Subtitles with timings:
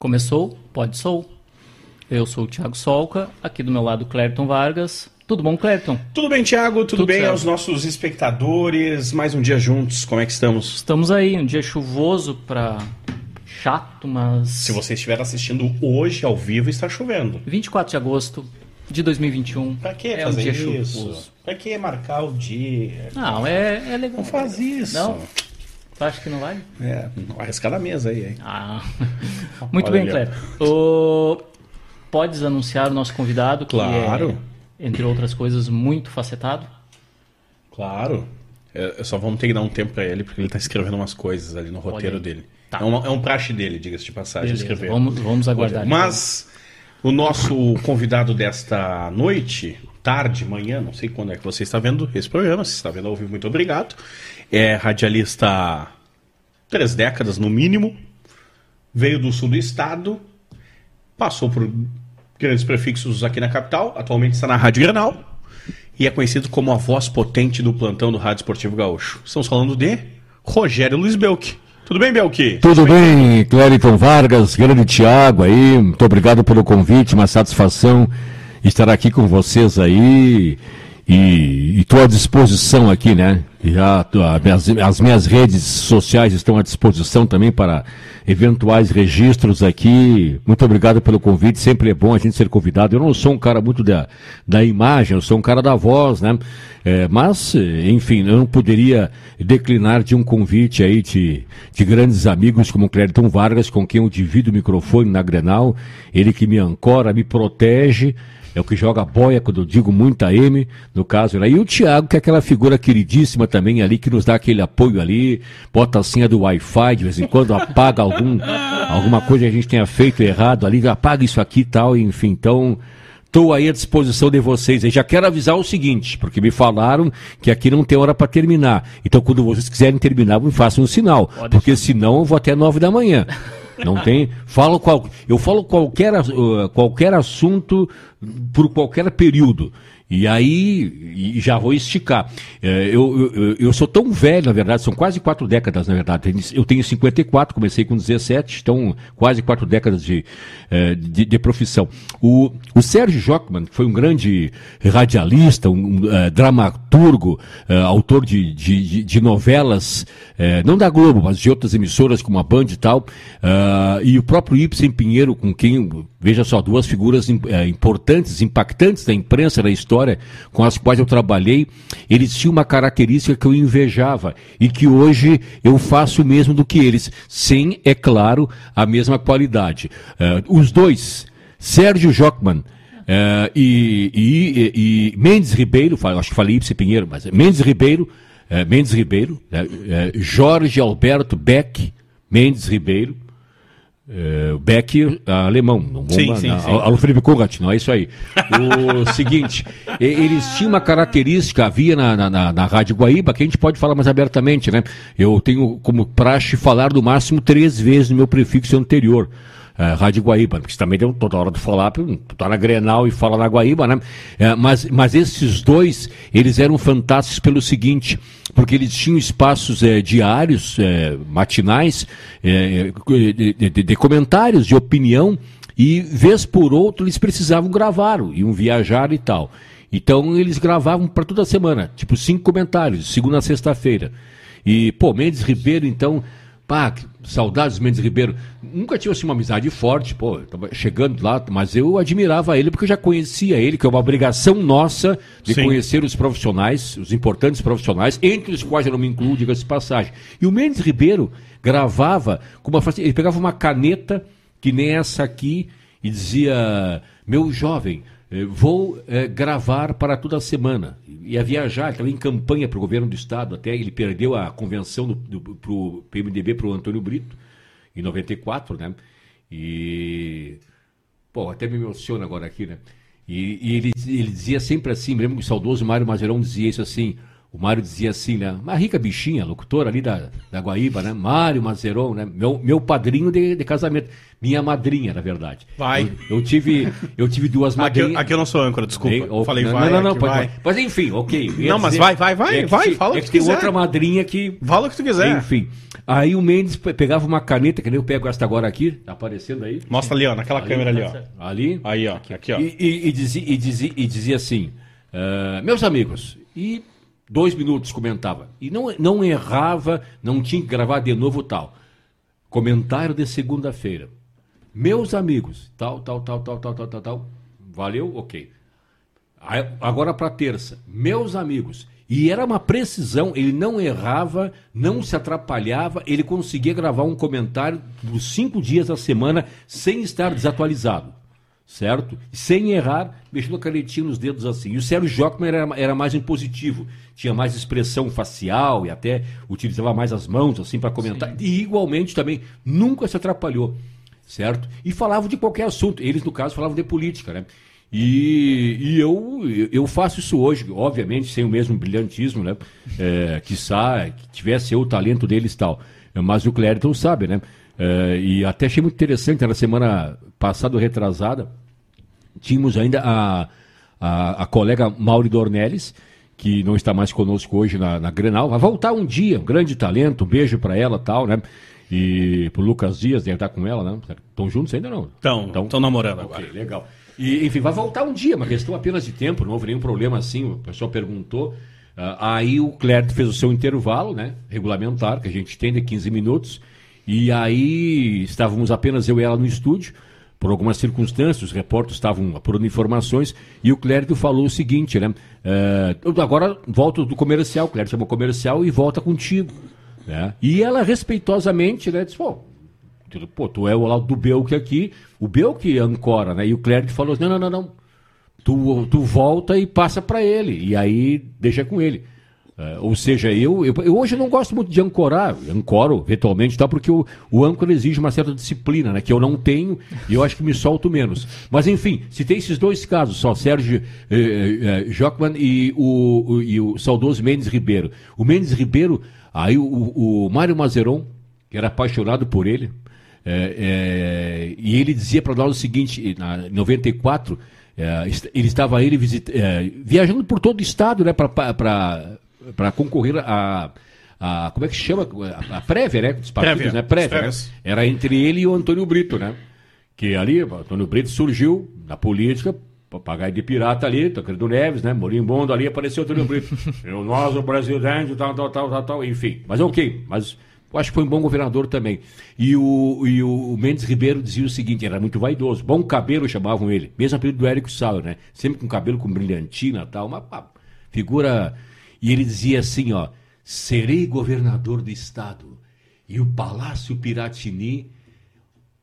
[0.00, 0.56] Começou?
[0.72, 1.30] Pode sou.
[2.10, 5.10] Eu sou o Thiago Solca, aqui do meu lado Clériton Vargas.
[5.26, 5.98] Tudo bom, Clériton?
[6.14, 6.86] Tudo bem, Thiago?
[6.86, 7.30] Tudo, Tudo bem certo.
[7.32, 9.12] aos nossos espectadores?
[9.12, 10.76] Mais um dia juntos, como é que estamos?
[10.76, 12.78] Estamos aí, um dia chuvoso pra
[13.44, 17.38] chato, mas Se você estiver assistindo hoje ao vivo, está chovendo.
[17.46, 18.42] 24 de agosto
[18.90, 19.76] de 2021.
[19.76, 20.98] Pra que é um fazer dia isso?
[20.98, 21.30] chuvoso.
[21.44, 23.10] Pra que marcar o dia?
[23.14, 24.16] Não, é, é legal.
[24.16, 24.94] Não faz isso.
[24.94, 25.18] Não?
[26.00, 26.60] Tu acha que não vale?
[26.80, 28.36] É, vai arriscar na mesa aí, hein?
[28.42, 28.82] Ah.
[29.70, 30.08] Muito Olha bem.
[30.10, 30.34] Clériton.
[30.64, 31.42] O-
[32.10, 34.38] Podes anunciar o nosso convidado, que Claro.
[34.78, 36.66] é, entre outras coisas, muito facetado?
[37.70, 38.26] Claro.
[38.74, 41.12] É, só vamos ter que dar um tempo pra ele, porque ele tá escrevendo umas
[41.12, 42.46] coisas ali no roteiro dele.
[42.70, 42.78] Tá.
[42.80, 44.90] É, um, é um praxe dele, diga-se de passagem, Beleza, escrever.
[44.90, 45.84] vamos, vamos aguardar.
[45.86, 45.98] então.
[45.98, 46.48] Mas
[47.02, 52.08] o nosso convidado desta noite, tarde, manhã, não sei quando é que você está vendo
[52.14, 53.94] esse programa, se está vendo ao vivo, muito obrigado.
[54.50, 55.86] É radialista
[56.70, 57.96] três décadas no mínimo,
[58.94, 60.20] veio do sul do estado,
[61.18, 61.68] passou por
[62.38, 65.38] grandes prefixos aqui na capital, atualmente está na Rádio Granal
[65.98, 69.20] e é conhecido como a voz potente do plantão do Rádio Esportivo Gaúcho.
[69.24, 69.98] Estamos falando de
[70.42, 71.56] Rogério Luiz Belk.
[71.84, 72.58] Tudo bem, Belk?
[72.62, 78.08] Tudo bem, Clériton Vargas, grande Thiago aí, muito obrigado pelo convite, uma satisfação
[78.64, 80.56] estar aqui com vocês aí
[81.12, 83.42] e estou à disposição aqui, né?
[83.64, 84.06] Já
[84.54, 87.84] as, as minhas redes sociais estão à disposição também para
[88.24, 90.40] eventuais registros aqui.
[90.46, 92.94] Muito obrigado pelo convite, sempre é bom a gente ser convidado.
[92.94, 94.06] Eu não sou um cara muito da,
[94.46, 96.38] da imagem, eu sou um cara da voz, né?
[96.84, 101.42] É, mas, enfim, eu não poderia declinar de um convite aí de,
[101.74, 105.74] de grandes amigos como o Clériton Vargas, com quem eu divido o microfone na Grenal,
[106.14, 108.14] ele que me ancora, me protege,
[108.54, 111.38] é o que joga boia quando eu digo muita M, no caso.
[111.38, 111.50] Né?
[111.50, 115.00] E o Thiago, que é aquela figura queridíssima também ali, que nos dá aquele apoio
[115.00, 115.40] ali,
[115.72, 118.38] bota a senha do Wi-Fi, de vez em quando apaga algum,
[118.88, 122.28] alguma coisa que a gente tenha feito errado ali, apaga isso aqui e tal, enfim.
[122.28, 122.78] Então,
[123.30, 124.82] Estou aí à disposição de vocês.
[124.82, 128.26] E já quero avisar o seguinte, porque me falaram que aqui não tem hora para
[128.26, 128.82] terminar.
[129.04, 131.30] Então, quando vocês quiserem terminar, me façam um sinal.
[131.48, 133.24] porque senão eu vou até nove da manhã.
[133.84, 134.30] Não tem.
[134.46, 137.88] Falo qual, eu falo qualquer, uh, qualquer assunto
[138.52, 139.72] por qualquer período.
[140.10, 142.28] E aí já vou esticar.
[142.60, 146.34] É, eu, eu, eu sou tão velho, na verdade, são quase quatro décadas, na verdade.
[146.52, 150.24] Eu tenho 54, comecei com 17, então quase quatro décadas de,
[150.70, 151.88] eh, de, de profissão.
[152.20, 154.50] O, o Sérgio Jockman, que foi um grande
[154.84, 157.38] radialista, um, um, eh, dramaturgo,
[157.68, 160.06] eh, autor de, de, de- novelas,
[160.38, 163.06] eh, não da Globo, mas de outras emissoras como a Band e tal,
[164.02, 165.88] e o próprio Ibsen Pinheiro, com quem,
[166.20, 170.18] veja só, duas figuras eh, importantes, impactantes da imprensa, da história,
[170.52, 171.66] com as quais eu trabalhei,
[172.10, 176.64] eles tinham uma característica que eu invejava e que hoje eu faço o mesmo do
[176.64, 179.90] que eles, sem, é claro, a mesma qualidade.
[180.18, 181.26] Eh, os dois,
[181.58, 182.62] Sérgio Jockman
[183.06, 184.72] eh, e, e-
[185.14, 188.06] e- Mendes Ribeiro, acho que falei Ibsen Pinheiro, mas é Mendes Ribeiro,
[188.68, 191.92] Mendes Ribeiro, eh, Jorge Alberto Beck,
[192.28, 193.16] Mendes Ribeiro,
[194.12, 195.78] é, Beck ah, alemão.
[195.78, 197.20] Não vou Sim, sim, na- sim.
[197.22, 198.08] Conrad, não é isso aí.
[198.60, 199.64] O seguinte,
[200.00, 203.78] eles tinham uma característica, havia na, na, na, na Rádio Guaíba, que a gente pode
[203.78, 204.82] falar mais abertamente, né?
[205.18, 209.28] Eu tenho como praxe falar no máximo três vezes no meu prefixo anterior.
[209.78, 211.92] eh, Rádio Guaíba, porque também deu toda hora de falar,
[212.36, 213.98] tá na Grenal e fala na Guaíba, né?
[214.38, 218.18] Eh, mas, mas esses dois, eles eram fantásticos pelo seguinte,
[218.54, 222.06] porque eles tinham espaços eh, diários, eh, matinais,
[222.42, 222.92] eh,
[223.32, 225.38] de, de- de comentários, de opinião,
[225.76, 229.50] e vez por outro eles precisavam gravar, iam viajar e tal.
[229.92, 234.12] Então eles gravavam para toda semana, tipo cinco comentários, segunda a sexta-feira.
[234.64, 236.22] E, pô, Mendes Ribeiro, então,
[236.70, 236.94] pá,
[237.24, 238.36] saudades do Mendes Ribeiro.
[238.62, 242.88] Nunca tive assim, uma amizade forte, pô, chegando lá, mas eu admirava ele porque eu
[242.88, 245.64] já conhecia ele, que é uma obrigação nossa de Sim.
[245.64, 250.12] conhecer os profissionais, os importantes profissionais, entre os quais eu não me incluo, diga-se passagem.
[250.40, 254.24] E o Mendes Ribeiro gravava com uma ele pegava uma caneta
[254.60, 255.68] que nem essa aqui
[256.04, 258.04] e dizia: Meu jovem,
[258.48, 260.98] vou eh, gravar para toda a semana.
[261.22, 265.08] Ia viajar, estava em campanha para o governo do estado, até ele perdeu a convenção
[265.08, 267.36] do, pro PMDB para o Antônio Brito,
[267.94, 268.94] em 94, né?
[269.50, 270.58] E.
[271.32, 272.78] Pô, até me emociona agora aqui, né?
[273.26, 276.68] E, e ele, ele dizia sempre assim, me lembro que o saudoso Mário Mazerão dizia
[276.68, 277.16] isso assim:
[277.52, 278.52] o Mário dizia assim, né?
[278.62, 281.12] Uma rica bichinha, locutora ali da, da Guaíba, né?
[281.12, 282.24] Mário Mazeron, né?
[282.24, 284.08] Meu, meu padrinho de, de casamento.
[284.40, 285.66] Minha madrinha, na verdade.
[285.76, 286.10] Vai.
[286.30, 288.12] Eu, eu tive, eu tive duas Aqui, madrinhas.
[288.12, 289.26] eu- aqui eu não sou âncora, desculpa.
[289.34, 289.90] Ô, Falei não, vai.
[289.90, 290.50] Não, não, aqui pode, vai.
[290.64, 291.48] Mas enfim, ok.
[291.58, 293.32] eu Não, mas dizer- vai, vai, vai, é vai, te- fala o é que que
[293.32, 293.52] tem quiser.
[293.52, 295.36] outra madrinha que Fala o que tu quiser.
[295.36, 295.68] enfim.
[296.06, 299.12] Aí o Mendes pe- pegava uma caneta, que nem eu pego esta agora aqui, tá
[299.12, 299.82] aparecendo aí.
[299.90, 301.12] Mostra ali, ó, naquela câmera ali, ó.
[301.44, 301.80] Ali.
[301.84, 302.14] Aí, ó.
[302.16, 302.58] Aqui, ó.
[302.60, 304.70] E, e- e dizia, e dizia- e dizia assim:
[305.12, 306.82] "Ah, Meus amigos, e
[307.30, 308.50] dois minutos comentava.
[308.60, 311.76] E não, não errava, não tinha que gravar de novo tal.
[312.50, 314.10] Comentário de segunda-feira.
[314.74, 317.30] Meus amigos, tal, tal, tal, tal, tal, tal, tal, tal.
[317.60, 318.16] Valeu?
[318.16, 318.50] Ok.
[319.80, 320.82] Agora para terça.
[320.86, 321.86] Meus amigos.
[322.08, 327.80] E era uma precisão, ele não errava, não se atrapalhava, ele conseguia gravar um comentário
[328.02, 331.14] dos cinco dias da semana sem estar desatualizado.
[331.70, 332.18] Certo?
[332.32, 334.72] Sem errar, mexendo a canetinha nos dedos assim.
[334.72, 336.84] E o Sérgio Jockman era, era mais impositivo,
[337.14, 341.32] tinha mais expressão facial e até utilizava mais as mãos assim para comentar.
[341.38, 343.76] E igualmente também nunca se atrapalhou
[344.26, 344.68] certo?
[344.84, 346.00] E falavam de qualquer assunto.
[346.02, 347.44] Eles, no caso, falavam de política, né?
[347.92, 349.40] E, e eu,
[349.72, 352.56] eu faço isso hoje, obviamente, sem o mesmo brilhantismo, né?
[352.96, 355.80] É, que que tivesse eu o talento deles e tal.
[356.14, 357.40] Mas o Clériton sabe, né?
[357.82, 361.50] É, e até achei muito interessante, na semana passada, ou retrasada,
[362.38, 363.48] tínhamos ainda a,
[363.98, 365.94] a, a colega Mauri Dornelles,
[366.36, 369.74] que não está mais conosco hoje na, na Grenal, vai voltar um dia, um grande
[369.76, 371.40] talento, um beijo para ela tal, né?
[371.90, 373.98] E pro Lucas Dias, deve estar com ela, né?
[374.28, 375.04] Estão juntos ainda não?
[375.04, 376.42] Estão, estão namorando agora.
[376.42, 376.86] Ok, legal.
[377.18, 380.18] E, enfim, vai voltar um dia, uma questão apenas de tempo, não houve nenhum problema
[380.18, 381.54] assim, o pessoal perguntou.
[381.96, 384.34] Ah, aí o Clérito fez o seu intervalo, né?
[384.50, 386.60] Regulamentar, que a gente tem de 15 minutos.
[387.06, 389.94] E aí estávamos apenas eu e ela no estúdio,
[390.38, 395.12] por algumas circunstâncias, os repórteres estavam apurando informações, e o Clérito falou o seguinte, né?
[396.02, 399.52] eu agora volto do comercial, o Clérito chamou comercial e volta contigo.
[400.06, 400.32] Né?
[400.40, 402.38] E ela respeitosamente, né, disse, pô,
[403.34, 406.46] pô, tu é o lado do Belk aqui, o Belk ancora, né?
[406.46, 407.72] E o Clérito falou não, não, não, não,
[408.42, 412.04] tu, tu volta e passa para ele, e aí deixa com ele.
[412.62, 416.68] É, ou seja, eu, eu, eu hoje não gosto muito de ancorar, ancoro virtualmente, tá?
[416.68, 419.00] porque o, o âncora exige uma certa disciplina, né?
[419.00, 419.78] que eu não tenho
[420.10, 421.26] e eu acho que me solto menos.
[421.50, 423.80] Mas enfim, se tem esses dois casos, só Sérgio
[424.10, 424.58] eh, eh,
[424.88, 427.90] eh, Jockman e o, o- e o saudoso Mendes Ribeiro.
[428.14, 429.00] O Mendes Ribeiro,
[429.32, 431.06] aí o, o, Mário Mazeron,
[431.48, 432.68] que era apaixonado por ele,
[433.24, 437.38] é, é, e ele dizia para nós o seguinte, na- em 94,
[437.74, 442.18] é, est- ele estava ele visita, é, viajando por todo o estado né, para
[442.76, 443.70] concorrer a,
[444.18, 444.50] a.
[444.52, 445.06] Como é que chama?
[445.50, 446.12] A, a prévia, né?
[446.12, 446.82] Dos partidos, Prévia, né?
[446.82, 447.30] Prévia, né?
[447.64, 449.34] Era entre ele e o Antônio Brito, né?
[449.96, 452.54] Que ali, o Antônio Brito surgiu na política,
[452.88, 454.92] papagaio de pirata ali, Tancredo Neves, né?
[454.92, 456.56] Morimbondo ali, apareceu o Antônio Brito.
[456.84, 459.42] Eu, nós, o presidente, tal, tal, tal, tal, tal, enfim.
[459.46, 460.36] Mas ok, mas
[460.72, 462.00] eu acho que foi um bom governador também.
[462.38, 465.64] E o, e o Mendes Ribeiro dizia o seguinte, era muito vaidoso.
[465.64, 468.16] Bom cabelo chamavam ele, mesmo apelido do Érico Sauer, né?
[468.32, 470.50] Sempre com cabelo com brilhantina e tal, uma, uma
[470.90, 471.54] figura...
[472.00, 473.08] E ele dizia assim, ó,
[473.44, 475.58] serei governador do estado
[476.08, 477.90] e o Palácio Piratini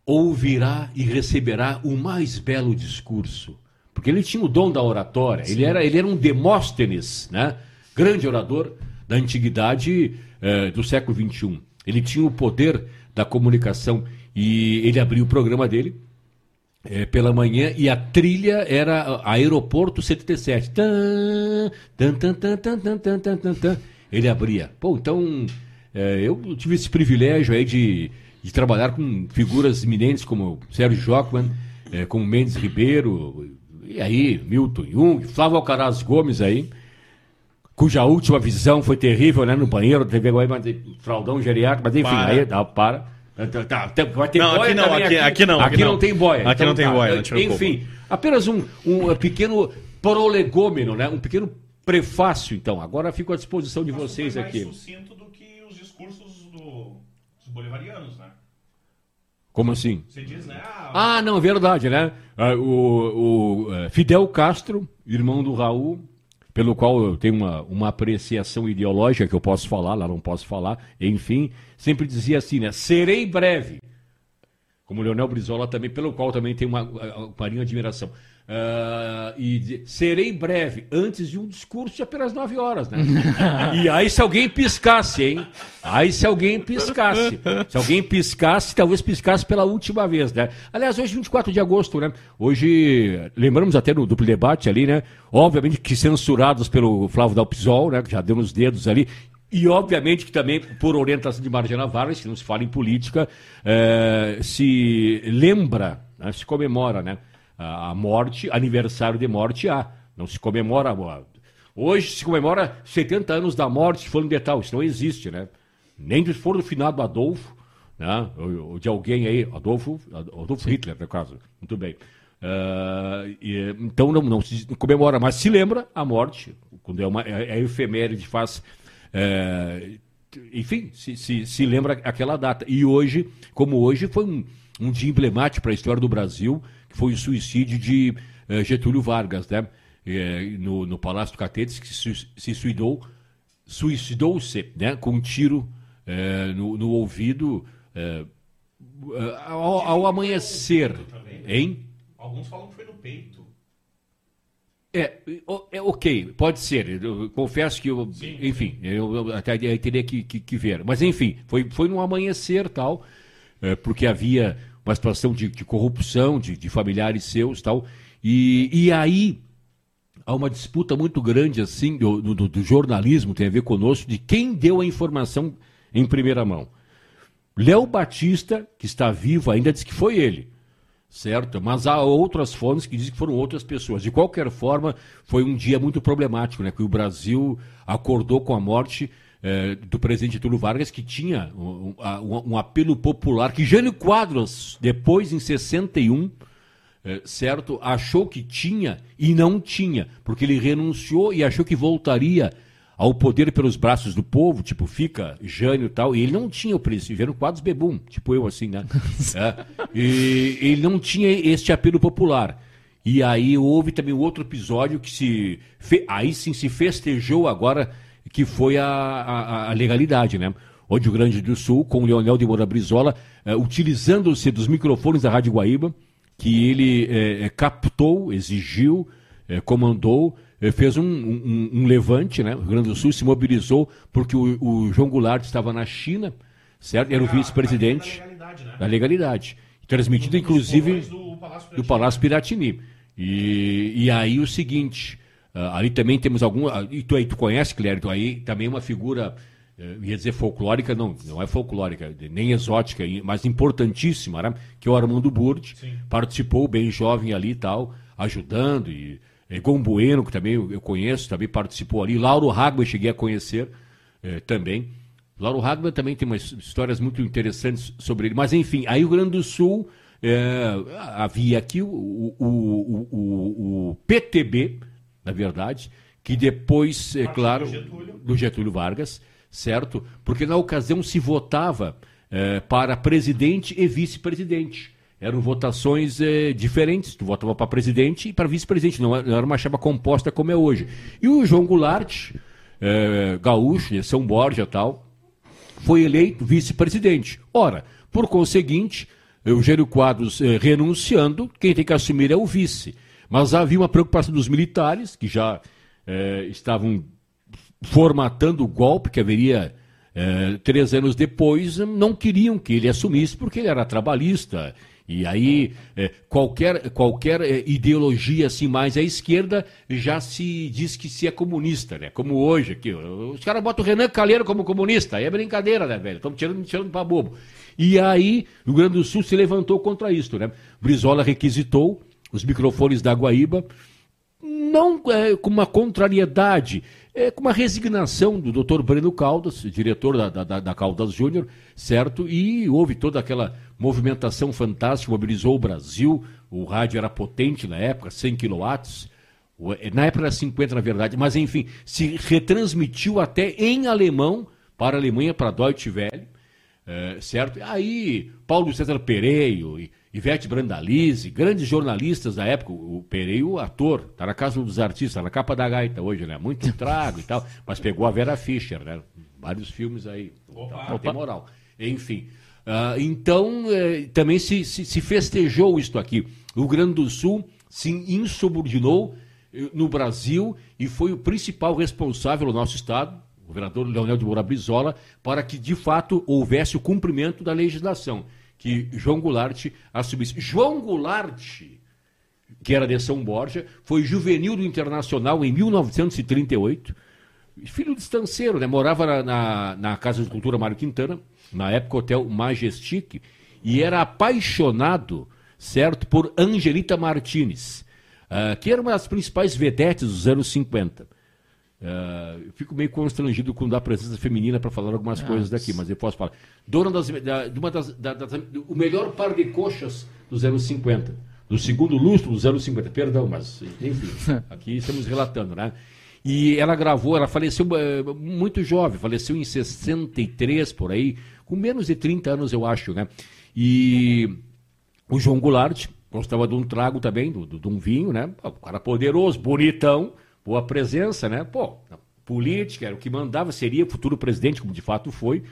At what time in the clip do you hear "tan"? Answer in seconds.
20.71-21.71, 21.97-22.13, 22.13-22.33, 22.33-22.57, 22.57-22.97, 22.97-23.19, 23.19-23.37, 23.37-23.53, 23.53-23.77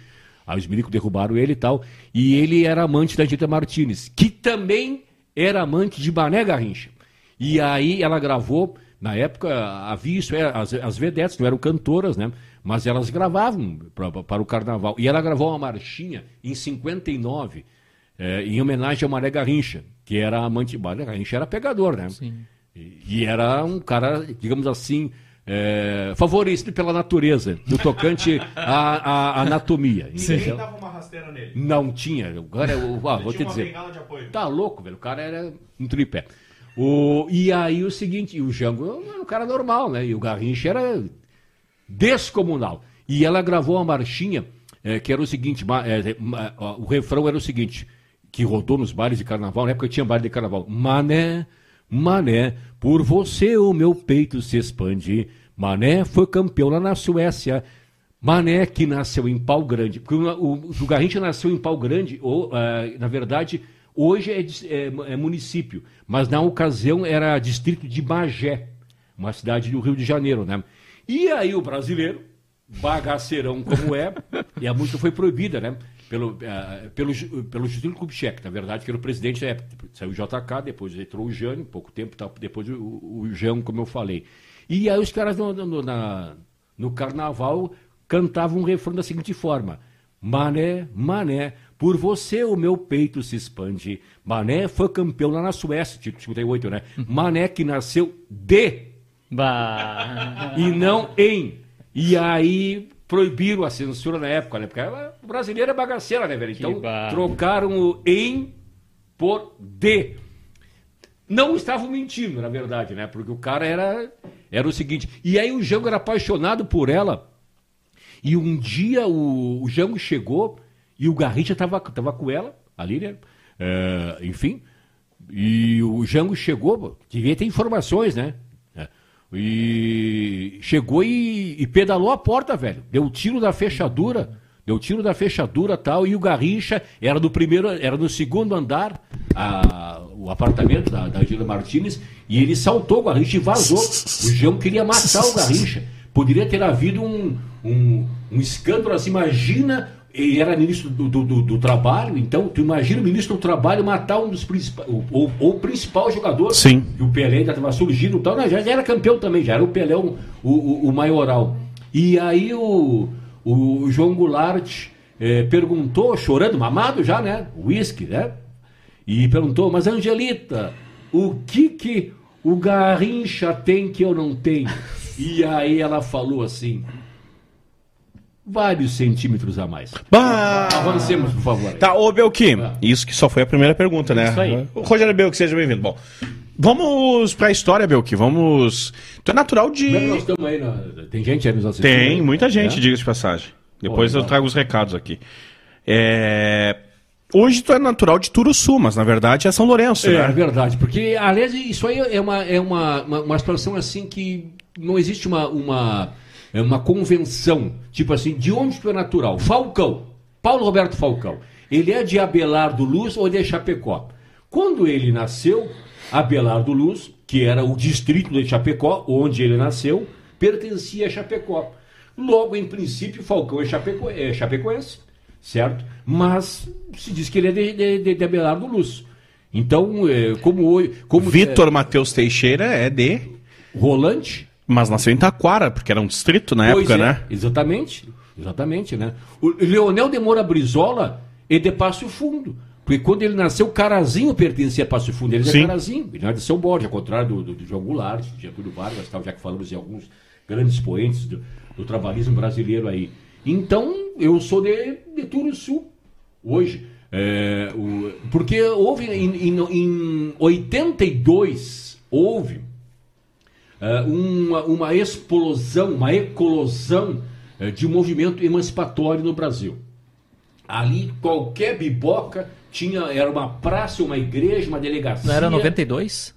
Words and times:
Aí 0.47 0.57
os 0.57 0.65
milicos 0.65 0.89
derrubaram 0.89 1.35
ele 1.35 1.51
e 1.51 1.55
tal. 1.55 1.83
E 2.13 2.35
ele 2.35 2.65
era 2.65 2.83
amante 2.83 3.17
da 3.17 3.25
Dita 3.25 3.45
Martinez, 3.45 4.09
que 4.15 4.29
também 4.29 5.03
era 5.35 5.61
amante 5.61 6.01
de 6.01 6.09
Bané 6.09 6.45
Garrincha. 6.45 6.89
E 7.37 7.59
aí 7.59 8.01
ela 8.01 8.17
gravou 8.19 8.77
na 9.01 9.13
época 9.15 9.53
havia 9.81 10.17
isso, 10.17 10.33
é, 10.33 10.43
as, 10.43 10.73
as 10.73 10.97
vedetes 10.97 11.37
não 11.37 11.45
eram 11.45 11.57
cantoras, 11.57 12.15
né? 12.15 12.31
Mas 12.63 12.87
elas 12.87 13.09
gravavam 13.09 13.77
para 13.93 14.41
o 14.41 14.45
carnaval. 14.45 14.95
E 14.97 15.09
ela 15.09 15.21
gravou 15.21 15.49
uma 15.49 15.59
marchinha 15.59 16.23
em 16.41 16.55
59, 16.55 17.65
é, 18.17 18.43
em 18.43 18.61
homenagem 18.61 19.03
ao 19.03 19.09
Maré 19.09 19.29
Garrincha, 19.29 19.83
que 20.05 20.17
era 20.17 20.39
amante. 20.39 20.77
Maré 20.77 21.03
Garrincha 21.03 21.35
era 21.35 21.45
pegador, 21.45 21.97
né? 21.97 22.09
Sim. 22.09 22.45
E, 22.75 23.01
e 23.07 23.25
era 23.25 23.63
um 23.63 23.79
cara, 23.79 24.25
digamos 24.39 24.67
assim, 24.67 25.11
é, 25.47 26.13
favorecido 26.15 26.73
pela 26.73 26.91
natureza, 26.91 27.59
no 27.67 27.77
tocante 27.77 28.39
à, 28.55 28.97
à 28.97 29.41
anatomia. 29.41 30.11
Ninguém 30.13 30.55
dava 30.55 30.77
uma 30.77 30.89
rasteira 30.89 31.31
nele. 31.31 31.51
Não 31.55 31.91
tinha. 31.91 32.39
O 32.39 32.45
cara, 32.45 32.73
eu, 32.73 33.09
ah, 33.09 33.17
vou 33.17 33.33
te 33.33 33.45
dizer. 33.45 33.75
Tá 34.31 34.47
louco, 34.47 34.83
velho. 34.83 34.95
O 34.95 34.99
cara 34.99 35.21
era 35.21 35.53
um 35.79 35.87
tripé. 35.87 36.25
O, 36.77 37.27
e 37.29 37.53
aí 37.53 37.83
o 37.83 37.91
seguinte, 37.91 38.41
o 38.41 38.51
Jango 38.51 39.03
era 39.07 39.21
um 39.21 39.25
cara 39.25 39.45
normal, 39.45 39.89
né? 39.89 40.05
E 40.05 40.13
o 40.13 40.19
Garrincha 40.19 40.69
era 40.69 41.03
descomunal. 41.87 42.83
E 43.07 43.23
ela 43.23 43.41
gravou 43.41 43.77
uma 43.77 43.85
marchinha 43.85 44.45
é, 44.85 44.99
que 44.99 45.11
era 45.11 45.19
o 45.19 45.25
seguinte, 45.25 45.65
é, 45.83 46.11
é, 46.11 46.15
o 46.77 46.85
refrão 46.85 47.27
era 47.27 47.35
o 47.35 47.41
seguinte, 47.41 47.87
que 48.31 48.43
rodou 48.43 48.77
nos 48.77 48.91
bailes 48.91 49.17
de 49.17 49.25
carnaval, 49.25 49.65
na 49.65 49.71
época 49.71 49.89
tinha 49.89 50.05
baile 50.05 50.23
de 50.23 50.29
carnaval. 50.29 50.63
Mané, 50.69 51.47
Mané, 51.89 52.55
por 52.79 53.03
você 53.03 53.57
o 53.57 53.73
meu 53.73 53.93
peito 53.93 54.41
se 54.41 54.57
expande. 54.57 55.27
Mané 55.55 56.03
foi 56.03 56.27
campeão 56.27 56.69
lá 56.69 56.79
na 56.79 56.95
Suécia. 56.95 57.63
Mané 58.21 58.65
que 58.65 58.85
nasceu 58.85 59.27
em 59.27 59.37
Pau 59.37 59.63
Grande. 59.63 59.99
Porque 59.99 60.15
o, 60.15 60.53
o, 60.53 61.19
nasceu 61.21 61.51
em 61.51 61.57
Pau 61.57 61.77
Grande, 61.77 62.19
ou, 62.21 62.47
uh, 62.47 62.99
na 62.99 63.07
verdade, 63.07 63.61
Hoje 63.95 64.29
é, 64.29 64.41
é, 64.41 65.13
é, 65.13 65.15
município, 65.15 65.81
mas 66.05 66.27
na 66.27 66.41
ocasião 66.41 67.05
era 67.05 67.39
distrito 67.39 67.87
de 67.87 68.01
Magé, 68.01 68.67
uma 69.17 69.31
cidade 69.31 69.71
do 69.71 69.79
Rio 69.79 69.95
de 69.95 70.03
Janeiro, 70.03 70.43
né? 70.43 70.61
E 71.07 71.29
aí 71.29 71.55
o 71.55 71.61
brasileiro, 71.61 72.21
bagaceirão 72.67 73.63
como 73.63 73.95
é, 73.95 74.13
e 74.59 74.67
a 74.67 74.73
música 74.73 74.97
foi 74.97 75.11
proibida, 75.11 75.61
né? 75.61 75.77
Pelo, 76.09 76.33
uh, 76.33 76.89
pelo, 76.93 77.13
pelo 77.45 77.67
Juscelino 77.67 77.95
Kubitschek, 77.95 78.43
na 78.43 78.49
verdade, 78.49 78.85
que 78.85 78.91
era 78.91 78.97
o 78.97 79.01
presidente 79.01 79.41
da 79.41 79.47
época. 79.47 79.69
Saiu 79.93 80.11
o 80.11 80.13
JK, 80.13 80.61
depois 80.63 80.95
entrou 80.95 81.25
o 81.25 81.31
Jânio, 81.31 81.65
pouco 81.65 81.91
tempo, 81.91 82.15
depois 82.39 82.69
o, 82.69 83.21
o 83.21 83.33
Jão, 83.33 83.61
como 83.61 83.81
eu 83.81 83.85
falei. 83.85 84.25
E 84.69 84.89
aí 84.89 84.99
os 84.99 85.11
caras 85.11 85.37
no, 85.37 85.53
no, 85.53 85.81
na, 85.81 86.35
no 86.77 86.91
carnaval 86.91 87.73
cantavam 88.07 88.59
um 88.59 88.63
refrão 88.63 88.95
da 88.95 89.03
seguinte 89.03 89.33
forma: 89.33 89.79
Mané, 90.21 90.87
mané, 90.93 91.53
por 91.77 91.97
você 91.97 92.43
o 92.43 92.55
meu 92.55 92.77
peito 92.77 93.21
se 93.21 93.35
expande. 93.35 94.01
Mané 94.23 94.67
foi 94.67 94.89
campeão 94.89 95.31
lá 95.31 95.41
na 95.41 95.51
Suécia, 95.51 95.99
tipo 95.99 96.21
58, 96.21 96.69
né? 96.69 96.81
Mané 97.07 97.47
que 97.47 97.63
nasceu 97.63 98.15
de 98.29 98.87
bah. 99.29 100.55
e 100.57 100.71
não 100.71 101.09
em. 101.17 101.59
E 101.93 102.17
aí 102.17 102.89
proibiram 103.07 103.63
a 103.63 103.69
censura 103.69 104.17
na 104.17 104.27
época, 104.27 104.59
né? 104.59 104.67
Porque 104.67 104.79
ela, 104.79 105.15
o 105.21 105.27
brasileiro 105.27 105.71
é 105.71 105.73
bagaceira, 105.73 106.27
né, 106.27 106.35
velho? 106.37 106.51
Então 106.51 106.81
trocaram 107.09 107.77
o 107.77 108.01
em 108.05 108.53
por 109.17 109.55
de. 109.59 110.15
Não 111.27 111.55
estavam 111.55 111.89
mentindo, 111.89 112.41
na 112.41 112.49
verdade, 112.49 112.93
né? 112.93 113.07
Porque 113.07 113.31
o 113.31 113.37
cara 113.37 113.65
era, 113.65 114.11
era 114.51 114.67
o 114.67 114.71
seguinte. 114.71 115.09
E 115.23 115.39
aí 115.39 115.51
o 115.51 115.61
Jango 115.63 115.87
era 115.87 115.97
apaixonado 115.97 116.65
por 116.65 116.89
ela. 116.89 117.31
E 118.23 118.35
um 118.37 118.57
dia 118.57 119.07
o, 119.07 119.63
o 119.63 119.69
Jango 119.69 119.97
chegou 119.97 120.59
e 120.97 121.09
o 121.09 121.13
Garrincha 121.13 121.53
estava 121.53 121.79
tava 121.79 122.13
com 122.13 122.29
ela, 122.29 122.57
ali, 122.77 122.99
né? 122.99 123.17
É, 123.59 124.19
enfim. 124.21 124.61
E 125.31 125.81
o 125.81 126.05
Jango 126.05 126.35
chegou, 126.35 126.99
devia 127.09 127.35
ter 127.35 127.45
informações, 127.45 128.15
né? 128.15 128.35
E 129.37 130.57
chegou 130.61 131.03
e, 131.03 131.55
e, 131.59 131.67
pedalou 131.67 132.11
a 132.11 132.17
porta, 132.17 132.55
velho. 132.55 132.83
Deu 132.91 133.09
tiro 133.09 133.39
da 133.39 133.51
fechadura. 133.51 134.29
Deu 134.65 134.79
tiro 134.79 135.03
da 135.03 135.13
fechadura 135.13 135.77
tal. 135.77 136.07
E 136.07 136.15
o 136.15 136.19
Garrincha 136.19 136.81
era 137.01 137.19
do 137.19 137.29
primeiro, 137.29 137.67
era 137.67 137.97
no 137.97 138.09
segundo 138.09 138.55
andar, 138.55 138.99
a, 139.35 140.01
o 140.15 140.29
apartamento 140.29 140.89
da, 140.89 141.07
da 141.07 141.23
Gila 141.23 141.45
Martinez. 141.45 141.99
E 142.27 142.41
ele 142.41 142.55
saltou 142.55 142.99
o 142.99 143.03
Garrincha 143.03 143.37
e 143.37 143.39
vazou. 143.39 143.79
O 143.79 144.33
Jango 144.33 144.59
queria 144.59 144.83
matar 144.83 145.23
o 145.25 145.33
Garrincha. 145.33 145.83
Poderia 146.13 146.47
ter 146.47 146.63
havido 146.63 147.03
um, 147.03 147.37
um, 147.63 148.07
um 148.31 148.39
escândalo 148.39 148.95
assim. 148.95 149.09
Imagina 149.09 149.89
ele 150.17 150.39
era 150.39 150.55
ministro 150.55 150.89
do, 150.89 151.09
do, 151.09 151.23
do, 151.23 151.41
do, 151.41 151.57
trabalho, 151.57 152.17
então 152.17 152.47
tu 152.47 152.61
imagina 152.61 153.01
o 153.01 153.03
ministro 153.03 153.35
do 153.35 153.39
trabalho 153.39 153.83
matar 153.83 154.19
um 154.19 154.29
dos 154.29 154.45
principais, 154.45 154.89
ou, 155.11 155.31
o 155.39 155.53
principal 155.55 156.09
jogador, 156.09 156.53
Sim. 156.53 156.81
que 156.95 157.03
o 157.03 157.09
Pelé 157.09 157.39
ainda 157.39 157.51
estava 157.51 157.71
surgindo, 157.73 158.19
tal, 158.19 158.37
né? 158.37 158.47
já, 158.47 158.61
já 158.61 158.71
era 158.71 158.83
campeão 158.83 159.19
também, 159.19 159.43
já 159.43 159.55
era 159.55 159.63
o 159.63 159.67
Pelé 159.67 159.95
o, 159.95 160.17
o, 160.41 160.87
o 160.87 160.93
maioral. 160.93 161.57
E 161.93 162.17
aí 162.17 162.53
o, 162.53 163.09
o 163.43 163.91
João 163.91 164.13
Goulart 164.13 164.87
é, 165.19 165.43
perguntou, 165.43 166.15
chorando, 166.15 166.57
mamado 166.57 167.03
já, 167.03 167.21
né? 167.21 167.47
Whisky, 167.57 168.05
né? 168.05 168.31
E 169.05 169.27
perguntou, 169.27 169.71
mas 169.71 169.85
Angelita, 169.85 170.73
o 171.11 171.35
que 171.45 171.69
que 171.69 172.13
o 172.43 172.55
Garrincha 172.55 173.53
tem 173.53 173.91
que 173.91 174.03
eu 174.03 174.15
não 174.15 174.35
tenho? 174.35 174.69
E 175.17 175.43
aí 175.43 175.79
ela 175.79 176.01
falou 176.01 176.41
assim, 176.41 176.83
vários 178.45 178.91
centímetros 178.91 179.57
a 179.57 179.65
mais. 179.65 179.91
Bah! 180.11 180.67
Avancemos, 180.71 181.33
por 181.33 181.41
favor. 181.41 181.73
Tá, 181.73 181.95
ô 181.95 182.11
Belki, 182.11 182.53
ah. 182.61 182.73
isso 182.81 183.05
que 183.07 183.15
só 183.15 183.27
foi 183.27 183.41
a 183.41 183.45
primeira 183.45 183.73
pergunta, 183.73 184.13
né? 184.13 184.29
Isso 184.29 184.39
aí. 184.39 184.67
Rogério 184.75 185.13
Belki, 185.13 185.35
seja 185.35 185.55
bem-vindo. 185.55 185.81
Bom, 185.81 185.97
vamos 186.57 187.33
pra 187.33 187.49
história, 187.49 187.87
Belki, 187.87 188.15
vamos... 188.15 188.93
Tu 189.23 189.31
é 189.31 189.33
natural 189.33 189.71
de... 189.71 189.85
Como 189.85 189.97
é 189.97 189.99
que 189.99 190.07
nós 190.07 190.17
estamos 190.19 190.45
aí? 190.45 190.59
Na... 190.59 190.71
Tem 191.09 191.23
gente 191.23 191.47
aí 191.47 191.55
nos 191.55 191.65
assistindo? 191.65 191.91
Tem, 191.91 192.21
muita 192.21 192.47
gente, 192.49 192.77
é? 192.77 192.79
diga 192.79 192.95
de 192.95 193.03
passagem. 193.03 193.47
Depois 193.81 194.13
eu 194.13 194.23
trago 194.23 194.45
os 194.45 194.53
recados 194.53 194.93
aqui. 194.93 195.19
É... 195.85 196.77
Hoje 197.33 197.63
tu 197.63 197.73
é 197.73 197.79
natural 197.79 198.19
de 198.19 198.29
Turuçu, 198.29 198.77
mas 198.77 198.95
na 198.95 199.03
verdade 199.03 199.47
é 199.47 199.51
São 199.51 199.65
Lourenço, 199.65 200.07
é, 200.07 200.13
né? 200.13 200.25
É 200.25 200.31
verdade, 200.31 200.77
porque, 200.77 201.17
aliás, 201.19 201.53
isso 201.53 201.87
aí 201.87 201.97
é 201.97 202.21
uma, 202.21 202.43
é 202.43 202.59
uma, 202.59 203.01
uma, 203.01 203.21
uma 203.21 203.39
situação 203.39 203.75
assim 203.75 204.05
que 204.05 204.51
não 204.77 204.99
existe 204.99 205.27
uma... 205.27 205.47
uma 205.47 206.13
é 206.55 206.61
uma 206.61 206.79
convenção, 206.79 207.73
tipo 207.91 208.13
assim, 208.13 208.33
de 208.33 208.49
onde 208.49 208.79
tu 208.79 208.89
é 208.89 208.93
natural? 208.93 209.37
Falcão, 209.37 210.05
Paulo 210.41 210.63
Roberto 210.63 210.95
Falcão. 210.95 211.39
Ele 211.69 211.91
é 211.91 212.01
de 212.01 212.17
Abelardo 212.17 212.85
Luz 212.85 213.17
ou 213.17 213.27
de 213.27 213.43
Chapecó? 213.43 214.07
Quando 214.49 214.87
ele 214.87 215.11
nasceu, 215.11 215.69
Abelardo 216.09 216.71
Luz, 216.71 217.11
que 217.27 217.43
era 217.43 217.61
o 217.61 217.75
distrito 217.75 218.31
de 218.31 218.47
Chapecó, 218.47 219.03
onde 219.05 219.43
ele 219.43 219.57
nasceu, 219.57 220.07
pertencia 220.39 221.07
a 221.07 221.09
Chapecó. 221.09 221.73
Logo, 222.17 222.55
em 222.55 222.65
princípio, 222.65 223.21
Falcão 223.21 223.61
é, 223.61 223.65
Chapeco, 223.65 224.09
é 224.09 224.33
chapecoense, 224.33 224.99
certo? 225.41 225.83
Mas 226.05 226.69
se 226.97 227.11
diz 227.11 227.27
que 227.27 227.37
ele 227.37 227.49
é 227.49 227.51
de, 227.51 227.73
de, 228.01 228.15
de, 228.15 228.23
Abelardo 228.23 228.65
Luz. 228.65 229.03
Então, 229.53 230.07
é, 230.07 230.35
como. 230.35 230.81
Como, 231.09 231.29
Vitor 231.29 231.69
Matheus 231.69 232.13
Teixeira 232.13 232.63
é 232.63 232.89
de. 232.89 233.15
é, 233.15 233.21
Rolante. 233.77 234.47
Mas 234.67 234.89
nasceu 234.89 235.13
em 235.13 235.17
Taquara, 235.17 235.69
porque 235.69 235.91
era 235.91 236.01
um 236.01 236.07
distrito 236.07 236.55
na 236.55 236.71
Pois 236.71 236.89
época, 236.89 236.93
é, 236.95 236.97
né? 236.97 237.23
Exatamente. 237.29 238.09
Exatamente, 238.37 238.97
né? 238.97 239.13
O 239.41 239.49
Leonel 239.63 240.09
de 240.09 240.19
Moura 240.19 240.43
Brizola 240.43 241.21
é 241.49 241.57
de 241.59 241.71
Passo 241.71 242.09
Fundo. 242.09 242.55
Porque 242.83 242.99
quando 242.99 243.21
ele 243.23 243.33
nasceu, 243.33 243.67
Carazinho 243.69 244.33
pertencia 244.33 244.83
a 244.83 244.87
Passo 244.87 245.13
Fundo. 245.13 245.33
Ele 245.33 245.47
é 245.47 245.51
Sim. 245.51 245.61
de 245.61 245.67
Carazinho, 245.67 246.09
ele 246.13 246.21
não 246.23 246.29
é 246.29 246.33
de 246.33 246.41
São 246.41 246.57
Borja, 246.57 246.87
ao 246.87 246.91
contrário 246.91 247.29
do, 247.29 247.43
do, 247.43 247.53
do 247.53 247.65
João 247.65 247.81
Goulart, 247.81 248.23
de 248.35 248.41
Getúlio 248.43 248.71
Vargas, 248.71 249.07
tal, 249.07 249.23
já 249.23 249.31
que 249.31 249.39
falamos 249.41 249.71
em 249.71 249.75
alguns 249.75 250.03
grandes 250.47 250.79
poentes 250.79 251.25
do, 251.25 251.41
do 251.77 251.85
trabalhismo 251.85 252.35
brasileiro 252.35 252.87
aí. 252.87 253.09
Então, 253.45 253.93
eu 254.19 254.39
sou 254.41 254.61
de, 254.61 254.97
de 255.15 255.23
Turuçu, 255.25 255.83
hoje. 256.43 256.87
É, 257.11 257.69
o- 257.75 258.11
porque 258.29 258.61
houve, 258.61 259.05
em, 259.05 259.47
em, 259.47 259.59
em 259.71 260.33
82, 260.37 261.97
houve 262.11 262.61
é, 263.81 264.01
uma, 264.01 264.63
uma 264.63 264.93
explosão, 264.93 265.93
uma 265.93 266.13
eclosão 266.13 267.21
é, 267.59 267.71
de 267.71 267.85
um 267.85 267.89
movimento 267.89 268.43
emancipatório 268.43 269.23
no 269.23 269.33
Brasil. 269.33 269.77
Ali 270.67 271.13
qualquer 271.21 271.77
biboca 271.77 272.49
tinha, 272.71 273.01
era 273.11 273.29
uma 273.29 273.47
praça, 273.49 274.03
uma 274.03 274.17
igreja, 274.17 274.67
uma 274.67 274.79
delegacia. 274.79 275.27
Não 275.29 275.35
era 275.35 275.49
92? 275.49 276.33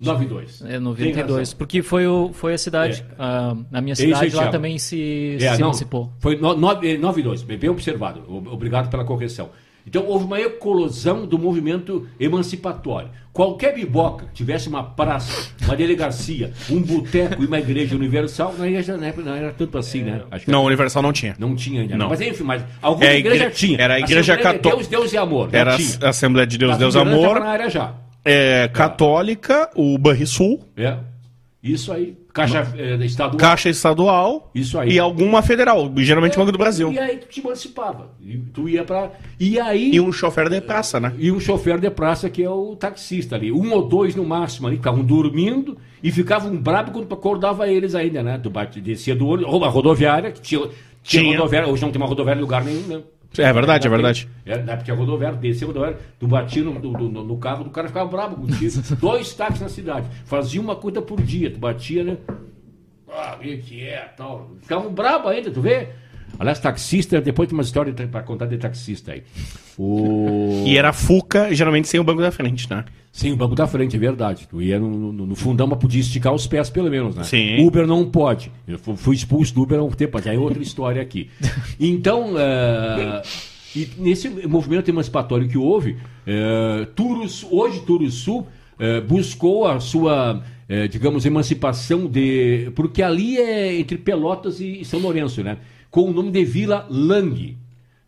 92. 0.00 0.60
É 0.62 0.68
Tem 0.72 0.80
92, 0.80 1.38
razão. 1.38 1.56
porque 1.58 1.80
foi, 1.82 2.06
o, 2.06 2.30
foi 2.32 2.54
a 2.54 2.58
cidade, 2.58 3.04
É. 3.10 3.14
ah, 3.18 3.56
na 3.70 3.80
minha 3.80 3.92
Esse 3.94 4.02
cidade 4.02 4.24
aí, 4.24 4.30
lá 4.32 4.36
Thiago. 4.42 4.52
também 4.52 4.78
se, 4.78 5.36
É, 5.40 5.54
se 5.54 5.60
não, 5.60 5.68
emancipou. 5.68 6.12
Foi 6.18 6.36
no- 6.36 6.54
no- 6.56 6.72
eh, 6.84 6.98
92, 6.98 7.42
bem 7.42 7.70
observado. 7.70 8.22
Obrigado 8.28 8.90
pela 8.90 9.04
correção. 9.04 9.50
Então 9.86 10.06
houve 10.06 10.24
uma 10.24 10.40
eclosão 10.40 11.26
do 11.26 11.38
movimento 11.38 12.06
emancipatório. 12.18 13.10
Qualquer 13.32 13.74
biboca 13.74 14.26
tivesse 14.32 14.68
uma 14.68 14.82
praça, 14.82 15.50
uma 15.64 15.74
delegacia, 15.76 16.52
um 16.70 16.80
boteco 16.80 17.42
e 17.42 17.46
uma 17.46 17.58
igreja 17.58 17.94
universal, 17.96 18.54
não 18.56 18.64
era, 18.64 18.96
não 18.96 19.04
era- 19.04 19.22
não 19.22 19.34
era 19.34 19.52
tanto 19.52 19.76
assim, 19.76 20.02
né? 20.02 20.22
Que 20.42 20.50
Não, 20.50 20.64
Universal 20.64 21.02
não 21.02 21.12
tinha. 21.12 21.34
Não 21.38 21.54
tinha 21.56 21.82
ainda. 21.82 21.96
Não. 21.96 22.08
Mas 22.08 22.20
enfim, 22.20 22.44
mas 22.44 22.62
alguma 22.80 23.04
É 23.06 23.10
a 23.10 23.16
igreja 23.16 23.44
igre- 23.44 23.54
tinha. 23.56 23.76
era 23.80 23.94
a 23.94 23.98
igreja 24.00 24.34
Assembleia 24.34 24.56
de 24.58 24.68
Deus, 24.68 24.86
Deus 24.86 25.12
e 25.12 25.16
amor. 25.18 25.50
já 25.50 25.58
Era 25.58 25.76
a 26.02 26.08
Assembleia 26.08 26.46
de 26.46 26.58
Deus, 26.58 26.72
Tá 26.72 26.78
Deus 26.78 26.94
já 26.94 27.04
tava 27.04 27.14
Amor. 27.16 27.40
na 27.40 27.46
área 27.46 27.68
já. 27.68 27.94
É, 28.24 28.68
católica, 28.72 29.68
o 29.74 29.98
Banrisul, 29.98 30.60
É. 30.76 30.96
Isso 31.62 31.92
aí. 31.92 32.16
Caixa 32.34 32.66
eh, 32.76 32.96
estadual. 33.04 33.36
Caixa 33.38 33.68
Estadual 33.68 34.50
Isso 34.52 34.76
aí. 34.76 34.90
e 34.90 34.98
alguma 34.98 35.40
federal, 35.40 35.88
geralmente 35.98 36.36
Banco 36.36 36.50
do 36.50 36.58
Brasil. 36.58 36.90
E 36.92 36.98
aí 36.98 37.16
tu 37.18 37.28
te 37.28 37.38
emancipava. 37.40 38.10
E 38.20 38.36
tu 38.38 38.68
ia 38.68 38.82
pra. 38.82 39.12
E 39.38 39.60
aí. 39.60 39.92
E 39.94 40.00
um 40.00 40.10
chofer 40.10 40.48
de 40.50 40.60
praça, 40.60 40.98
né? 40.98 41.12
E 41.16 41.30
um 41.30 41.38
chofer 41.38 41.78
de 41.78 41.88
praça 41.90 42.28
que 42.28 42.42
é 42.42 42.50
o 42.50 42.74
taxista 42.74 43.36
ali. 43.36 43.52
Um 43.52 43.72
ou 43.72 43.86
dois 43.88 44.16
no 44.16 44.24
máximo 44.24 44.66
ali, 44.66 44.76
ficavam 44.76 45.04
dormindo 45.04 45.78
e 46.02 46.10
ficavam 46.10 46.54
bravos 46.56 46.92
quando 46.92 47.12
acordava 47.12 47.68
eles 47.68 47.94
ainda, 47.94 48.20
né? 48.20 48.36
Tu 48.42 48.50
bate, 48.50 48.80
descia 48.80 49.14
do 49.14 49.28
olho, 49.28 49.46
ou 49.46 49.56
uma 49.58 49.68
rodoviária, 49.68 50.32
que 50.32 50.40
tinha, 50.42 50.60
tinha, 51.04 51.22
Tinha. 51.22 51.36
rodoviária, 51.36 51.68
hoje 51.70 51.82
não 51.82 51.92
tem 51.92 52.02
uma 52.02 52.08
rodoviária 52.08 52.40
em 52.40 52.42
lugar 52.42 52.64
nenhum, 52.64 52.82
né? 52.88 53.00
É 53.36 53.52
verdade, 53.52 53.86
é 53.86 53.90
verdade. 53.90 54.28
É, 54.46 54.58
na 54.62 54.72
época 54.74 54.94
rodoviária, 54.94 55.36
descia 55.38 55.66
a 55.66 55.68
rodoviária, 55.68 55.98
tu 56.18 56.26
batia 56.26 56.62
no, 56.62 56.74
no, 56.78 57.08
no- 57.08 57.24
no 57.24 57.36
carro, 57.38 57.64
o 57.66 57.70
cara 57.70 57.88
ficava 57.88 58.08
bravo 58.08 58.36
contigo. 58.36 58.80
Dois 59.00 59.32
táxis 59.34 59.60
na 59.60 59.68
cidade. 59.68 60.06
Fazia 60.24 60.60
uma 60.60 60.76
coisa 60.76 61.02
por 61.02 61.20
dia, 61.20 61.50
tu 61.50 61.58
batia, 61.58 62.04
né? 62.04 62.16
Ah, 63.08 63.36
o 63.38 63.40
que 63.40 63.82
é, 63.86 63.98
tal. 64.16 64.50
Ficavam 64.60 64.92
bravos 64.92 65.30
ainda, 65.30 65.50
tu 65.50 65.60
vê? 65.60 65.88
Aliás, 66.38 66.58
taxista, 66.58 67.20
depois 67.20 67.48
tem 67.48 67.56
uma 67.56 67.62
história 67.62 67.92
pra 67.92 68.22
contar 68.22 68.46
de 68.46 68.56
taxista 68.58 69.12
aí. 69.12 69.22
O... 69.78 70.64
E 70.66 70.76
era 70.76 70.92
Fuca, 70.92 71.54
geralmente 71.54 71.88
sem 71.88 72.00
o 72.00 72.04
banco 72.04 72.20
da 72.22 72.30
frente, 72.32 72.68
né? 72.70 72.84
Sim, 73.12 73.32
o 73.32 73.36
banco 73.36 73.54
da 73.54 73.66
frente, 73.66 73.94
é 73.94 73.98
verdade. 73.98 74.48
Tu 74.48 74.60
ia 74.62 74.78
no, 74.78 74.90
no, 75.12 75.26
no 75.26 75.34
fundão, 75.36 75.66
mas 75.68 75.78
podia 75.78 76.00
esticar 76.00 76.34
os 76.34 76.46
pés 76.48 76.68
pelo 76.70 76.90
menos, 76.90 77.14
né? 77.14 77.22
Sim. 77.22 77.64
Uber 77.64 77.86
não 77.86 78.04
pode. 78.10 78.50
Eu 78.66 78.78
fu- 78.78 78.96
fui 78.96 79.14
expulso 79.14 79.54
do 79.54 79.62
Uber 79.62 79.78
há 79.78 79.82
um 79.84 79.90
tempo, 79.90 80.20
já 80.20 80.34
é 80.34 80.38
outra 80.38 80.60
história 80.62 81.00
aqui. 81.00 81.30
Então, 81.78 82.34
eh, 82.36 83.22
e 83.76 83.88
nesse 83.98 84.28
movimento 84.28 84.88
emancipatório 84.88 85.48
que 85.48 85.56
houve, 85.58 85.96
eh, 86.26 86.88
Turus, 86.96 87.46
hoje 87.48 87.80
Turuçu 87.82 88.44
eh, 88.80 89.00
buscou 89.00 89.68
a 89.68 89.78
sua, 89.78 90.42
eh, 90.68 90.88
digamos, 90.88 91.24
emancipação 91.24 92.06
de... 92.06 92.72
Porque 92.74 93.00
ali 93.02 93.36
é 93.38 93.78
entre 93.78 93.96
Pelotas 93.98 94.58
e 94.60 94.84
São 94.84 94.98
Lourenço, 94.98 95.40
né? 95.44 95.58
Com 95.94 96.10
o 96.10 96.12
nome 96.12 96.32
de 96.32 96.44
Vila 96.44 96.88
Lang 96.90 97.56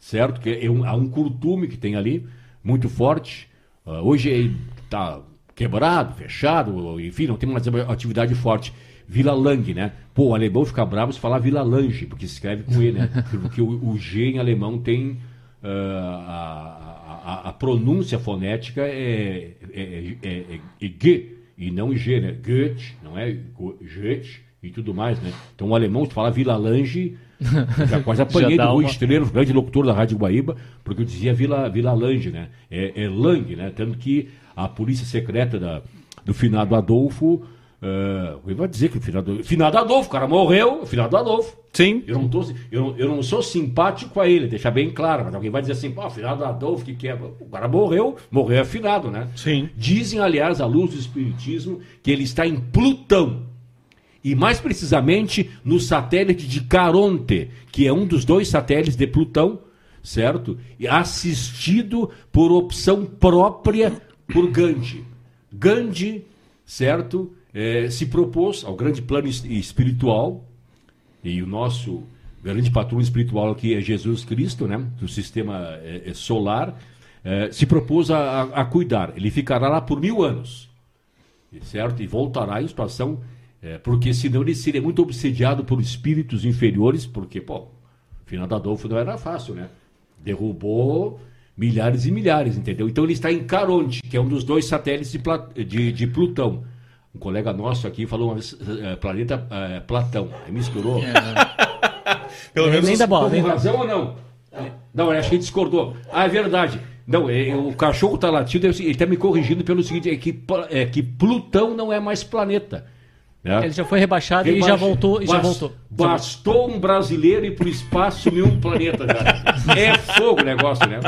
certo? 0.00 0.40
Que 0.40 0.50
é 0.50 0.68
um, 0.68 0.84
há 0.84 0.92
um 0.96 1.08
curtume 1.08 1.68
que 1.68 1.76
tem 1.76 1.94
ali, 1.94 2.26
muito 2.62 2.88
forte. 2.88 3.48
Ah, 3.84 4.02
hoje 4.02 4.56
está 4.84 5.20
quebrado, 5.54 6.14
fechado, 6.14 7.00
enfim, 7.00 7.28
não 7.28 7.36
tem 7.36 7.48
mais 7.48 7.64
uma 7.68 7.82
atividade 7.82 8.34
forte. 8.34 8.72
Vila 9.06 9.32
Lang, 9.32 9.72
né? 9.72 9.92
Pô, 10.12 10.30
o 10.30 10.34
alemão 10.34 10.64
fica 10.64 10.84
bravo 10.84 11.12
se 11.12 11.20
falar 11.20 11.38
Vila 11.38 11.62
Lange, 11.62 12.06
porque 12.06 12.26
se 12.26 12.34
escreve 12.34 12.64
com 12.64 12.82
E, 12.82 12.90
né? 12.90 13.08
Porque 13.40 13.62
o, 13.62 13.68
o 13.90 13.96
G 13.96 14.30
em 14.30 14.38
alemão 14.40 14.78
tem. 14.78 15.18
ah, 15.62 17.20
a, 17.24 17.32
a- 17.32 17.48
a 17.50 17.52
pronúncia 17.52 18.18
fonética 18.18 18.80
é, 18.82 19.52
é, 19.72 19.82
é, 20.22 20.28
é, 20.28 20.60
é 20.82 20.90
G 21.00 21.36
e 21.56 21.70
não 21.70 21.94
G, 21.96 22.20
né? 22.20 22.32
Goethe, 22.32 22.96
não 23.02 23.16
é 23.16 23.32
Go- 23.32 23.78
Goethe 23.80 24.40
e 24.62 24.70
tudo 24.70 24.92
mais, 24.92 25.20
né? 25.22 25.32
Então 25.54 25.68
o 25.68 25.74
alemão, 25.76 26.04
se 26.04 26.12
falar 26.12 26.30
Vila 26.30 26.56
Lange, 26.56 27.16
já 27.88 28.00
quase 28.02 28.22
apanhei 28.22 28.56
Já 28.56 28.66
do 28.66 28.72
Rui 28.72 28.84
uma- 28.84 28.90
Estrela, 28.90 29.26
grande 29.26 29.52
locutor 29.52 29.86
da 29.86 29.92
Rádio 29.92 30.16
Guaíba, 30.16 30.56
porque 30.82 31.02
eu 31.02 31.06
dizia 31.06 31.34
Vila, 31.34 31.68
Vila 31.68 31.92
Lange, 31.92 32.30
né? 32.30 32.48
É, 32.70 33.04
é 33.04 33.08
Lang, 33.08 33.54
né? 33.56 33.70
Tanto 33.74 33.98
que 33.98 34.28
a 34.56 34.66
polícia 34.68 35.06
secreta 35.06 35.58
da, 35.58 35.82
do 36.24 36.32
finado 36.32 36.74
Adolfo. 36.74 37.42
Uh, 37.82 38.40
eu 38.46 38.56
vou 38.56 38.66
dizer 38.66 38.88
que 38.88 38.96
o 38.96 39.00
finado, 39.00 39.44
finado 39.44 39.76
Adolfo, 39.76 40.08
o 40.08 40.12
cara 40.12 40.26
morreu, 40.26 40.82
o 40.82 40.86
finado 40.86 41.14
Adolfo. 41.14 41.54
Sim. 41.74 42.02
Eu 42.06 42.18
não, 42.18 42.26
tô, 42.26 42.42
eu, 42.72 42.80
não, 42.80 42.96
eu 42.96 43.08
não 43.08 43.22
sou 43.22 43.42
simpático 43.42 44.18
a 44.18 44.26
ele, 44.26 44.46
deixar 44.46 44.70
bem 44.70 44.90
claro, 44.90 45.26
mas 45.26 45.34
alguém 45.34 45.50
vai 45.50 45.60
dizer 45.60 45.74
assim, 45.74 45.90
pô, 45.90 46.08
finado 46.08 46.42
Adolfo, 46.42 46.86
que 46.86 46.94
que 46.94 47.06
é? 47.06 47.14
O 47.14 47.44
cara 47.52 47.68
morreu, 47.68 48.16
morreu 48.30 48.62
afinado, 48.62 49.10
né? 49.10 49.28
Sim. 49.36 49.68
Dizem, 49.76 50.20
aliás, 50.20 50.58
à 50.62 50.66
luz 50.66 50.92
do 50.94 50.98
Espiritismo, 50.98 51.80
que 52.02 52.10
ele 52.10 52.22
está 52.22 52.46
em 52.46 52.56
Plutão. 52.56 53.42
E 54.26 54.34
mais 54.34 54.58
precisamente 54.58 55.48
no 55.64 55.78
satélite 55.78 56.48
de 56.48 56.60
Caronte, 56.62 57.48
que 57.70 57.86
é 57.86 57.92
um 57.92 58.04
dos 58.04 58.24
dois 58.24 58.48
satélites 58.48 58.96
de 58.96 59.06
Plutão, 59.06 59.60
certo? 60.02 60.58
E 60.80 60.88
assistido 60.88 62.10
por 62.32 62.50
opção 62.50 63.04
própria 63.06 63.92
por 64.32 64.50
Gandhi. 64.50 65.04
Gandhi, 65.52 66.24
certo? 66.64 67.32
eh, 67.54 67.88
se 67.88 68.06
propôs 68.06 68.64
ao 68.64 68.74
grande 68.74 69.00
plano 69.00 69.28
es- 69.28 69.44
espiritual, 69.44 70.44
e 71.24 71.40
o 71.40 71.46
nosso 71.46 72.02
grande 72.42 72.70
patrão 72.70 73.00
espiritual 73.00 73.52
aqui 73.52 73.74
é 73.74 73.80
Jesus 73.80 74.24
Cristo, 74.24 74.66
né? 74.66 74.84
Do 74.98 75.06
sistema 75.08 75.78
eh, 75.82 76.02
eh, 76.06 76.14
solar, 76.14 76.76
eh, 77.24 77.48
se 77.52 77.64
propôs 77.64 78.10
a, 78.10 78.18
a- 78.18 78.60
a 78.62 78.64
cuidar. 78.64 79.12
Ele 79.16 79.30
ficará 79.30 79.68
lá 79.68 79.80
por 79.80 80.00
mil 80.00 80.22
anos, 80.24 80.68
certo? 81.62 82.02
E 82.02 82.06
voltará 82.08 82.60
em 82.60 82.66
situação, 82.68 83.20
eh, 83.62 83.78
porque 83.78 84.12
senão 84.14 84.42
ele 84.42 84.54
seria 84.54 84.80
muito 84.82 85.02
obsediado 85.02 85.64
por 85.64 85.80
espíritos 85.80 86.44
inferiores, 86.44 87.06
porque, 87.06 87.40
pô, 87.40 87.58
o 87.58 87.68
final 88.26 88.46
da 88.46 88.56
Adolfo 88.56 88.88
não 88.88 88.98
era 88.98 89.16
fácil, 89.18 89.54
né? 89.54 89.68
Derrubou 90.22 91.20
milhares 91.56 92.04
e 92.06 92.10
milhares, 92.10 92.56
entendeu? 92.56 92.88
Então 92.88 93.04
ele 93.04 93.12
está 93.14 93.30
em 93.32 93.44
Caronte, 93.44 94.02
que 94.02 94.16
é 94.16 94.20
um 94.20 94.28
dos 94.28 94.44
dois 94.44 94.66
satélites 94.66 95.12
de, 95.12 95.18
Pla- 95.18 95.48
de- 95.54 95.92
de 95.92 96.06
Plutão. 96.06 96.64
Um 97.14 97.18
colega 97.18 97.52
nosso 97.52 97.86
aqui 97.86 98.06
falou 98.06 98.28
uma 98.28 98.34
vez, 98.34 98.54
eh, 98.82 98.96
planeta 98.96 99.46
eh, 99.50 99.80
Platão. 99.80 100.28
Aí 100.44 100.52
misturou. 100.52 101.00
Pelo 102.52 102.70
menos 102.70 102.86
Nem 102.88 102.96
da 102.98 103.06
bola, 103.06 103.30
Com 103.30 103.40
razão 103.40 103.76
ou 103.78 103.86
não? 103.86 104.16
Não, 104.94 105.12
eu 105.12 105.18
acho 105.18 105.28
que 105.28 105.34
ele 105.36 105.42
discordou. 105.42 105.96
Ah, 106.12 106.24
é 106.24 106.28
verdade. 106.28 106.80
Não, 107.06 107.28
é, 107.30 107.54
o 107.54 107.72
cachorro 107.74 108.18
tá 108.18 108.30
latindo, 108.30 108.66
ele 108.66 108.90
está 108.90 109.06
me 109.06 109.16
corrigindo 109.16 109.62
pelo 109.62 109.82
seguinte, 109.82 110.10
é 110.10 110.16
que, 110.16 110.42
é 110.70 110.84
que 110.86 111.02
Plutão 111.02 111.74
não 111.76 111.92
é 111.92 112.00
mais 112.00 112.24
planeta. 112.24 112.86
Né? 113.46 113.60
Ele 113.64 113.72
já 113.72 113.84
foi 113.84 113.98
rebaixado 113.98 114.48
e 114.48 114.52
Rebaixa- 114.52 114.68
já 114.72 114.76
voltou. 114.76 115.22
E 115.22 115.26
já 115.26 115.32
Bas- 115.34 115.42
voltou. 115.42 115.72
Bastou 115.90 116.70
um 116.70 116.78
brasileiro 116.78 117.46
ir 117.46 117.54
para 117.54 117.66
o 117.66 117.68
espaço 117.68 118.28
e 118.28 118.42
um 118.42 118.60
planeta. 118.60 119.06
Já. 119.06 119.74
É 119.74 119.96
fogo 119.98 120.42
o 120.42 120.44
negócio, 120.44 120.86
né? 120.88 121.00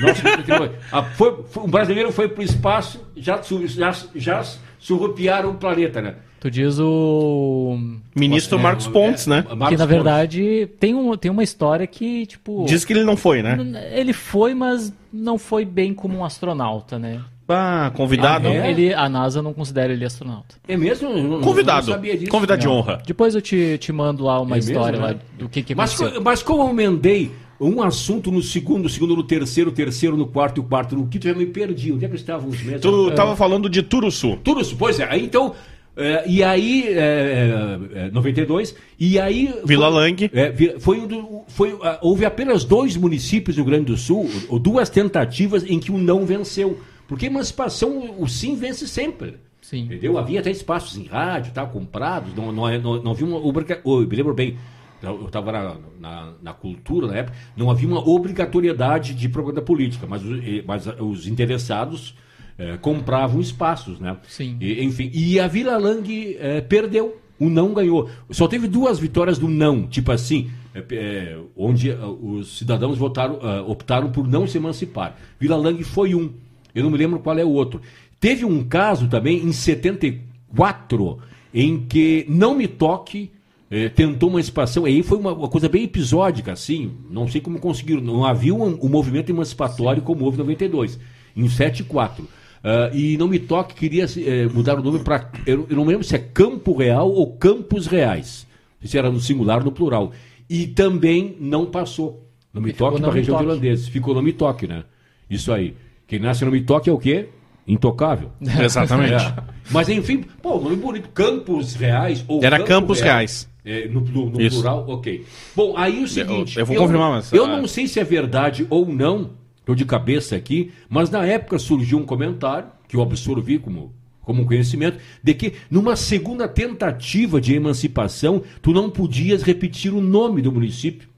Nossa, 0.00 0.68
a- 0.92 1.02
foi- 1.02 1.44
foi- 1.48 1.62
um 1.62 1.68
brasileiro 1.68 2.12
foi 2.12 2.28
para 2.28 2.40
o 2.40 2.44
espaço, 2.44 3.00
já, 3.16 3.40
já, 3.66 3.94
já 4.14 4.44
surrupiaram 4.78 5.50
o 5.50 5.54
planeta, 5.54 6.00
né? 6.00 6.14
Tu 6.40 6.50
diz 6.50 6.78
o. 6.78 7.78
Ministro 8.14 8.58
É, 8.58 8.62
Marcos 8.62 8.86
é, 8.86 8.90
Pontes, 8.90 9.26
né? 9.26 9.44
Marcos 9.48 9.68
que 9.70 9.76
na 9.78 9.86
verdade 9.86 10.68
tem, 10.78 10.94
um, 10.94 11.16
tem 11.16 11.30
uma 11.30 11.42
história 11.42 11.86
que, 11.86 12.26
tipo. 12.26 12.66
Diz 12.68 12.84
que 12.84 12.92
ele 12.92 13.02
não 13.02 13.16
foi, 13.16 13.42
né? 13.42 13.56
Ele 13.94 14.12
foi, 14.12 14.52
mas 14.54 14.92
não 15.10 15.38
foi 15.38 15.64
bem 15.64 15.94
como 15.94 16.18
um 16.18 16.24
astronauta, 16.24 16.98
né? 16.98 17.22
Ah, 17.48 17.90
convidado. 17.94 18.48
Ah, 18.48 18.54
é? 18.54 18.70
Ele, 18.70 18.94
a 18.94 19.08
NASA 19.08 19.42
não 19.42 19.52
considera 19.52 19.92
ele 19.92 20.04
astronauta. 20.04 20.54
É 20.66 20.76
mesmo? 20.76 21.10
Não- 21.14 21.40
Convidado. 21.40 21.86
não 21.88 21.94
sabia 21.94 22.16
disso. 22.16 22.30
Convidado 22.30 22.60
de 22.60 22.68
honra. 22.68 23.02
Depois 23.06 23.34
eu 23.34 23.42
te, 23.42 23.76
te 23.78 23.92
mando 23.92 24.24
lá 24.24 24.40
uma 24.40 24.54
É 24.54 24.54
mesmo, 24.56 24.72
história 24.72 24.98
né? 24.98 25.06
lá 25.08 25.14
do 25.38 25.48
que, 25.48 25.62
que 25.62 25.74
Mas, 25.74 25.94
aconteceu. 25.94 26.18
co- 26.18 26.24
mas 26.24 26.42
como 26.42 26.62
eu 26.62 26.70
emendei 26.70 27.30
um 27.60 27.82
assunto 27.82 28.30
no 28.32 28.42
segundo, 28.42 28.88
segundo 28.88 29.14
no 29.14 29.22
terceiro, 29.22 29.70
terceiro 29.70 30.16
no 30.16 30.26
quarto 30.26 30.58
e 30.58 30.60
o 30.60 30.64
quarto 30.64 30.96
no 30.96 31.06
quinto, 31.06 31.28
eu 31.28 31.32
já 31.34 31.38
me 31.38 31.46
perdi. 31.46 31.92
Onde 31.92 32.04
é 32.04 32.08
que 32.08 32.16
estávamos 32.16 32.62
mesmo? 32.62 32.80
Tu 32.80 33.10
tava 33.12 33.36
falando 33.36 33.68
de 33.68 33.82
Turuçu. 33.82 34.38
Isso, 34.60 34.74
pois 34.76 34.98
é. 34.98 35.06
Aí, 35.10 35.22
Então, 35.24 35.54
é, 35.96 36.24
e 36.26 36.42
aí, 36.42 36.84
é, 36.88 37.78
é, 37.94 38.06
é, 38.06 38.10
92, 38.10 38.74
e 38.98 39.18
aí... 39.20 39.54
Vila 39.64 39.90
foi- 39.90 40.00
Lang. 40.00 40.30
é, 40.32 40.74
foi, 40.80 40.98
um 40.98 41.06
do- 41.06 41.42
foi, 41.48 41.76
ah, 41.82 41.98
houve 42.02 42.24
apenas 42.24 42.64
dois 42.64 42.96
municípios 42.96 43.54
do 43.56 43.60
Rio 43.62 43.70
Grande 43.70 43.84
do 43.84 43.96
Sul, 43.96 44.28
ou 44.48 44.58
duas 44.58 44.88
tentativas 44.88 45.62
em 45.68 45.78
que 45.78 45.92
o 45.92 45.98
não 45.98 46.24
venceu. 46.26 46.80
Porque 47.08 47.26
emancipação, 47.26 48.16
o 48.18 48.26
sim 48.28 48.56
vence 48.56 48.86
sempre. 48.88 49.36
Sim. 49.60 49.84
Entendeu? 49.84 50.18
Havia 50.18 50.40
até 50.40 50.50
espaços 50.50 50.96
em 50.98 51.04
rádio, 51.04 51.52
tá, 51.52 51.64
comprados, 51.64 52.34
não, 52.34 52.52
não, 52.52 52.78
não, 52.80 53.02
não 53.02 53.10
havia 53.12 53.26
uma 53.26 53.38
obriga... 53.38 53.80
eu 53.84 54.00
me 54.00 54.14
lembro 54.16 54.34
bem, 54.34 54.56
eu 55.02 55.24
estava 55.26 55.52
na, 55.52 55.76
na, 56.00 56.32
na 56.42 56.52
cultura 56.52 57.06
na 57.06 57.16
época, 57.16 57.36
não 57.56 57.70
havia 57.70 57.88
uma 57.88 58.06
obrigatoriedade 58.06 59.14
de 59.14 59.28
propaganda 59.28 59.62
política, 59.62 60.06
mas, 60.06 60.22
os- 60.24 60.38
eh, 60.44 60.62
mas 60.66 60.86
os 60.98 61.26
interessados 61.26 62.14
eh, 62.58 62.76
compravam 62.80 63.40
espaços, 63.40 63.98
né? 63.98 64.16
Sim. 64.28 64.56
E, 64.60 64.82
enfim, 64.84 65.10
e 65.14 65.40
a 65.40 65.46
Vila 65.46 65.76
Lang 65.78 66.36
eh, 66.38 66.60
perdeu, 66.60 67.18
o 67.38 67.48
não 67.48 67.72
ganhou. 67.74 68.08
Só 68.30 68.46
teve 68.46 68.68
duas 68.68 68.98
vitórias 68.98 69.38
do 69.38 69.48
não, 69.48 69.86
tipo 69.86 70.12
assim, 70.12 70.50
eh, 70.74 70.84
eh, 70.90 71.38
onde 71.56 71.90
os 71.90 72.58
cidadãos 72.58 72.96
votaram, 72.98 73.38
optaram 73.66 74.10
por 74.12 74.28
não 74.28 74.46
se 74.46 74.58
emancipar. 74.58 75.16
Vila 75.40 75.56
Lang 75.56 75.82
foi 75.84 76.14
um, 76.14 76.32
eu 76.74 76.82
não 76.82 76.90
me 76.90 76.98
lembro 76.98 77.18
qual 77.18 77.38
é 77.38 77.44
o 77.44 77.50
outro. 77.50 77.80
Teve 78.18 78.44
um 78.44 78.64
caso 78.64 79.08
também 79.08 79.44
em 79.44 79.52
74 79.52 81.18
em 81.52 81.84
que 81.86 82.26
Não 82.28 82.54
Me 82.54 82.66
Toque 82.66 83.30
eh, 83.70 83.88
tentou 83.88 84.28
uma 84.28 84.38
emancipação. 84.38 84.84
Aí 84.84 85.02
foi 85.02 85.18
uma, 85.18 85.32
uma 85.32 85.48
coisa 85.48 85.68
bem 85.68 85.84
episódica, 85.84 86.52
assim. 86.52 86.92
Não 87.10 87.28
sei 87.28 87.40
como 87.40 87.58
conseguiram. 87.58 88.00
Não 88.00 88.24
havia 88.24 88.54
um, 88.54 88.78
um 88.82 88.88
movimento 88.88 89.30
emancipatório 89.30 90.02
como 90.02 90.24
houve 90.24 90.36
em 90.36 90.40
92, 90.40 90.98
em 91.36 91.48
74. 91.48 92.26
Ah, 92.64 92.90
e 92.94 93.18
Não 93.18 93.28
Me 93.28 93.38
Toque 93.38 93.74
queria 93.74 94.06
eh, 94.16 94.48
mudar 94.52 94.78
o 94.78 94.82
nome 94.82 95.00
para. 95.00 95.30
Eu, 95.46 95.66
eu 95.68 95.76
não 95.76 95.84
me 95.84 95.90
lembro 95.92 96.06
se 96.06 96.16
é 96.16 96.18
Campo 96.18 96.74
Real 96.74 97.10
ou 97.10 97.36
Campos 97.36 97.86
Reais. 97.86 98.46
Se 98.82 98.96
era 98.96 99.10
no 99.10 99.20
singular 99.20 99.58
ou 99.58 99.64
no 99.64 99.72
plural. 99.72 100.12
E 100.48 100.66
também 100.66 101.36
não 101.38 101.66
passou. 101.66 102.26
Não 102.52 102.62
Me 102.62 102.72
Toque 102.72 103.00
para 103.00 103.10
a 103.10 103.12
região 103.12 103.36
de 103.36 103.42
Toque. 103.42 103.52
holandesa. 103.52 103.90
Ficou 103.90 104.14
Não 104.14 104.22
Me 104.22 104.32
Toque, 104.32 104.66
né? 104.66 104.84
Isso 105.28 105.52
aí. 105.52 105.74
Quem 106.14 106.20
nasce 106.20 106.44
no 106.44 106.52
Me 106.52 106.60
Toque 106.60 106.88
é 106.88 106.92
o 106.92 106.98
quê? 106.98 107.26
Intocável. 107.66 108.30
Exatamente. 108.40 109.14
É. 109.14 109.34
Mas 109.72 109.88
enfim, 109.88 110.24
pô, 110.40 110.60
nome 110.60 110.76
bonito. 110.76 111.08
Campos 111.08 111.74
Reais 111.74 112.24
ou 112.28 112.38
Era 112.44 112.58
Campo 112.58 112.68
Campos. 112.68 113.00
Reais. 113.00 113.50
É, 113.64 113.88
no, 113.88 114.00
no- 114.00 114.26
no 114.30 114.38
plural, 114.38 114.84
ok. 114.86 115.24
Bom, 115.56 115.76
aí 115.76 116.04
o 116.04 116.06
seguinte. 116.06 116.56
eu 116.56 116.64
vou 116.64 116.76
confirmar, 116.76 117.10
mas- 117.10 117.32
Eu 117.32 117.46
ah. 117.46 117.48
não 117.48 117.66
sei 117.66 117.88
se 117.88 117.98
é 117.98 118.04
verdade 118.04 118.64
ou 118.70 118.86
não, 118.86 119.30
estou 119.58 119.74
de 119.74 119.84
cabeça 119.84 120.36
aqui, 120.36 120.70
mas 120.88 121.10
na 121.10 121.26
época 121.26 121.58
surgiu 121.58 121.98
um 121.98 122.04
comentário, 122.04 122.68
que 122.86 122.94
eu 122.94 123.02
absorvi 123.02 123.58
como, 123.58 123.92
como 124.20 124.46
conhecimento, 124.46 124.98
de 125.20 125.34
que 125.34 125.54
numa 125.68 125.96
segunda 125.96 126.46
tentativa 126.46 127.40
de 127.40 127.54
emancipação, 127.54 128.40
tu 128.62 128.72
não 128.72 128.88
podias 128.88 129.42
repetir 129.42 129.92
o 129.92 130.00
nome 130.00 130.40
do 130.42 130.52
município. 130.52 131.08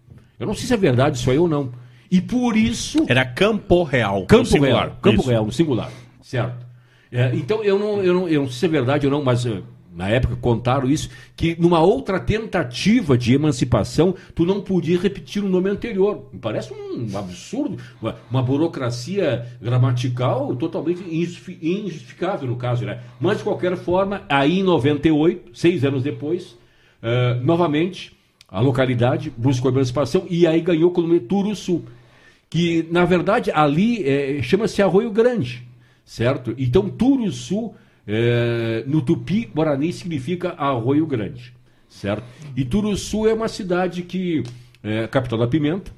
Eu 0.41 0.47
não 0.47 0.55
sei 0.55 0.67
se 0.67 0.73
é 0.73 0.77
verdade 0.79 1.19
isso 1.19 1.31
aí 1.31 1.37
ou 1.39 1.47
não. 1.49 1.71
E 2.11 2.21
por 2.21 2.57
isso. 2.57 3.05
Era 3.09 3.25
Campo 3.25 3.83
Real. 3.83 4.27
Campo. 4.27 4.59
Real. 4.59 4.97
Campo 5.03 5.21
Isso. 5.21 5.31
Real, 5.31 5.47
no 5.47 5.53
singular. 5.53 5.91
Certo. 6.23 6.67
É, 7.11 7.35
então, 7.35 7.63
eu 7.63 7.79
não, 7.79 8.03
eu, 8.03 8.15
não, 8.15 8.29
eu 8.29 8.41
não 8.43 8.49
sei 8.49 8.59
se 8.59 8.67
é 8.67 8.69
verdade 8.69 9.07
ou 9.07 9.13
não, 9.13 9.23
mas 9.23 9.47
eh, 9.47 9.63
na 9.95 10.09
época 10.09 10.37
contaram 10.37 10.89
isso, 10.89 11.09
que 11.35 11.57
numa 11.59 11.81
outra 11.81 12.19
tentativa 12.21 13.17
de 13.17 13.33
emancipação, 13.33 14.15
tu 14.35 14.45
não 14.45 14.61
podia 14.61 14.99
repetir 14.99 15.43
o 15.43 15.49
nome 15.49 15.71
anterior. 15.71 16.29
Me 16.33 16.39
parece 16.39 16.73
um 16.75 17.17
absurdo, 17.17 17.79
uma, 18.03 18.17
uma 18.31 18.43
burocracia 18.43 19.47
gramatical 19.63 20.55
totalmente 20.57 21.03
injusti- 21.03 21.59
injustificável 21.63 22.49
no 22.49 22.57
caso, 22.57 22.85
né? 22.85 23.01
Mas, 23.21 23.39
de 23.39 23.45
qualquer 23.45 23.77
forma, 23.77 24.23
aí 24.29 24.61
em 24.61 24.63
98, 24.63 25.57
seis 25.57 25.85
anos 25.85 26.03
depois, 26.03 26.57
eh, 27.03 27.41
novamente, 27.43 28.17
a 28.49 28.61
localidade 28.61 29.33
buscou 29.37 29.71
a 29.71 29.75
emancipação 29.75 30.27
e 30.29 30.47
aí 30.47 30.61
ganhou 30.61 30.93
o 30.95 31.01
nome 31.01 31.21
Turuçu 31.21 31.85
que 32.57 32.89
na 32.91 33.05
verdade 33.05 33.51
ali 33.51 34.03
é, 34.03 34.41
chama-se 34.43 34.81
Arroio 34.81 35.11
Grande, 35.11 35.63
certo? 36.07 36.55
Então 36.57 36.89
Turuçu 36.89 37.75
é, 38.07 38.83
no 38.87 39.03
Tupi 39.03 39.45
Guarani 39.55 39.93
significa 39.93 40.55
Arroio 40.57 41.07
Grande, 41.07 41.53
certo? 41.87 42.25
E 42.57 42.65
Turuçu 42.65 43.29
é 43.29 43.35
uma 43.35 43.47
cidade 43.47 44.05
que 44.05 44.43
é 44.83 45.07
capital 45.07 45.39
da 45.39 45.47
pimenta 45.47 45.93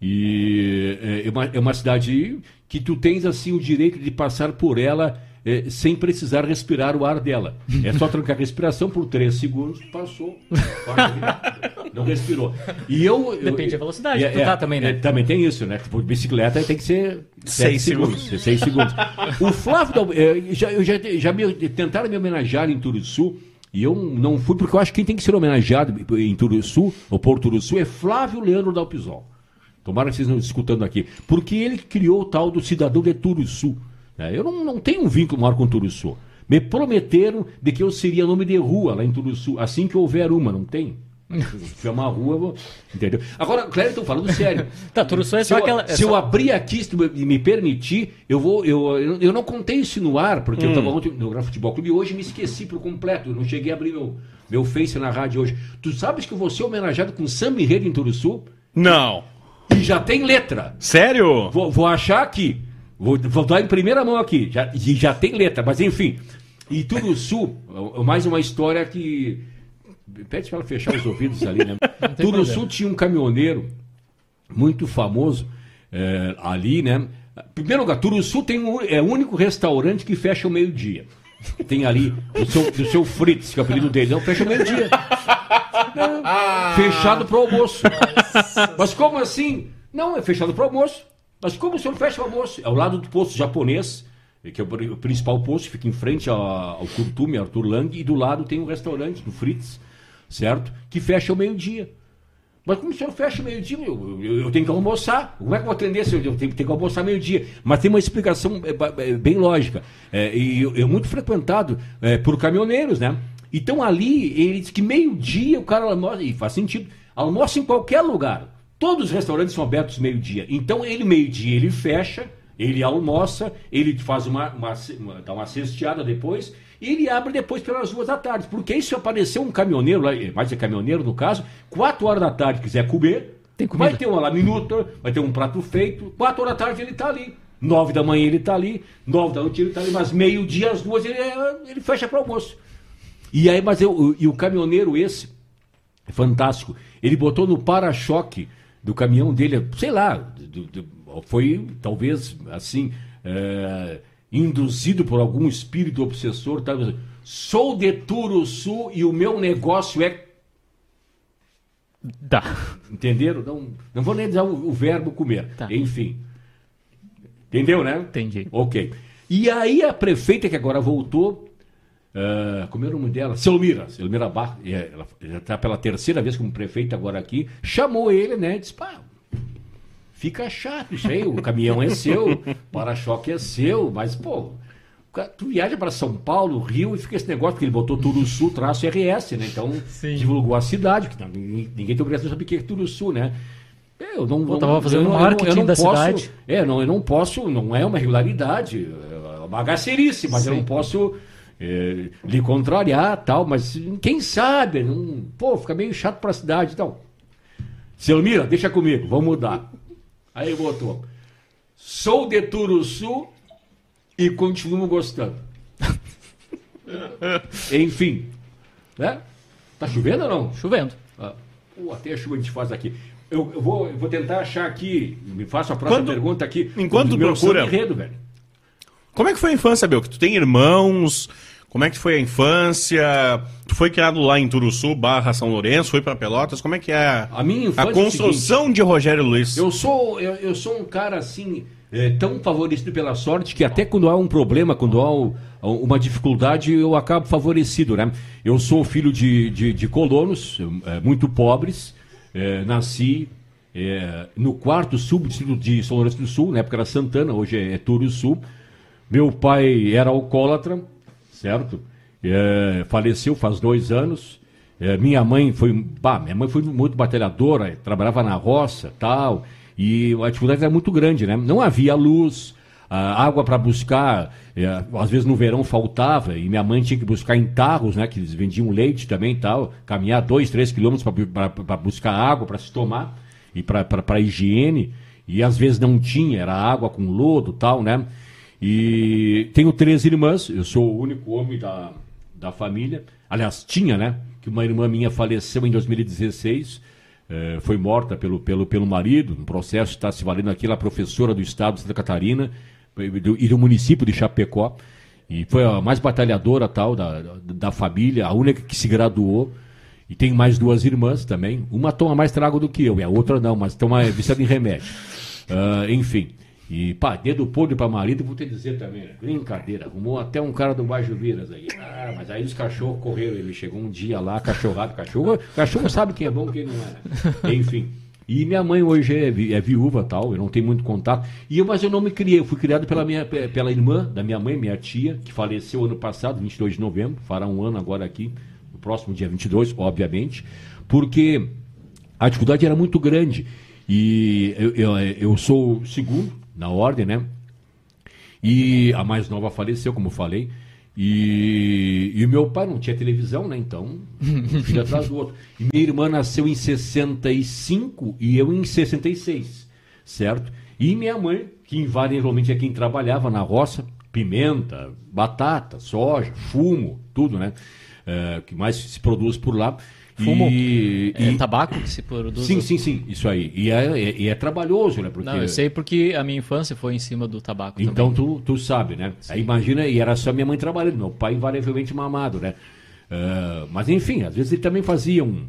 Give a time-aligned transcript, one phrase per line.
[0.00, 4.52] e é, é uma, é uma cidade que tu tens assim o direito de passar
[4.52, 7.56] por ela é, sem precisar respirar o ar dela.
[7.82, 10.38] É só trancar a respiração por três segundos, passou,
[11.94, 12.54] não respirou.
[12.88, 14.90] E eu, eu- Depende da velocidade tu tá também, né?
[14.90, 15.78] é, também tem isso, né?
[15.78, 18.42] Tipo, bicicleta tem que ser Seis sete segundos.
[18.42, 18.94] Seis segundos.
[19.40, 23.36] O Flávio, é, já, eu já, já me, tentaram me homenagear em Turuçu,
[23.72, 26.92] e eu não fui, porque eu acho que quem tem que ser homenageado em Turuçu,
[27.08, 29.26] ou por Turuçu, é Flávio Leandro Dalpisol.
[29.82, 31.06] Tomara que vocês não estejam escutando aqui.
[31.26, 33.76] Porque ele criou o tal do cidadão de Turuçu.
[34.20, 34.36] Né?
[34.36, 36.16] Eu não, não tenho um vínculo maior com Turuçu.
[36.46, 40.30] Me prometeram de que eu seria nome de rua lá em Turuçu, assim que houver
[40.30, 40.96] uma, não tem?
[41.30, 42.54] Se tiver uma rua, eu vou...
[42.92, 43.20] entendeu?
[43.38, 44.66] Agora, Cléber, estou falando sério.
[44.92, 45.82] Tá, Turuçu é Se só eu, aquela.
[45.82, 48.64] é se eu só- abrir aqui se tu me permitir, eu vou.
[48.64, 51.88] Eu, eu, eu não contei isso no ar, porque eu estava ontem no Futebol Clube
[51.88, 53.30] e hoje me esqueci por completo.
[53.30, 54.16] Eu não cheguei a abrir meu,
[54.50, 55.56] meu Face na rádio hoje.
[55.80, 58.42] Tu sabes que eu vou ser homenageado com samba enredo em Turuçu?
[58.74, 59.22] Não.
[59.72, 60.74] E já tem letra.
[60.80, 61.48] Sério?
[61.52, 62.60] Vou, vou achar aqui.
[63.00, 64.50] Vou, vou dar em primeira mão aqui.
[64.52, 66.18] Já, já tem letra, mas enfim.
[66.70, 67.56] E Turuçu,
[67.96, 69.42] é mais uma história que.
[70.28, 71.78] Pede para ela fechar os ouvidos ali, né?
[72.20, 72.68] Turuçu problema.
[72.68, 73.68] tinha um caminhoneiro
[74.54, 75.48] muito famoso
[75.90, 77.08] eh, ali, né?
[77.36, 81.06] Em primeiro lugar, Turuçu tem um, é o único restaurante que fecha ao meio-dia.
[81.66, 84.48] Tem ali o seu, do seu Fritz, que é o apelido dele, não fecha ao
[84.48, 84.90] meio-dia.
[85.96, 87.82] É, fechado pro almoço.
[88.76, 89.68] Mas como assim?
[89.92, 91.09] Não, é fechado pro almoço.
[91.42, 92.60] Mas como o senhor fecha o almoço?
[92.60, 94.04] É ao lado do posto japonês,
[94.52, 98.04] que é o pri- o principal posto, fica em frente ao Curtume, Arthur Lang, e
[98.04, 99.80] do lado tem um restaurante do Fritz,
[100.28, 100.72] certo?
[100.90, 101.90] Que fecha ao meio-dia.
[102.64, 103.78] Mas como o senhor fecha meio-dia?
[103.78, 105.34] Eu, eu- eu tenho que almoçar.
[105.38, 107.46] Como é que eu vou atender se eu tenho, tenho que almoçar meio-dia?
[107.64, 109.82] Mas tem uma explicação é, é, bem lógica.
[110.12, 113.16] É, e é muito frequentado é, por caminhoneiros, né?
[113.52, 118.02] Então ali, ele diz que meio-dia o cara almoça, e faz sentido, almoça em qualquer
[118.02, 118.59] lugar.
[118.80, 120.46] Todos os restaurantes são abertos meio-dia.
[120.48, 126.02] Então ele, meio-dia, ele fecha, ele almoça, ele faz uma, uma, uma- dá uma cesteada
[126.02, 128.48] depois, e ele abre depois pelas duas da tarde.
[128.50, 132.30] Porque aí se aparecer um caminhoneiro, eh, mais é caminhoneiro no caso, quatro horas da
[132.30, 133.38] tarde quiser comer,
[133.76, 136.92] vai ter uma lá minuta, vai ter um prato feito, quatro horas da tarde ele
[136.92, 137.36] está ali.
[137.60, 140.80] Nove da manhã ele está ali, nove da noite ele está ali, mas meio-dia, às
[140.80, 142.56] duas, ele, é- ele fecha para almoço.
[143.30, 145.28] E aí, mas eu, e o caminhoneiro esse,
[146.08, 148.48] é fantástico, ele botou no para-choque
[148.82, 152.92] do caminhão dele, sei lá, do- do- foi talvez assim,
[153.24, 154.00] é,
[154.32, 156.62] induzido por algum espírito obsessor.
[156.62, 156.72] Tá?
[157.22, 160.26] Sou de Turuçu e o meu negócio é
[162.28, 162.42] Tá.
[162.90, 163.42] Entenderam?
[163.42, 165.54] Não, não vou nem dizer o, o verbo comer.
[165.56, 165.68] Tá.
[165.70, 166.16] Enfim.
[167.48, 167.98] Entendeu, né?
[167.98, 168.48] Entendi.
[168.50, 168.92] Ok.
[169.28, 171.49] E aí a prefeita que agora voltou,
[172.14, 173.36] ah, como era o nome dela?
[173.36, 173.88] Selmira.
[173.88, 178.36] Selmira Bar, é, ela já está pela terceira vez como prefeita agora aqui, chamou ele,
[178.36, 178.58] né?
[178.58, 179.00] Disse, pá,
[180.12, 184.52] fica chato isso aí, o caminhão é seu, o para-choque é seu, mas, pô,
[185.36, 188.86] tu viaja para São Paulo, Rio, e fica esse negócio, porque ele botou Turuçu, traço
[188.86, 189.46] RS, né?
[189.46, 190.14] Então, Sim.
[190.16, 193.32] divulgou a cidade, que ninguém, ninguém tem obrigação de saber o que é Turuçu, né?
[193.98, 195.88] Eu não, Pô, não- tava fazendo eu não- eu não- marketing eu não da posso-
[195.88, 196.30] cidade.
[196.48, 200.58] É, não, eu não posso, não é uma irregularidade, é uma bagacerice, mas eu Sim.
[200.60, 201.16] não posso
[201.60, 206.76] é, lhe contrariar tal, mas quem sabe, não, pô, fica meio chato pra cidade e
[206.76, 207.04] tal.
[207.98, 209.70] Selmira, deixa comigo, vamos mudar.
[210.34, 211.04] Aí botou,
[211.76, 213.26] sou de Turuçu
[214.16, 215.36] e continuo gostando.
[217.72, 218.26] Enfim,
[218.98, 219.20] né?
[219.78, 220.54] Tá chovendo ou não?
[220.54, 220.94] Chovendo.
[221.18, 221.34] Ah,
[221.76, 222.94] pô, até a chuva a gente faz aqui.
[223.30, 226.72] Eu, eu vou, eu vou tentar achar aqui, me faço a próxima Quando- pergunta aqui.
[226.76, 228.12] enquanto meu procura- samba enredo, velho.
[229.12, 230.08] Como é que foi a infância, Belk?
[230.08, 231.28] Tu tem irmãos?
[231.70, 233.02] Como é que foi a infância?
[233.66, 236.60] Tu foi criado lá em Turuçu, barra São Lourenço, foi pra Pelotas?
[236.60, 239.56] Como é que é A minha infância é a o construção de Rogério Luiz?
[239.56, 243.84] Eu sou, eu, eu sou um cara assim, é, tão favorecido pela sorte que até
[243.84, 248.10] quando há um problema, quando há um- uma dificuldade, eu acabo favorecido, né?
[248.44, 251.94] Eu sou filho de, de, de colonos, é, muito pobres,
[252.34, 253.28] é, nasci
[253.72, 257.74] é, no quarto subdistrito de São Lourenço do Sul, na época era Santana, hoje é,
[257.74, 258.36] é Turuçu.
[259.08, 260.80] Meu pai era alcoólatra,
[261.40, 261.80] certo?
[262.22, 264.38] É, faleceu faz dois anos.
[264.78, 269.44] É, minha mãe foi, bah, minha mãe foi muito batalhadora, trabalhava na roça, tal,
[269.76, 271.36] e a dificuldade era muito grande, né?
[271.36, 272.54] Não havia luz,
[272.88, 277.36] água para buscar, é, às vezes no verão faltava e minha mãe tinha que buscar
[277.36, 278.06] em tarros, né?
[278.06, 282.72] Que eles vendiam leite também, tal, caminhar dois, três quilômetros para buscar água para se
[282.72, 283.18] tomar
[283.54, 284.92] e para higiene
[285.26, 288.06] e às vezes não tinha, era água com lodo, tal, né?
[288.60, 291.92] E tenho três irmãs, eu sou o único homem da,
[292.34, 293.04] da família.
[293.28, 294.16] Aliás, tinha, né?
[294.42, 296.80] Que uma irmã minha faleceu em 2016,
[297.28, 300.78] eh, foi morta pelo, pelo, pelo marido, no processo está se valendo aqui, ela é
[300.78, 302.50] professora do estado de Santa Catarina
[302.98, 304.76] e do, e do município de Chapecó.
[305.28, 309.52] E foi a mais batalhadora tal da, da, família, a única que se graduou.
[310.08, 311.64] E tem mais duas irmãs também.
[311.70, 314.46] Uma toma mais trago do que eu, e a outra não, mas toma viciada em
[314.46, 314.86] remédio.
[315.52, 316.28] Ah, enfim.
[316.72, 319.10] E, pá, dedo podre pra marido, vou te dizer também, né?
[319.20, 319.86] brincadeira.
[319.86, 321.66] Arrumou até um cara do Baixo Viras aí.
[321.80, 323.36] Ah, mas aí os cachorros correram.
[323.36, 324.94] Ele chegou um dia lá, cachorrado.
[324.94, 327.48] Cachorro, cachorro sabe quem é bom e quem não é.
[327.48, 327.54] né?
[327.54, 327.88] Enfim.
[328.28, 331.28] E minha mãe hoje é, vi- é viúva tal, eu não tenho muito contato.
[331.50, 334.04] E eu, mas eu não me criei, eu fui criado pela, minha, pe- pela irmã
[334.04, 337.76] da minha mãe, minha tia, que faleceu ano passado, 22 de novembro, fará um ano
[337.78, 338.30] agora aqui,
[338.72, 340.44] no próximo dia 22, obviamente,
[340.86, 341.48] porque
[342.20, 343.44] a dificuldade era muito grande.
[343.88, 346.30] E eu, eu, eu sou o segundo
[346.60, 347.24] na ordem, né?
[348.42, 350.50] E a mais nova faleceu, como eu falei.
[350.94, 353.56] E, e o meu pai não tinha televisão, né?
[353.56, 355.34] Então, um filho atrás do outro.
[355.58, 359.66] E minha irmã nasceu em 65 e eu em 66,
[360.04, 360.52] certo?
[360.78, 367.38] E minha mãe, que invariavelmente é quem trabalhava na roça, pimenta, batata, soja, fumo, tudo,
[367.38, 367.54] né?
[368.06, 369.78] É, que mais se produz por lá.
[370.24, 370.48] Fumo?
[370.48, 372.46] E, É e- tabaco que se produz.
[372.46, 373.52] Sim, sim, sim, isso aí.
[373.54, 375.10] E é, é- é trabalhoso, né?
[375.10, 375.26] Porque...
[375.28, 378.36] Não, eu sei porque a minha infância foi em cima do tabaco Então também.
[378.36, 379.12] tu, tu sabe, né?
[379.28, 382.54] Aí imagina, e era só minha mãe trabalhando, meu pai invariavelmente mamado, né?
[383.10, 385.46] Ah, mas enfim, às vezes ele também fazia um.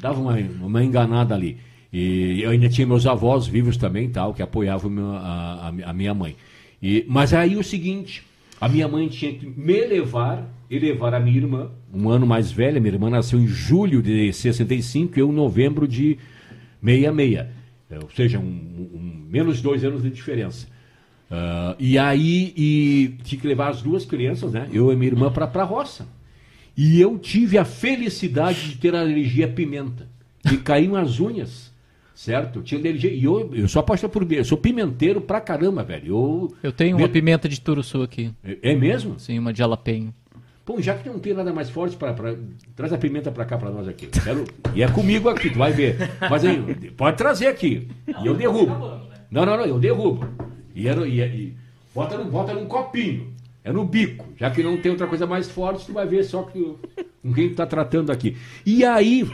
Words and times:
dava 0.00 0.20
uma, 0.20 0.36
uma 0.62 0.84
enganada 0.84 1.34
ali. 1.34 1.58
E 1.92 2.42
eu 2.42 2.50
ainda 2.50 2.68
tinha 2.68 2.86
meus 2.86 3.06
avós 3.06 3.46
vivos 3.46 3.76
também, 3.76 4.08
tal, 4.10 4.34
que 4.34 4.42
apoiavam 4.42 4.92
a, 5.16 5.72
a- 5.84 5.90
a 5.90 5.92
minha 5.92 6.12
mãe. 6.14 6.36
E, 6.82 7.04
mas 7.08 7.32
aí 7.32 7.56
o 7.56 7.64
seguinte, 7.64 8.22
a 8.60 8.68
minha 8.68 8.86
mãe 8.86 9.08
tinha 9.08 9.32
que 9.32 9.46
me 9.46 9.80
levar 9.86 10.46
e 10.70 10.78
levar 10.78 11.14
a 11.14 11.20
minha 11.20 11.36
irmã, 11.38 11.70
um 11.92 12.08
ano 12.10 12.26
mais 12.26 12.50
velha, 12.52 12.80
minha 12.80 12.92
irmã 12.92 13.08
nasceu 13.10 13.38
em 13.40 13.46
julho 13.46 14.02
de 14.02 14.32
65 14.32 15.18
e 15.18 15.22
eu 15.22 15.30
em 15.30 15.34
novembro 15.34 15.86
de 15.88 16.18
66. 16.82 17.46
É, 17.90 17.98
Ou 18.02 18.10
seja, 18.14 18.38
um, 18.38 18.42
um- 18.42 19.26
menos 19.30 19.56
de 19.58 19.62
dois 19.62 19.82
anos 19.84 20.02
de 20.02 20.10
diferença. 20.10 20.66
Ah, 21.30 21.74
e 21.78 21.98
aí 21.98 22.52
e 22.56 23.14
tinha 23.24 23.40
que 23.40 23.46
levar 23.46 23.68
as 23.70 23.82
duas 23.82 24.04
crianças, 24.04 24.52
né? 24.52 24.68
Eu 24.72 24.92
e 24.92 24.96
minha 24.96 25.10
irmã 25.10 25.30
para 25.30 25.44
a 25.46 25.64
roça. 25.64 26.06
E 26.76 27.00
eu 27.00 27.18
tive 27.18 27.58
a 27.58 27.64
felicidade 27.64 28.70
de 28.70 28.76
ter 28.78 28.94
alergia 28.94 29.46
à 29.46 29.48
pimenta. 29.48 30.06
E 30.50 30.56
caíam 30.56 30.94
as 30.96 31.18
unhas, 31.18 31.72
certo? 32.14 32.60
Eu 32.60 32.62
tinha 32.62 32.80
alergia. 32.80 33.10
E 33.12 33.24
eu, 33.24 33.50
eu 33.54 33.68
sou 33.68 33.80
apaixonado 33.80 34.12
por 34.12 34.30
eu 34.32 34.44
sou 34.44 34.56
pimenteiro 34.56 35.20
pra 35.20 35.40
caramba, 35.40 35.82
velho. 35.82 36.06
Eu, 36.08 36.54
Eu 36.62 36.72
tenho 36.72 36.96
uma 36.96 37.06
Me- 37.06 37.12
pimenta 37.12 37.48
de 37.48 37.60
turuçu 37.60 38.02
aqui. 38.02 38.30
É 38.44 38.72
é 38.72 38.74
mesmo? 38.76 39.18
Sim, 39.18 39.38
uma 39.38 39.52
de 39.52 39.58
jalapeno. 39.58 40.14
Pô, 40.68 40.82
já 40.82 40.92
que 40.92 41.08
não 41.08 41.18
tem 41.18 41.32
nada 41.32 41.50
mais 41.50 41.70
forte 41.70 41.96
para. 41.96 42.14
Traz 42.76 42.92
a 42.92 42.98
pimenta 42.98 43.32
pra 43.32 43.46
cá 43.46 43.56
pra 43.56 43.70
nós 43.70 43.88
aqui. 43.88 44.06
Quero... 44.06 44.44
E 44.74 44.82
é 44.82 44.88
comigo 44.88 45.30
aqui, 45.30 45.48
tu 45.48 45.56
vai 45.56 45.72
ver. 45.72 45.96
Mas 46.28 46.44
aí, 46.44 46.58
pode 46.94 47.16
trazer 47.16 47.46
aqui. 47.46 47.88
E 48.22 48.26
eu 48.26 48.34
derrubo. 48.34 48.76
Não, 49.30 49.46
não, 49.46 49.56
não, 49.56 49.64
eu 49.64 49.78
derrubo. 49.78 50.28
E, 50.74 50.86
era, 50.86 51.08
e, 51.08 51.20
e- 51.22 51.56
bota, 51.94 52.18
no, 52.18 52.26
bota 52.26 52.52
num 52.52 52.66
copinho. 52.66 53.32
É 53.64 53.72
no 53.72 53.82
bico. 53.82 54.26
Já 54.36 54.50
que 54.50 54.62
não 54.62 54.76
tem 54.76 54.90
outra 54.92 55.06
coisa 55.06 55.26
mais 55.26 55.48
forte, 55.50 55.86
tu 55.86 55.94
vai 55.94 56.06
ver 56.06 56.22
só 56.22 56.42
que, 56.42 56.74
com 57.22 57.32
quem 57.32 57.48
tu 57.48 57.54
tá 57.54 57.64
tratando 57.64 58.12
aqui. 58.12 58.36
E 58.66 58.84
aí, 58.84 59.26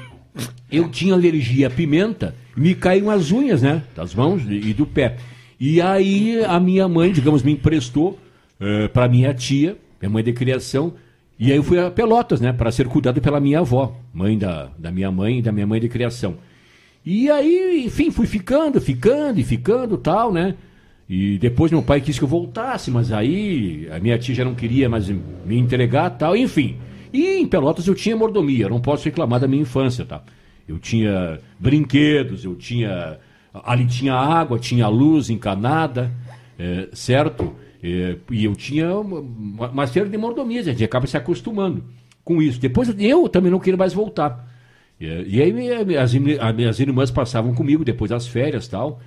eu 0.71 0.89
tinha 0.89 1.15
alergia 1.15 1.67
à 1.67 1.71
pimenta, 1.71 2.33
me 2.57 2.77
caíam 2.77 3.11
as 3.11 3.33
unhas, 3.33 3.61
né? 3.61 3.83
Das 3.97 4.15
mãos 4.15 4.41
e 4.49 4.73
do 4.73 4.87
pé. 4.87 5.17
E 5.59 5.81
aí 5.81 6.45
a 6.45 6.61
minha 6.61 6.87
mãe, 6.87 7.11
digamos, 7.11 7.43
me 7.43 7.51
emprestou 7.51 8.21
uh, 8.61 8.89
para 8.91 9.09
minha 9.09 9.35
tia, 9.35 9.77
minha 10.01 10.11
mãe 10.11 10.23
de 10.23 10.33
criação, 10.33 10.95
e 11.39 11.51
aí 11.51 11.57
eu 11.57 11.63
fui 11.63 11.79
a 11.79 11.91
Pelotas, 11.91 12.41
né? 12.41 12.53
Para 12.53 12.71
ser 12.71 12.87
cuidado 12.87 13.21
pela 13.21 13.41
minha 13.41 13.61
avó, 13.61 13.97
mãe 14.13 14.39
da, 14.39 14.71
da 14.79 14.91
minha 14.91 15.11
mãe 15.11 15.39
e 15.39 15.43
da 15.43 15.51
minha 15.51 15.67
mãe 15.67 15.81
de 15.81 15.89
criação. 15.89 16.37
E 17.05 17.31
aí, 17.31 17.85
enfim, 17.87 18.11
fui 18.11 18.27
ficando, 18.27 18.81
ficando 18.81 19.39
e 19.39 19.45
ficando 19.45 19.99
tal, 19.99 20.33
né? 20.33 20.55
E 21.09 21.37
depois 21.39 21.71
meu 21.71 21.83
pai 21.83 22.01
quis 22.01 22.19
que 22.19 22.25
eu 22.25 22.29
voltasse, 22.29 22.91
mas 22.91 23.13
aí 23.13 23.87
a 23.91 23.99
minha 23.99 24.19
tia 24.19 24.35
já 24.35 24.45
não 24.45 24.55
queria 24.55 24.89
mais 24.89 25.09
me 25.09 25.59
entregar 25.59 26.09
tal, 26.11 26.35
enfim. 26.37 26.77
E 27.13 27.37
em 27.37 27.47
Pelotas 27.47 27.87
eu 27.87 27.95
tinha 27.95 28.17
mordomia, 28.17 28.69
não 28.69 28.81
posso 28.81 29.05
reclamar 29.05 29.39
da 29.39 29.47
minha 29.47 29.63
infância, 29.63 30.05
tá? 30.05 30.23
Eu 30.67 30.79
tinha 30.79 31.39
brinquedos, 31.59 32.45
eu 32.45 32.55
tinha. 32.55 33.19
Ali 33.53 33.87
tinha 33.87 34.15
água, 34.15 34.59
tinha 34.59 34.89
luz 34.89 35.31
encanada, 35.31 36.11
é, 36.59 36.89
certo? 36.93 37.55
É, 37.87 38.17
e 38.31 38.47
eu 38.47 38.57
tinha 38.57 38.99
uma, 38.99 39.69
uma 39.69 39.87
série 39.87 40.09
de 40.09 40.17
mordomias, 40.17 40.67
a 40.67 40.71
gente 40.71 40.83
acaba 40.83 41.07
se 41.07 41.19
acostumando 41.19 41.85
com 42.25 42.41
isso. 42.41 42.59
Depois 42.59 42.89
eu 42.99 43.29
também 43.29 43.51
não 43.53 43.61
queria 43.61 43.77
mais 43.77 43.93
voltar. 43.93 44.49
É, 44.99 45.23
e 45.27 45.43
aí 45.43 45.97
as, 45.97 46.15
as 46.41 46.55
minhas 46.55 46.81
irmãs 46.81 47.11
passavam 47.11 47.55
comigo 47.55 47.85
depois 47.85 48.11
das 48.11 48.27
férias 48.27 48.67
tal. 48.67 49.03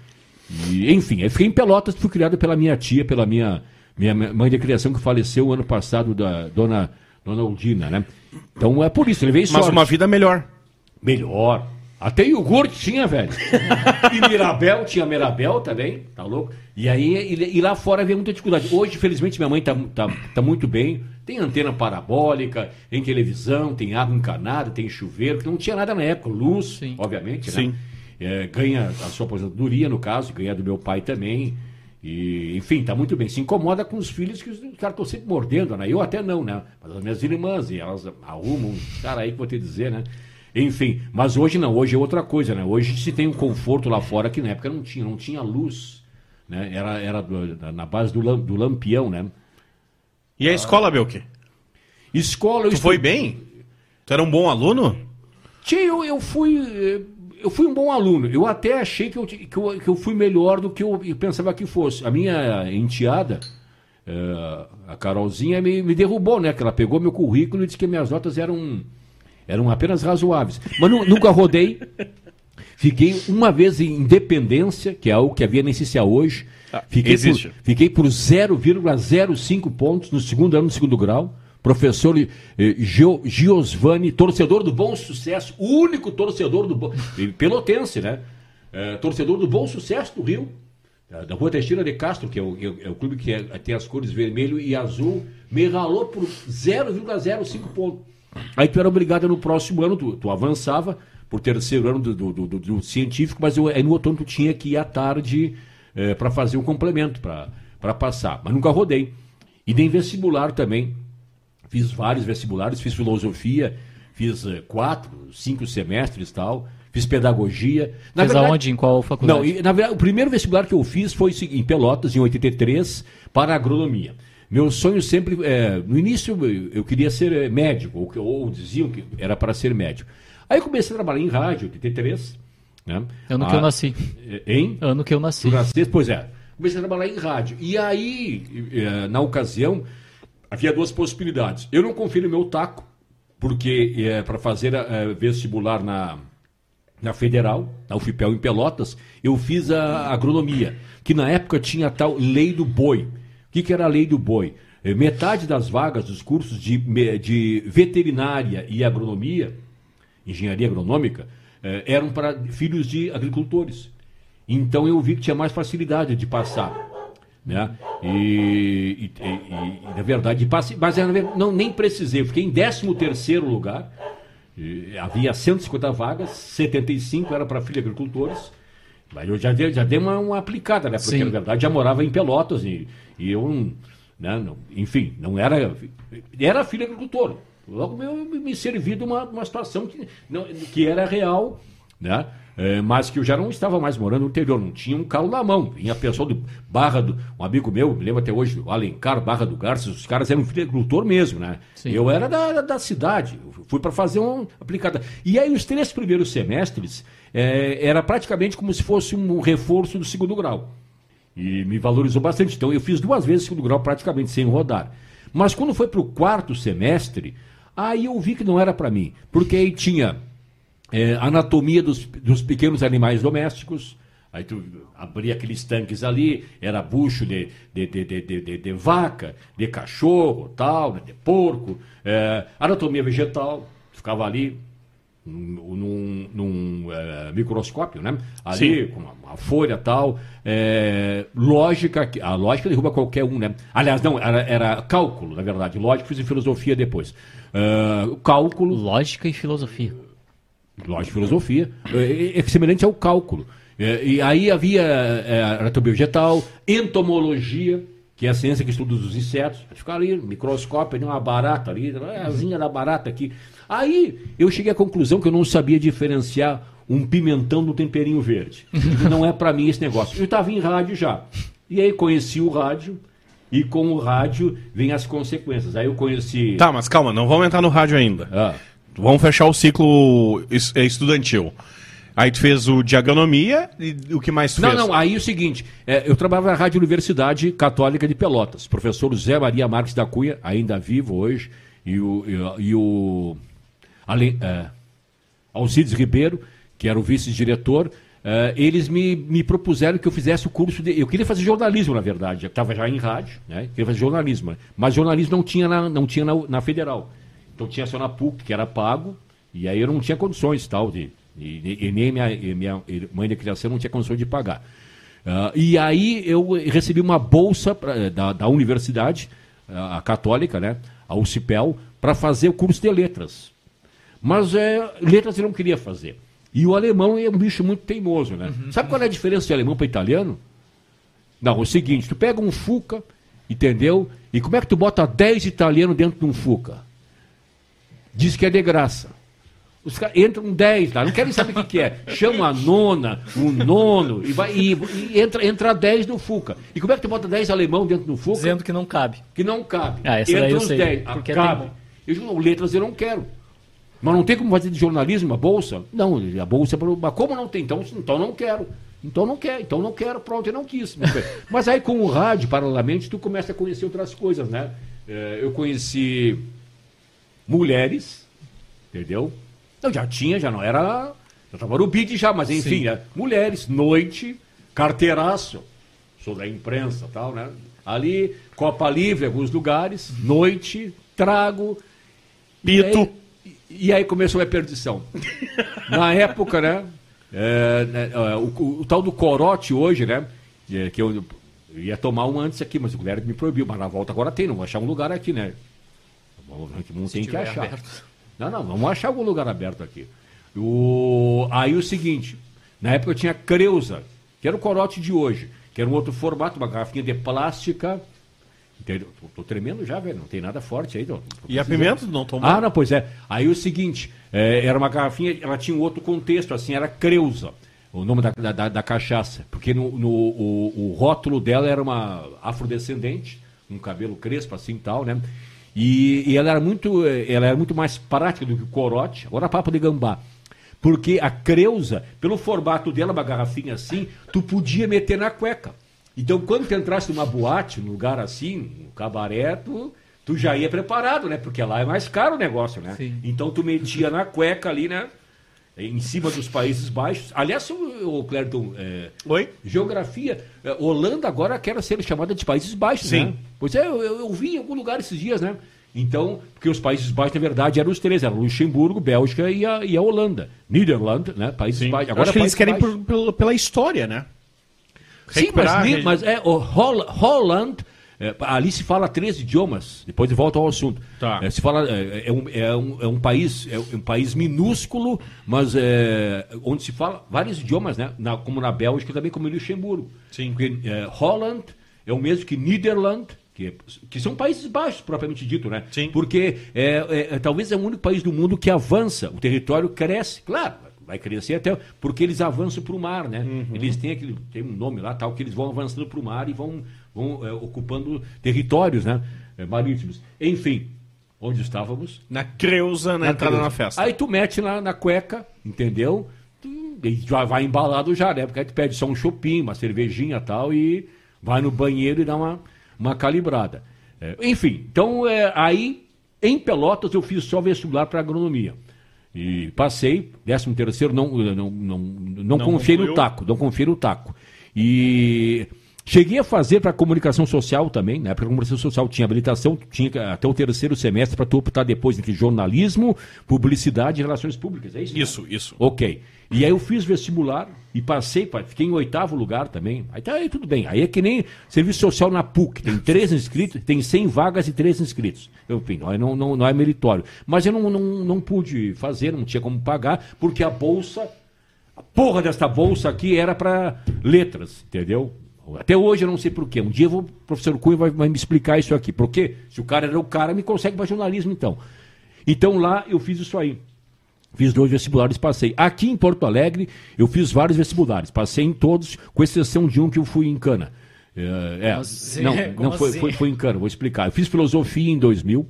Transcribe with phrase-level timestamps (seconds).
[0.69, 3.63] E, enfim, eu fiquei em Pelotas, fui criado pela minha tia, pela minha,
[3.97, 6.91] minha mãe de criação que faleceu ano passado, da dona,
[7.25, 8.05] dona Aldina, né?
[8.55, 10.47] Então é por isso, ele veio Mas uma vida melhor.
[11.01, 11.67] Melhor.
[11.99, 13.29] Até iogurte tinha, velho.
[14.13, 16.53] e Mirabel, tinha Mirabel também, tá louco?
[16.75, 18.73] E aí, e, e lá fora havia muita dificuldade.
[18.73, 21.03] Hoje, felizmente, minha mãe tá, tá, tá muito bem.
[21.25, 26.03] Tem antena parabólica, tem televisão, tem água encanada, tem chuveiro, que não tinha nada na
[26.03, 26.29] época.
[26.29, 26.95] Luz, Sim.
[26.99, 27.53] obviamente, né?
[27.53, 27.75] Sim.
[28.19, 31.57] É, ganha a sua aposentadoria, no caso, ganha do meu pai também.
[32.03, 33.27] E, enfim, tá muito bem.
[33.27, 35.91] Se incomoda com os filhos que os caras estão sempre mordendo, né?
[35.91, 36.61] Eu até não, né?
[36.81, 40.03] Mas as minhas irmãs, e elas arrumam, cara aí que vou te dizer, né?
[40.55, 42.63] Enfim, mas hoje não, hoje é outra coisa, né?
[42.63, 46.03] Hoje se tem um conforto lá fora que na época não tinha, não tinha luz,
[46.47, 46.71] né?
[46.73, 49.25] Era, era do, na base do, lam, do lampião, né?
[50.39, 51.23] E a escola, Belke?
[52.13, 52.63] Escola...
[52.63, 52.81] Tu estu...
[52.81, 53.39] foi bem?
[54.05, 54.97] Tu era um bom aluno?
[55.63, 57.05] Tia, eu, eu fui...
[57.39, 58.27] Eu fui um bom aluno.
[58.27, 61.15] Eu até achei que eu, que eu, que eu fui melhor do que eu, eu
[61.15, 62.05] pensava que fosse.
[62.05, 63.39] A minha enteada,
[64.07, 66.51] uh, a Carolzinha, me, me derrubou, né?
[66.51, 68.83] Que ela pegou meu currículo e disse que minhas notas eram
[69.47, 70.59] eram apenas razoáveis.
[70.79, 71.79] Mas nunca rodei.
[72.75, 76.45] Fiquei uma vez em Independência, que é algo que havia necessidade hoje.
[76.89, 77.47] Fiquei, existe.
[77.49, 81.33] Por, fiquei por 0,05 pontos no segundo ano do segundo grau.
[81.63, 82.27] Professor eh,
[82.77, 86.93] Gio, Giosvani, torcedor do Bom Sucesso, único torcedor do Bom...
[87.37, 88.19] Pelotense, né?
[88.71, 90.49] É, torcedor do Bom Sucesso do Rio,
[91.09, 93.87] da Rua Teixeira de Castro, que é o, é o clube que é, tem as
[93.87, 98.05] cores vermelho e azul, me ralou por 0,05 pontos.
[98.55, 100.97] Aí tu era obrigado no próximo ano, tu, tu avançava
[101.29, 104.53] por terceiro ano do, do, do, do científico, mas eu, aí no outono tu tinha
[104.53, 105.55] que ir à tarde
[105.95, 108.41] é, para fazer o um complemento, para passar.
[108.43, 109.13] Mas nunca rodei.
[109.65, 110.95] E nem vestibular também.
[111.69, 113.77] Fiz vários vestibulares, fiz filosofia,
[114.13, 116.67] fiz é, quatro, cinco semestres e tal.
[116.91, 117.93] Fiz pedagogia.
[118.15, 118.71] Na Fez verdade, aonde?
[118.71, 119.53] Em qual faculdade?
[119.53, 123.03] Não, na verdade, o primeiro vestibular que eu fiz foi em Pelotas, em 83,
[123.33, 124.15] para agronomia.
[124.49, 126.37] Meu sonho sempre, é, no início
[126.71, 130.09] eu queria ser é, médico, ou, ou diziam que era para ser médico.
[130.49, 132.37] Aí eu comecei a trabalhar em rádio, 83.
[132.85, 133.03] Né?
[133.29, 133.95] Ano ah, que eu ah, nasci.
[134.25, 134.77] É, hein?
[134.79, 135.49] Ano que eu nasci.
[135.49, 135.85] nasci.
[135.85, 136.29] Pois é.
[136.55, 137.57] Comecei a trabalhar em rádio.
[137.59, 139.83] E aí, é, na ocasião,
[140.49, 141.67] havia duas possibilidades.
[141.71, 142.87] Eu não confio no meu taco,
[143.39, 146.17] porque é, para fazer é, vestibular na,
[147.01, 151.91] na Federal, na UFPEL em Pelotas, eu fiz a agronomia, que na época tinha a
[151.91, 153.07] tal lei do boi
[153.57, 154.53] que, que era a lei do boi?
[154.83, 156.77] Eh, metade das vagas dos cursos de,
[157.17, 159.55] de veterinária e agronomia,
[160.25, 161.27] engenharia agronômica,
[161.63, 163.89] eh, eram para filhos de agricultores.
[164.47, 166.85] Então eu vi que tinha mais facilidade de passar.
[167.45, 167.75] Né?
[168.03, 170.95] E, e, e, e na verdade, passei, mas
[171.35, 173.91] não, nem precisei, eu fiquei em 13 terceiro lugar.
[175.01, 178.51] havia 150 vagas, 75 era para filhos de agricultores.
[179.13, 180.97] Mas eu já dei, já dei uma, uma aplicada, né?
[180.97, 181.23] Porque Sim.
[181.23, 182.87] na verdade já morava em Pelotas e,
[183.17, 183.73] e eu,
[184.19, 185.75] né, não, enfim, não era.
[186.39, 187.37] Era filho agricultor.
[187.67, 191.59] Logo eu me servi de uma, uma situação que, não, que era real,
[191.99, 192.25] né?
[192.57, 195.27] É, mas que eu já não estava mais morando no interior, não tinha um carro
[195.27, 195.69] na mão.
[195.69, 197.15] Vinha a pessoa do Barra do.
[197.39, 200.43] Um amigo meu, me lembro até hoje, o Alencar, Barra do Garças, os caras eram
[200.43, 201.59] filho agricultor mesmo, né?
[201.75, 201.91] Sim.
[201.91, 205.03] Eu era da, da cidade, fui para fazer um aplicada.
[205.23, 210.05] E aí, os três primeiros semestres, é, era praticamente como se fosse um reforço do
[210.05, 210.73] segundo grau.
[211.37, 212.55] E me valorizou bastante.
[212.55, 214.91] Então, eu fiz duas vezes segundo grau praticamente sem rodar.
[215.31, 217.35] Mas quando foi para o quarto semestre,
[217.75, 219.13] aí eu vi que não era para mim.
[219.31, 220.17] Porque aí tinha
[220.91, 223.95] é, anatomia dos, dos pequenos animais domésticos.
[224.33, 224.63] Aí tu
[224.95, 230.49] abria aqueles tanques ali, era bucho de, de, de, de, de, de vaca, de cachorro,
[230.55, 234.59] tal, de porco, é, anatomia vegetal, ficava ali
[235.27, 238.17] num, num é, microscópio, né?
[238.43, 238.91] Ali, Sim.
[238.93, 240.19] com uma, uma, folha tal.
[240.43, 243.53] É, lógica, a lógica derruba qualquer um, né?
[243.73, 245.77] Aliás, não, era, era cálculo, na verdade.
[245.77, 247.13] Lógica, fiz em filosofia depois.
[247.53, 248.73] Uh, cálculo.
[248.75, 249.93] Lógica e filosofia.
[250.87, 251.71] Lógico, filosofia.
[251.93, 253.45] É, é semelhante ao cálculo.
[253.79, 257.83] E aí havia é, anatomia vegetal, entomologia,
[258.15, 259.63] que é a ciência que estuda os insetos.
[259.73, 263.31] Ficar ali, microscópio, uma barata ali, a asinha da barata aqui.
[263.67, 268.65] Aí eu cheguei à conclusão que eu não sabia diferenciar um pimentão do temperinho verde.
[269.09, 270.17] não é para mim esse negócio.
[270.17, 271.21] Eu estava em rádio já.
[271.69, 272.97] E aí conheci o rádio,
[273.51, 275.75] e com o rádio vem as consequências.
[275.75, 276.55] Aí eu conheci.
[276.57, 278.27] Tá, mas calma, não vamos entrar no rádio ainda.
[278.31, 278.53] Ah.
[278.95, 281.53] Vamos fechar o ciclo es- estudantil.
[282.15, 284.81] Aí tu fez o de agronomia e o que mais tu Não, fez?
[284.81, 288.65] não, aí é o seguinte, é, eu trabalhava na Rádio Universidade Católica de Pelotas.
[288.65, 291.51] Professor José Maria Marques da Cunha, ainda vivo hoje,
[291.85, 292.25] e o,
[292.57, 293.37] e e o
[294.07, 294.67] Ale- é,
[295.53, 296.41] Alcides Ribeiro,
[296.77, 297.91] que era o vice-diretor,
[298.23, 300.99] é, eles me, me propuseram que eu fizesse o curso de.
[300.99, 302.45] Eu queria fazer jornalismo, na verdade.
[302.45, 303.67] Estava já em rádio, né?
[303.69, 304.55] Queria fazer jornalismo.
[304.75, 307.09] Mas jornalismo não tinha na, não tinha na, na federal.
[307.55, 309.15] Então tinha só na PUC, que era pago,
[309.53, 311.09] e aí eu não tinha condições tal de.
[311.39, 312.81] E, e nem minha, e minha
[313.13, 314.63] mãe de criação não tinha condições de pagar.
[315.25, 319.29] Ah, e aí eu recebi uma bolsa pra- da, da universidade,
[319.69, 320.77] ah, a católica, né?
[321.07, 323.51] A UCIPEL, para fazer o curso de letras.
[324.21, 326.19] Mas é, letras eu não queria fazer.
[326.53, 328.51] E o alemão é um bicho muito teimoso, né?
[328.71, 330.39] Sabe qual é a diferença de alemão para italiano?
[331.41, 333.03] Não, é o seguinte, tu pega um Fuca,
[333.49, 334.09] entendeu?
[334.33, 336.79] E como é que tu bota 10 italianos dentro de um Fuca?
[338.13, 339.09] Diz que é de graça.
[339.83, 341.99] Os caras entram 10 lá, não querem saber o que, que é.
[342.07, 346.57] Chama a nona, o nono, e, vai, e, e entra, entra 10 no Fuca.
[346.75, 348.35] E como é que tu bota 10 alemão dentro do Fuca?
[348.35, 349.19] Dizendo que não cabe.
[349.33, 350.01] que não cabe.
[350.03, 351.03] Ah, essa daí Entra eu os sei, 10.
[351.03, 351.59] porque cabe.
[351.61, 351.75] teimão.
[352.05, 353.25] Eu digo, não, letras eu não quero.
[354.07, 355.83] Mas não tem como fazer de jornalismo a bolsa?
[355.91, 356.87] Não, a bolsa é para.
[356.89, 357.63] Mas como não tem?
[357.63, 358.67] Então, então não quero.
[359.03, 360.97] Então não quero, então não quero, pronto, eu não quis.
[361.51, 364.71] Mas aí com o rádio, paralelamente, tu começa a conhecer outras coisas, né?
[365.07, 366.39] Eh, Eu conheci
[367.47, 368.27] mulheres,
[368.89, 369.31] entendeu?
[369.83, 371.13] Eu já tinha, já não era.
[371.51, 373.01] Já estava no bid já, mas enfim, né?
[373.15, 374.35] mulheres, noite,
[374.73, 375.63] carteiraço,
[376.19, 377.49] sobre a imprensa e tal, né?
[377.85, 381.77] Ali, Copa Livre, alguns lugares, noite, trago.
[382.65, 383.09] Pito.
[383.69, 385.03] E aí, começou a perdição.
[385.89, 386.85] Na época, né?
[387.33, 390.25] é, né, é, o, o- o tal do corote hoje, né?
[390.71, 391.13] é, que eu,
[391.73, 393.65] eu ia tomar um antes aqui, mas o Guilherme me proibiu.
[393.65, 395.53] Mas na volta agora tem, não vou achar um lugar aqui, né?
[396.93, 397.65] Não tem que achar.
[397.65, 398.03] aberto.
[398.39, 400.07] Não, não, vamos achar algum lugar aberto aqui.
[400.55, 402.37] O, aí o seguinte,
[402.81, 404.03] na época eu tinha Creuza,
[404.41, 408.01] que era o corote de hoje, que era um outro formato, uma garrafinha de plástica.
[408.85, 411.05] Tô, tô tremendo já, velho, não tem nada forte aí.
[411.05, 412.49] Não, E a pimenta não tomou?
[412.49, 413.07] ah, não, pois é.
[413.29, 417.51] Aí o seguinte, é, era uma garrafinha, ela tinha um outro contexto, assim, era Creuza,
[417.91, 419.45] o nome da, da, da- cachaça.
[419.51, 424.79] Porque no, no- o, o rótulo dela era uma afrodescendente, um cabelo crespo, assim e
[424.79, 425.19] tal, né?
[425.75, 429.27] E, e ela, era muito, eh, ela era muito mais prática do que o corote.
[429.27, 430.19] Agora papo de gambá.
[430.81, 435.75] Porque a Creuza, pelo formato dela, uma garrafinha assim, tu podia meter na cueca.
[436.17, 439.93] Então, quando tu entrasse numa boate, num lugar assim, um cabaré, tu,
[440.25, 441.37] tu já ia preparado, né?
[441.37, 442.95] Porque lá é mais caro o negócio, né?
[442.97, 443.19] Sim.
[443.23, 445.07] Então, tu metia na cueca ali, né?
[445.77, 447.31] Em cima dos Países Baixos.
[447.35, 448.27] Aliás, o, o
[448.75, 449.49] é, Oi?
[449.63, 453.25] geografia, é, Holanda agora quer ser chamada de Países Baixos, Sim.
[453.25, 453.33] né?
[453.59, 455.55] Pois é, eu, eu, eu vi em algum lugar esses dias, né?
[455.93, 459.85] Então, porque os Países Baixos, na verdade, eram os três, eram Luxemburgo, Bélgica e a,
[459.85, 460.49] e a Holanda.
[460.67, 461.51] Niederland, né?
[461.51, 461.91] Países Sim.
[461.91, 462.15] Baixos.
[462.15, 464.25] Eu acho que eles Países querem por- pela história, né?
[465.29, 467.77] Sim, mas, mas é, o Hol- Holland,
[468.19, 471.01] é, ali se fala três idiomas, depois de volta ao assunto.
[471.19, 471.39] Tá.
[471.43, 475.19] É, se fala, é, é um, é, um, é um país, é um país minúsculo,
[475.45, 478.11] mas é, onde se fala vários idiomas, né?
[478.17, 480.09] Na- como na Bélgica, também como em Luxemburgo.
[480.31, 480.51] Sim.
[480.51, 481.63] Porque é, Holland
[482.05, 483.73] é o mesmo que Niederland, que,
[484.09, 485.83] que são países baixos, propriamente dito, né?
[485.91, 486.09] Sim.
[486.11, 489.89] Porque é, é, é, talvez é o único país do mundo que avança, o território
[489.89, 490.75] cresce, claro,
[491.07, 493.39] vai crescer até porque eles avançam para o mar, né?
[493.39, 493.67] Uhum.
[493.73, 496.49] Eles têm aquele tem um nome lá tal que eles vão avançando para o mar
[496.49, 496.83] e vão,
[497.15, 499.21] vão é, ocupando territórios, né?
[499.57, 500.21] é, marítimos.
[500.39, 500.87] Enfim,
[501.39, 502.21] onde estávamos?
[502.29, 503.63] Na Creuza, na, entrada Creuza.
[503.63, 504.01] na festa.
[504.01, 506.27] Aí tu mete lá na cueca, entendeu?
[506.61, 508.45] Tu- E já vai embalado já, né?
[508.45, 511.07] Porque aí tu pede só um chopinho, uma cervejinha e tal, e
[511.41, 512.59] vai no banheiro e dá uma,
[512.99, 513.81] uma calibrada.
[514.19, 516.05] É, enfim, então é, aí
[516.41, 518.73] em Pelotas eu fiz só vestibular para agronomia.
[519.39, 523.95] E passei, 13 terceiro, não, não, não, não, Não confiei no taco, não confiei no
[523.95, 524.35] taco.
[524.75, 525.67] E,
[526.09, 528.33] Cheguei a fazer para comunicação social também, né?
[528.33, 532.31] Para comunicação social tinha habilitação, tinha até o terceiro semestre para tu optar depois entre
[532.31, 533.15] jornalismo,
[533.45, 534.95] publicidade e relações públicas.
[534.95, 535.13] É isso?
[535.13, 535.19] né?
[535.19, 535.75] Isso, isso.
[535.77, 536.21] Ok.
[536.49, 540.05] E aí eu fiz vestibular e passei, pa- fiquei em oitavo lugar também.
[540.13, 540.87] Aí tá aí tudo bem.
[540.87, 544.71] Aí é que nem serviço social na PUC, tem três inscritos, tem 100 vagas e
[544.73, 545.49] três inscritos.
[545.69, 547.23] Enfim, aí não, não, não é meritório.
[547.45, 551.27] Mas eu não, não, não pude fazer, não tinha como pagar, porque a bolsa,
[551.95, 555.33] a porra desta bolsa aqui era para letras, entendeu?
[555.77, 556.79] Até hoje eu não sei por quê.
[556.79, 559.11] Um dia eu vou, o professor Cunha vai, vai me explicar isso aqui.
[559.11, 559.55] Por quê?
[559.69, 561.77] Se o cara era o cara, me consegue para jornalismo então.
[562.45, 563.77] Então lá eu fiz isso aí.
[564.55, 565.73] Fiz dois vestibulares, passei.
[565.77, 568.31] Aqui em Porto Alegre, eu fiz vários vestibulares.
[568.31, 570.91] Passei em todos, com exceção de um que eu fui em Cana.
[571.35, 572.55] É, é, Você- não,
[572.89, 573.19] não foi, assim?
[573.19, 574.27] foi, foi em Cana, vou explicar.
[574.27, 575.67] Eu fiz filosofia em 2000.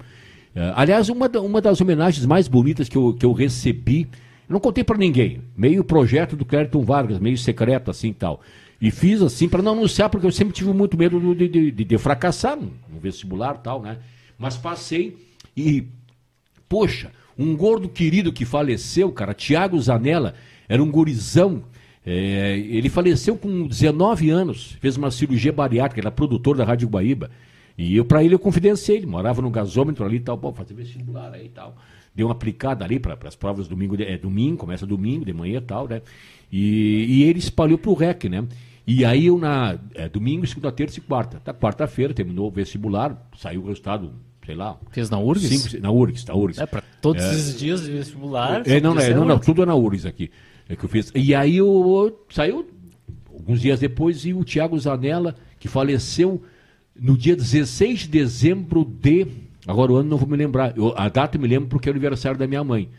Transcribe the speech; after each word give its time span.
É, 0.55 0.71
aliás, 0.75 1.09
uma, 1.09 1.27
da- 1.27 1.41
uma 1.41 1.59
das 1.59 1.81
homenagens 1.81 2.25
mais 2.25 2.47
bonitas 2.47 2.87
que 2.87 2.95
eu, 2.97 3.13
que 3.13 3.25
eu 3.25 3.33
recebi, 3.33 4.03
eu 4.47 4.53
não 4.53 4.59
contei 4.61 4.83
pra 4.83 4.97
ninguém. 4.97 5.41
Meio 5.57 5.83
projeto 5.83 6.35
do 6.37 6.45
Clériton 6.45 6.81
Vargas, 6.83 7.19
meio 7.19 7.37
secreto 7.37 7.91
assim 7.91 8.09
e 8.09 8.13
tal. 8.13 8.41
E 8.79 8.89
fiz 8.89 9.21
assim 9.21 9.49
para 9.49 9.61
não 9.61 9.73
anunciar, 9.73 10.09
porque 10.09 10.25
eu 10.25 10.31
sempre 10.31 10.53
tive 10.53 10.71
muito 10.71 10.95
medo 10.97 11.19
do- 11.19 11.35
de, 11.35 11.49
de, 11.49 11.71
de, 11.71 11.83
de 11.83 11.97
fracassar 11.97 12.55
no, 12.55 12.71
no 12.93 12.99
vestibular 13.01 13.55
e 13.59 13.63
tal, 13.63 13.81
né? 13.81 13.97
Mas 14.39 14.55
passei 14.55 15.17
e 15.57 15.83
Poxa, 16.69 17.11
um 17.37 17.55
gordo 17.55 17.87
querido 17.87 18.31
que 18.33 18.45
faleceu, 18.45 19.11
cara, 19.11 19.33
Tiago 19.33 19.79
Zanella, 19.79 20.33
era 20.67 20.81
um 20.81 20.91
gurizão. 20.91 21.63
é, 22.05 22.57
ele 22.57 22.89
faleceu 22.89 23.37
com 23.37 23.67
19 23.67 24.29
anos, 24.29 24.77
fez 24.79 24.97
uma 24.97 25.11
cirurgia 25.11 25.51
bariátrica, 25.51 26.01
era 26.01 26.11
produtor 26.11 26.57
da 26.57 26.63
Rádio 26.63 26.87
Guaíba. 26.87 27.29
E 27.77 27.95
eu, 27.95 28.03
pra 28.03 28.23
ele, 28.23 28.33
eu 28.33 28.39
confidenciei, 28.39 28.97
ele 28.97 29.05
morava 29.05 29.41
no 29.41 29.51
gasômetro 29.51 30.03
ali 30.03 30.17
e 30.17 30.19
tal, 30.19 30.37
pô, 30.37 30.51
fazer 30.51 30.73
vestibular 30.73 31.31
aí 31.31 31.45
e 31.45 31.49
tal. 31.49 31.75
Deu 32.15 32.25
uma 32.25 32.33
aplicada 32.33 32.83
ali 32.83 32.99
para 32.99 33.15
as 33.25 33.35
provas 33.35 33.67
domingo, 33.67 33.95
é, 34.01 34.17
domingo, 34.17 34.57
começa 34.57 34.87
domingo, 34.87 35.23
de 35.23 35.31
manhã 35.31 35.59
e 35.59 35.61
tal, 35.61 35.87
né? 35.87 36.01
E, 36.51 37.05
e 37.07 37.23
ele 37.23 37.37
espalhou 37.37 37.77
pro 37.77 37.93
REC, 37.93 38.23
né? 38.23 38.47
E 38.87 39.05
aí 39.05 39.27
eu 39.27 39.37
na 39.37 39.77
é, 39.93 40.09
domingo, 40.09 40.47
segunda, 40.47 40.71
terça 40.71 40.97
e 40.97 41.01
quarta. 41.01 41.39
Da 41.43 41.53
quarta-feira 41.53 42.13
terminou 42.13 42.47
o 42.47 42.51
vestibular, 42.51 43.29
saiu 43.37 43.61
o 43.61 43.67
resultado, 43.67 44.13
sei 44.47 44.55
lá, 44.55 44.77
Fez 44.91 45.09
na 45.09 45.19
URGS? 45.19 45.47
Cinco, 45.49 45.81
na 45.83 45.91
URGS, 45.91 46.25
na 46.25 46.33
URGS. 46.33 46.59
É, 46.61 46.65
pra 46.65 46.81
todos 47.01 47.21
esses 47.21 47.59
dias 47.59 47.81
de 47.83 47.91
vestibular. 47.91 48.63
É, 48.65 48.79
não, 48.79 48.97
é, 48.97 49.13
não, 49.13 49.25
não, 49.25 49.37
tudo 49.37 49.61
é 49.61 49.65
na 49.65 49.75
URGS 49.75 50.05
aqui. 50.05 50.31
É 50.69 50.75
que 50.75 50.85
eu 50.85 50.89
fiz. 50.89 51.11
E 51.13 51.35
aí 51.35 51.57
eu, 51.57 51.67
eu- 51.67 52.25
saiu 52.29 52.65
alguns 53.31 53.59
dias 53.59 53.81
depois 53.81 54.25
e 54.25 54.33
o 54.33 54.43
Tiago 54.45 54.79
Zanella, 54.79 55.35
que 55.59 55.67
faleceu 55.67 56.41
no 56.97 57.17
dia 57.17 57.35
16 57.35 57.99
de 57.99 58.07
dezembro 58.07 58.85
de. 58.85 59.27
Agora 59.67 59.91
o 59.91 59.95
ano 59.97 60.09
não 60.09 60.17
vou 60.17 60.29
me 60.29 60.37
lembrar. 60.37 60.77
Eu- 60.77 60.93
a 60.97 61.09
data 61.09 61.35
eu 61.37 61.41
me 61.41 61.47
lembro 61.47 61.67
porque 61.67 61.89
é 61.89 61.91
o 61.91 61.93
aniversário 61.93 62.39
da 62.39 62.47
minha 62.47 62.63
mãe, 62.63 62.89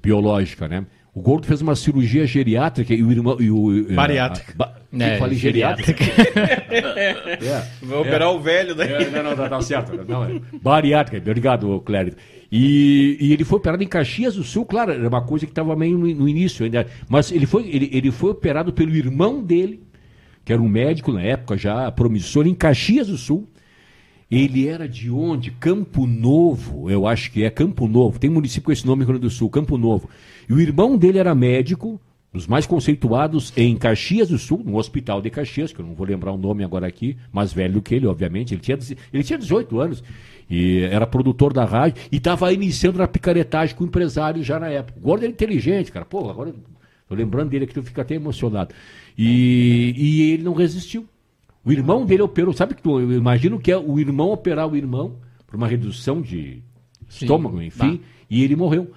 biológica, 0.00 0.68
né? 0.68 0.86
O 1.14 1.20
Gordo 1.20 1.46
fez 1.46 1.60
uma 1.60 1.74
cirurgia 1.74 2.26
geriátrica 2.26 2.94
e 2.94 3.02
o 3.02 3.10
irmão. 3.10 3.36
E 3.40 3.50
o, 3.50 3.92
Bariátrica. 3.94 4.52
a- 4.52 4.56
ba- 4.56 4.74
É, 4.98 5.14
eu 5.14 5.18
falei 5.18 5.36
geriátrica. 5.36 6.04
é. 6.70 7.64
Vai 7.82 7.98
operar 7.98 8.30
o 8.32 8.40
velho 8.40 8.74
daí. 8.74 8.92
É, 8.92 9.10
não, 9.10 9.22
não, 9.22 9.36
tá, 9.36 9.48
tá 9.48 9.60
certo. 9.62 9.92
Não, 10.08 10.24
é. 10.24 10.40
Bariátrica, 10.62 11.18
obrigado, 11.18 11.80
Clérito. 11.80 12.16
E, 12.50 13.16
e 13.20 13.32
ele 13.32 13.44
foi 13.44 13.58
operado 13.58 13.82
em 13.82 13.86
Caxias 13.86 14.36
do 14.36 14.42
Sul, 14.44 14.64
claro, 14.64 14.92
era 14.92 15.06
uma 15.08 15.20
coisa 15.22 15.44
que 15.44 15.52
estava 15.52 15.76
meio 15.76 15.98
no, 15.98 16.06
no 16.14 16.28
início 16.28 16.64
ainda. 16.64 16.86
Mas 17.08 17.30
ele 17.32 17.46
foi, 17.46 17.68
ele, 17.68 17.90
ele 17.92 18.10
foi 18.10 18.30
operado 18.30 18.72
pelo 18.72 18.94
irmão 18.94 19.42
dele, 19.42 19.82
que 20.44 20.52
era 20.52 20.62
um 20.62 20.68
médico 20.68 21.12
na 21.12 21.22
época 21.22 21.56
já 21.58 21.90
promissor, 21.92 22.46
em 22.46 22.54
Caxias 22.54 23.08
do 23.08 23.18
Sul. 23.18 23.46
Ele 24.30 24.68
era 24.68 24.86
de 24.86 25.10
onde? 25.10 25.50
Campo 25.50 26.06
Novo, 26.06 26.90
eu 26.90 27.06
acho 27.06 27.30
que 27.32 27.44
é 27.44 27.50
Campo 27.50 27.86
Novo. 27.88 28.18
Tem 28.18 28.28
município 28.28 28.64
com 28.66 28.72
esse 28.72 28.86
nome 28.86 29.00
no 29.00 29.06
Rio 29.06 29.14
Grande 29.18 29.26
do 29.26 29.30
Sul, 29.34 29.48
Campo 29.48 29.76
Novo. 29.78 30.08
E 30.48 30.52
o 30.52 30.60
irmão 30.60 30.96
dele 30.96 31.18
era 31.18 31.34
médico, 31.34 32.00
dos 32.32 32.46
mais 32.46 32.66
conceituados 32.66 33.52
em 33.56 33.76
Caxias 33.76 34.28
do 34.28 34.38
Sul, 34.38 34.62
no 34.64 34.76
hospital 34.76 35.20
de 35.20 35.30
Caxias, 35.30 35.72
que 35.72 35.80
eu 35.80 35.86
não 35.86 35.94
vou 35.94 36.06
lembrar 36.06 36.32
o 36.32 36.38
nome 36.38 36.62
agora 36.62 36.86
aqui, 36.86 37.16
mais 37.32 37.52
velho 37.52 37.74
do 37.74 37.82
que 37.82 37.94
ele, 37.94 38.06
obviamente. 38.06 38.54
Ele 38.54 38.60
tinha, 38.60 38.78
ele 39.12 39.22
tinha 39.22 39.38
18 39.38 39.80
anos 39.80 40.04
e 40.48 40.80
era 40.82 41.06
produtor 41.06 41.52
da 41.52 41.64
rádio 41.64 42.02
e 42.10 42.16
estava 42.16 42.52
iniciando 42.52 42.98
na 42.98 43.08
picaretagem 43.08 43.74
com 43.74 43.84
empresários 43.84 44.46
já 44.46 44.58
na 44.58 44.68
época. 44.68 44.98
O 44.98 45.02
Gordo 45.02 45.24
era 45.24 45.32
inteligente, 45.32 45.92
cara. 45.92 46.04
Pô, 46.04 46.30
agora 46.30 46.54
tô 47.08 47.14
lembrando 47.14 47.50
dele 47.50 47.64
aqui, 47.64 47.74
tu 47.74 47.82
fica 47.82 48.02
até 48.02 48.14
emocionado. 48.14 48.74
E, 49.16 49.94
e 49.96 50.32
ele 50.32 50.42
não 50.42 50.54
resistiu. 50.54 51.06
O 51.64 51.72
irmão 51.72 52.06
dele 52.06 52.22
operou, 52.22 52.54
sabe 52.54 52.74
que 52.74 52.82
tu, 52.82 53.00
eu 53.00 53.12
imagino 53.12 53.58
que 53.58 53.70
é 53.70 53.76
o 53.76 53.98
irmão 53.98 54.30
operar 54.30 54.66
o 54.66 54.76
irmão 54.76 55.16
por 55.46 55.56
uma 55.56 55.66
redução 55.66 56.22
de 56.22 56.62
Sim. 57.08 57.24
estômago, 57.24 57.60
enfim, 57.60 58.00
e 58.30 58.42
ele 58.42 58.56
morreu. 58.56 58.90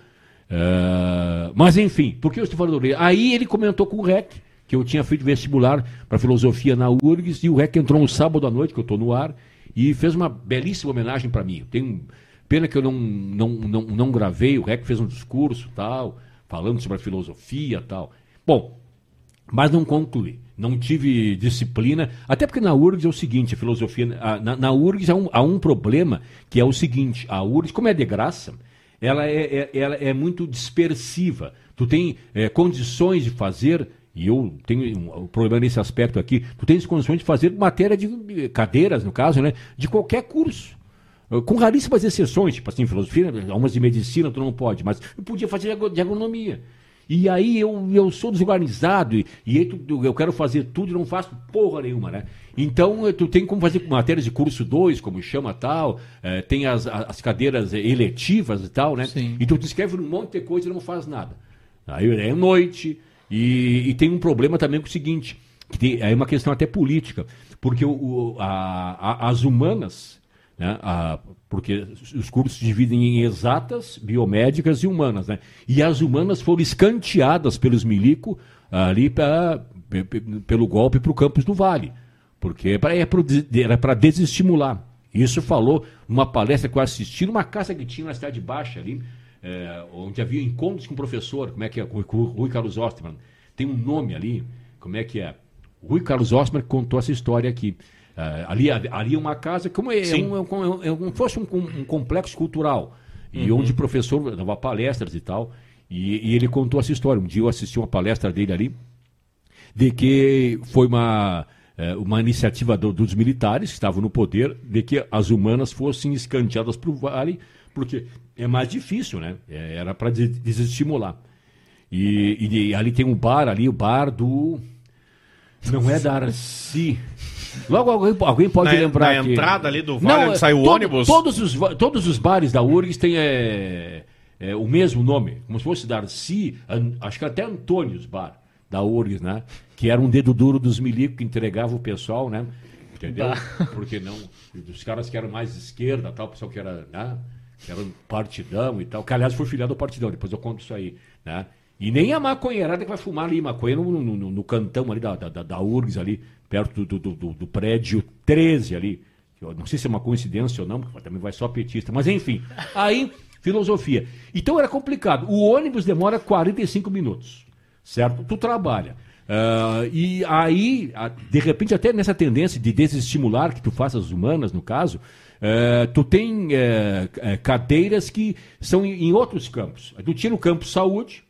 Ah, 0.51 1.51
mas 1.55 1.77
enfim, 1.77 2.17
por 2.19 2.31
que 2.33 2.39
eu 2.39 2.43
estou 2.43 2.57
falando 2.57 2.79
dele? 2.79 2.95
Aí 2.97 3.33
ele 3.33 3.45
comentou 3.45 3.85
com 3.87 3.97
o 3.97 4.01
REC, 4.01 4.27
que 4.67 4.75
eu 4.75 4.83
tinha 4.83 5.03
feito 5.03 5.23
vestibular 5.23 5.83
para 6.09 6.19
filosofia 6.19 6.75
na 6.75 6.89
URGS, 6.89 7.43
e 7.43 7.49
o 7.49 7.55
REC 7.55 7.77
entrou 7.77 8.01
um 8.01 8.07
sábado 8.07 8.45
à 8.45 8.51
noite, 8.51 8.73
que 8.73 8.79
eu 8.79 8.83
estou 8.83 8.97
no 8.97 9.13
ar, 9.13 9.35
e 9.75 9.93
fez 9.93 10.13
uma 10.15 10.27
belíssima 10.27 10.91
homenagem 10.91 11.29
para 11.29 11.43
mim. 11.43 11.63
Tem 11.71 12.01
pena 12.49 12.67
que 12.67 12.77
eu 12.77 12.81
não, 12.81 12.91
não, 12.91 13.49
não, 13.49 13.81
não 13.83 14.11
gravei, 14.11 14.59
o 14.59 14.63
REC 14.63 14.83
fez 14.85 14.99
um 14.99 15.07
discurso 15.07 15.69
tal, 15.73 16.17
falando 16.49 16.81
sobre 16.81 16.97
a 16.97 16.99
filosofia 16.99 17.81
tal. 17.81 18.11
Bom, 18.45 18.77
mas 19.49 19.71
não 19.71 19.85
concluí. 19.85 20.39
Não 20.57 20.77
tive 20.77 21.35
disciplina. 21.37 22.09
Até 22.27 22.45
porque 22.45 22.59
na 22.59 22.73
URGS 22.73 23.05
é 23.05 23.09
o 23.09 23.13
seguinte, 23.13 23.55
a 23.55 23.57
filosofia. 23.57 24.17
a- 24.21 24.39
Na, 24.39 24.55
na 24.55 24.71
URGS 24.71 25.09
há 25.09 25.15
um, 25.15 25.27
há 25.31 25.41
um 25.41 25.57
problema 25.57 26.21
que 26.49 26.59
é 26.59 26.63
o 26.65 26.71
seguinte: 26.71 27.25
a 27.29 27.41
URGS, 27.41 27.71
como 27.71 27.87
é 27.87 27.93
de 27.93 28.05
graça, 28.05 28.53
ela 29.01 29.25
é, 29.25 29.69
é- 29.73 29.79
ela 29.79 29.95
é 29.95 30.13
muito 30.13 30.45
dispersiva. 30.47 31.53
Tu 31.75 31.87
tem 31.87 32.17
é, 32.33 32.47
condições 32.47 33.23
de 33.23 33.31
fazer, 33.31 33.87
e 34.13 34.27
eu 34.27 34.55
tenho 34.65 34.97
um, 34.97 35.27
problema 35.27 35.59
nesse 35.59 35.79
aspecto 35.79 36.19
aqui, 36.19 36.45
tu 36.57 36.65
tens 36.65 36.85
condições 36.85 37.17
de 37.17 37.25
fazer 37.25 37.51
matéria 37.51 37.97
de 37.97 38.47
cadeiras, 38.49 39.03
no 39.03 39.11
caso, 39.11 39.41
né? 39.41 39.53
De 39.75 39.87
qualquer 39.87 40.21
curso. 40.23 40.79
Com 41.45 41.55
raríssimas 41.55 42.03
exceções, 42.03 42.55
tipo 42.55 42.69
assim, 42.69 42.85
filosofia, 42.85 43.31
algumas 43.49 43.71
de 43.71 43.79
medicina 43.79 44.29
tu 44.29 44.41
não 44.41 44.51
pode, 44.51 44.83
mas 44.83 45.01
eu 45.17 45.23
podia 45.23 45.47
fazer 45.47 45.75
de 45.89 46.01
agronomia. 46.01 46.61
E 47.13 47.27
aí 47.27 47.59
eu, 47.59 47.89
eu 47.91 48.09
sou 48.09 48.31
desorganizado 48.31 49.17
e, 49.17 49.25
e 49.45 49.65
tu- 49.65 50.05
eu 50.05 50.13
quero 50.13 50.31
fazer 50.31 50.63
tudo 50.73 50.91
e 50.91 50.93
não 50.93 51.05
faço 51.05 51.35
porra 51.51 51.81
nenhuma, 51.81 52.09
né? 52.09 52.23
Então 52.57 53.05
eh, 53.05 53.11
tu 53.11 53.27
tem 53.27 53.45
como 53.45 53.59
fazer 53.59 53.85
matérias 53.85 54.23
de 54.23 54.31
curso 54.31 54.63
2, 54.63 55.01
como 55.01 55.21
chama 55.21 55.53
tal, 55.53 55.99
eh, 56.23 56.41
tem 56.41 56.65
as, 56.65 56.87
as 56.87 57.19
cadeiras 57.21 57.73
eh, 57.73 57.79
eletivas 57.79 58.63
e 58.63 58.69
tal, 58.69 58.95
né? 58.95 59.07
Sim. 59.07 59.35
Então 59.41 59.57
tu 59.57 59.65
escreve 59.65 59.97
um 59.97 60.07
monte 60.07 60.39
de 60.39 60.41
coisa 60.45 60.69
e 60.69 60.71
não 60.73 60.79
faz 60.79 61.05
nada. 61.05 61.35
Aí 61.85 62.09
é 62.09 62.33
noite 62.33 62.97
e, 63.29 63.89
e 63.89 63.93
tem 63.93 64.09
um 64.09 64.17
problema 64.17 64.57
também 64.57 64.79
com 64.79 64.87
o 64.87 64.89
seguinte, 64.89 65.37
que 65.69 65.77
tem, 65.77 65.99
é 66.01 66.15
uma 66.15 66.25
questão 66.25 66.53
até 66.53 66.65
política, 66.65 67.25
porque 67.59 67.83
o, 67.83 67.91
o- 67.91 68.35
a- 68.39 68.95
a- 69.25 69.29
as 69.29 69.43
humanas 69.43 70.17
né? 70.57 70.77
A- 70.81 71.19
porque 71.51 71.85
os 72.15 72.29
cursos 72.29 72.57
se 72.59 72.65
dividem 72.65 73.03
em 73.03 73.21
exatas, 73.23 73.99
biomédicas 74.01 74.83
e 74.83 74.87
humanas. 74.87 75.27
Né? 75.27 75.37
E 75.67 75.83
as 75.83 75.99
humanas 75.99 76.41
foram 76.41 76.61
escanteadas 76.61 77.57
pelos 77.57 77.83
milico 77.83 78.39
ali 78.71 79.09
pra, 79.09 79.61
pe- 79.89 80.05
pe- 80.05 80.21
pelo 80.47 80.65
golpe 80.65 80.97
para 80.97 81.11
o 81.11 81.13
campus 81.13 81.43
do 81.43 81.53
Vale, 81.53 81.91
porque 82.39 82.69
é 82.69 82.79
é 82.97 83.61
era 83.61 83.77
para 83.77 83.93
desestimular. 83.93 84.81
Isso 85.13 85.41
falou 85.41 85.85
numa 86.07 86.25
palestra 86.25 86.69
que 86.69 86.77
eu 86.77 86.81
assisti 86.81 87.25
numa 87.25 87.43
casa 87.43 87.75
que 87.75 87.85
tinha 87.85 88.07
na 88.07 88.13
Cidade 88.13 88.39
Baixa 88.39 88.79
ali, 88.79 89.03
é, 89.43 89.83
onde 89.93 90.21
havia 90.21 90.41
encontros 90.41 90.87
com 90.87 90.93
o 90.93 90.97
professor, 90.97 91.51
como 91.51 91.65
é 91.65 91.67
que 91.69 91.81
é, 91.81 91.85
com 91.85 92.17
o 92.17 92.23
Rui 92.23 92.49
Carlos 92.49 92.77
Ostman. 92.77 93.15
Tem 93.57 93.67
um 93.67 93.75
nome 93.75 94.15
ali, 94.15 94.41
como 94.79 94.95
é 94.95 95.03
que 95.03 95.19
é? 95.19 95.35
Rui 95.85 95.99
Carlos 95.99 96.31
Ostman 96.31 96.61
contou 96.61 96.97
essa 96.97 97.11
história 97.11 97.49
aqui. 97.49 97.75
Ah, 98.15 98.45
ali, 98.49 98.69
ali 98.69 99.15
é 99.15 99.17
uma 99.17 99.35
casa 99.35 99.69
como 99.69 99.91
é, 99.91 99.99
é, 99.99 100.03
Sim. 100.03 100.25
um, 100.27 100.35
é, 100.35 100.39
um, 100.41 100.83
é 100.83 100.89
como 100.95 101.11
fosse 101.15 101.39
um, 101.39 101.43
um 101.51 101.83
complexo 101.85 102.35
cultural. 102.37 102.97
E 103.33 103.49
onde 103.51 103.71
o 103.71 103.75
professor 103.75 104.35
dava 104.35 104.57
palestras 104.57 105.15
e 105.15 105.21
tal. 105.21 105.51
E, 105.89 106.31
e 106.31 106.35
ele 106.35 106.47
contou 106.49 106.79
essa 106.79 106.91
história. 106.91 107.21
Um 107.21 107.25
dia 107.25 107.41
eu 107.41 107.47
assisti 107.47 107.79
uma 107.79 107.87
palestra 107.87 108.31
dele 108.31 108.51
ali 108.51 108.75
de 109.73 109.89
que 109.91 110.59
foi 110.65 110.85
uma 110.87 111.47
eh, 111.77 111.95
uma 111.95 112.19
iniciativa 112.19 112.75
do- 112.77 112.91
dos 112.91 113.13
militares 113.15 113.69
que 113.69 113.75
estavam 113.75 114.01
no 114.01 114.09
poder 114.09 114.53
de 114.63 114.81
que 114.83 115.05
as 115.09 115.29
humanas 115.29 115.71
fossem 115.71 116.11
escanteadas 116.13 116.75
para 116.75 116.89
o 116.89 116.93
vale 116.95 117.39
porque 117.73 118.05
é 118.35 118.45
mais 118.47 118.67
difícil 118.67 119.21
né? 119.21 119.35
É, 119.49 119.75
era 119.75 119.93
para 119.93 120.09
desestimular. 120.09 121.15
E, 121.89 122.37
e 122.69 122.75
ali 122.75 122.91
tem 122.91 123.05
um 123.05 123.15
bar 123.15 123.47
ali 123.47 123.69
o 123.69 123.71
bar 123.71 124.11
do 124.11 124.59
não 125.71 125.89
é 125.89 125.99
Darcy 125.99 126.99
Logo 127.69 127.91
alguém, 127.91 128.15
alguém 128.21 128.49
pode 128.49 128.73
Na- 128.73 128.79
lembrar 128.79 129.15
na 129.15 129.23
que... 129.23 129.31
entrada 129.31 129.67
ali 129.67 129.81
do 129.81 129.97
vale 129.99 130.23
onde 130.25 130.33
é, 130.33 130.37
sai 130.37 130.53
o 130.53 130.63
todo- 130.63 130.73
ônibus? 130.73 131.07
Todos 131.07 131.39
os, 131.39 131.53
todos 131.77 132.07
os 132.07 132.17
bares 132.17 132.51
da 132.51 132.61
URGS 132.61 132.97
têm 132.97 133.17
é, 133.17 134.03
é, 134.39 134.55
o 134.55 134.67
mesmo 134.67 135.03
nome, 135.03 135.41
como 135.47 135.59
se 135.59 135.63
fosse 135.63 135.85
Darcy, 135.87 136.57
An- 136.69 136.93
acho 137.01 137.19
que 137.19 137.25
até 137.25 137.43
Antônios 137.43 138.05
Bar, 138.05 138.39
da 138.69 138.81
URGS, 138.81 139.21
né? 139.21 139.43
Que 139.75 139.89
era 139.89 139.99
um 139.99 140.09
dedo 140.09 140.33
duro 140.33 140.59
dos 140.59 140.79
milicos 140.79 141.17
que 141.17 141.23
entregava 141.23 141.75
o 141.75 141.79
pessoal, 141.79 142.29
né? 142.29 142.45
Entendeu? 142.95 143.27
Porque 143.73 143.99
não, 143.99 144.15
dos 144.53 144.83
caras 144.83 145.09
que 145.09 145.17
eram 145.17 145.29
mais 145.29 145.55
esquerda, 145.57 146.11
tal, 146.11 146.27
o 146.27 146.29
pessoal 146.29 146.51
que 146.51 146.59
era, 146.59 146.87
né? 146.93 147.17
Que 147.65 147.71
era 147.71 147.81
um 147.81 147.91
partidão 148.07 148.79
e 148.81 148.85
tal, 148.85 149.03
que 149.03 149.13
aliás 149.13 149.33
foi 149.33 149.45
filiado 149.45 149.73
ao 149.73 149.77
partidão, 149.77 150.09
depois 150.11 150.31
eu 150.31 150.37
conto 150.37 150.61
isso 150.61 150.73
aí, 150.73 150.95
né? 151.25 151.47
E 151.79 151.89
nem 151.91 152.13
a 152.13 152.19
maconheirada 152.19 152.83
que 152.83 152.87
vai 152.89 152.97
fumar 152.97 153.25
ali 153.25 153.41
maconha 153.41 153.75
no, 153.75 153.83
no, 153.83 154.15
no- 154.15 154.29
no 154.31 154.43
cantão 154.43 154.91
ali 154.91 154.99
da, 155.01 155.15
da, 155.15 155.29
da- 155.29 155.43
da 155.43 155.59
URGS 155.59 155.97
ali, 155.97 156.21
perto 156.51 156.85
do, 156.85 156.99
do, 156.99 157.15
do- 157.15 157.33
do 157.33 157.47
prédio 157.47 158.03
13 158.25 158.75
ali. 158.75 159.01
Eu 159.41 159.55
não 159.55 159.65
sei 159.65 159.79
se 159.79 159.87
é 159.87 159.89
uma 159.89 160.01
coincidência 160.01 160.61
ou 160.61 160.67
não, 160.67 160.81
porque 160.81 160.99
também 160.99 161.19
vai 161.19 161.31
só 161.31 161.47
petista, 161.47 161.91
mas 161.91 162.05
enfim. 162.07 162.43
Aí, 162.75 163.11
filosofia. 163.41 164.05
Então 164.35 164.59
era 164.59 164.67
complicado. 164.67 165.25
O 165.29 165.41
ônibus 165.49 165.85
demora 165.85 166.19
45 166.19 166.91
minutos, 166.91 167.47
certo? 167.83 168.23
Tu 168.25 168.37
trabalha. 168.37 168.95
Ah, 169.27 169.83
e 169.91 170.23
aí, 170.25 170.93
de 171.31 171.39
repente, 171.39 171.73
até 171.73 171.93
nessa 171.93 172.13
tendência 172.13 172.59
de 172.59 172.71
desestimular 172.73 173.55
que 173.55 173.61
tu 173.61 173.71
faças 173.71 174.11
humanas, 174.11 174.51
no 174.51 174.61
caso, 174.61 174.99
eh, 175.41 175.87
tu 175.93 176.03
tem 176.03 176.49
eh, 176.53 177.07
eh, 177.17 177.37
cadeiras 177.37 178.09
que 178.09 178.35
são 178.59 178.85
em 178.85 179.13
outros 179.13 179.47
campos. 179.47 179.95
Tu 180.05 180.13
tira 180.13 180.35
o 180.35 180.37
campo 180.37 180.65
saúde. 180.65 181.23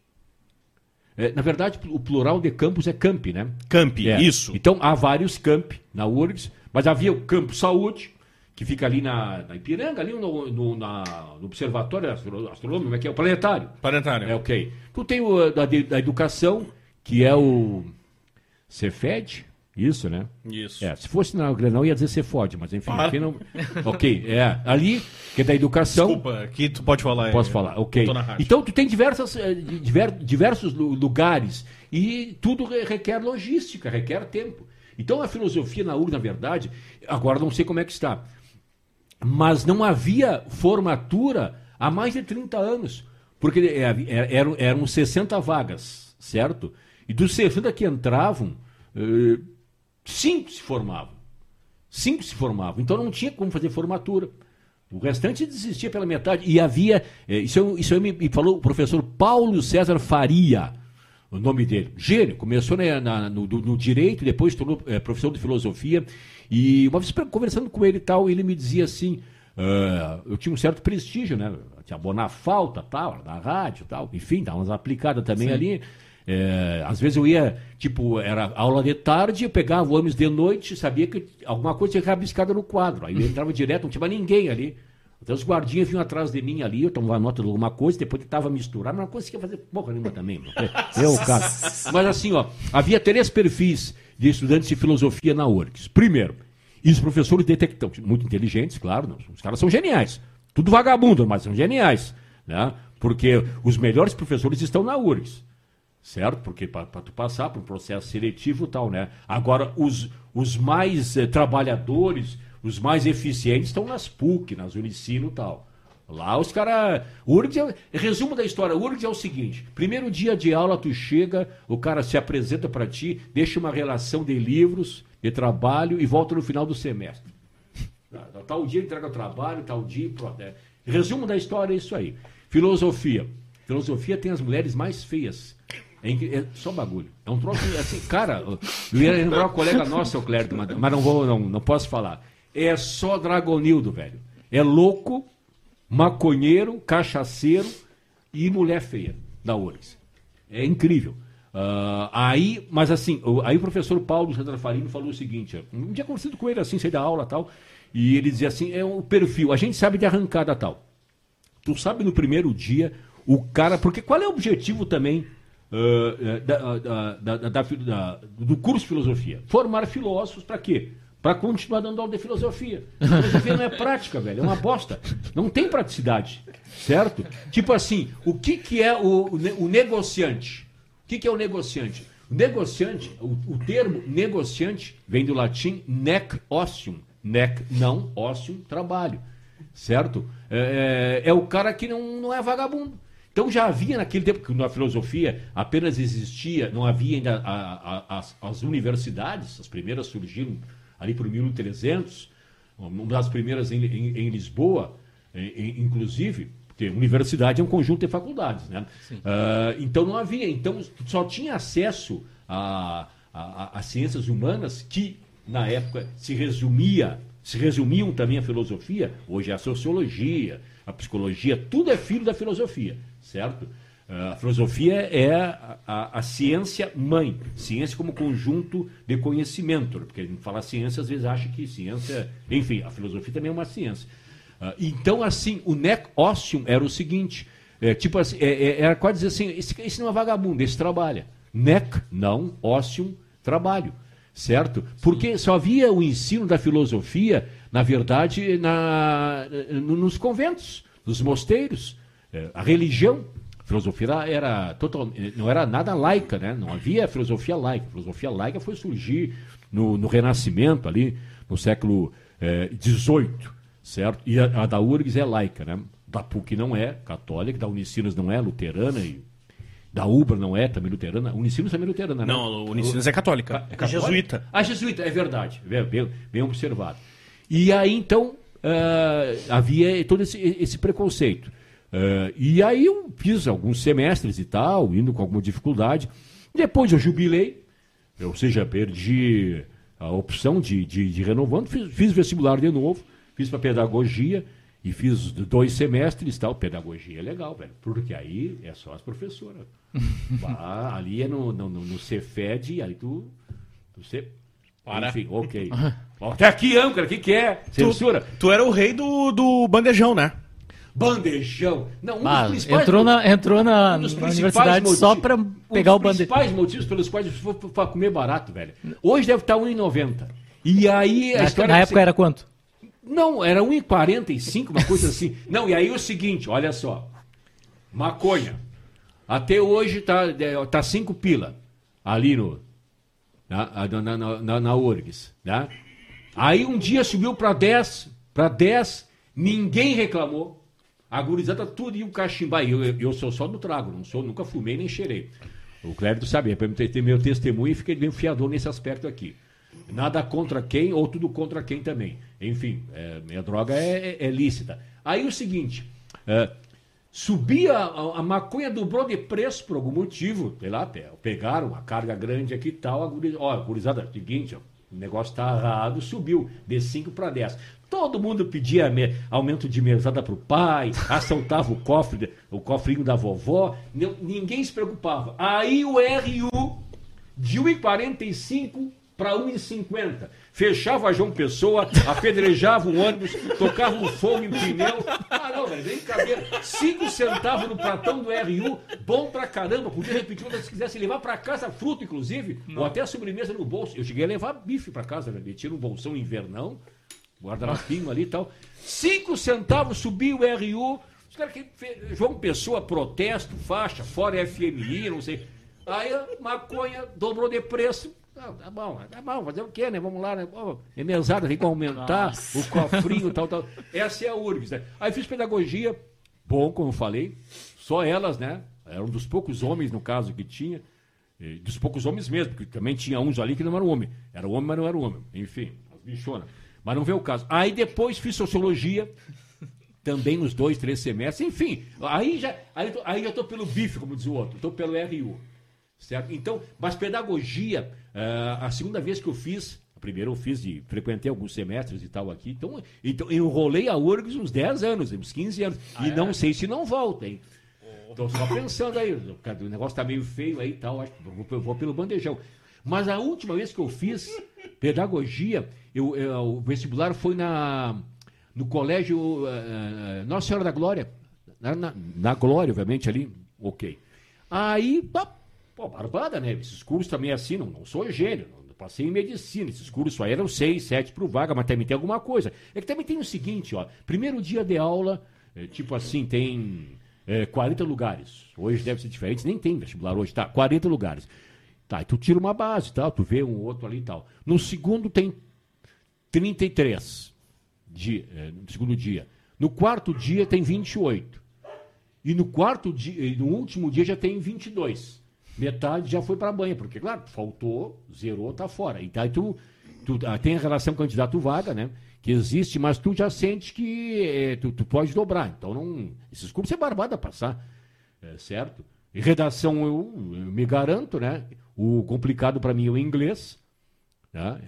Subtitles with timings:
[1.17, 3.47] Eh, na verdade, o plural de campos é camp, né?
[3.69, 4.21] Campi, É.
[4.21, 4.51] isso.
[4.55, 8.11] Então há vários campi na URGS, mas havia o Campo Saúde,
[8.55, 11.03] que fica ali na, na Ipiranga, ali no, no- na-
[11.39, 13.11] no Observatório Astro- Astronômico, como é que é?
[13.11, 13.69] O Planetário.
[13.81, 14.29] Planetário.
[14.29, 14.71] É, ok.
[14.93, 16.65] Tu tem o da, da educação,
[17.03, 17.83] que é o
[18.69, 19.45] Cefed,
[19.75, 20.27] isso, né?
[20.45, 20.83] Isso.
[20.83, 23.07] É, se fosse na Grenal ia dizer Cefod, mas enfim, Para.
[23.07, 23.35] aqui não...
[23.85, 25.01] Ok, é, ali,
[25.33, 26.07] que é da educação...
[26.07, 27.31] Desculpa, aqui tu pode falar.
[27.31, 28.05] Posso é, falar, ok.
[28.39, 34.25] Então tu tem diversas, eh, diver- diversos lu- lugares e tudo re- requer logística, requer
[34.25, 34.67] tempo.
[34.99, 36.69] Então a filosofia na URG, na verdade,
[37.07, 38.23] agora não sei como é que está,
[39.23, 43.07] mas não havia formatura há mais de 30 anos,
[43.39, 46.73] porque havia- eh, eram, eram 60 vagas, certo?
[47.07, 48.57] E dos 60 que entravam,
[48.95, 49.39] eh,
[50.05, 51.13] cinco se formavam.
[51.89, 52.81] Cinco se formavam.
[52.81, 54.29] Então não tinha como fazer formatura.
[54.91, 56.43] O restante desistia pela metade.
[56.49, 57.03] E havia.
[57.27, 60.73] eh, isso eu- isso me, me falou o professor Paulo César Faria,
[61.29, 61.93] o nome dele.
[61.95, 62.35] Gênio.
[62.35, 66.05] Começou na- na- no, no direito, depois tornou eh, professor de filosofia.
[66.49, 69.21] E uma vez conversando com ele e tal, ele me dizia assim.
[69.57, 71.53] ah, eu tinha um certo prestígio, né?
[71.85, 74.09] Tinha abonar falta, tal, na rádio tal.
[74.13, 75.81] Enfim, dava umas aplicadas também ali.
[76.25, 80.29] É, às vezes eu ia, tipo, era aula de tarde, eu pegava o ônibus de
[80.29, 83.05] noite, sabia que alguma coisa tinha rabiscada no quadro.
[83.05, 84.77] Aí eu entrava direto, não tinha mais ninguém ali.
[85.21, 88.23] Então os guardinhas vinham atrás de mim ali, eu tomava nota de alguma coisa, depois
[88.23, 90.39] tentava misturar, mas não conseguia fazer porra nenhuma também.
[90.39, 90.51] mano.
[90.97, 91.47] Eu, cara.
[91.93, 95.87] Mas assim, ó, havia três perfis de estudantes de filosofia na URGS.
[95.87, 96.35] Primeiro,
[96.83, 100.19] e os professores detectam, muito inteligentes, claro, não, os caras são geniais.
[100.55, 102.15] Tudo vagabundo, mas são geniais.
[102.45, 102.73] Né?
[102.99, 105.43] Porque os melhores professores estão na URGS
[106.01, 106.41] certo?
[106.41, 109.09] Porque para tu passar por um processo seletivo tal, né?
[109.27, 115.31] Agora, os, os mais eh, trabalhadores, os mais eficientes estão nas PUC, nas Unicino e
[115.31, 115.67] tal.
[116.11, 117.03] Lá os caras.
[117.93, 121.77] É, resumo da história: URGS é o seguinte: primeiro dia de aula, tu chega, o
[121.77, 126.41] cara se apresenta para ti, deixa uma relação de livros, de trabalho e volta no
[126.41, 127.31] final do semestre.
[128.11, 130.09] Tá, Tal dia entrega o trabalho, tal dia.
[130.09, 130.53] Pronto, é.
[130.83, 132.13] Resumo da história é isso aí.
[132.49, 133.25] Filosofia.
[133.65, 135.55] Filosofia tem as mulheres mais feias.
[136.03, 137.09] É, é só bagulho.
[137.25, 138.39] É um troço assim, cara.
[138.41, 138.59] Eu
[139.01, 142.25] ia lembrar um colega nosso, o Clérito, mas, não vou, não, não posso falar.
[142.53, 144.19] É só Dragonildo, velho.
[144.51, 145.25] É louco,
[145.89, 147.69] maconheiro, cachaceiro
[148.33, 149.97] e mulher feia da URGS.
[150.49, 151.15] É incrível.
[151.53, 156.03] Ah, aí, mas assim, aí o professor Paulo César Farino falou o seguinte: um dia
[156.03, 157.49] conversando com ele assim, saí da aula tal,
[157.93, 160.85] e ele dizia assim: é o perfil, a gente sabe de arrancada tal.
[161.63, 162.93] Tu sabe no primeiro dia,
[163.25, 163.77] o cara.
[163.77, 165.27] Porque qual é o objetivo também
[166.45, 169.41] da- da- da- da- da- do curso de filosofia?
[169.47, 170.89] Formar filósofos para quê?
[171.21, 172.83] Para continuar dando aula de filosofia.
[172.99, 174.99] Filosofia não é prática, velho, é uma bosta.
[175.35, 176.43] Não tem praticidade,
[176.79, 177.23] certo?
[177.51, 180.67] Tipo assim, o que, que é o, o ne- o negociante?
[181.05, 182.07] O que, que é o negociante?
[182.29, 186.99] O negociante, o, o termo negociante vem do latim nec ostium.
[187.23, 189.21] Nec não, ostium, trabalho
[189.73, 190.27] certo?
[190.49, 192.99] É, é- é o cara que não, não é vagabundo.
[193.31, 198.19] Então já havia naquele tempo que na filosofia apenas existia, não havia ainda a- a-
[198.19, 200.57] as, as universidades, as primeiras surgiram
[200.99, 202.29] ali por 1300,
[202.77, 204.97] uma das primeiras em, em- em Lisboa,
[205.33, 208.85] em- inclusive, porque universidade é um conjunto de faculdades, né?
[209.23, 212.23] Ah, então não havia, então só tinha acesso
[213.33, 215.17] a ciências humanas que
[215.47, 221.55] na época se resumia, se resumiam também a filosofia, hoje é a sociologia, a psicologia,
[221.57, 223.67] tudo é filho da filosofia, certo?
[224.09, 230.21] Ah, A filosofia é a, a- a ciência mãe, ciência como conjunto de conhecimento, porque
[230.21, 233.65] a gente fala ciência, às vezes acha que ciência, enfim, a filosofia também é uma
[233.65, 234.07] ciência.
[234.59, 237.47] Ah, então, assim, o nec ostium era o seguinte,
[237.79, 240.77] é, tipo assim, é, é, era quase dizer assim, esse, esse não é vagabundo, esse
[240.77, 241.25] trabalha.
[241.53, 243.13] Nec, não, ostium,
[243.43, 243.93] trabalho.
[244.33, 244.83] certo?
[245.01, 251.97] Porque só havia o ensino da filosofia, na verdade, na, nos conventos, nos mosteiros.
[252.33, 253.25] É, a religião,
[253.65, 256.53] filosofia era, total, não era nada laica, né?
[256.53, 257.85] Não havia filosofia laica.
[257.87, 259.33] A filosofia laica foi surgir
[259.71, 261.17] no, no Renascimento, ali
[261.49, 262.11] no século
[262.81, 263.49] XVIII, é,
[263.83, 264.19] certo?
[264.25, 265.79] E a, a da URGS é laica, né?
[266.07, 269.23] Da PUC não é católica, da Unicinos não é luterana e
[269.93, 271.33] da UBRA não é também luterana.
[271.33, 272.33] Unicinos também é luterana, né?
[272.33, 273.67] Não, Unicinos é católica.
[273.69, 273.87] É, católica?
[273.87, 274.47] jesuíta.
[274.51, 275.61] Ah, jesuíta, é verdade.
[275.65, 276.97] Bem, bem observado.
[277.49, 281.51] E aí, então, uh, havia todo esse, esse preconceito.
[281.91, 286.09] Uh, e aí eu fiz alguns semestres e tal, indo com alguma dificuldade.
[286.55, 287.63] Depois eu jubilei,
[288.21, 289.63] ou seja, perdi
[289.99, 293.03] a opção de, de, de renovando, fiz, fiz vestibular de novo,
[293.35, 294.45] fiz para pedagogia
[294.83, 296.55] e fiz dois semestres tal.
[296.55, 299.67] Pedagogia é legal, velho, porque aí é só as professoras.
[300.41, 303.27] bah, ali é no, no, no, no Cefed, aí tu,
[303.93, 304.23] tu se...
[304.83, 305.09] Para.
[305.09, 305.69] Enfim, ok.
[306.21, 307.61] Até aqui, âncora, o que, que é?
[307.71, 308.21] Censura.
[308.21, 310.31] Tu, tu era o rei do, do bandejão, né?
[310.93, 311.87] Bandejão.
[312.01, 315.37] Não, um ah, entrou na, entrou na, um na universidade motivos, só para
[315.71, 316.25] pegar um o bandejão.
[316.25, 318.73] Os principais motivos pelos quais eu fui para comer barato, velho.
[319.01, 320.27] Hoje deve estar R$1,90.
[320.63, 321.67] E aí a na.
[321.67, 321.99] Na época você...
[321.99, 322.47] era quanto?
[323.03, 325.35] Não, era 1,45, uma coisa assim.
[325.49, 327.09] Não, e aí o seguinte, olha só.
[327.91, 328.59] Maconha.
[329.27, 331.55] Até hoje tá, é, tá 5 pila.
[332.03, 332.59] Ali no.
[333.49, 335.33] Na, na, na, na, na URGS.
[335.43, 335.67] Né?
[336.35, 340.60] Aí um dia subiu para 10, para 10, ninguém reclamou.
[341.11, 342.63] A gurizada tudo ia cachimbar.
[342.63, 345.29] Eu, eu, eu sou só do trago, não sou, nunca fumei nem cheirei.
[345.83, 345.93] O
[346.25, 349.35] sabia, para ter meu testemunho e fiquei bem fiador nesse aspecto aqui.
[349.91, 352.17] Nada contra quem ou tudo contra quem também.
[352.39, 354.79] Enfim, é, minha droga é, é, é, lícita.
[355.03, 355.91] Aí o seguinte,
[356.25, 356.49] é,
[357.11, 360.89] subia, a, a, maconha dobrou de preço por algum motivo, sei lá,
[361.21, 364.59] pegaram uma carga grande aqui e tal, a gurizada, ó, a gurizada, seguinte, ó,
[364.91, 367.57] o negócio está errado, subiu de 5 para 10.
[367.91, 368.89] Todo mundo pedia
[369.29, 374.71] aumento de mesada para o pai, assaltava o cofre, o cofrinho da vovó, ninguém se
[374.71, 375.35] preocupava.
[375.37, 376.79] Aí o RU
[377.37, 380.29] de 1,45 para 1,50.
[380.53, 385.05] Fechava João Pessoa, apedrejava o ônibus, tocava um fogo em pneu.
[385.29, 386.47] Ah, não, velho, vem caber.
[386.63, 389.91] 5 centavos no pratão do RU, bom pra caramba.
[389.91, 392.83] Podia repetir quando se quisesse levar para casa fruta, inclusive, não.
[392.83, 393.97] ou até a sobremesa no bolso.
[393.97, 395.43] Eu cheguei a levar bife para casa, velho.
[395.43, 396.79] Metia no bolsão invernão,
[397.43, 398.51] guarda-rapinho ali e tal.
[398.79, 400.99] 5 centavos subia o RU.
[401.29, 401.65] Os caras que.
[402.13, 405.47] João Pessoa, protesto, faixa, fora FMI, não sei.
[405.85, 409.99] Aí a maconha dobrou de preço não, tá bom, tá bom, fazer o quê, né?
[409.99, 410.45] Vamos lá, né?
[410.45, 412.59] Pô, é mesada, tem que aumentar Nossa.
[412.59, 413.65] o cofrinho tal, tal.
[413.93, 414.83] Essa é a URGS, né?
[414.99, 415.99] Aí fiz pedagogia,
[416.45, 417.37] bom, como eu falei,
[417.77, 418.63] só elas, né?
[418.85, 420.81] Era um dos poucos homens, no caso, que tinha.
[421.61, 424.09] Dos poucos homens mesmo, porque também tinha uns ali que não eram homem.
[424.33, 425.23] Era homem, mas não era homem.
[425.33, 426.47] Enfim, as bichonas.
[426.83, 427.45] Mas não veio o caso.
[427.49, 429.11] Aí depois fiz sociologia,
[430.03, 431.47] também nos dois, três semestres.
[431.47, 434.55] Enfim, aí já, aí, aí já estou pelo bife, como diz o outro.
[434.55, 435.39] Estou pelo RU.
[435.97, 436.33] Certo?
[436.33, 440.81] Então, mas pedagogia, uh, a segunda vez que eu fiz, a primeira eu fiz de
[440.87, 445.11] frequentei alguns semestres e tal aqui, então, então eu enrolei a URGS uns 10 anos,
[445.11, 446.15] uns 15 anos, ah, e é?
[446.15, 447.39] não sei se não volta, hein?
[448.09, 451.61] Estou só pensando aí, o negócio tá meio feio aí e tal, acho que vou,
[451.61, 452.37] vou, pelo bandejão.
[452.83, 454.29] Mas a última vez que eu fiz
[454.79, 457.95] pedagogia, eu, eu o vestibular foi na,
[458.55, 461.11] no colégio uh, Nossa Senhora da Glória,
[461.59, 463.97] na, na, na Glória, obviamente, ali, ok.
[464.49, 465.41] Aí, pá,
[465.81, 466.53] Pô, barbada, né?
[466.53, 470.13] Esses cursos também é assim, não, não sou gênio, não passei em medicina, esses cursos
[470.13, 472.53] só eram seis, sete pro vaga, mas também tem alguma coisa.
[472.75, 475.25] É que também tem o seguinte, ó, primeiro dia de aula,
[475.55, 478.45] é, tipo assim, tem é, 40 lugares.
[478.55, 480.45] Hoje deve ser diferente, nem tem vestibular hoje, tá?
[480.45, 481.27] 40 lugares.
[481.87, 484.27] Tá, e tu tira uma base tal, tu vê um outro ali e tal.
[484.45, 485.33] No segundo tem
[486.31, 487.33] 33
[487.87, 489.27] de, é, no segundo dia.
[489.59, 491.41] No quarto dia tem 28.
[492.23, 495.21] E no quarto dia, no último dia já tem 22
[495.57, 499.01] metade já foi para a banha, porque, claro, faltou, zerou, tá fora.
[499.01, 499.55] Então, aí tu,
[500.05, 501.89] tu ah, tem a relação candidato-vaga, né?
[502.21, 505.53] Que existe, mas tu já sente que é, tu, tu pode dobrar.
[505.57, 507.63] Então, não, esses cursos é barbada passar,
[508.21, 508.83] é, certo?
[509.13, 511.45] E redação eu, eu, me garanto, né?
[511.75, 513.59] O complicado para mim é o inglês.
[514.33, 514.59] Né?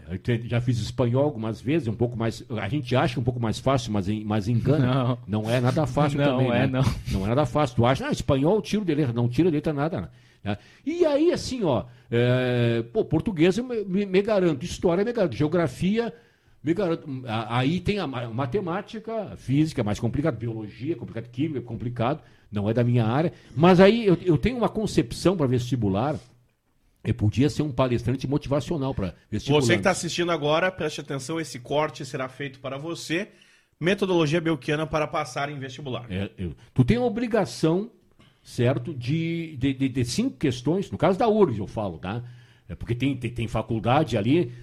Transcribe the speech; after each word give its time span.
Já 0.45 0.59
fiz 0.59 0.77
espanhol 0.79 1.23
algumas 1.23 1.61
vezes, 1.61 1.87
um 1.87 1.93
pouco 1.93 2.17
mais. 2.17 2.43
A 2.49 2.67
gente 2.67 2.95
acha 2.95 3.19
um 3.19 3.23
pouco 3.23 3.39
mais 3.39 3.59
fácil, 3.59 3.93
mas, 3.93 4.07
mas 4.23 4.47
engana. 4.47 5.17
Não, 5.27 5.43
não 5.43 5.49
é 5.49 5.61
nada 5.61 5.85
fácil 5.87 6.19
não 6.19 6.25
também. 6.25 6.51
É, 6.51 6.67
né? 6.67 6.67
não. 6.67 6.83
não 7.11 7.25
é 7.25 7.29
nada 7.29 7.45
fácil. 7.45 7.77
Tu 7.77 7.85
acha, 7.85 8.07
ah, 8.07 8.11
espanhol, 8.11 8.61
tiro 8.61 8.83
de 8.83 8.93
letra. 8.93 9.13
Não 9.13 9.29
tira 9.29 9.49
de 9.49 9.55
letra 9.55 9.71
nada. 9.71 10.01
Né? 10.01 10.09
Né? 10.43 10.57
E 10.85 11.05
aí, 11.05 11.31
assim, 11.31 11.63
ó, 11.63 11.85
é, 12.11 12.83
pô, 12.91 13.05
português 13.05 13.57
eu 13.57 13.63
me, 13.63 14.05
me, 14.05 14.21
garanto, 14.21 14.65
história 14.65 15.05
me 15.05 15.13
garanto, 15.13 15.35
geografia 15.35 16.13
me 16.61 16.73
garanto. 16.73 17.07
Aí 17.25 17.79
tem 17.79 17.99
a 17.99 18.07
matemática, 18.07 19.33
física 19.37 19.81
é 19.81 19.83
mais 19.83 19.99
complicado, 19.99 20.37
biologia 20.37 20.93
é 20.93 20.95
complicado, 20.95 21.29
química 21.29 21.59
é 21.59 21.61
complicado, 21.61 22.21
não 22.51 22.69
é 22.69 22.73
da 22.73 22.83
minha 22.83 23.05
área. 23.05 23.31
Mas 23.55 23.79
aí 23.79 24.05
eu, 24.05 24.17
eu 24.23 24.37
tenho 24.37 24.57
uma 24.57 24.69
concepção 24.69 25.37
para 25.37 25.47
vestibular 25.47 26.17
Ele 27.03 27.13
podia 27.13 27.49
ser 27.49 27.63
um 27.63 27.71
palestrante 27.71 28.25
motivacional 28.27 28.93
para 28.93 29.13
Você 29.31 29.73
que 29.73 29.79
está 29.79 29.91
assistindo 29.91 30.31
agora, 30.31 30.71
preste 30.71 31.01
atenção, 31.01 31.39
esse 31.39 31.59
corte 31.59 32.05
será 32.05 32.29
feito 32.29 32.59
para 32.59 32.77
você. 32.77 33.27
Metodologia 33.79 34.39
Belkiana 34.39 34.87
para 34.87 35.05
passar 35.05 35.49
em 35.49 35.59
vestibular. 35.59 36.05
É, 36.09 36.31
eu- 36.37 36.55
tu 36.73 36.85
tem 36.85 36.95
a 36.95 37.01
obrigação, 37.01 37.91
certo, 38.41 38.93
de, 38.93 39.57
de, 39.57 39.73
de- 39.73 39.89
de 39.89 40.05
cinco 40.05 40.37
questões, 40.37 40.89
no 40.89 40.97
caso 40.97 41.19
da 41.19 41.27
URGS 41.27 41.59
eu 41.59 41.67
falo, 41.67 41.97
tá? 41.97 42.23
É 42.69 42.75
porque 42.75 42.95
tem, 42.95 43.17
tem, 43.17 43.29
tem 43.31 43.47
faculdade 43.47 44.17
ali, 44.17 44.53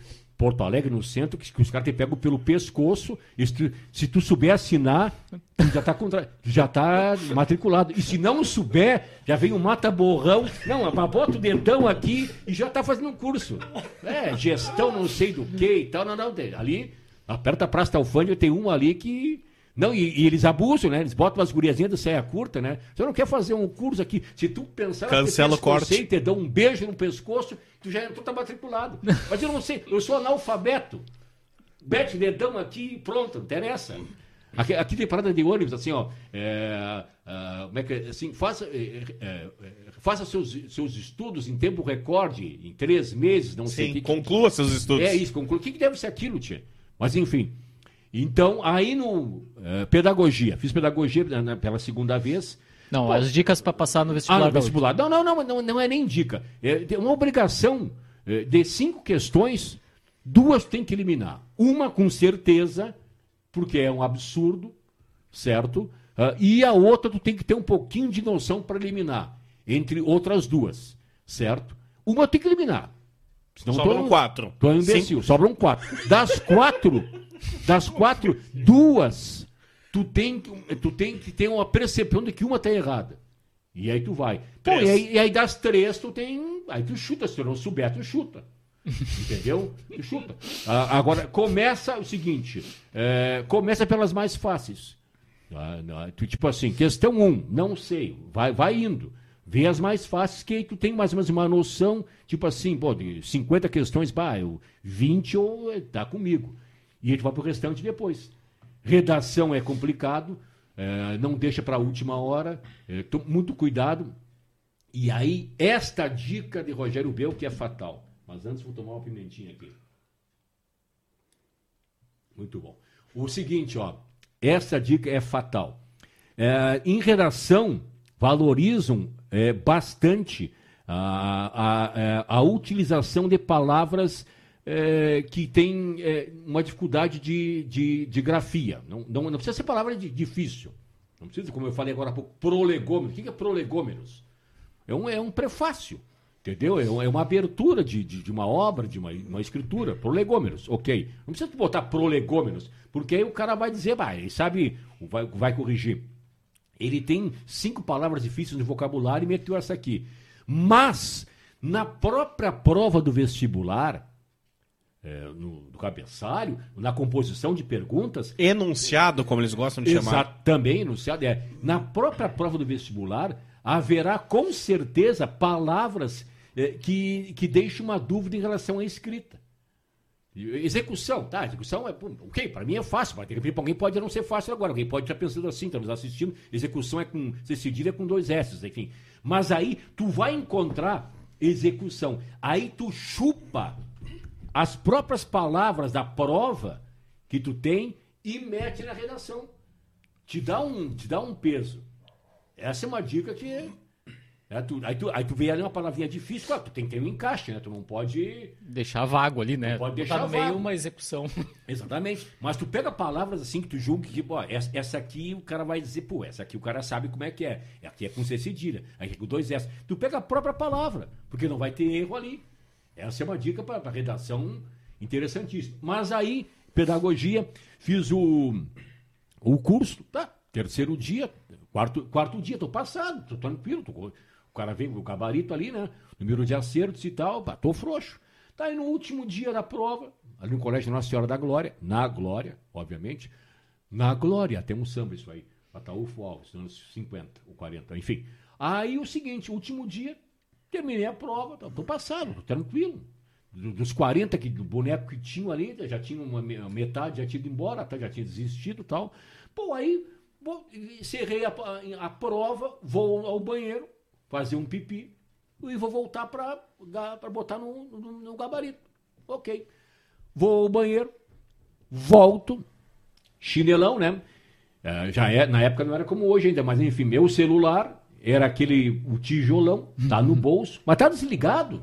Porto 0.41 0.64
Alegre, 0.64 0.88
no 0.88 1.03
centro, 1.03 1.36
que, 1.36 1.53
que 1.53 1.61
os 1.61 1.70
caras 1.70 1.84
te 1.84 1.93
pegam 1.93 2.16
pelo 2.16 2.38
pescoço, 2.38 3.18
se 3.36 3.53
tu, 3.53 3.70
se 3.93 4.07
tu 4.07 4.22
souber 4.22 4.55
assinar, 4.55 5.12
tu 5.30 5.66
já 5.66 5.82
tá, 5.82 5.93
contra, 5.93 6.32
já 6.43 6.66
tá 6.66 7.14
matriculado. 7.34 7.93
E 7.95 8.01
se 8.01 8.16
não 8.16 8.43
souber, 8.43 9.05
já 9.26 9.36
vem 9.36 9.53
um 9.53 9.59
mata-borrão, 9.59 10.47
não, 10.64 10.91
bota 11.07 11.32
o 11.32 11.38
dedão 11.38 11.86
aqui 11.86 12.30
e 12.47 12.55
já 12.55 12.70
tá 12.70 12.82
fazendo 12.82 13.09
um 13.09 13.12
curso. 13.12 13.59
É, 14.03 14.34
gestão 14.34 14.91
não 14.91 15.07
sei 15.07 15.30
do 15.34 15.45
que 15.45 15.74
e 15.74 15.86
tal, 15.86 16.07
não, 16.07 16.16
não, 16.16 16.34
ali, 16.57 16.95
aperta 17.28 17.66
a 17.66 17.68
Praça 17.68 17.99
Alfândega, 17.99 18.34
tem 18.34 18.51
um 18.51 18.70
ali 18.70 18.95
que... 18.95 19.45
Não, 19.81 19.95
e, 19.95 20.20
e 20.20 20.26
eles 20.26 20.45
abusam, 20.45 20.91
né? 20.91 21.01
Eles 21.01 21.14
botam 21.14 21.41
umas 21.41 21.51
guriazinhas 21.51 21.91
de 21.91 21.97
saia 21.97 22.22
curta, 22.22 22.61
né? 22.61 22.78
Você 22.95 23.03
não 23.03 23.14
quer 23.14 23.26
fazer 23.26 23.55
um 23.55 23.66
curso 23.66 24.03
aqui. 24.03 24.22
Se 24.37 24.47
tu 24.47 24.62
pensar 24.62 25.07
Cancela 25.07 25.55
o 25.55 25.59
corte. 25.59 25.95
e 25.95 26.07
te 26.07 26.20
dão 26.20 26.39
um 26.39 26.47
beijo 26.47 26.87
no 26.87 26.93
pescoço, 26.93 27.57
tu 27.81 27.91
já 27.91 28.05
entrou, 28.05 28.22
tá 28.22 28.31
matriculado. 28.31 28.99
Mas 29.31 29.43
eu 29.43 29.51
não 29.51 29.62
sei, 29.62 29.83
eu 29.91 29.99
sou 29.99 30.16
analfabeto. 30.16 31.01
Bete 31.83 32.18
dedão 32.18 32.59
aqui 32.59 32.93
e 32.97 32.99
pronto, 32.99 33.39
não 33.39 33.45
interessa. 33.47 33.99
Aqui, 34.55 34.74
aqui 34.74 34.97
tem 34.97 35.07
parada 35.07 35.33
de 35.33 35.43
ônibus, 35.43 35.72
assim, 35.72 35.93
ó. 35.93 36.11
é, 36.31 37.05
ah, 37.24 37.64
como 37.68 37.78
é 37.78 37.83
que 37.83 37.93
é? 37.95 38.09
Assim, 38.09 38.35
faça, 38.35 38.66
é, 38.66 39.03
é, 39.18 39.49
é, 39.62 39.72
faça 40.01 40.26
seus, 40.26 40.59
seus 40.68 40.95
estudos 40.95 41.49
em 41.49 41.57
tempo 41.57 41.83
recorde, 41.83 42.61
em 42.62 42.74
três 42.74 43.14
meses, 43.14 43.57
não 43.57 43.66
sei 43.66 43.87
o 43.87 43.89
Sim, 43.89 43.95
que. 43.95 44.01
conclua 44.03 44.51
seus 44.51 44.72
estudos. 44.72 45.07
É 45.07 45.14
isso, 45.14 45.33
conclui. 45.33 45.59
O 45.59 45.62
que, 45.62 45.72
que 45.72 45.78
deve 45.78 45.99
ser 45.99 46.09
aquilo, 46.09 46.39
tia? 46.39 46.62
Mas 46.99 47.16
enfim. 47.16 47.53
Então, 48.12 48.61
aí 48.64 48.94
no. 48.94 49.42
eh, 49.62 49.86
pedagogia. 49.86 50.56
Fiz 50.56 50.72
pedagogia 50.72 51.24
né, 51.24 51.54
pela 51.56 51.78
segunda 51.78 52.18
vez. 52.18 52.58
Não, 52.90 53.06
Pô, 53.06 53.12
as 53.12 53.32
dicas 53.32 53.61
para 53.61 53.72
passar 53.72 54.04
no 54.04 54.11
ah, 54.11 54.14
vestibular. 54.14 54.38
no 54.38 54.44
da 54.44 54.48
URGS. 54.50 54.64
vestibular. 54.64 54.94
Não, 54.96 55.08
não, 55.08 55.22
não, 55.22 55.44
não, 55.44 55.62
não 55.62 55.80
é 55.80 55.86
nem 55.86 56.04
dica. 56.06 56.42
É 56.62 56.76
tem 56.80 56.98
uma 56.98 57.12
obrigação 57.12 57.90
eh, 58.26 58.42
de 58.44 58.64
cinco 58.64 59.00
questões, 59.02 59.78
duas 60.24 60.64
tem 60.64 60.84
que 60.84 60.92
eliminar. 60.92 61.40
Uma 61.56 61.88
com 61.88 62.11
certeza, 62.11 62.94
porque 63.52 63.78
é 63.78 63.92
um 63.92 64.02
absurdo, 64.02 64.74
certo? 65.30 65.88
Ah, 66.16 66.34
e 66.40 66.64
a 66.64 66.72
outra 66.72 67.08
tu 67.11 67.20
tem 67.20 67.36
que 67.36 67.44
ter 67.44 67.54
um 67.54 67.62
pouquinho 67.62 68.11
de 68.11 68.22
noção 68.22 68.61
para 68.61 68.76
eliminar, 68.76 69.38
entre 69.64 70.00
outras 70.00 70.48
duas, 70.48 70.96
certo? 71.24 71.76
Uma 72.04 72.26
tem 72.26 72.40
que 72.40 72.48
eliminar. 72.48 72.90
Senão 73.54 73.74
Sobram 73.74 74.02
tu- 74.02 74.08
quatro. 74.08 74.52
Tu 74.58 74.66
é 74.66 74.70
um 74.70 74.78
imbecil, 74.80 75.22
sobram 75.22 75.54
quatro. 75.54 76.08
Das 76.08 76.38
quatro, 76.40 77.04
das 77.66 77.88
quatro, 77.88 78.41
duas, 78.53 79.47
tu 79.93 80.05
tem, 80.05 80.41
que- 80.41 80.76
tu 80.76 80.91
tem 80.91 81.18
que 81.18 81.30
ter 81.32 81.49
uma 81.49 81.64
percepção 81.64 82.22
de 82.22 82.32
que 82.32 82.45
uma 82.45 82.59
tá 82.59 82.70
errada. 82.70 83.18
E 83.74 83.91
aí 83.91 84.01
tu 84.01 84.12
vai. 84.12 84.41
Pô, 84.62 84.72
e, 84.72 84.91
aí, 84.91 85.12
e 85.14 85.18
aí 85.18 85.30
das 85.30 85.55
três, 85.55 85.99
tu 85.99 86.11
tem. 86.11 86.62
Aí 86.68 86.82
tu 86.82 86.97
chuta, 86.97 87.26
se 87.28 87.36
tu 87.36 87.45
não 87.45 87.55
souber, 87.55 87.93
tu 87.95 88.03
chuta. 88.03 88.45
Entendeu? 88.84 89.72
Tu 89.95 90.03
chuta. 90.03 90.34
Ah, 90.66 90.99
agora, 90.99 91.26
começa 91.26 91.99
o 91.99 92.05
seguinte: 92.05 92.64
é, 92.95 93.45
começa 93.47 93.86
pelas 93.86 94.12
mais 94.12 94.34
fáceis. 94.34 94.97
Ah, 95.55 95.80
não, 95.84 96.11
tu, 96.12 96.26
tipo 96.26 96.47
assim, 96.49 96.72
questão 96.72 97.12
1, 97.12 97.24
um, 97.24 97.45
não 97.51 97.76
sei, 97.76 98.16
vai, 98.32 98.53
vai 98.53 98.74
indo. 98.74 99.12
Vê 99.47 99.66
as 99.66 99.80
mais 99.80 100.07
fáceis, 100.07 100.45
que 100.45 100.55
aí 100.55 100.64
tu 100.64 100.76
tem 100.76 100.93
mais 100.93 101.12
ou 101.12 101.16
menos 101.16 101.28
uma 101.28 101.49
noção, 101.49 102.05
tipo 102.26 102.47
assim, 102.47 102.76
pô, 102.76 102.95
de 102.95 103.20
50 103.22 103.68
questões, 103.68 104.12
bah, 104.12 104.38
eu, 104.38 104.61
20 104.82 105.36
ou 105.36 105.72
eh, 105.72 105.80
tá 105.80 106.05
comigo. 106.05 106.55
E 107.03 107.11
aí 107.11 107.16
tu 107.16 107.22
vai 107.22 107.32
pro 107.32 107.42
restante 107.42 107.82
depois. 107.82 108.30
Redação 108.82 109.55
é 109.55 109.61
complicado, 109.61 110.38
eh, 110.76 111.18
não 111.18 111.34
deixa 111.34 111.62
para 111.62 111.76
a 111.76 111.78
última 111.78 112.16
hora, 112.16 112.61
to- 113.11 113.24
muito 113.26 113.55
cuidado. 113.55 114.14
E 114.92 115.11
aí, 115.11 115.53
esta 115.59 116.09
dica 116.09 116.62
de 116.64 116.72
Rogério 116.72 117.12
Bel 117.12 117.32
que 117.32 117.46
é 117.46 117.51
fatal. 117.51 118.05
Mas 118.26 118.44
antes 118.46 118.62
vou 118.62 118.72
tomar 118.72 118.92
uma 118.94 119.03
pimentinha 119.05 119.53
aqui. 119.53 119.72
Muito 122.36 122.61
bom. 122.61 122.78
O 123.14 123.28
seguinte, 123.28 123.78
ó, 123.78 123.96
essa 124.40 124.80
dica 124.80 125.11
é 125.11 125.20
fatal. 125.20 125.80
É, 126.36 126.80
em 126.84 127.01
redação, 127.01 127.82
valorizam 128.18 129.11
é, 129.30 129.53
bastante 129.53 130.53
a, 130.86 131.92
a, 131.94 132.01
é, 132.01 132.24
a 132.26 132.40
utilização 132.40 133.28
de 133.28 133.38
palavras 133.38 134.26
é, 134.64 135.22
que 135.22 135.46
têm 135.46 135.96
é, 136.00 136.30
uma 136.46 136.62
dificuldade 136.62 137.18
de, 137.18 137.64
de, 137.64 138.06
de 138.06 138.22
grafia. 138.22 138.80
Não, 138.88 139.04
não, 139.08 139.22
não 139.24 139.32
precisa 139.32 139.52
ser 139.56 139.62
palavra 139.62 139.96
de- 139.96 140.11
difícil. 140.11 140.72
Não 141.20 141.28
precisa, 141.28 141.52
como 141.52 141.66
eu 141.66 141.72
falei 141.72 141.92
agora 141.92 142.11
há 142.11 142.12
pouco, 142.12 142.30
prolegômenos. 142.40 143.12
O 143.18 143.22
que 143.22 143.28
é 143.28 143.32
prolegômenos? 143.32 144.24
É 144.86 144.94
um, 144.94 145.08
é 145.08 145.20
um 145.20 145.30
prefácio, 145.30 146.00
entendeu? 146.40 146.80
É, 146.80 146.88
um- 146.90 147.02
é 147.02 147.08
uma 147.08 147.22
abertura 147.22 147.84
de, 147.84 148.02
de, 148.02 148.22
de 148.22 148.30
uma 148.32 148.46
obra, 148.46 148.88
de 148.88 148.98
uma, 148.98 149.11
uma 149.12 149.40
escritura. 149.40 149.94
Prolegômenos, 149.94 150.68
ok. 150.68 151.08
Não 151.26 151.32
precisa 151.34 151.50
botar 151.56 151.82
prolegômenos, 151.82 152.70
porque 152.90 153.16
aí 153.16 153.24
o 153.24 153.30
cara 153.30 153.54
vai 153.54 153.70
dizer, 153.70 153.94
vai, 153.94 154.18
ele 154.18 154.30
sabe, 154.30 154.78
vai, 155.00 155.26
vai 155.26 155.54
corrigir. 155.54 156.02
Ele 156.78 157.00
tem 157.00 157.32
cinco 157.46 157.82
palavras 157.82 158.22
difíceis 158.22 158.58
no 158.58 158.64
vocabulário 158.64 159.26
e 159.26 159.28
meteu 159.28 159.54
essa 159.54 159.74
aqui. 159.74 160.06
Mas, 160.46 161.26
na 161.61 161.84
própria 161.84 162.50
prova 162.50 163.02
do 163.02 163.12
vestibular, 163.12 164.09
é, 165.03 165.24
no, 165.34 165.62
do 165.70 165.78
cabeçalho, 165.78 166.59
na 166.76 166.92
composição 166.92 167.55
de 167.55 167.64
perguntas, 167.64 168.34
Enunciado, 168.38 169.24
como 169.24 169.40
eles 169.40 169.55
gostam 169.55 169.82
de 169.82 169.92
chamar. 169.92 170.42
Também 170.44 170.80
enunciado. 170.80 171.24
É, 171.24 171.48
na 171.62 171.80
própria 171.80 172.28
prova 172.28 172.59
do 172.59 172.66
vestibular, 172.66 173.36
haverá 173.64 174.18
com 174.18 174.53
certeza 174.53 175.26
palavras 175.26 176.26
eh, 176.57 176.72
que, 176.72 177.32
que 177.34 177.48
deixem 177.48 177.84
uma 177.84 177.98
dúvida 177.98 178.36
em 178.36 178.40
relação 178.40 178.78
à 178.78 178.84
escrita. 178.84 179.40
Execução, 180.34 181.24
tá? 181.24 181.44
Execução 181.44 181.88
é. 181.88 181.90
Ok, 181.90 182.48
para 182.51 182.64
mim 182.64 182.76
é 182.76 182.82
fácil, 182.82 183.16
mas 183.16 183.26
de 183.26 183.34
repente 183.34 183.53
pra 183.53 183.62
alguém 183.62 183.74
pode 183.74 183.98
não 184.01 184.09
ser 184.09 184.22
fácil 184.22 184.53
agora. 184.53 184.70
Alguém 184.70 184.86
pode 184.86 185.05
estar 185.05 185.16
pensando 185.16 185.48
assim, 185.48 185.66
estamos 185.66 185.88
assistindo. 185.88 186.34
Execução 186.53 187.01
é 187.01 187.05
com. 187.05 187.34
Se 187.44 187.57
cedilha 187.57 187.88
é 187.88 187.92
com 187.92 188.07
dois 188.07 188.30
S, 188.30 188.64
enfim. 188.64 188.90
Mas 189.22 189.51
aí 189.51 189.78
tu 189.96 190.07
vai 190.07 190.32
encontrar 190.32 191.12
execução. 191.40 192.20
Aí 192.40 192.72
tu 192.76 192.92
chupa 192.92 193.76
as 194.53 194.76
próprias 194.76 195.24
palavras 195.24 195.92
da 195.92 196.05
prova 196.05 196.82
que 197.28 197.38
tu 197.40 197.55
tem 197.55 197.96
e 198.24 198.38
mete 198.40 198.82
na 198.82 198.92
redação. 198.92 199.48
Te 200.26 200.40
dá 200.40 200.61
um, 200.61 200.94
te 200.94 201.09
dá 201.09 201.20
um 201.20 201.34
peso. 201.34 201.82
Essa 202.57 202.86
é 202.86 202.88
uma 202.88 203.01
dica 203.03 203.32
que. 203.34 203.70
é, 204.48 204.61
tu- 204.62 204.80
aí, 204.84 204.94
tu, 204.94 205.09
aí 205.11 205.24
tu 205.24 205.34
vê 205.34 205.51
ali 205.51 205.62
uma 205.62 205.70
palavrinha 205.70 206.09
difícil, 206.09 206.46
claro, 206.48 206.64
tu 206.64 206.70
tem 206.70 206.84
que 206.84 206.90
ter 206.90 207.03
um 207.03 207.07
encaixe, 207.07 207.53
né? 207.53 207.59
Tu 207.61 207.70
não 207.70 207.82
pode. 207.82 208.53
Deixar 208.61 209.05
vago 209.07 209.40
ali, 209.40 209.57
né? 209.57 209.78
Pode 209.78 209.92
Botar 209.92 209.94
deixar 209.96 210.20
no 210.20 210.28
meio 210.28 210.44
vago. 210.44 210.57
uma 210.59 210.74
execução. 210.74 211.24
Exatamente. 211.66 212.26
Mas 212.40 212.57
tu 212.57 212.66
pega 212.66 212.92
palavras 212.92 213.40
assim 213.40 213.61
que 213.62 213.68
tu 213.68 213.78
julga 213.78 214.09
que, 214.09 214.22
pô, 214.22 214.40
essa, 214.42 214.70
essa 214.76 214.98
aqui 214.98 215.34
o 215.34 215.40
cara 215.40 215.64
vai 215.64 215.80
dizer, 215.80 216.03
pô, 216.03 216.24
essa 216.24 216.42
aqui 216.42 216.57
o 216.57 216.61
cara 216.61 216.82
sabe 216.82 217.09
como 217.09 217.24
é 217.24 217.30
que 217.30 217.44
é. 217.44 217.62
Aqui 217.84 218.05
é 218.07 218.09
com 218.09 218.22
C 218.24 218.36
cedilha, 218.38 218.84
aqui 218.98 219.14
é 219.14 219.16
com 219.16 219.26
dois 219.26 219.51
S. 219.51 219.68
Tu 219.86 219.96
pega 219.96 220.18
a 220.18 220.22
própria 220.22 220.53
palavra, 220.53 221.09
porque 221.30 221.48
não 221.48 221.59
vai 221.59 221.70
ter 221.72 221.84
erro 221.84 222.14
ali. 222.14 222.44
Essa 223.01 223.22
é 223.22 223.24
uma 223.24 223.38
dica 223.38 223.62
para 223.62 223.90
redação 223.90 224.62
interessantíssima. 225.01 225.78
Mas 225.80 226.12
aí, 226.12 226.51
pedagogia, 226.74 227.48
fiz 227.78 228.11
o, 228.11 228.64
o 229.40 229.59
curso, 229.59 230.05
tá? 230.05 230.32
Terceiro 230.53 230.96
dia, 230.96 231.32
quarto, 231.72 232.05
quarto 232.07 232.40
dia, 232.42 232.59
tô 232.59 232.68
passado, 232.68 233.26
tô 233.26 233.36
tranquilo, 233.36 233.82
tô, 233.82 233.92
o 233.92 234.12
cara 234.55 234.74
vem 234.74 234.92
com 234.92 234.98
o 234.98 235.03
gabarito 235.03 235.55
ali, 235.55 235.70
né? 235.70 235.88
Número 236.18 236.44
de 236.44 236.55
acertos 236.55 237.05
e 237.05 237.11
tal, 237.11 237.42
pá, 237.42 237.57
tô 237.57 237.72
frouxo. 237.72 238.20
Tá 238.57 238.64
aí 238.64 238.74
no 238.74 238.82
último 238.82 239.24
dia 239.24 239.53
da 239.53 239.62
prova, 239.62 240.12
ali 240.38 240.53
no 240.53 240.59
Colégio 240.59 240.92
Nossa 240.92 241.09
Senhora 241.09 241.26
da 241.26 241.36
Glória, 241.36 241.74
na 241.80 242.07
Glória, 242.07 242.59
obviamente, 242.74 243.30
na 243.90 244.12
Glória, 244.12 244.61
tem 244.61 244.76
um 244.76 244.84
samba 244.84 245.14
isso 245.14 245.30
aí, 245.30 245.46
Ataúfo 245.72 246.22
Alves, 246.22 246.53
nos 246.53 246.61
anos 246.61 246.92
50 246.92 247.40
ou 247.46 247.55
40, 247.55 247.96
enfim. 247.96 248.26
Aí 248.59 248.98
o 248.98 249.07
seguinte, 249.07 249.51
último 249.51 249.86
dia, 249.86 250.16
terminei 250.70 251.04
a 251.04 251.12
prova, 251.12 251.56
tô, 251.56 251.70
tô 251.70 251.82
passado, 251.84 252.34
tô 252.34 252.42
tranquilo. 252.42 253.00
Do- 253.52 253.72
Dos 253.72 253.92
40 253.92 254.38
que, 254.38 254.48
boneco 254.48 255.08
que 255.08 255.18
tinham 255.18 255.50
ali, 255.50 255.76
já 255.88 255.98
tinha 255.98 256.22
uma 256.22 256.40
me- 256.40 256.58
metade, 256.68 257.18
já 257.20 257.26
tinha 257.26 257.40
ido 257.40 257.48
embora, 257.48 257.84
tá, 257.84 257.98
já 257.98 258.08
tinha 258.08 258.24
desistido 258.24 258.84
tal. 258.84 259.12
Pô, 259.54 259.72
aí 259.74 260.06
vou- 260.40 260.66
encerrei 261.00 261.44
a, 261.44 261.52
a 262.00 262.10
prova, 262.10 262.78
vou 262.82 263.26
ao 263.26 263.40
banheiro, 263.40 263.88
fazer 264.28 264.56
um 264.56 264.64
pipi 264.64 265.12
e 265.62 265.76
vou 265.76 265.90
voltar 265.90 266.26
para 266.26 266.62
botar 267.30 267.58
no, 267.58 267.84
no- 267.84 268.20
no 268.20 268.36
gabarito. 268.36 268.78
Ok. 269.26 269.66
Vou 270.34 270.62
ao 270.64 270.68
banheiro, 270.68 271.12
volto, 271.90 272.64
chinelão, 273.38 273.98
né? 273.98 274.22
É, 274.82 275.12
já 275.12 275.30
é, 275.30 275.46
na 275.46 275.62
época 275.62 275.84
não 275.84 275.94
era 275.94 276.04
como 276.04 276.26
hoje 276.26 276.48
ainda, 276.48 276.62
mas 276.62 276.80
enfim, 276.80 277.04
meu 277.04 277.28
celular 277.28 277.99
era 278.22 278.46
aquele 278.46 279.02
o 279.06 279.18
tijolão, 279.18 279.88
tá 280.08 280.22
no 280.22 280.34
bolso, 280.34 280.80
mas 280.84 280.96
tá 280.96 281.08
desligado. 281.08 281.82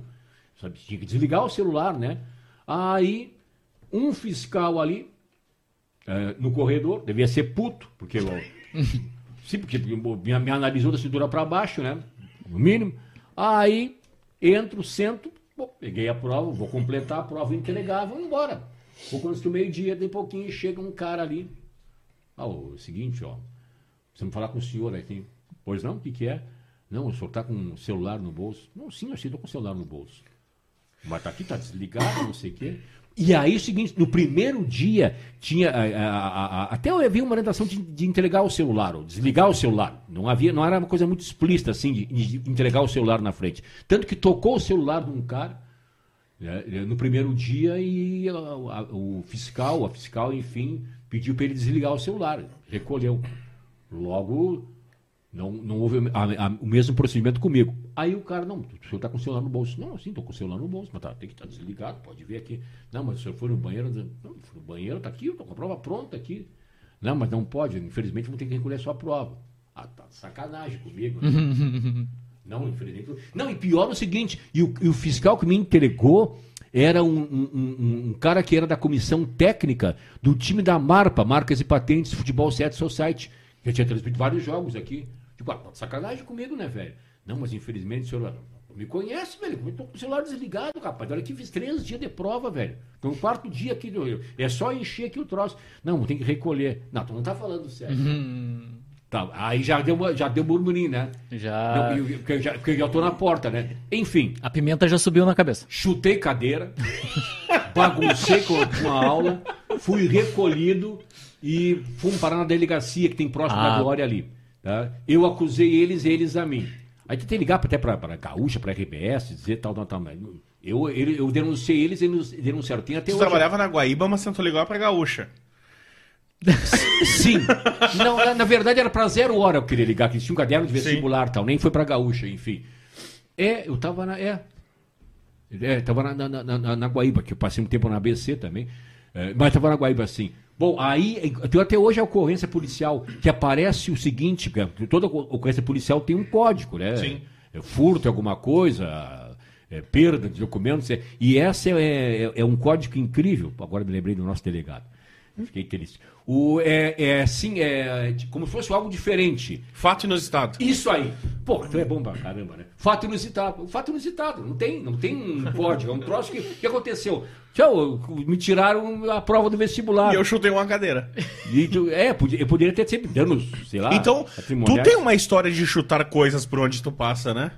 Sabe? 0.59 0.77
Tinha 0.79 0.99
que 0.99 1.05
desligar 1.05 1.43
o 1.43 1.49
celular, 1.49 1.97
né? 1.97 2.19
Aí, 2.65 3.35
um 3.91 4.13
fiscal 4.13 4.79
ali, 4.79 5.09
eh, 6.05 6.35
no 6.39 6.51
corredor, 6.51 7.03
devia 7.05 7.27
ser 7.27 7.53
puto, 7.55 7.89
porque 7.97 8.19
eu, 8.19 8.25
sim, 9.45 9.59
porque 9.59 9.77
me, 9.77 9.95
me 10.39 10.51
analisou 10.51 10.91
da 10.91 10.97
cintura 10.97 11.27
para 11.27 11.45
baixo, 11.45 11.81
né? 11.81 11.99
No 12.47 12.59
mínimo. 12.59 12.93
Aí, 13.35 13.99
entro, 14.41 14.83
sento, 14.83 15.31
pô, 15.55 15.67
peguei 15.67 16.07
a 16.07 16.15
prova, 16.15 16.51
vou 16.51 16.67
completar 16.67 17.19
a 17.19 17.23
prova, 17.23 17.55
entregar, 17.55 18.05
vou 18.05 18.19
embora. 18.19 18.63
Pouco 19.09 19.29
antes 19.29 19.41
do 19.41 19.49
meio-dia, 19.49 19.95
de 19.95 20.07
pouquinho, 20.07 20.51
chega 20.51 20.81
um 20.81 20.91
cara 20.91 21.21
ali. 21.21 21.49
Ah, 22.35 22.47
o 22.47 22.77
seguinte, 22.77 23.23
ó, 23.23 23.37
precisamos 24.09 24.33
falar 24.33 24.49
com 24.49 24.57
o 24.57 24.61
senhor 24.61 24.95
aqui. 24.95 25.25
Pois 25.67 25.83
não? 25.83 25.97
O 25.97 25.99
que, 25.99 26.13
que 26.13 26.25
é? 26.29 26.41
Não, 26.89 27.07
o 27.07 27.13
senhor 27.13 27.27
está 27.27 27.43
com 27.43 27.73
o 27.73 27.77
celular 27.77 28.17
no 28.17 28.31
bolso. 28.31 28.69
Não, 28.73 28.89
sim, 28.89 29.09
eu 29.09 29.15
estou 29.15 29.37
com 29.37 29.47
o 29.47 29.49
celular 29.49 29.73
no 29.73 29.83
bolso. 29.83 30.23
Mas 31.03 31.21
tá 31.21 31.29
aqui, 31.29 31.43
tá 31.43 31.57
desligado, 31.57 32.23
não 32.23 32.33
sei 32.33 32.51
o 32.51 32.53
quê. 32.53 32.77
E 33.17 33.33
aí, 33.35 33.57
o 33.57 33.59
seguinte, 33.59 33.93
no 33.97 34.07
primeiro 34.07 34.65
dia, 34.65 35.17
tinha. 35.41 35.69
a- 35.69 35.83
a- 35.83 36.45
a- 36.45 36.63
até 36.73 36.89
havia 36.89 37.21
uma 37.21 37.31
orientação 37.33 37.65
de, 37.67 37.75
de 37.81 38.05
entregar 38.07 38.43
o 38.43 38.49
celular, 38.49 38.95
ou 38.95 39.03
desligar 39.03 39.49
o 39.49 39.53
celular. 39.53 40.05
Não 40.07 40.29
havia, 40.29 40.53
não 40.53 40.63
era 40.63 40.77
uma 40.79 40.87
coisa 40.87 41.05
muito 41.05 41.19
explícita, 41.19 41.71
assim, 41.71 41.91
de, 41.91 42.05
de 42.05 42.49
entregar 42.49 42.79
o 42.81 42.87
celular 42.87 43.19
na 43.21 43.33
frente. 43.33 43.61
Tanto 43.89 44.07
que 44.07 44.15
tocou 44.15 44.55
o 44.55 44.59
celular 44.61 45.03
de 45.03 45.11
um 45.11 45.21
cara 45.21 45.61
né, 46.39 46.63
no 46.87 46.95
primeiro 46.95 47.35
dia 47.35 47.77
e 47.77 48.29
a- 48.29 48.83
o 48.89 49.21
fiscal, 49.27 49.83
a 49.85 49.89
fiscal, 49.89 50.31
enfim, 50.31 50.85
pediu 51.09 51.35
para 51.35 51.43
ele 51.43 51.55
desligar 51.55 51.91
o 51.91 51.99
celular. 51.99 52.41
Recolheu. 52.69 53.19
Logo, 53.91 54.65
não, 55.37 55.51
não 55.51 55.79
houve 55.79 55.99
a- 56.13 56.45
a- 56.47 56.57
o 56.59 56.65
mesmo 56.65 56.95
procedimento 56.95 57.39
comigo. 57.39 57.75
Aí 57.95 58.15
o 58.15 58.21
cara, 58.21 58.43
não, 58.45 58.59
o 58.59 58.63
senhor 58.63 58.95
está 58.95 59.07
com 59.07 59.17
o 59.17 59.19
celular 59.19 59.41
no 59.41 59.49
bolso. 59.49 59.79
Não, 59.79 59.97
sim, 59.97 60.09
estou 60.09 60.23
com 60.23 60.31
o 60.31 60.35
celular 60.35 60.57
no 60.57 60.67
bolso, 60.67 60.89
mas 60.91 61.01
tá, 61.01 61.13
tem 61.13 61.29
que 61.29 61.35
estar 61.35 61.45
desligado, 61.45 61.99
pode 62.01 62.23
ver 62.23 62.37
aqui. 62.37 62.59
Não, 62.91 63.03
mas 63.03 63.19
o 63.19 63.23
senhor 63.23 63.35
foi 63.35 63.49
no 63.49 63.55
banheiro. 63.57 63.89
Não, 64.23 64.35
fui 64.41 64.59
no 64.59 64.61
banheiro, 64.61 64.97
está 64.97 65.09
aqui, 65.09 65.27
estou 65.27 65.45
com 65.45 65.53
a 65.53 65.55
prova 65.55 65.77
pronta 65.77 66.17
aqui. 66.17 66.47
Não, 66.99 67.15
mas 67.15 67.29
não 67.29 67.43
pode, 67.45 67.77
infelizmente 67.77 68.27
vou 68.27 68.37
ter 68.37 68.45
que 68.47 68.55
recolher 68.55 68.75
a 68.75 68.79
sua 68.79 68.95
prova. 68.95 69.37
Ah, 69.75 69.85
tá 69.85 70.05
sacanagem 70.09 70.79
comigo. 70.79 71.19
né? 71.21 71.29
Não, 72.43 72.67
infelizmente. 72.67 73.11
Não, 73.35 73.51
e 73.51 73.55
pior 73.55 73.83
é 73.89 73.91
o 73.91 73.93
seguinte: 73.95 74.39
e 74.53 74.63
o, 74.63 74.73
e 74.81 74.87
o 74.87 74.93
fiscal 74.93 75.37
que 75.37 75.45
me 75.45 75.53
entregou 75.55 76.39
era 76.73 77.03
um, 77.03 77.19
um- 77.19 78.09
um- 78.09 78.13
cara 78.13 78.41
que 78.41 78.55
era 78.55 78.65
da 78.65 78.77
comissão 78.77 79.25
técnica 79.25 79.97
do 80.21 80.33
time 80.33 80.61
da 80.63 80.79
Marpa, 80.79 81.25
Marcas 81.25 81.59
e 81.59 81.65
Patentes 81.65 82.13
Futebol 82.13 82.49
7 82.49 82.73
Society, 82.75 83.29
que 83.61 83.73
tinha 83.73 83.85
transmitido 83.85 84.17
vários 84.17 84.43
jogos 84.43 84.75
aqui. 84.77 85.07
Tipo, 85.37 85.51
ah, 85.51 85.55
tá 85.57 85.69
de 85.71 85.77
sacanagem 85.77 86.25
comigo, 86.25 86.55
né, 86.55 86.67
velho? 86.67 86.93
Não, 87.25 87.37
mas 87.37 87.53
infelizmente 87.53 88.05
o 88.05 88.09
senhor 88.09 88.33
me 88.75 88.85
conhece, 88.85 89.39
velho. 89.39 89.59
Eu 89.65 89.71
tô 89.73 89.83
com 89.85 89.95
o 89.95 89.99
celular 89.99 90.21
desligado, 90.21 90.79
rapaz. 90.83 91.09
Olha 91.11 91.19
aqui, 91.19 91.33
fiz 91.33 91.49
três 91.49 91.85
dias 91.85 91.99
de 91.99 92.09
prova, 92.09 92.49
velho. 92.51 92.77
Então, 92.99 93.11
o 93.11 93.17
quarto 93.17 93.49
dia 93.49 93.73
aqui, 93.73 93.91
eu- 93.93 94.21
é 94.37 94.49
só 94.49 94.71
encher 94.73 95.05
aqui 95.05 95.19
o 95.19 95.25
troço. 95.25 95.57
Não, 95.83 96.03
tem 96.05 96.17
que 96.17 96.23
recolher. 96.23 96.83
Não, 96.91 97.05
tu 97.05 97.13
não 97.13 97.21
tá 97.23 97.33
falando 97.35 97.69
sério. 97.69 97.95
Tá, 99.09 99.29
aí 99.33 99.63
já 99.63 99.79
deu, 99.81 99.97
já 100.17 100.27
deu 100.27 100.43
burburinho, 100.43 100.89
né? 100.91 101.11
Já. 101.31 101.91
Não, 101.91 101.97
eu- 101.97 102.17
porque, 102.17 102.33
eu 102.33 102.41
já, 102.41 102.53
porque 102.53 102.71
eu 102.71 102.77
já 102.77 102.89
tô 102.89 102.99
na 102.99 103.11
porta, 103.11 103.49
né? 103.49 103.77
Enfim, 103.91 104.33
A 104.41 104.49
pimenta 104.49 104.85
já 104.87 104.97
subiu 104.97 105.25
na 105.25 105.33
cabeça. 105.33 105.65
chutei 105.69 106.17
cadeira, 106.17 106.73
baguncei 107.73 108.41
com 108.43 108.89
a 108.89 109.05
aula, 109.05 109.41
fui 109.79 110.07
recolhido 110.07 110.99
e 111.41 111.81
fomos 111.97 112.17
parar 112.19 112.37
na 112.37 112.43
delegacia 112.43 113.07
que 113.09 113.15
tem 113.15 113.29
próximo 113.29 113.61
da 113.61 113.75
Ah. 113.77 113.81
Glória 113.81 114.03
ali. 114.03 114.29
Tá? 114.67 114.91
Eu 115.07 115.25
acusei 115.25 115.75
eles 115.75 116.03
eles 116.05 116.35
a 116.35 116.45
mim. 116.45 116.67
Aí 117.07 117.15
tentei 117.17 117.37
ligar 117.37 117.55
até 117.55 117.77
para 117.77 117.93
a 117.93 118.15
Gaúcha, 118.17 118.59
para 118.59 118.71
a 118.71 118.73
RBS, 118.75 119.29
dizer 119.29 119.57
tal, 119.57 119.73
tal, 119.73 119.85
tal. 119.85 120.03
Eu, 120.61 120.89
eu, 120.89 121.09
eu 121.11 121.31
denunciei 121.31 121.81
eles 121.83 122.01
eles 122.01 122.31
denunciaram. 122.31 122.83
Tem 122.83 122.97
até 122.97 123.05
Tu 123.11 123.15
hoje. 123.15 123.19
trabalhava 123.19 123.57
na 123.57 123.65
Guaíba, 123.67 124.07
mas 124.09 124.23
tentou 124.23 124.43
ligar 124.43 124.65
pra 124.65 124.77
Gaúcha. 124.77 125.29
Sim. 127.05 127.39
Não, 127.97 128.17
na, 128.17 128.33
na 128.35 128.43
verdade 128.45 128.79
era 128.79 128.89
pra 128.89 129.07
zero 129.07 129.37
hora 129.39 129.57
eu 129.57 129.63
queria 129.63 129.85
ligar, 129.85 130.09
que 130.09 130.19
tinha 130.19 130.33
um 130.33 130.37
caderno 130.37 130.67
de 130.67 130.73
vestibular 130.73 131.27
e 131.27 131.31
tal, 131.31 131.45
nem 131.45 131.57
foi 131.57 131.71
pra 131.71 131.83
gaúcha, 131.83 132.27
enfim. 132.27 132.63
É, 133.37 133.67
eu 133.67 133.77
tava 133.77 134.05
na. 134.05 134.19
É. 134.19 134.43
É, 135.61 135.79
tava 135.81 136.03
na, 136.03 136.13
na, 136.13 136.43
na, 136.43 136.57
na- 136.59 136.75
na 136.75 136.87
Guaíba, 136.87 137.23
que 137.23 137.31
eu 137.33 137.37
passei 137.37 137.63
um 137.63 137.67
tempo 137.67 137.87
na 137.89 137.95
ABC 137.97 138.35
também. 138.35 138.67
É, 139.13 139.33
mas 139.33 139.53
tava 139.53 139.69
na 139.69 139.75
Guaíba 139.75 140.03
assim. 140.03 140.31
Bom, 140.59 140.79
aí 140.79 141.33
tem 141.51 141.61
até 141.61 141.77
hoje 141.77 141.99
a 141.99 142.03
ocorrência 142.03 142.47
policial, 142.47 143.05
que 143.21 143.29
aparece 143.29 143.91
o 143.91 143.97
seguinte, 143.97 144.49
que 144.49 144.87
toda 144.87 145.05
ocorrência 145.05 145.61
policial 145.61 146.01
tem 146.01 146.15
um 146.15 146.23
código, 146.23 146.77
né? 146.77 146.95
Sim. 146.95 147.21
É 147.53 147.61
furto, 147.61 148.07
alguma 148.07 148.35
coisa, 148.35 149.35
é 149.69 149.81
perda 149.81 150.27
de 150.27 150.39
documentos. 150.39 150.89
é- 150.89 151.01
e 151.19 151.37
essa 151.37 151.69
é, 151.69 152.23
é, 152.23 152.31
é 152.35 152.45
um 152.45 152.55
código 152.55 152.97
incrível. 152.97 153.53
Agora 153.59 153.83
me 153.83 153.91
lembrei 153.91 154.15
do 154.15 154.23
nosso 154.23 154.43
delegado. 154.43 154.83
Fiquei 155.45 155.63
triste. 155.63 155.99
O, 156.29 156.59
é, 156.59 156.93
é 156.97 157.21
assim, 157.21 157.61
é 157.61 158.13
como 158.29 158.45
se 158.45 158.51
fosse 158.51 158.73
algo 158.73 158.89
diferente. 158.89 159.63
Fato 159.71 160.03
inusitado. 160.05 160.57
Isso 160.61 160.89
aí. 160.89 161.13
Pô, 161.45 161.63
então 161.65 161.79
é 161.79 161.85
bom 161.85 162.03
pra 162.03 162.11
caramba, 162.11 162.57
né? 162.57 162.65
Fato 162.75 163.05
inusitado. 163.05 163.65
Fato 163.69 163.91
inusitado. 163.91 164.43
Não 164.45 164.53
tem, 164.53 164.83
não 164.83 164.97
tem 164.97 165.15
um 165.15 165.49
código. 165.53 165.89
É 165.89 165.95
um 165.95 165.99
troço 165.99 166.29
que, 166.33 166.41
que 166.41 166.67
aconteceu. 166.67 167.25
Tchau, 167.53 167.97
me 168.27 168.35
tiraram 168.35 169.09
a 169.09 169.21
prova 169.21 169.49
do 169.49 169.55
vestibular. 169.55 170.11
E 170.13 170.17
eu 170.17 170.23
chutei 170.25 170.51
uma 170.51 170.65
cadeira. 170.65 171.09
E 171.49 171.65
tu- 171.69 171.89
é, 171.89 172.13
podia- 172.13 172.41
eu 172.41 172.45
poderia 172.45 172.73
ter 172.73 172.85
sempre 172.89 173.07
danos, 173.07 173.45
sei 173.67 173.79
lá. 173.79 173.93
então, 173.95 174.25
tu 174.25 174.35
patrimoniais. 174.35 174.85
tem 174.87 174.97
uma 174.97 175.13
história 175.13 175.49
de 175.49 175.65
chutar 175.65 176.03
coisas 176.09 176.45
por 176.45 176.59
onde 176.59 176.83
tu 176.83 176.91
passa, 176.91 177.33
né? 177.33 177.51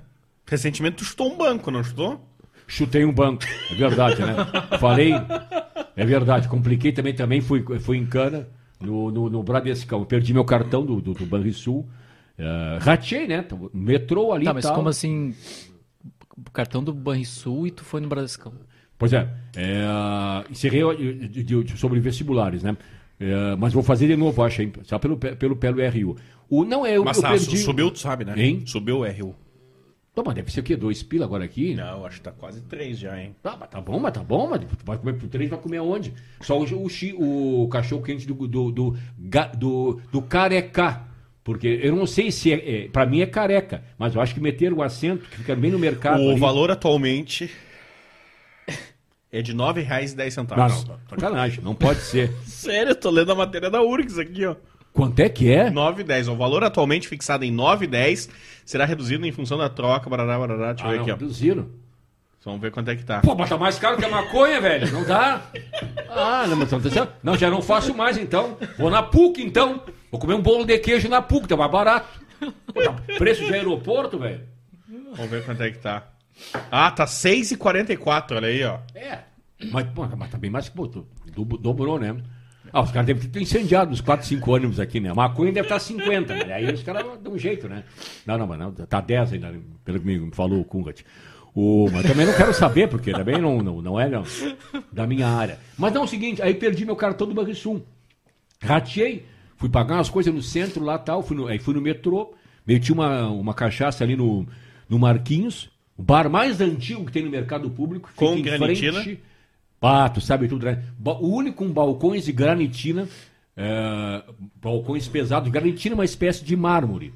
Recentemente 0.46 0.98
tu 0.98 1.04
chutou 1.04 1.28
um 1.32 1.36
banco, 1.36 1.72
não 1.72 1.82
chutou? 1.82 2.24
Chutei 2.68 3.04
um 3.04 3.12
banco. 3.12 3.42
É 3.68 3.74
verdade, 3.74 4.22
né? 4.22 4.36
Falei. 4.78 5.12
É 5.96 6.06
verdade. 6.06 6.46
Compliquei 6.48 6.92
também, 6.92 7.12
também 7.12 7.40
fui, 7.40 7.64
fui 7.80 7.96
em 7.96 8.06
cana 8.06 8.48
no, 8.80 9.10
no, 9.10 9.30
no 9.30 9.42
Bradescão. 9.42 10.04
Perdi 10.04 10.32
meu 10.32 10.44
cartão 10.44 10.84
do, 10.84 11.00
do, 11.00 11.12
do 11.14 11.26
Banrisul. 11.26 11.88
Uh, 12.38 12.78
ratei, 12.80 13.26
né? 13.26 13.44
No 13.50 13.70
Metrô 13.74 14.32
ali 14.32 14.44
Tá, 14.46 14.54
mas 14.54 14.64
tal. 14.64 14.74
como 14.74 14.88
assim? 14.88 15.34
Cartão 16.52 16.82
do 16.82 16.92
Banrisul 16.94 17.66
e 17.66 17.70
tu 17.70 17.84
foi 17.84 18.00
no 18.00 18.08
Bradescão. 18.08 18.52
Pois 18.98 19.12
é. 19.12 19.28
é 19.56 19.84
encerrei 20.50 20.82
eh, 20.82 20.94
de- 20.94 21.42
de- 21.44 21.64
de- 21.64 21.78
sobre 21.78 22.00
vestibulares, 22.00 22.62
né? 22.62 22.76
É, 23.18 23.54
mas 23.56 23.72
vou 23.74 23.82
fazer 23.82 24.06
de 24.06 24.16
novo, 24.16 24.42
acho, 24.42 24.62
hein? 24.62 24.72
Só 24.84 24.98
pelo, 24.98 25.16
pe- 25.18 25.36
pelo, 25.36 25.54
pelo 25.54 25.76
RU. 25.90 26.16
O, 26.48 26.64
não 26.64 26.86
é, 26.86 26.96
eu, 26.96 27.04
Mas 27.04 27.18
eu 27.18 27.22
tá, 27.22 27.30
perdi... 27.30 27.58
subiu, 27.58 27.90
tu 27.90 27.98
sabe, 27.98 28.24
né? 28.24 28.32
Hein? 28.36 28.62
Subiu 28.64 29.00
o 29.00 29.04
RU. 29.06 29.34
Não, 30.16 30.24
mas 30.24 30.34
deve 30.34 30.52
ser 30.52 30.60
o 30.60 30.62
quê? 30.62 30.76
Dois 30.76 31.02
pila 31.02 31.24
agora 31.24 31.44
aqui? 31.44 31.74
Não, 31.74 32.04
acho 32.04 32.16
que 32.16 32.22
tá 32.24 32.32
quase 32.32 32.60
três 32.62 32.98
já, 32.98 33.20
hein? 33.20 33.34
Tá, 33.42 33.56
mas 33.58 33.68
tá 33.70 33.80
bom, 33.80 33.98
mas 34.00 34.12
tá 34.12 34.22
bom, 34.22 34.48
mas 34.48 34.60
tu 34.60 34.84
vai 34.84 34.98
comer 34.98 35.14
por 35.14 35.28
três, 35.28 35.48
vai 35.48 35.58
comer 35.58 35.78
aonde? 35.78 36.12
Só 36.40 36.58
o, 36.58 36.64
o, 36.64 37.62
o 37.64 37.68
cachorro 37.68 38.02
quente 38.02 38.26
do, 38.26 38.34
do, 38.34 38.70
do, 38.72 38.96
do, 39.56 40.00
do 40.10 40.22
careca. 40.22 41.02
Porque 41.44 41.80
eu 41.82 41.94
não 41.96 42.06
sei 42.06 42.30
se 42.30 42.52
é, 42.52 42.84
é. 42.84 42.88
Pra 42.88 43.06
mim 43.06 43.20
é 43.20 43.26
careca, 43.26 43.82
mas 43.96 44.14
eu 44.14 44.20
acho 44.20 44.34
que 44.34 44.40
meter 44.40 44.72
o 44.72 44.82
acento, 44.82 45.26
que 45.28 45.38
fica 45.38 45.56
bem 45.56 45.70
no 45.70 45.78
mercado. 45.78 46.22
O 46.22 46.30
ali- 46.32 46.40
valor 46.40 46.70
atualmente 46.70 47.50
é 49.32 49.40
de 49.40 49.52
R$ 49.52 49.58
9,10. 49.58 50.36
Não, 50.56 50.56
não, 50.68 51.00
sacanagem, 51.08 51.62
não 51.64 51.74
pode 51.74 52.00
ser. 52.00 52.30
Sério, 52.44 52.90
eu 52.90 52.96
tô 52.96 53.10
lendo 53.10 53.32
a 53.32 53.34
matéria 53.34 53.70
da 53.70 53.80
URGS 53.82 54.18
aqui, 54.18 54.44
ó. 54.44 54.56
Quanto 54.92 55.20
é 55.20 55.28
que 55.28 55.50
é? 55.52 55.70
9,10. 55.70 56.28
O 56.32 56.36
valor 56.36 56.64
atualmente 56.64 57.06
fixado 57.08 57.44
em 57.44 57.54
9,10 57.54 58.28
será 58.64 58.84
reduzido 58.84 59.24
em 59.26 59.32
função 59.32 59.56
da 59.56 59.68
troca, 59.68 60.10
barará, 60.10 60.38
barará. 60.38 60.72
Deixa 60.72 60.84
eu 60.84 60.88
Ah, 60.88 60.90
ver 60.90 60.96
não, 60.96 61.02
aqui, 61.04 61.12
ó. 61.12 61.14
reduziram. 61.16 61.68
Vamos 62.44 62.60
ver 62.62 62.70
quanto 62.70 62.90
é 62.90 62.96
que 62.96 63.04
tá. 63.04 63.20
Pô, 63.20 63.34
mas 63.34 63.48
tá 63.50 63.58
mais 63.58 63.78
caro 63.78 63.98
que 63.98 64.04
a 64.04 64.08
maconha, 64.08 64.60
velho. 64.62 64.90
Não 64.92 65.04
dá? 65.04 65.42
Ah, 66.08 66.46
não, 66.48 66.56
mas 66.56 66.70
tá. 66.70 67.08
Não, 67.22 67.36
já 67.36 67.50
não 67.50 67.60
faço 67.60 67.94
mais 67.94 68.16
então. 68.16 68.56
Vou 68.78 68.90
na 68.90 69.02
PUC 69.02 69.42
então. 69.42 69.82
Vou 70.10 70.18
comer 70.18 70.34
um 70.34 70.40
bolo 70.42 70.64
de 70.64 70.78
queijo 70.78 71.08
na 71.08 71.20
PUC, 71.20 71.46
tá 71.46 71.56
mais 71.56 71.70
barato. 71.70 72.08
Pô, 72.72 72.82
tá 72.82 72.92
preço 73.18 73.44
de 73.44 73.52
aeroporto, 73.52 74.18
velho. 74.18 74.40
Vamos 75.14 75.30
ver 75.30 75.44
quanto 75.44 75.62
é 75.62 75.70
que 75.70 75.78
tá. 75.78 76.08
Ah, 76.70 76.90
tá 76.90 77.04
6,44, 77.04 78.36
olha 78.36 78.48
aí, 78.48 78.64
ó. 78.64 78.78
É. 78.94 79.18
Mas, 79.70 79.86
pô, 79.90 80.06
mas 80.16 80.30
tá 80.30 80.38
bem 80.38 80.50
mais 80.50 80.68
que 80.70 80.74
pô, 80.74 80.86
dobrou, 81.60 81.98
né? 81.98 82.16
Ah, 82.72 82.82
os 82.82 82.90
caras 82.90 83.06
devem 83.06 83.28
ter 83.28 83.40
incendiado 83.40 83.92
os 83.92 84.00
4, 84.00 84.26
5 84.26 84.50
ônibus 84.50 84.78
aqui, 84.80 85.00
né? 85.00 85.10
A 85.10 85.14
maconha 85.14 85.52
deve 85.52 85.66
estar 85.66 85.78
50, 85.78 86.34
né? 86.34 86.52
Aí 86.54 86.72
os 86.72 86.82
caras 86.82 87.04
dão 87.20 87.32
um 87.32 87.38
jeito, 87.38 87.68
né? 87.68 87.84
Não, 88.24 88.38
não, 88.38 88.46
mas 88.46 88.58
não, 88.58 88.72
tá 88.72 89.00
10 89.00 89.32
ainda, 89.32 89.54
pelo 89.84 90.00
que 90.00 90.06
me 90.06 90.30
falou 90.32 90.60
o 90.60 90.64
Kungat. 90.64 91.04
O, 91.54 91.88
mas 91.92 92.06
também 92.06 92.26
não 92.26 92.32
quero 92.32 92.54
saber, 92.54 92.88
porque 92.88 93.10
também 93.10 93.38
não, 93.40 93.60
não, 93.60 93.82
não 93.82 94.00
é 94.00 94.08
não, 94.08 94.22
da 94.92 95.04
minha 95.06 95.26
área. 95.26 95.58
Mas 95.76 95.92
não, 95.92 96.02
é 96.02 96.04
o 96.04 96.08
seguinte, 96.08 96.40
aí 96.40 96.54
perdi 96.54 96.84
meu 96.86 96.94
cartão 96.94 97.26
do 97.26 97.34
Banrisul. 97.34 97.84
Ratei, 98.62 99.24
fui 99.56 99.68
pagar 99.68 99.96
umas 99.96 100.08
coisas 100.10 100.32
no 100.32 100.42
centro 100.42 100.84
lá 100.84 100.98
tal, 100.98 101.22
fui 101.22 101.36
no, 101.36 101.46
aí 101.48 101.58
fui 101.58 101.74
no 101.74 101.80
metrô, 101.80 102.34
meti 102.66 102.92
uma, 102.92 103.28
uma 103.28 103.54
cachaça 103.54 104.04
ali 104.04 104.14
no, 104.16 104.46
no 104.88 104.98
Marquinhos, 104.98 105.70
o 105.96 106.02
bar 106.02 106.30
mais 106.30 106.60
antigo 106.60 107.04
que 107.04 107.12
tem 107.12 107.24
no 107.24 107.30
mercado 107.30 107.68
público. 107.70 108.10
Com 108.14 108.34
em 108.36 108.42
granitina? 108.42 109.02
frente- 109.02 109.20
Tu 110.14 110.20
sabe 110.20 110.46
tudo, 110.46 110.66
né? 110.66 110.82
O 111.02 111.28
único 111.28 111.64
com 111.64 111.72
balcões 111.72 112.26
de 112.26 112.32
granitina, 112.32 113.08
é, 113.56 114.22
balcões 114.62 115.08
pesados, 115.08 115.50
granitina 115.50 115.94
é 115.94 115.98
uma 115.98 116.04
espécie 116.04 116.44
de 116.44 116.54
mármore. 116.54 117.14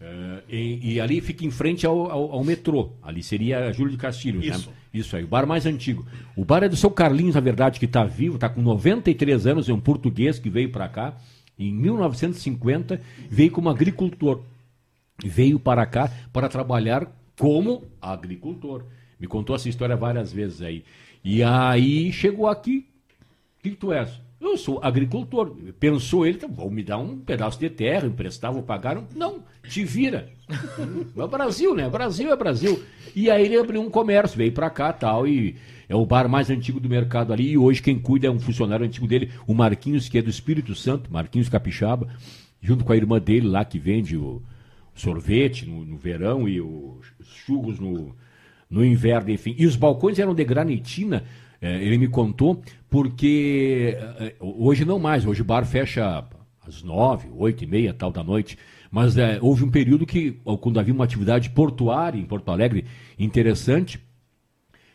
É, 0.00 0.42
e, 0.48 0.94
e 0.94 1.00
ali 1.00 1.20
fica 1.20 1.44
em 1.44 1.50
frente 1.50 1.84
ao, 1.84 2.10
ao, 2.10 2.32
ao 2.32 2.44
metrô. 2.44 2.90
Ali 3.02 3.22
seria 3.22 3.66
a 3.66 3.72
Júlio 3.72 3.90
de 3.90 3.98
Castilhos, 3.98 4.44
Isso. 4.44 4.70
né? 4.70 4.76
Isso 4.92 5.16
aí, 5.16 5.24
o 5.24 5.26
bar 5.26 5.44
mais 5.44 5.66
antigo. 5.66 6.06
O 6.36 6.44
bar 6.44 6.62
é 6.62 6.68
do 6.68 6.76
seu 6.76 6.88
Carlinhos, 6.88 7.34
na 7.34 7.40
verdade, 7.40 7.80
que 7.80 7.86
está 7.86 8.04
vivo, 8.04 8.36
está 8.36 8.48
com 8.48 8.62
93 8.62 9.46
anos, 9.48 9.68
é 9.68 9.72
um 9.72 9.80
português 9.80 10.38
que 10.38 10.48
veio 10.48 10.70
para 10.70 10.88
cá 10.88 11.16
em 11.58 11.72
1950, 11.72 13.00
veio 13.28 13.50
como 13.50 13.68
agricultor. 13.68 14.42
Veio 15.24 15.58
para 15.58 15.84
cá 15.86 16.10
para 16.32 16.48
trabalhar 16.48 17.08
como 17.38 17.82
agricultor. 18.00 18.84
Me 19.18 19.26
contou 19.26 19.56
essa 19.56 19.68
história 19.68 19.96
várias 19.96 20.32
vezes 20.32 20.62
aí. 20.62 20.84
E 21.24 21.42
aí 21.42 22.12
chegou 22.12 22.46
aqui. 22.46 22.86
O 23.58 23.62
que, 23.62 23.70
tu 23.70 23.92
és? 23.92 24.10
Eu 24.38 24.58
sou 24.58 24.78
agricultor. 24.82 25.56
Pensou 25.80 26.26
ele, 26.26 26.36
então, 26.36 26.50
vou 26.50 26.70
me 26.70 26.82
dar 26.82 26.98
um 26.98 27.18
pedaço 27.18 27.58
de 27.58 27.70
terra, 27.70 28.06
emprestar, 28.06 28.52
vou 28.52 28.62
pagar. 28.62 29.02
Não, 29.16 29.42
te 29.66 29.82
vira. 29.84 30.28
É 31.16 31.22
o 31.22 31.28
Brasil, 31.28 31.74
né? 31.74 31.88
Brasil 31.88 32.30
é 32.30 32.36
Brasil. 32.36 32.82
E 33.16 33.30
aí 33.30 33.46
ele 33.46 33.56
abriu 33.56 33.80
um 33.80 33.88
comércio, 33.88 34.36
veio 34.36 34.52
pra 34.52 34.68
cá 34.68 34.92
tal, 34.92 35.26
e 35.26 35.56
é 35.88 35.96
o 35.96 36.04
bar 36.04 36.28
mais 36.28 36.50
antigo 36.50 36.78
do 36.78 36.90
mercado 36.90 37.32
ali. 37.32 37.52
E 37.52 37.58
hoje 37.58 37.80
quem 37.80 37.98
cuida 37.98 38.26
é 38.26 38.30
um 38.30 38.38
funcionário 38.38 38.84
antigo 38.84 39.06
dele, 39.06 39.30
o 39.46 39.54
Marquinhos, 39.54 40.10
que 40.10 40.18
é 40.18 40.22
do 40.22 40.28
Espírito 40.28 40.74
Santo, 40.74 41.10
Marquinhos 41.10 41.48
Capixaba, 41.48 42.08
junto 42.60 42.84
com 42.84 42.92
a 42.92 42.96
irmã 42.96 43.18
dele 43.18 43.48
lá 43.48 43.64
que 43.64 43.78
vende 43.78 44.14
o 44.14 44.42
sorvete 44.94 45.64
no, 45.64 45.86
no 45.86 45.96
verão 45.96 46.46
e 46.46 46.60
os 46.60 47.06
churros 47.46 47.80
no, 47.80 48.14
no 48.68 48.84
inverno, 48.84 49.30
enfim. 49.30 49.54
E 49.58 49.66
os 49.66 49.76
balcões 49.76 50.18
eram 50.18 50.34
de 50.34 50.44
granitina, 50.44 51.24
é, 51.60 51.82
ele 51.82 51.98
me 51.98 52.08
contou, 52.08 52.62
porque 52.90 53.96
é, 54.18 54.34
hoje 54.40 54.84
não 54.84 54.98
mais, 54.98 55.24
hoje 55.24 55.42
o 55.42 55.44
bar 55.44 55.64
fecha 55.64 56.24
às 56.66 56.82
nove, 56.82 57.28
oito 57.34 57.64
e 57.64 57.66
meia, 57.66 57.94
tal 57.94 58.10
da 58.10 58.22
noite. 58.22 58.58
Mas 58.90 59.16
é, 59.16 59.38
houve 59.40 59.64
um 59.64 59.70
período 59.70 60.06
que, 60.06 60.38
quando 60.60 60.78
havia 60.78 60.94
uma 60.94 61.04
atividade 61.04 61.50
portuária 61.50 62.18
em 62.18 62.24
Porto 62.24 62.50
Alegre 62.50 62.84
interessante, 63.18 64.00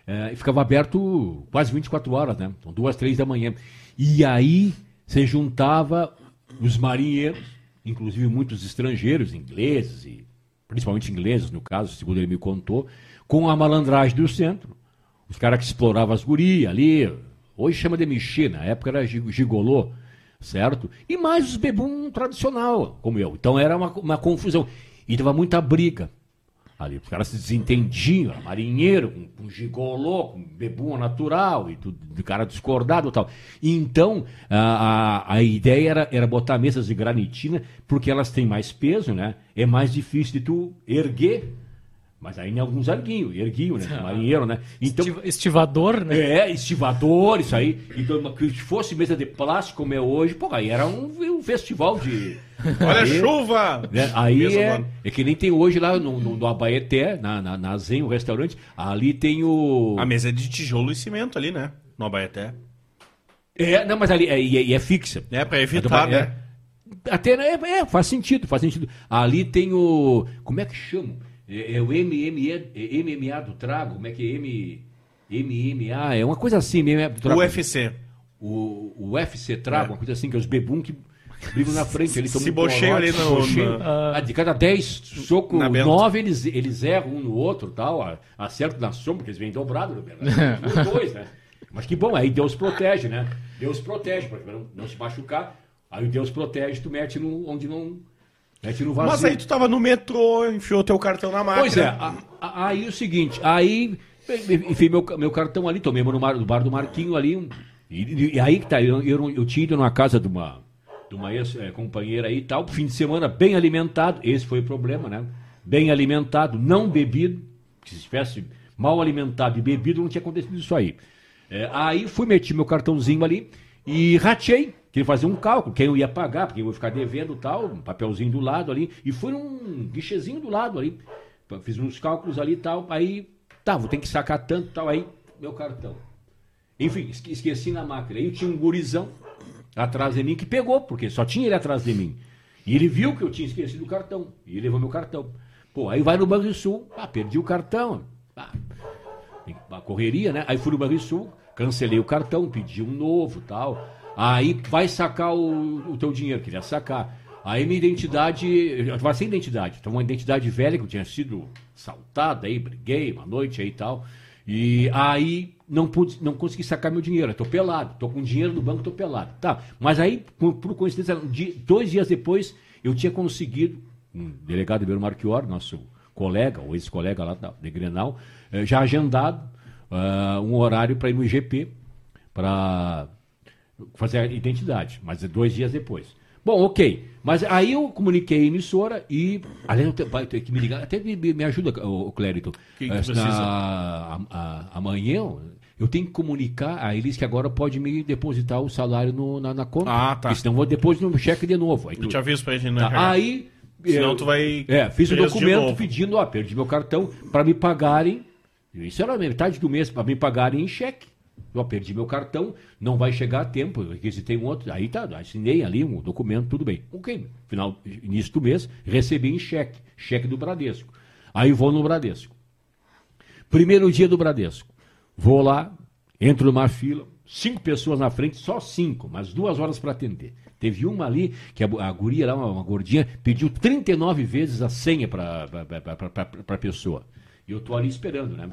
é, 0.07 0.35
ficava 0.35 0.61
aberto 0.61 1.45
quase 1.51 1.71
24 1.71 2.11
horas, 2.13 2.37
né? 2.37 2.51
Então, 2.59 2.73
duas, 2.73 2.95
três 2.95 3.17
da 3.17 3.25
manhã. 3.25 3.53
E 3.97 4.25
aí 4.25 4.73
se 5.05 5.25
juntava 5.25 6.15
os 6.59 6.77
marinheiros, 6.77 7.43
inclusive 7.85 8.27
muitos 8.27 8.65
estrangeiros, 8.65 9.33
ingleses, 9.33 10.05
e 10.05 10.25
principalmente 10.67 11.11
ingleses, 11.11 11.51
no 11.51 11.61
caso, 11.61 11.95
segundo 11.95 12.17
ele 12.17 12.27
me 12.27 12.37
contou, 12.37 12.87
com 13.29 13.47
a 13.47 13.55
malandragem 13.55 14.17
do 14.17 14.27
centro. 14.27 14.75
Os 15.29 15.37
caras 15.37 15.59
que 15.59 15.65
exploravam 15.65 16.15
as 16.15 16.23
gurias 16.23 16.71
ali, 16.71 17.13
hoje 17.55 17.77
chama 17.77 17.95
de 17.95 18.05
mexer, 18.05 18.49
na 18.49 18.65
época 18.65 18.89
era 18.89 19.05
gigolô, 19.05 19.91
certo? 20.41 20.89
E 21.07 21.15
mais 21.15 21.47
os 21.47 21.55
bebum 21.55 22.09
tradicional, 22.09 22.97
como 23.03 23.19
eu. 23.19 23.35
Então 23.39 23.57
era 23.59 23.77
uma, 23.77 23.91
uma 23.93 24.17
confusão. 24.17 24.67
E 25.07 25.15
tava 25.15 25.31
muita 25.31 25.61
briga. 25.61 26.09
Ali, 26.79 26.97
os 26.97 27.07
caras 27.07 27.27
se 27.27 27.35
desentendiam, 27.35 28.33
marinheiro, 28.41 29.11
com, 29.11 29.27
com 29.27 29.49
gigolô, 29.49 30.29
com 30.29 30.41
bebum 30.41 30.97
natural, 30.97 31.69
e 31.69 31.75
tudo, 31.75 31.97
de 32.15 32.23
cara 32.23 32.45
discordado 32.45 33.09
e 33.09 33.11
tal. 33.11 33.29
Então, 33.61 34.25
a, 34.49 34.57
a, 34.57 35.33
a, 35.35 35.43
ideia 35.43 35.89
era, 35.89 36.09
era 36.11 36.25
botar 36.25 36.57
mesas 36.57 36.87
de 36.87 36.95
granitina, 36.95 37.61
porque 37.85 38.09
elas 38.09 38.31
têm 38.31 38.45
mais 38.45 38.71
peso, 38.71 39.13
né? 39.13 39.35
É 39.55 39.65
mais 39.65 39.93
difícil 39.93 40.33
de 40.33 40.39
tu 40.39 40.73
erguer 40.87 41.53
mas 42.21 42.37
aí 42.37 42.51
em 42.51 42.59
alguns 42.59 42.89
erguiam, 42.89 43.31
erguiam, 43.31 43.77
né? 43.77 43.87
Ah. 43.91 44.03
Marinheiro, 44.03 44.45
né? 44.45 44.59
Então, 44.81 45.05
estivador, 45.23 46.03
né? 46.03 46.19
É, 46.19 46.51
estivador, 46.51 47.39
isso 47.39 47.55
aí. 47.55 47.79
Então, 47.95 48.21
se 48.37 48.49
fosse 48.55 48.93
mesa 48.93 49.15
de 49.15 49.25
plástico 49.25 49.77
como 49.83 49.93
é 49.93 50.01
hoje, 50.01 50.33
pô, 50.35 50.49
aí 50.51 50.69
era 50.69 50.85
um, 50.85 51.37
um 51.37 51.41
festival 51.41 51.97
de. 51.97 52.37
Olha 52.81 53.01
a 53.01 53.05
chuva! 53.05 53.89
Né? 53.89 54.11
Aí 54.13 54.57
é, 54.57 54.83
é, 55.01 55.09
que 55.09 55.23
nem 55.23 55.33
tem 55.33 55.49
hoje 55.49 55.79
lá 55.79 55.97
no, 55.97 56.19
no, 56.19 56.35
no 56.35 56.45
Abaeté, 56.45 57.15
na, 57.15 57.41
na, 57.41 57.57
na 57.57 57.77
Zen, 57.77 58.03
o 58.03 58.09
restaurante, 58.09 58.57
ali 58.75 59.13
tem 59.13 59.43
o. 59.45 59.95
A 59.97 60.05
mesa 60.05 60.27
é 60.27 60.31
de 60.33 60.49
tijolo 60.49 60.91
e 60.91 60.95
cimento 60.95 61.37
ali, 61.37 61.51
né? 61.51 61.71
No 61.97 62.05
Abaeté. 62.05 62.53
É, 63.55 63.85
não, 63.85 63.97
mas 63.97 64.11
ali 64.11 64.27
é, 64.27 64.39
é, 64.39 64.73
é 64.73 64.79
fixa. 64.79 65.23
É, 65.31 65.45
pra 65.45 65.61
evitar, 65.61 66.11
é, 66.11 66.11
né? 66.11 66.35
Até, 67.09 67.31
é, 67.31 67.53
é, 67.53 67.85
faz 67.85 68.07
sentido, 68.07 68.45
faz 68.45 68.61
sentido. 68.61 68.89
Ali 69.09 69.45
tem 69.45 69.71
o. 69.71 70.25
Como 70.43 70.59
é 70.59 70.65
que 70.65 70.75
chama? 70.75 71.28
É, 71.49 71.75
é 71.75 71.81
o 71.81 71.87
MMA, 71.87 72.69
é 72.75 73.03
MMA 73.03 73.41
do 73.41 73.53
trago, 73.53 73.95
como 73.95 74.05
é 74.05 74.11
que 74.11 74.23
é 74.23 74.35
M, 74.35 74.85
MMA? 75.29 76.15
É 76.15 76.23
uma 76.23 76.35
coisa 76.35 76.57
assim 76.57 76.83
mesmo. 76.83 77.15
O 77.25 77.37
UFC. 77.37 77.91
O, 78.39 78.93
o 78.95 79.11
UFC 79.13 79.57
trago, 79.57 79.87
é. 79.87 79.89
uma 79.93 79.97
coisa 79.97 80.13
assim, 80.13 80.29
que 80.29 80.35
é 80.35 80.39
os 80.39 80.45
bebum 80.45 80.81
que 80.81 80.95
brigam 81.53 81.73
na 81.73 81.85
frente. 81.85 82.19
Eles 82.19 82.31
se 82.31 82.51
bocheiam 82.51 82.97
ali 82.97 83.11
no... 83.11 83.45
no... 83.45 83.83
Ah, 83.83 84.19
de 84.19 84.33
cada 84.33 84.53
10 84.53 84.85
socos, 84.85 85.57
9 85.59 86.19
eles, 86.19 86.45
eles 86.45 86.83
erram 86.83 87.15
um 87.15 87.19
no 87.19 87.33
outro 87.33 87.71
tal, 87.71 88.19
acertam 88.37 88.79
na 88.79 88.91
sombra, 88.91 89.19
porque 89.19 89.31
eles 89.31 89.39
vêm 89.39 89.51
dobrados, 89.51 90.03
né? 90.05 90.15
Os 90.65 90.91
dois, 90.91 91.13
né? 91.13 91.25
Mas 91.71 91.85
que 91.85 91.95
bom, 91.95 92.15
aí 92.15 92.29
Deus 92.29 92.55
protege, 92.55 93.07
né? 93.07 93.27
Deus 93.59 93.79
protege, 93.79 94.27
para 94.27 94.39
não, 94.51 94.67
não 94.75 94.87
se 94.87 94.97
machucar. 94.97 95.59
Aí 95.89 96.07
Deus 96.07 96.29
protege, 96.29 96.81
tu 96.81 96.89
mete 96.89 97.19
no, 97.19 97.47
onde 97.49 97.67
não 97.67 97.99
No 98.61 98.93
vazio. 98.93 99.11
Mas 99.11 99.23
aí 99.23 99.37
tu 99.37 99.47
tava 99.47 99.67
no 99.67 99.79
metrô, 99.79 100.45
enfiou 100.49 100.83
teu 100.83 100.99
cartão 100.99 101.31
na 101.31 101.43
máquina. 101.43 101.61
Pois 101.61 101.77
é, 101.77 101.87
a, 101.87 102.17
a, 102.41 102.67
aí 102.67 102.87
o 102.87 102.91
seguinte, 102.91 103.39
aí 103.41 103.97
enfim, 104.69 104.89
meu, 104.89 105.05
meu 105.17 105.31
cartão 105.31 105.67
ali, 105.67 105.79
tomei 105.79 106.03
no, 106.03 106.19
mar, 106.19 106.35
no 106.35 106.45
bar 106.45 106.63
do 106.63 106.71
Marquinho 106.71 107.15
ali, 107.15 107.35
um, 107.35 107.49
e, 107.89 108.35
e, 108.35 108.39
aí 108.39 108.59
que 108.59 108.67
tá, 108.67 108.81
eu, 108.81 109.01
eu, 109.01 109.29
eu 109.29 109.45
tinha 109.45 109.63
ido 109.63 109.75
numa 109.75 109.89
casa 109.89 110.19
de 110.19 110.27
uma, 110.27 110.61
de 111.09 111.15
uma 111.15 111.33
ex-companheira 111.33 112.27
é, 112.27 112.31
aí 112.31 112.37
e 112.37 112.41
tal, 112.41 112.67
fim 112.67 112.85
de 112.85 112.93
semana 112.93 113.27
bem 113.27 113.55
alimentado, 113.55 114.19
esse 114.23 114.45
foi 114.45 114.59
o 114.59 114.63
problema, 114.63 115.09
né? 115.09 115.25
Bem 115.63 115.89
alimentado, 115.89 116.59
não 116.59 116.87
bebido, 116.89 117.41
se 117.85 117.95
estivesse 117.95 118.45
mal 118.77 119.01
alimentado 119.01 119.57
e 119.57 119.61
bebido, 119.61 120.01
não 120.01 120.09
tinha 120.09 120.21
acontecido 120.21 120.55
isso 120.55 120.75
aí. 120.75 120.95
É, 121.49 121.69
aí 121.73 122.07
fui, 122.07 122.27
meti 122.27 122.53
meu 122.53 122.65
cartãozinho 122.65 123.23
ali 123.23 123.49
e 123.85 124.17
ratei 124.17 124.75
Queria 124.99 125.05
fazer 125.05 125.27
um 125.27 125.35
cálculo, 125.37 125.73
quem 125.73 125.85
eu 125.85 125.95
ia 125.95 126.09
pagar, 126.09 126.47
porque 126.47 126.61
eu 126.61 126.67
ia 126.67 126.73
ficar 126.73 126.89
devendo 126.89 127.33
tal, 127.33 127.67
um 127.67 127.81
papelzinho 127.81 128.29
do 128.29 128.41
lado 128.41 128.69
ali. 128.69 128.91
E 129.05 129.13
foi 129.13 129.33
um 129.33 129.87
guichezinho 129.87 130.41
do 130.41 130.49
lado 130.49 130.77
ali. 130.77 130.99
Fiz 131.63 131.79
uns 131.79 131.97
cálculos 131.97 132.37
ali 132.37 132.51
e 132.51 132.57
tal. 132.57 132.85
Aí, 132.89 133.29
tá, 133.63 133.77
vou 133.77 133.87
ter 133.87 133.95
que 133.95 134.09
sacar 134.09 134.45
tanto 134.45 134.71
tal. 134.73 134.89
Aí, 134.89 135.07
meu 135.39 135.53
cartão. 135.53 135.95
Enfim, 136.77 137.09
esqueci 137.09 137.71
na 137.71 137.85
máquina. 137.85 138.19
Aí 138.19 138.29
tinha 138.29 138.51
um 138.51 138.57
gurizão 138.57 139.07
atrás 139.73 140.15
de 140.15 140.21
mim 140.21 140.35
que 140.35 140.45
pegou, 140.45 140.81
porque 140.81 141.09
só 141.09 141.23
tinha 141.23 141.45
ele 141.45 141.55
atrás 141.55 141.85
de 141.85 141.93
mim. 141.93 142.17
E 142.67 142.75
ele 142.75 142.89
viu 142.89 143.15
que 143.15 143.21
eu 143.21 143.31
tinha 143.31 143.47
esquecido 143.47 143.85
o 143.85 143.87
cartão. 143.87 144.33
E 144.45 144.59
levou 144.59 144.81
meu 144.81 144.89
cartão. 144.89 145.31
Pô, 145.73 145.87
aí 145.87 146.01
vai 146.01 146.17
no 146.17 146.25
Banco 146.25 146.53
Sul. 146.53 146.89
Ah, 146.97 147.07
perdi 147.07 147.39
o 147.39 147.43
cartão. 147.43 148.03
Ah, 148.35 148.51
a 149.71 149.79
correria, 149.79 150.33
né? 150.33 150.43
Aí 150.45 150.57
fui 150.57 150.73
no 150.73 150.77
Banco 150.77 150.99
Sul, 150.99 151.31
cancelei 151.55 151.99
o 151.99 152.03
cartão, 152.03 152.49
pedi 152.49 152.83
um 152.83 152.91
novo 152.91 153.39
tal. 153.47 153.97
Aí 154.21 154.59
vai 154.69 154.85
sacar 154.89 155.33
o, 155.33 155.93
o 155.93 155.97
teu 155.97 156.11
dinheiro, 156.11 156.41
queria 156.41 156.61
sacar. 156.61 157.17
Aí 157.41 157.65
minha 157.65 157.77
identidade, 157.77 158.45
eu 158.45 158.93
estava 158.93 159.13
sem 159.13 159.29
identidade, 159.29 159.77
então 159.79 159.93
uma 159.93 160.03
identidade 160.03 160.49
velha 160.49 160.77
que 160.77 160.83
eu 160.83 160.89
tinha 160.89 161.05
sido 161.05 161.47
saltada 161.73 162.45
aí, 162.45 162.59
briguei 162.59 163.13
uma 163.13 163.25
noite 163.25 163.61
aí 163.61 163.69
e 163.69 163.71
tal. 163.71 164.05
E 164.45 164.89
aí 164.91 165.55
não 165.69 165.87
pude, 165.87 166.21
não 166.21 166.33
consegui 166.33 166.65
sacar 166.65 166.91
meu 166.91 166.99
dinheiro, 166.99 167.31
estou 167.31 167.47
pelado, 167.47 167.93
estou 167.93 168.09
com 168.09 168.21
dinheiro 168.21 168.51
no 168.51 168.61
banco, 168.61 168.79
estou 168.79 168.91
pelado. 168.91 169.31
Tá, 169.39 169.63
mas 169.79 170.01
aí, 170.01 170.25
por, 170.37 170.55
por 170.55 170.75
coincidência, 170.75 171.15
dois 171.65 171.89
dias 171.89 172.09
depois, 172.09 172.53
eu 172.83 172.93
tinha 172.93 173.13
conseguido, 173.13 173.81
um 174.13 174.31
delegado 174.45 174.81
Ribeiro 174.81 174.99
Marchior, 174.99 175.47
nosso 175.47 175.79
colega, 176.13 176.59
ou 176.59 176.75
ex-colega 176.75 177.23
lá 177.23 177.37
de 177.61 177.71
Grenal, 177.71 178.19
eh, 178.51 178.65
já 178.65 178.81
agendado 178.81 179.49
uh, 179.89 180.41
um 180.41 180.55
horário 180.55 180.97
para 180.97 181.09
ir 181.09 181.13
no 181.13 181.23
IGP, 181.23 181.69
para 182.33 183.07
fazer 183.95 184.19
a 184.19 184.25
identidade, 184.25 184.99
mas 185.03 185.23
é 185.23 185.27
dois 185.27 185.53
dias 185.53 185.71
depois. 185.71 186.07
Bom, 186.43 186.63
ok. 186.63 187.05
Mas 187.23 187.43
aí 187.43 187.73
eu 187.73 187.89
comuniquei 187.89 188.39
a 188.39 188.45
emissora 188.45 189.05
e. 189.09 189.41
Aliás, 189.67 189.87
eu 189.87 189.93
tenho, 189.93 190.25
tenho 190.25 190.43
que 190.43 190.51
me 190.51 190.59
ligar. 190.59 190.81
Até 190.81 190.99
me, 190.99 191.15
me 191.15 191.43
ajuda, 191.43 191.85
o, 191.85 192.11
Clérito. 192.11 192.51
Que 192.77 192.87
que 192.87 192.95
precisa? 192.95 193.23
Na, 193.23 193.27
a, 193.31 194.19
a, 194.29 194.77
amanhã 194.77 195.35
eu 195.79 195.87
tenho 195.87 196.05
que 196.05 196.11
comunicar 196.11 196.83
a 196.83 196.95
eles 196.95 197.15
que 197.15 197.23
agora 197.23 197.49
pode 197.49 197.79
me 197.79 198.03
depositar 198.03 198.61
o 198.61 198.69
salário 198.69 199.13
no, 199.13 199.39
na, 199.39 199.53
na, 199.53 199.65
conta. 199.65 199.89
Ah, 199.89 200.15
tá. 200.15 200.33
Senão 200.35 200.51
eu 200.53 200.57
vou 200.57 200.65
depois 200.65 200.99
no 200.99 201.17
cheque 201.17 201.47
de 201.47 201.55
novo. 201.55 201.89
Aí 201.89 201.95
eu 201.95 202.01
tu, 202.01 202.07
te 202.09 202.17
aviso 202.17 202.43
pra 202.43 202.57
gente, 202.57 202.73
né? 202.73 202.81
Tá, 202.81 203.11
aí. 203.11 203.49
Senão 203.85 204.15
tu 204.15 204.25
vai. 204.25 204.65
É, 204.67 204.89
fiz 204.89 205.11
um 205.11 205.15
documento 205.15 205.75
pedindo, 205.75 206.17
ó, 206.17 206.25
perdi 206.25 206.53
meu 206.53 206.65
cartão, 206.65 207.09
para 207.31 207.43
me 207.45 207.53
pagarem. 207.53 208.25
Isso 208.73 209.01
era 209.01 209.17
metade 209.17 209.59
do 209.59 209.69
mês, 209.69 209.89
para 209.89 210.03
me 210.03 210.15
pagarem 210.15 210.61
em 210.61 210.67
cheque. 210.67 211.07
Eu 211.53 211.65
perdi 211.65 211.93
meu 211.93 212.05
cartão, 212.05 212.53
não 212.79 212.97
vai 212.97 213.11
chegar 213.11 213.41
a 213.41 213.45
tempo, 213.45 213.81
requisitei 213.81 214.37
um 214.37 214.45
outro. 214.45 214.71
Aí 214.71 214.87
tá, 214.87 215.03
assinei 215.17 215.63
ali 215.63 215.83
um 215.83 216.01
documento, 216.01 216.47
tudo 216.47 216.65
bem. 216.65 216.83
Ok, 216.91 217.27
final, 217.47 217.79
início 217.85 218.33
do 218.33 218.41
mês, 218.41 218.69
recebi 218.85 219.29
em 219.29 219.39
cheque, 219.39 219.79
cheque 219.97 220.27
do 220.27 220.37
Bradesco. 220.37 220.93
Aí 221.33 221.51
vou 221.51 221.71
no 221.71 221.83
Bradesco. 221.83 222.35
Primeiro 223.49 223.91
dia 223.91 224.07
do 224.07 224.17
Bradesco. 224.17 224.73
Vou 225.17 225.41
lá, 225.41 225.75
entro 226.19 226.45
numa 226.45 226.67
fila, 226.67 227.07
cinco 227.25 227.61
pessoas 227.61 227.99
na 227.99 228.09
frente, 228.09 228.37
só 228.37 228.59
cinco, 228.59 229.09
mas 229.11 229.33
duas 229.33 229.59
horas 229.59 229.79
para 229.79 229.91
atender. 229.91 230.33
Teve 230.59 230.85
uma 230.85 231.05
ali, 231.05 231.33
que 231.55 231.63
a, 231.63 231.67
a 231.67 231.91
guria 231.91 232.27
lá, 232.27 232.35
uma, 232.35 232.45
uma 232.47 232.63
gordinha, 232.63 233.07
pediu 233.23 233.49
39 233.49 234.23
vezes 234.23 234.61
a 234.61 234.69
senha 234.69 235.07
para 235.07 235.47
a 236.47 236.57
pessoa. 236.57 237.05
E 237.49 237.51
eu 237.51 237.59
tô 237.59 237.75
ali 237.75 237.87
esperando, 237.87 238.37
né? 238.37 238.47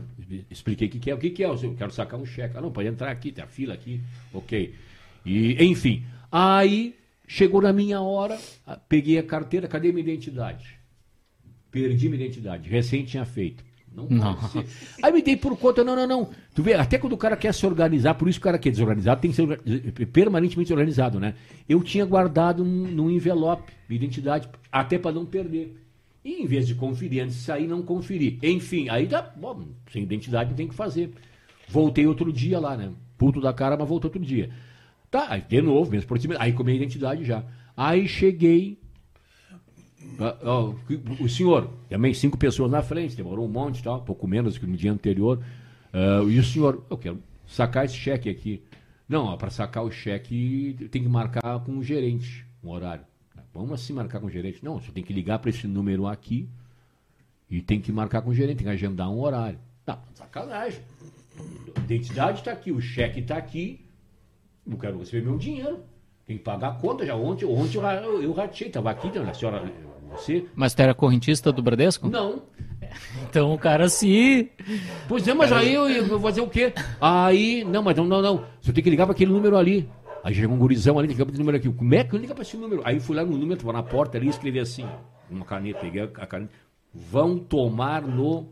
Expliquei 0.50 0.88
o 0.88 0.90
que, 0.90 0.98
que 0.98 1.10
é. 1.10 1.14
O 1.14 1.18
que, 1.18 1.28
que 1.28 1.44
é? 1.44 1.46
Eu 1.46 1.74
quero 1.76 1.92
sacar 1.92 2.18
um 2.18 2.24
cheque. 2.24 2.56
Ah, 2.56 2.62
não, 2.62 2.72
pode 2.72 2.88
entrar 2.88 3.10
aqui, 3.10 3.30
tem 3.30 3.44
a 3.44 3.46
fila 3.46 3.74
aqui. 3.74 4.00
Ok. 4.32 4.74
E, 5.26 5.62
enfim. 5.62 6.02
Aí 6.32 6.94
chegou 7.28 7.60
na 7.60 7.74
minha 7.74 8.00
hora, 8.00 8.38
peguei 8.88 9.18
a 9.18 9.22
carteira, 9.22 9.68
cadê 9.68 9.92
minha 9.92 10.00
identidade? 10.02 10.78
Perdi 11.70 12.08
minha 12.08 12.24
identidade. 12.24 12.70
Recém 12.70 13.04
tinha 13.04 13.26
feito. 13.26 13.62
Não 13.94 14.06
Não. 14.08 14.34
pode 14.34 14.66
ser. 14.68 14.96
Aí 15.02 15.12
me 15.12 15.20
dei 15.20 15.36
por 15.36 15.54
conta, 15.58 15.84
não, 15.84 15.94
não, 15.94 16.06
não. 16.06 16.30
Tu 16.54 16.62
vê, 16.62 16.72
até 16.72 16.96
quando 16.96 17.12
o 17.12 17.18
cara 17.18 17.36
quer 17.36 17.52
se 17.52 17.66
organizar, 17.66 18.14
por 18.14 18.28
isso 18.30 18.38
que 18.38 18.44
o 18.44 18.48
cara 18.48 18.58
que 18.58 18.68
é 18.68 18.72
desorganizado 18.72 19.20
tem 19.20 19.30
que 19.30 19.36
ser 19.36 19.42
orga- 19.42 19.62
permanentemente 20.10 20.72
organizado, 20.72 21.20
né? 21.20 21.34
Eu 21.68 21.82
tinha 21.82 22.04
guardado 22.06 22.64
num, 22.64 22.90
num 22.90 23.10
envelope 23.10 23.72
minha 23.88 23.98
identidade, 24.02 24.48
até 24.72 24.98
para 24.98 25.12
não 25.12 25.26
perder. 25.26 25.82
E 26.26 26.42
em 26.42 26.44
vez 26.44 26.66
de 26.66 26.74
conferir 26.74 27.22
antes 27.22 27.36
de 27.36 27.42
sair, 27.42 27.68
não 27.68 27.82
conferi. 27.82 28.36
Enfim, 28.42 28.88
aí 28.88 29.06
dá, 29.06 29.22
bom, 29.22 29.62
sem 29.92 30.02
identidade 30.02 30.54
tem 30.54 30.66
que 30.66 30.74
fazer. 30.74 31.12
Voltei 31.68 32.04
outro 32.04 32.32
dia 32.32 32.58
lá, 32.58 32.76
né? 32.76 32.90
Puto 33.16 33.40
da 33.40 33.52
cara, 33.52 33.76
mas 33.76 33.88
voltou 33.88 34.08
outro 34.08 34.20
dia. 34.20 34.50
Tá, 35.08 35.28
aí 35.30 35.40
de 35.42 35.62
novo, 35.62 35.88
mesmo 35.88 36.08
procedimento. 36.08 36.42
Aí 36.42 36.52
com 36.52 36.66
a 36.66 36.72
identidade 36.72 37.24
já. 37.24 37.44
Aí 37.76 38.08
cheguei, 38.08 38.76
ah, 40.18 40.36
ó, 40.42 40.74
o 41.20 41.28
senhor, 41.28 41.70
também 41.88 42.12
cinco 42.12 42.36
pessoas 42.36 42.72
na 42.72 42.82
frente, 42.82 43.14
demorou 43.14 43.46
um 43.46 43.48
monte, 43.48 43.80
tal, 43.80 44.02
pouco 44.02 44.26
menos 44.26 44.58
que 44.58 44.66
no 44.66 44.76
dia 44.76 44.90
anterior. 44.90 45.40
Ah, 45.92 46.24
e 46.28 46.40
o 46.40 46.42
senhor, 46.42 46.84
eu 46.90 46.98
quero 46.98 47.22
sacar 47.46 47.84
esse 47.84 47.94
cheque 47.94 48.28
aqui. 48.28 48.64
Não, 49.08 49.38
para 49.38 49.50
sacar 49.50 49.84
o 49.84 49.92
cheque 49.92 50.88
tem 50.90 51.04
que 51.04 51.08
marcar 51.08 51.60
com 51.60 51.78
o 51.78 51.84
gerente 51.84 52.44
um 52.64 52.70
horário. 52.70 53.04
Vamos 53.56 53.72
assim 53.72 53.92
marcar 53.92 54.20
com 54.20 54.26
o 54.26 54.30
gerente? 54.30 54.64
Não, 54.64 54.80
você 54.80 54.92
tem 54.92 55.02
que 55.02 55.12
ligar 55.12 55.38
para 55.38 55.50
esse 55.50 55.66
número 55.66 56.06
aqui 56.06 56.48
e 57.50 57.60
tem 57.60 57.80
que 57.80 57.90
marcar 57.90 58.22
com 58.22 58.30
o 58.30 58.34
gerente, 58.34 58.58
tem 58.58 58.66
que 58.66 58.72
agendar 58.72 59.10
um 59.10 59.20
horário. 59.20 59.58
Não, 59.86 59.98
sacanagem. 60.14 60.80
A 61.76 61.80
identidade 61.80 62.38
está 62.40 62.52
aqui, 62.52 62.72
o 62.72 62.80
cheque 62.80 63.20
está 63.20 63.36
aqui, 63.36 63.84
eu 64.66 64.76
quero 64.76 64.98
receber 64.98 65.24
meu 65.24 65.38
dinheiro. 65.38 65.80
Tem 66.26 66.36
que 66.36 66.42
pagar 66.42 66.68
a 66.68 66.74
conta 66.74 67.06
já. 67.06 67.14
Ontem, 67.14 67.44
ontem 67.44 67.76
eu, 67.78 67.82
eu, 67.82 68.22
eu 68.22 68.32
ratei, 68.32 68.66
estava 68.66 68.90
aqui, 68.90 69.08
né, 69.16 69.30
a 69.30 69.32
senhora, 69.32 69.72
você? 70.10 70.46
Mas 70.54 70.74
tu 70.74 70.80
era 70.80 70.94
correntista 70.94 71.52
do 71.52 71.62
Bradesco? 71.62 72.08
Não. 72.08 72.42
Então 73.28 73.52
o 73.52 73.58
cara 73.58 73.88
se. 73.88 74.50
Pois 75.06 75.26
é, 75.26 75.34
mas 75.34 75.52
aí 75.52 75.74
eu, 75.74 75.86
eu 75.90 76.06
vou 76.06 76.20
fazer 76.20 76.40
o 76.40 76.48
quê? 76.48 76.72
Aí, 76.98 77.62
não, 77.64 77.82
mas 77.82 77.94
não, 77.94 78.06
não, 78.06 78.22
não. 78.22 78.44
Você 78.62 78.72
tem 78.72 78.82
que 78.82 78.88
ligar 78.88 79.04
para 79.04 79.12
aquele 79.12 79.32
número 79.32 79.56
ali. 79.56 79.86
Aí 80.26 80.34
chegou 80.34 80.56
um 80.56 80.58
gurizão 80.58 80.98
ali, 80.98 81.06
liga 81.06 81.24
para 81.24 81.30
esse 81.32 81.38
número 81.38 81.56
aqui. 81.56 81.68
Como 81.72 81.94
é 81.94 82.02
que 82.02 82.12
eu 82.12 82.18
ligo 82.18 82.34
para 82.34 82.42
esse 82.42 82.56
número? 82.56 82.82
Aí 82.84 82.98
fui 82.98 83.14
lá 83.14 83.24
no 83.24 83.38
número, 83.38 83.72
na 83.72 83.80
porta 83.80 84.18
ali 84.18 84.26
e 84.26 84.30
escrevi 84.30 84.58
assim, 84.58 84.84
uma 85.30 85.44
caneta, 85.44 85.78
peguei 85.78 86.02
a 86.02 86.26
caneta. 86.26 86.50
Vão 86.92 87.38
tomar 87.38 88.02
no. 88.02 88.48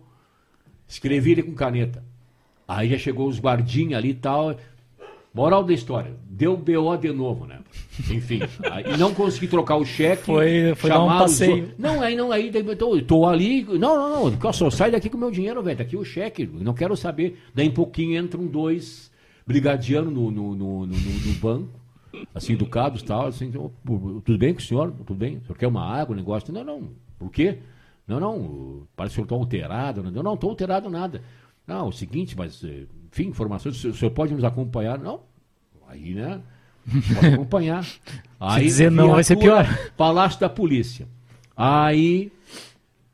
Escrevi 0.87 1.33
ele 1.33 1.43
com 1.43 1.53
caneta. 1.53 2.05
Aí 2.69 2.91
já 2.91 2.97
chegou 2.97 3.27
os 3.27 3.41
guardinhas 3.41 3.99
ali 3.99 4.11
e 4.11 4.15
tal. 4.15 4.55
Moral 5.35 5.65
da 5.65 5.73
história, 5.73 6.15
deu 6.31 6.57
BO 6.57 6.97
de 6.97 7.11
novo, 7.13 7.45
né? 7.45 7.59
Enfim, 8.09 8.39
aí 8.71 8.97
não 8.97 9.13
consegui 9.13 9.49
trocar 9.49 9.75
o 9.75 9.85
cheque. 9.85 10.23
Foi- 10.23 10.77
foi 10.77 10.91
um 10.91 10.95
chamar 10.95 11.15
os 11.17 11.21
passeio. 11.23 11.55
outros. 11.57 11.75
Não, 11.77 12.01
aí 12.01 12.15
não, 12.15 12.31
aí 12.31 12.53
tô, 12.79 12.97
eu 12.97 13.05
tô 13.05 13.27
ali. 13.27 13.65
Não, 13.65 13.79
não, 13.97 14.31
não. 14.31 14.53
Só 14.53 14.71
sai 14.71 14.93
daqui 14.93 15.11
com 15.11 15.17
o 15.17 15.21
meu 15.21 15.33
dinheiro, 15.33 15.61
velho. 15.61 15.77
Tá 15.77 15.83
aqui 15.83 15.97
o 15.97 16.05
cheque. 16.05 16.47
Não 16.47 16.73
quero 16.73 16.97
saber. 16.97 17.37
Daí 17.53 17.67
em 17.67 17.71
pouquinho 17.73 18.17
entram 18.17 18.47
dois 18.47 19.13
brigadianos 19.47 20.12
no, 20.12 20.31
no, 20.31 20.55
no, 20.55 20.87
no, 20.87 21.35
banco, 21.41 21.69
assim, 22.35 22.55
educados 22.55 23.03
e 23.03 23.05
tal. 23.05 23.27
Assim, 23.27 23.47
então, 23.47 23.71
"Pô, 23.85 24.21
tudo 24.25 24.39
bem 24.39 24.55
com 24.55 24.61
o 24.61 24.62
senhor? 24.62 24.93
Tudo 24.93 25.15
bem? 25.15 25.37
O 25.39 25.43
senhor 25.43 25.59
quer 25.59 25.66
uma 25.66 25.85
água, 25.85 26.15
um 26.15 26.19
negócio? 26.19 26.53
Não, 26.53 26.65
não. 26.65 26.89
Por 27.19 27.31
quê? 27.31 27.59
Não, 28.07 28.21
não. 28.21 28.87
Parece 28.97 29.15
que 29.15 29.21
o 29.21 29.25
senhor 29.25 29.27
está 29.27 29.35
alterado. 29.35 30.03
Não, 30.03 30.23
não, 30.23 30.35
estou 30.35 30.51
alterado 30.51 30.89
nada. 30.91 31.23
Não, 31.66 31.87
é 31.87 31.89
o 31.89 31.93
seguinte, 31.93 32.37
mas, 32.37 32.62
eh, 32.62 32.85
enfim, 33.11 33.29
informações, 33.29 33.83
o 33.85 33.95
senhor- 33.95 34.11
pode 34.12 34.35
nos 34.35 34.45
acompanhar? 34.45 34.99
Não. 34.99 35.21
Aí, 35.89 36.15
né? 36.15 36.41
Pode 37.15 37.27
acompanhar. 37.35 37.87
Aí, 38.39 38.65
dizer 38.65 38.91
não, 38.91 39.12
vai 39.12 39.25
ser 39.25 39.37
pior. 39.37 39.66
Palácio 39.97 40.39
da 40.41 40.49
Polícia. 40.51 41.09
Aí. 41.57 42.31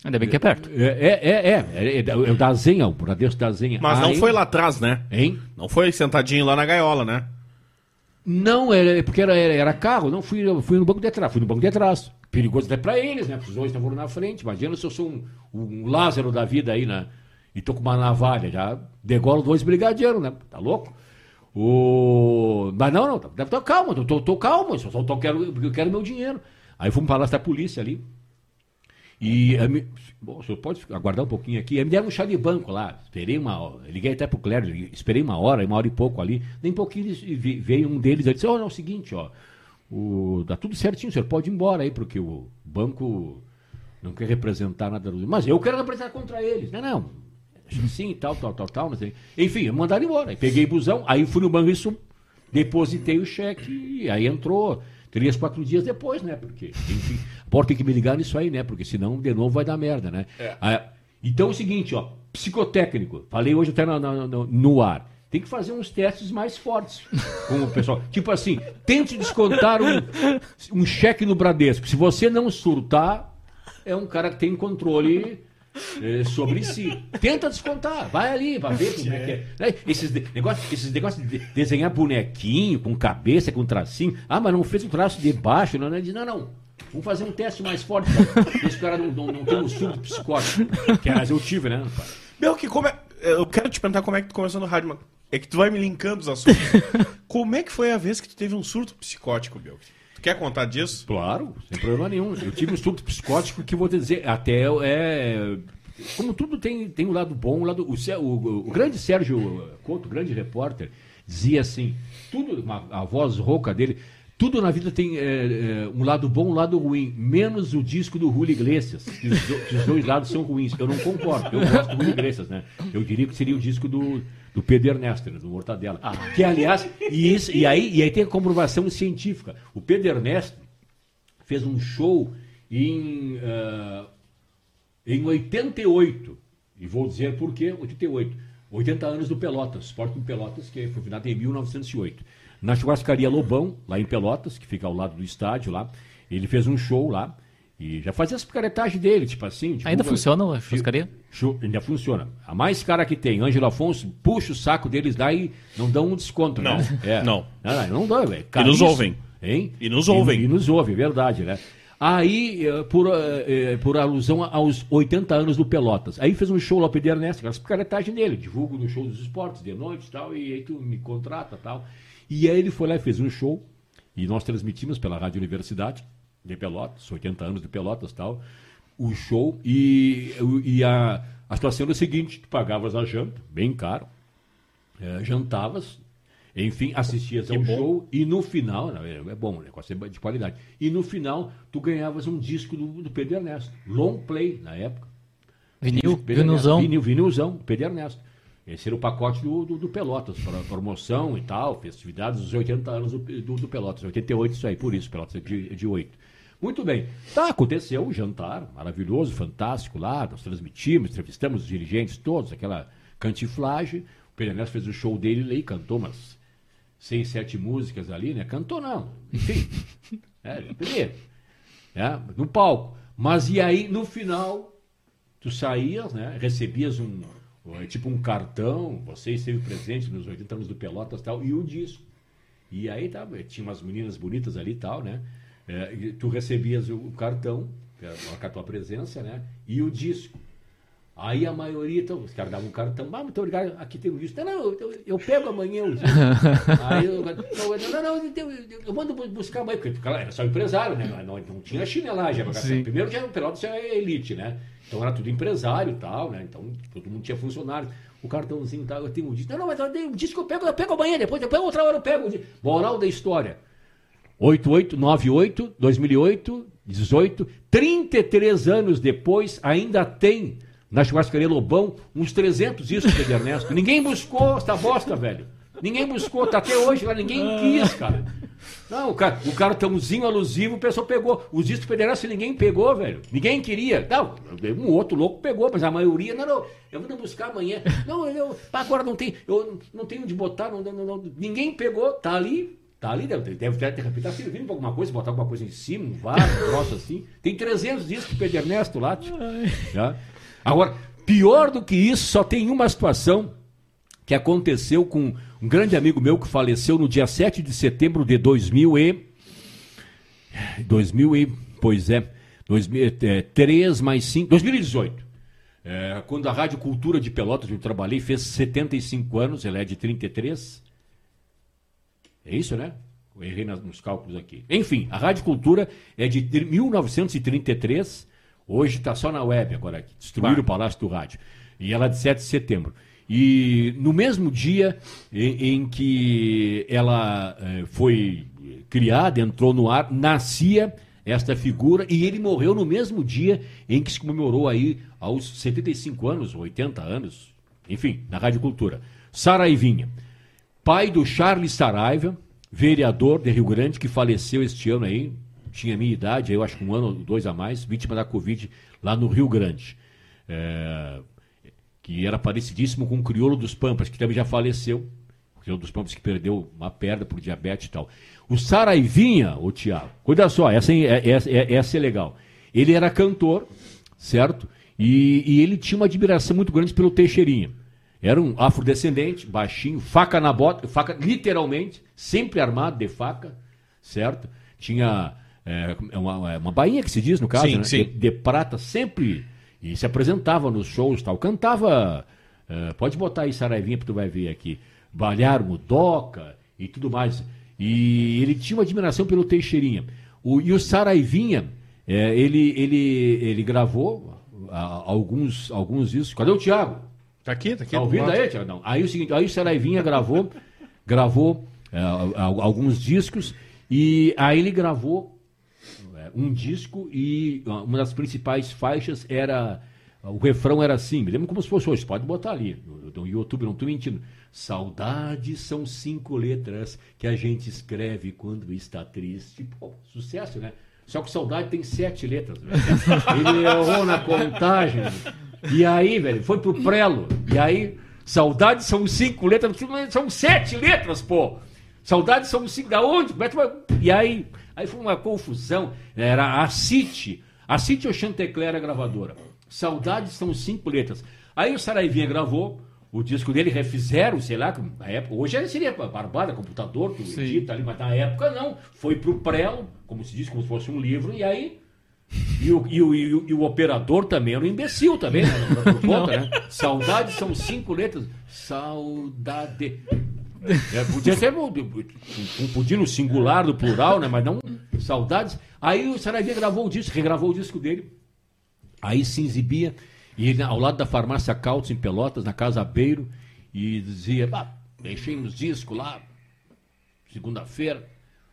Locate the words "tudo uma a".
112.30-113.05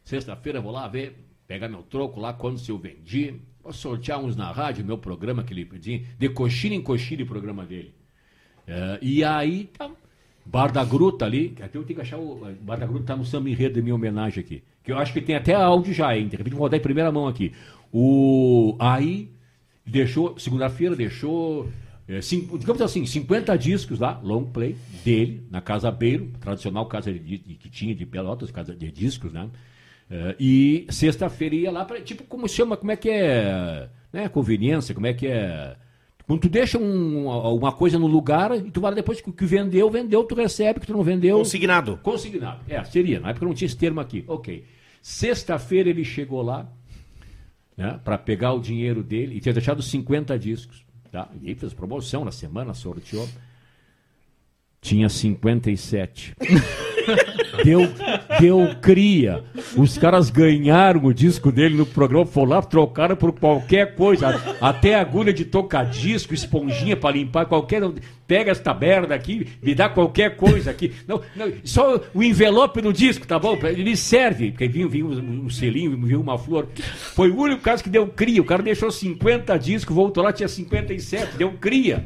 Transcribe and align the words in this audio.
sexta-feira 0.06 0.62
vou 0.62 0.72
lá 0.72 0.88
ver, 0.88 1.18
pegar 1.46 1.68
meu 1.68 1.84
troco 1.84 2.20
lá, 2.20 2.32
quando 2.32 2.60
se 2.60 2.72
eu 2.72 2.78
vendi, 2.78 3.42
vou 3.62 3.74
sortear 3.74 4.20
uns 4.20 4.38
na 4.38 4.52
rádio, 4.52 4.86
meu 4.86 4.98
programa 4.98 5.44
que 5.44 5.54
ele 5.54 5.66
pedia, 5.66 6.02
de 6.18 6.30
coxilha 6.30 6.76
em 6.76 6.82
coxilha 6.82 7.26
o 7.26 7.28
programa 7.28 7.66
dele. 7.66 7.94
É, 8.66 9.00
e 9.02 9.24
aí, 9.24 9.66
tá, 9.78 9.92
Bar 10.50 10.72
da 10.72 10.84
Gruta 10.84 11.26
ali, 11.26 11.56
até 11.62 11.78
eu 11.78 11.84
tenho 11.84 11.98
que 11.98 12.02
achar 12.02 12.18
o 12.18 12.48
Bar 12.62 12.80
da 12.80 12.86
Gruta 12.86 13.06
tá 13.06 13.16
no 13.16 13.26
samba 13.26 13.50
enredo 13.50 13.76
de 13.76 13.82
minha 13.82 13.96
homenagem 13.96 14.44
aqui, 14.44 14.64
que 14.84 14.92
eu 14.92 14.98
acho 14.98 15.14
que 15.14 15.22
tem 15.22 15.36
até 15.36 15.54
áudio 15.54 15.94
já, 15.94 16.18
hein, 16.18 16.28
de 16.28 16.38
repente 16.38 16.54
vou 16.54 16.62
rodar 16.62 16.80
em 16.80 16.84
primeira 16.84 17.12
mão 17.12 17.28
aqui. 17.28 17.52
O, 17.92 18.76
aí, 18.80 19.30
deixou, 19.86 20.38
segunda-feira 20.38 20.96
deixou 20.96 21.68
é, 22.08 22.22
cinco, 22.22 22.58
digamos 22.58 22.82
assim, 22.82 23.06
50 23.06 23.58
discos 23.58 24.00
lá, 24.00 24.20
long 24.24 24.46
play, 24.46 24.78
dele, 25.04 25.44
na 25.52 25.60
Casa 25.60 25.92
Beiro, 25.92 26.32
tradicional 26.40 26.86
casa 26.86 27.12
de, 27.12 27.20
de, 27.20 27.56
que 27.56 27.70
tinha 27.70 27.94
de 27.94 28.06
Pelotas, 28.06 28.50
casa 28.50 28.74
de 28.74 28.90
discos, 28.92 29.34
né? 29.34 29.50
É, 30.10 30.36
e 30.40 30.88
sexta-feira 30.90 31.54
ia 31.56 31.72
lá 31.72 31.84
para 31.84 32.00
tipo, 32.00 32.24
como 32.24 32.48
chama, 32.48 32.78
como 32.78 32.92
é 32.92 32.96
que 32.96 33.10
é, 33.10 33.90
né, 34.14 34.30
conveniência, 34.30 34.96
como 34.96 35.06
é 35.06 35.14
que 35.14 35.28
é... 35.28 35.76
Quando 36.28 36.42
tu 36.42 36.50
deixa 36.50 36.78
um, 36.78 37.26
uma 37.28 37.72
coisa 37.72 37.98
no 37.98 38.06
lugar 38.06 38.52
e 38.54 38.70
tu 38.70 38.82
vai 38.82 38.94
depois 38.94 39.22
que 39.22 39.46
vendeu, 39.46 39.90
vendeu, 39.90 40.26
tu 40.26 40.36
recebe, 40.36 40.82
que 40.82 40.86
tu 40.86 40.92
não 40.92 41.02
vendeu... 41.02 41.38
Consignado. 41.38 41.98
Consignado, 42.04 42.60
é, 42.68 42.84
seria, 42.84 43.22
na 43.22 43.30
época 43.30 43.46
não 43.46 43.54
tinha 43.54 43.66
esse 43.66 43.78
termo 43.78 44.02
aqui, 44.02 44.26
ok. 44.28 44.66
Sexta-feira 45.02 45.90
ele 45.90 46.04
chegou 46.04 46.42
lá, 46.42 46.70
né, 47.78 47.98
para 48.04 48.18
pegar 48.18 48.52
o 48.52 48.60
dinheiro 48.60 49.02
dele 49.02 49.38
e 49.38 49.40
tinha 49.40 49.54
deixado 49.54 49.82
50 49.82 50.38
discos. 50.38 50.86
Tá? 51.10 51.30
E 51.42 51.48
aí 51.48 51.56
fez 51.56 51.74
promoção 51.74 52.26
na 52.26 52.32
semana, 52.32 52.74
sorteou. 52.74 53.26
Tinha 54.82 55.08
57. 55.08 56.36
deu, 57.64 57.90
deu 58.40 58.76
cria. 58.82 59.44
Os 59.76 59.98
caras 59.98 60.30
ganharam 60.30 61.06
o 61.06 61.14
disco 61.14 61.52
dele 61.52 61.76
no 61.76 61.86
programa, 61.86 62.26
foram 62.26 62.50
lá, 62.50 62.62
trocaram 62.62 63.16
por 63.16 63.32
qualquer 63.34 63.96
coisa. 63.96 64.30
Até 64.62 64.96
agulha 64.96 65.34
de 65.34 65.46
tocar-disco, 65.46 66.34
esponjinha 66.34 66.96
para 66.96 67.16
limpar 67.16 67.46
qualquer. 67.46 67.82
Pega 68.28 68.52
esta 68.52 68.74
merda 68.74 69.16
aqui, 69.16 69.48
me 69.64 69.74
dá 69.74 69.88
qualquer 69.88 70.36
coisa 70.36 70.70
aqui. 70.70 70.94
Não, 71.08 71.22
não, 71.36 71.52
só 71.64 72.02
o 72.14 72.22
envelope 72.22 72.82
no 72.82 72.92
disco, 72.92 73.26
tá 73.26 73.40
bom? 73.40 73.58
Ele 73.64 73.96
serve. 73.96 74.52
Porque 74.52 74.68
vinha, 74.68 74.88
vinha 74.88 75.06
um, 75.06 75.46
um 75.46 75.50
selinho, 75.50 75.98
vinha 76.06 76.20
uma 76.20 76.38
flor. 76.38 76.68
Foi 77.16 77.32
o 77.32 77.38
único 77.38 77.62
caso 77.62 77.84
que 77.84 77.90
deu 77.90 78.06
cria. 78.08 78.42
O 78.42 78.46
cara 78.46 78.62
deixou 78.62 78.92
50 78.92 79.58
discos, 79.58 79.96
voltou 79.96 80.24
lá, 80.24 80.34
tinha 80.34 80.48
57, 80.48 81.38
deu 81.38 81.54
cria. 81.54 82.06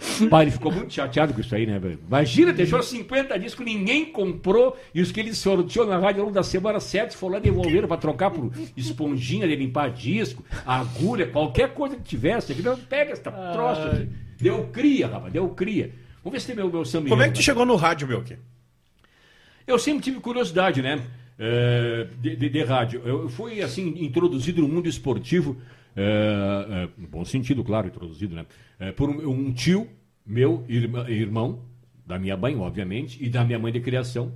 Pai, 0.30 0.44
ele 0.44 0.50
ficou 0.50 0.72
muito 0.72 0.92
chateado 0.92 1.34
com 1.34 1.40
isso 1.40 1.54
aí, 1.54 1.66
né, 1.66 1.78
velho? 1.78 1.98
Imagina, 2.06 2.52
deixou 2.52 2.82
50 2.82 3.38
discos, 3.38 3.64
ninguém 3.64 4.06
comprou, 4.06 4.76
e 4.94 5.00
os 5.00 5.12
que 5.12 5.20
ele 5.20 5.34
sorteou 5.34 5.86
na 5.86 5.98
rádio 5.98 6.20
ao 6.20 6.26
longo 6.26 6.34
da 6.34 6.42
semana 6.42 6.80
7 6.80 7.16
foram 7.16 7.34
lá 7.34 7.40
devolveram 7.40 7.88
para 7.88 7.96
trocar 7.96 8.30
por 8.30 8.50
esponjinha 8.76 9.46
de 9.46 9.56
limpar 9.56 9.90
disco, 9.90 10.44
agulha, 10.66 11.26
qualquer 11.26 11.74
coisa 11.74 11.96
que 11.96 12.02
tivesse. 12.02 12.54
Não, 12.62 12.76
pega 12.76 13.12
essa 13.12 13.30
troça. 13.30 14.08
Deu 14.40 14.68
cria, 14.72 15.08
rapaz, 15.08 15.32
deu 15.32 15.48
cria. 15.50 15.92
Vamos 16.22 16.32
ver 16.32 16.40
se 16.40 16.46
tem 16.46 16.56
meu, 16.56 16.70
meu 16.70 16.84
samba. 16.84 17.08
Como 17.08 17.22
é 17.22 17.28
que 17.28 17.34
tu 17.34 17.42
chegou 17.42 17.64
no 17.64 17.76
rádio, 17.76 18.06
meu? 18.06 18.24
Eu 19.66 19.78
sempre 19.78 20.02
tive 20.02 20.20
curiosidade, 20.20 20.80
né? 20.80 21.02
É, 21.38 22.06
de, 22.20 22.36
de, 22.36 22.48
de, 22.48 22.64
rádio. 22.64 23.00
Eu 23.04 23.28
fui, 23.28 23.62
assim, 23.62 23.94
introduzido 24.04 24.60
no 24.60 24.68
mundo 24.68 24.88
esportivo, 24.88 25.56
é, 26.00 26.84
é, 26.84 26.88
bom 27.08 27.24
sentido, 27.24 27.64
claro, 27.64 27.88
introduzido, 27.88 28.34
né? 28.36 28.46
É, 28.78 28.92
por 28.92 29.10
um, 29.10 29.28
um, 29.28 29.52
tio 29.52 29.88
meu, 30.24 30.64
irmã, 30.68 31.04
irmão, 31.08 31.60
da 32.06 32.18
minha 32.18 32.36
mãe, 32.36 32.56
obviamente, 32.56 33.18
e 33.20 33.28
da 33.28 33.44
minha 33.44 33.58
mãe 33.58 33.72
de 33.72 33.80
criação, 33.80 34.32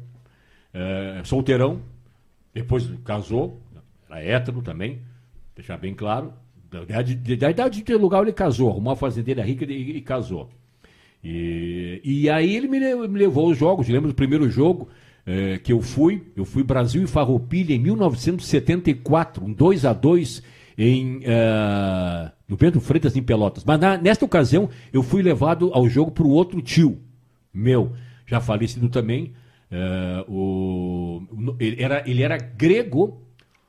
é, 0.74 1.22
solteirão, 1.24 1.80
depois 2.52 2.90
casou, 3.05 3.62
era 4.10 4.20
hétero 4.20 4.60
também, 4.60 5.02
deixar 5.55 5.76
bem 5.76 5.94
claro, 5.94 6.32
da 6.68 6.82
idade 7.48 7.76
de 7.76 7.84
ter 7.84 7.97
lugar, 7.97 8.22
ele 8.22 8.32
casou, 8.32 8.68
arrumou 8.68 8.90
uma 8.90 8.97
fazendeira 8.97 9.43
rica 9.44 9.64
e, 9.64 9.98
e 9.98 10.01
casou. 10.01 10.51
E, 11.22 12.01
e 12.02 12.30
aí 12.30 12.56
ele 12.56 12.66
me, 12.66 12.80
me 13.06 13.18
levou 13.18 13.47
aos 13.47 13.56
jogos. 13.59 13.89
Lembro 13.89 14.09
do 14.09 14.14
primeiro 14.14 14.48
jogo 14.51 14.89
é, 15.24 15.59
que 15.59 15.72
eu 15.72 15.80
fui. 15.80 16.22
Eu 16.34 16.44
fui 16.44 16.64
Brasil 16.64 17.05
e 17.05 17.06
Farroupilha 17.06 17.74
em 17.74 17.78
1974, 17.78 19.44
um 19.44 19.52
2 19.52 19.84
a 19.84 19.93
2 19.93 20.43
em, 20.77 21.19
uh, 21.19 22.31
no 22.49 22.57
Pedro 22.57 22.81
Freitas, 22.81 23.16
em 23.16 23.23
Pelotas. 23.23 23.65
Mas 23.65 23.81
na, 23.81 23.97
nesta 23.97 24.24
ocasião, 24.24 24.69
eu 24.93 25.03
fui 25.03 25.23
levado 25.23 25.70
ao 25.73 25.89
jogo 25.89 26.11
por 26.11 26.27
outro 26.27 26.61
tio 26.61 27.01
meu, 27.53 27.93
já 28.27 28.40
falecido 28.40 28.89
também. 28.89 29.32
Uh, 29.70 30.32
o, 30.32 31.57
ele, 31.59 31.82
era, 31.82 32.03
ele 32.09 32.23
era 32.23 32.36
grego, 32.36 33.23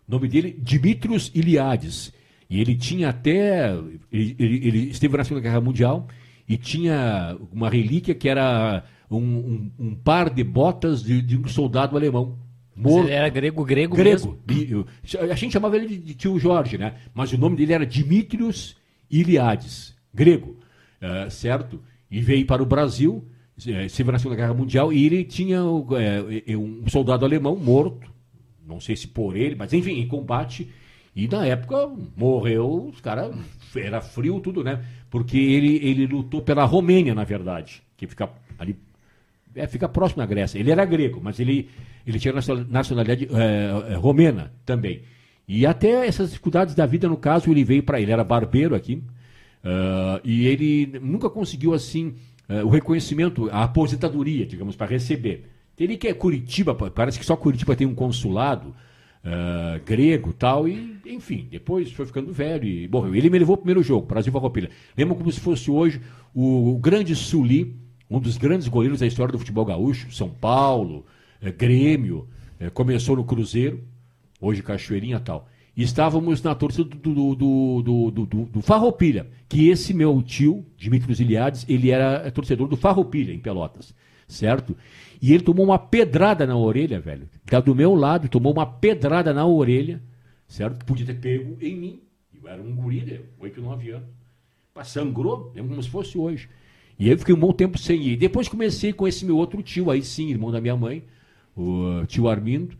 nome 0.07 0.27
dele 0.27 0.55
Dimitrios 0.59 1.31
Iliades. 1.33 2.13
E 2.49 2.61
ele 2.61 2.75
tinha 2.75 3.09
até. 3.09 3.73
Ele, 4.11 4.35
ele, 4.37 4.67
ele, 4.67 4.89
esteve 4.89 5.17
na 5.17 5.23
Segunda 5.23 5.41
Guerra 5.41 5.61
Mundial 5.61 6.07
e 6.47 6.57
tinha 6.57 7.37
uma 7.51 7.69
relíquia 7.69 8.13
que 8.13 8.29
era 8.29 8.83
um, 9.09 9.17
um, 9.17 9.71
um 9.79 9.95
par 9.95 10.29
de 10.29 10.43
botas 10.43 11.03
de, 11.03 11.21
de, 11.21 11.37
um 11.37 11.47
soldado 11.47 11.95
alemão. 11.97 12.37
Ele 12.75 13.11
era 13.11 13.29
grego, 13.29 13.63
grego, 13.63 13.95
grego. 13.95 14.39
Mesmo. 14.47 14.87
A 15.31 15.35
gente 15.35 15.53
chamava 15.53 15.75
ele 15.75 15.97
de 15.97 16.15
tio 16.15 16.39
Jorge, 16.39 16.77
né? 16.77 16.95
Mas 17.13 17.31
o 17.31 17.37
nome 17.37 17.55
dele 17.55 17.73
era 17.73 17.85
Dimitrios 17.85 18.75
Iliades, 19.09 19.95
grego, 20.13 20.57
uh, 21.01 21.29
certo? 21.29 21.81
E 22.09 22.19
veio 22.21 22.45
para 22.45 22.63
o 22.63 22.65
Brasil, 22.65 23.27
eh, 23.67 23.85
esteve 23.85 24.11
na 24.11 24.17
Segunda 24.17 24.35
Guerra 24.35 24.53
Mundial, 24.53 24.91
e 24.91 25.05
ele 25.05 25.23
tinha 25.23 25.63
uh, 25.63 25.87
um 26.49 26.87
soldado 26.89 27.25
alemão 27.25 27.55
morto, 27.55 28.11
não 28.65 28.79
sei 28.79 28.95
se 28.95 29.07
por 29.07 29.35
ele, 29.35 29.55
mas 29.55 29.73
enfim, 29.73 29.99
em 29.99 30.07
combate 30.07 30.67
e 31.15 31.27
na 31.27 31.45
época 31.45 31.91
morreu, 32.15 32.89
os 32.91 32.99
caras. 32.99 33.35
Era 33.75 34.01
frio 34.01 34.39
tudo, 34.39 34.63
né? 34.63 34.83
Porque 35.09 35.37
ele, 35.37 35.77
ele 35.77 36.05
lutou 36.05 36.41
pela 36.41 36.63
Romênia, 36.63 37.15
na 37.15 37.23
verdade, 37.23 37.81
que 37.97 38.05
fica 38.05 38.29
ali. 38.57 38.75
É, 39.55 39.67
fica 39.67 39.89
próximo 39.89 40.21
da 40.21 40.27
Grécia. 40.27 40.59
Ele 40.59 40.71
era 40.71 40.85
grego, 40.85 41.19
mas 41.21 41.39
ele, 41.39 41.69
ele 42.05 42.19
tinha 42.19 42.33
nacionalidade 42.69 43.27
é, 43.31 43.95
romena 43.95 44.51
também. 44.65 45.01
E 45.47 45.65
até 45.65 46.07
essas 46.07 46.29
dificuldades 46.29 46.73
da 46.73 46.85
vida, 46.85 47.07
no 47.07 47.17
caso, 47.17 47.51
ele 47.51 47.63
veio 47.63 47.83
para. 47.83 47.99
Ele 47.99 48.11
era 48.11 48.23
barbeiro 48.23 48.75
aqui. 48.75 49.03
Uh, 49.63 50.19
e 50.23 50.45
ele 50.47 50.99
nunca 50.99 51.29
conseguiu, 51.29 51.73
assim, 51.73 52.15
uh, 52.49 52.65
o 52.65 52.69
reconhecimento, 52.69 53.49
a 53.49 53.63
aposentadoria, 53.63 54.45
digamos, 54.45 54.75
para 54.75 54.87
receber. 54.87 55.49
Ele 55.79 55.97
que 55.97 56.07
é 56.07 56.13
Curitiba, 56.13 56.75
parece 56.75 57.17
que 57.17 57.25
só 57.25 57.35
Curitiba 57.35 57.75
tem 57.75 57.87
um 57.87 57.95
consulado 57.95 58.69
uh, 58.69 59.83
grego 59.85 60.33
tal, 60.33 60.67
e 60.67 60.97
enfim, 61.05 61.47
depois 61.49 61.91
foi 61.91 62.05
ficando 62.05 62.31
velho 62.31 62.65
e 62.65 62.87
morreu. 62.87 63.15
Ele 63.15 63.29
me 63.29 63.39
levou 63.39 63.55
o 63.55 63.57
primeiro 63.57 63.81
jogo, 63.81 64.05
Brasil 64.05 64.31
Farroupilha. 64.31 64.69
Lembro 64.97 65.15
como 65.15 65.31
se 65.31 65.39
fosse 65.39 65.71
hoje 65.71 66.01
o, 66.33 66.77
grande 66.77 67.15
Suli, 67.15 67.75
um 68.09 68.19
dos 68.19 68.37
grandes 68.37 68.67
goleiros 68.67 68.99
da 68.99 69.07
história 69.07 69.31
do 69.31 69.39
futebol 69.39 69.65
gaúcho, 69.65 70.11
São 70.11 70.29
Paulo, 70.29 71.05
é, 71.43 71.51
Grêmio, 71.51 72.27
é, 72.59 72.69
começou 72.69 73.17
no 73.17 73.25
Cruzeiro, 73.25 73.83
hoje 74.39 74.63
Cachoeirinha 74.63 75.19
tal. 75.19 75.47
Estávamos 75.75 76.41
na 76.41 76.53
torcida 76.55 76.83
do, 76.83 77.35
do, 77.35 77.81
do, 77.81 78.45
do, 78.45 78.61
Farroupilha, 78.61 79.27
que 79.49 79.69
esse 79.69 79.93
meu 79.93 80.21
tio, 80.21 80.65
Dimitrios 80.77 81.19
Iliades, 81.19 81.65
ele 81.67 81.89
era 81.89 82.29
torcedor 82.31 82.67
do 82.67 82.77
Farroupilha, 82.77 83.33
em 83.33 83.39
Pelotas, 83.39 83.93
certo? 84.27 84.77
E 85.19 85.33
ele 85.33 85.43
tomou 85.43 85.65
uma 85.65 85.79
pedrada 85.79 86.45
na 86.45 86.55
orelha, 86.55 86.99
velho. 86.99 87.27
Tá 87.45 87.59
do 87.59 87.73
meu 87.73 87.95
lado, 87.95 88.29
tomou 88.29 88.53
uma 88.53 88.67
pedrada 88.67 89.33
na 89.33 89.45
orelha, 89.47 90.01
certo? 90.47 90.85
Podia 90.85 91.07
ter 91.07 91.19
pego 91.19 91.57
em 91.59 91.75
mim. 91.75 92.01
Eu 92.39 92.47
era 92.47 92.61
um 92.61 92.75
guri 92.75 93.01
de 93.01 93.21
8, 93.39 93.59
9 93.59 93.89
anos. 93.91 94.07
Sangrou, 94.83 95.51
lembro 95.55 95.71
como 95.71 95.83
se 95.83 95.89
fosse 95.89 96.17
hoje. 96.17 96.49
E 96.99 97.05
aí 97.05 97.11
eu 97.11 97.17
fiquei 97.17 97.33
um 97.33 97.39
bom 97.39 97.51
tempo 97.51 97.77
sem 97.79 97.99
ir. 98.01 98.17
Depois 98.17 98.47
comecei 98.47 98.93
com 98.93 99.07
esse 99.07 99.25
meu 99.25 99.37
outro 99.37 99.61
tio, 99.63 99.89
aí 99.89 100.03
sim, 100.03 100.29
irmão 100.29 100.51
da 100.51 100.61
minha 100.61 100.75
mãe, 100.75 101.03
o 101.55 102.05
tio 102.07 102.27
Armindo. 102.27 102.75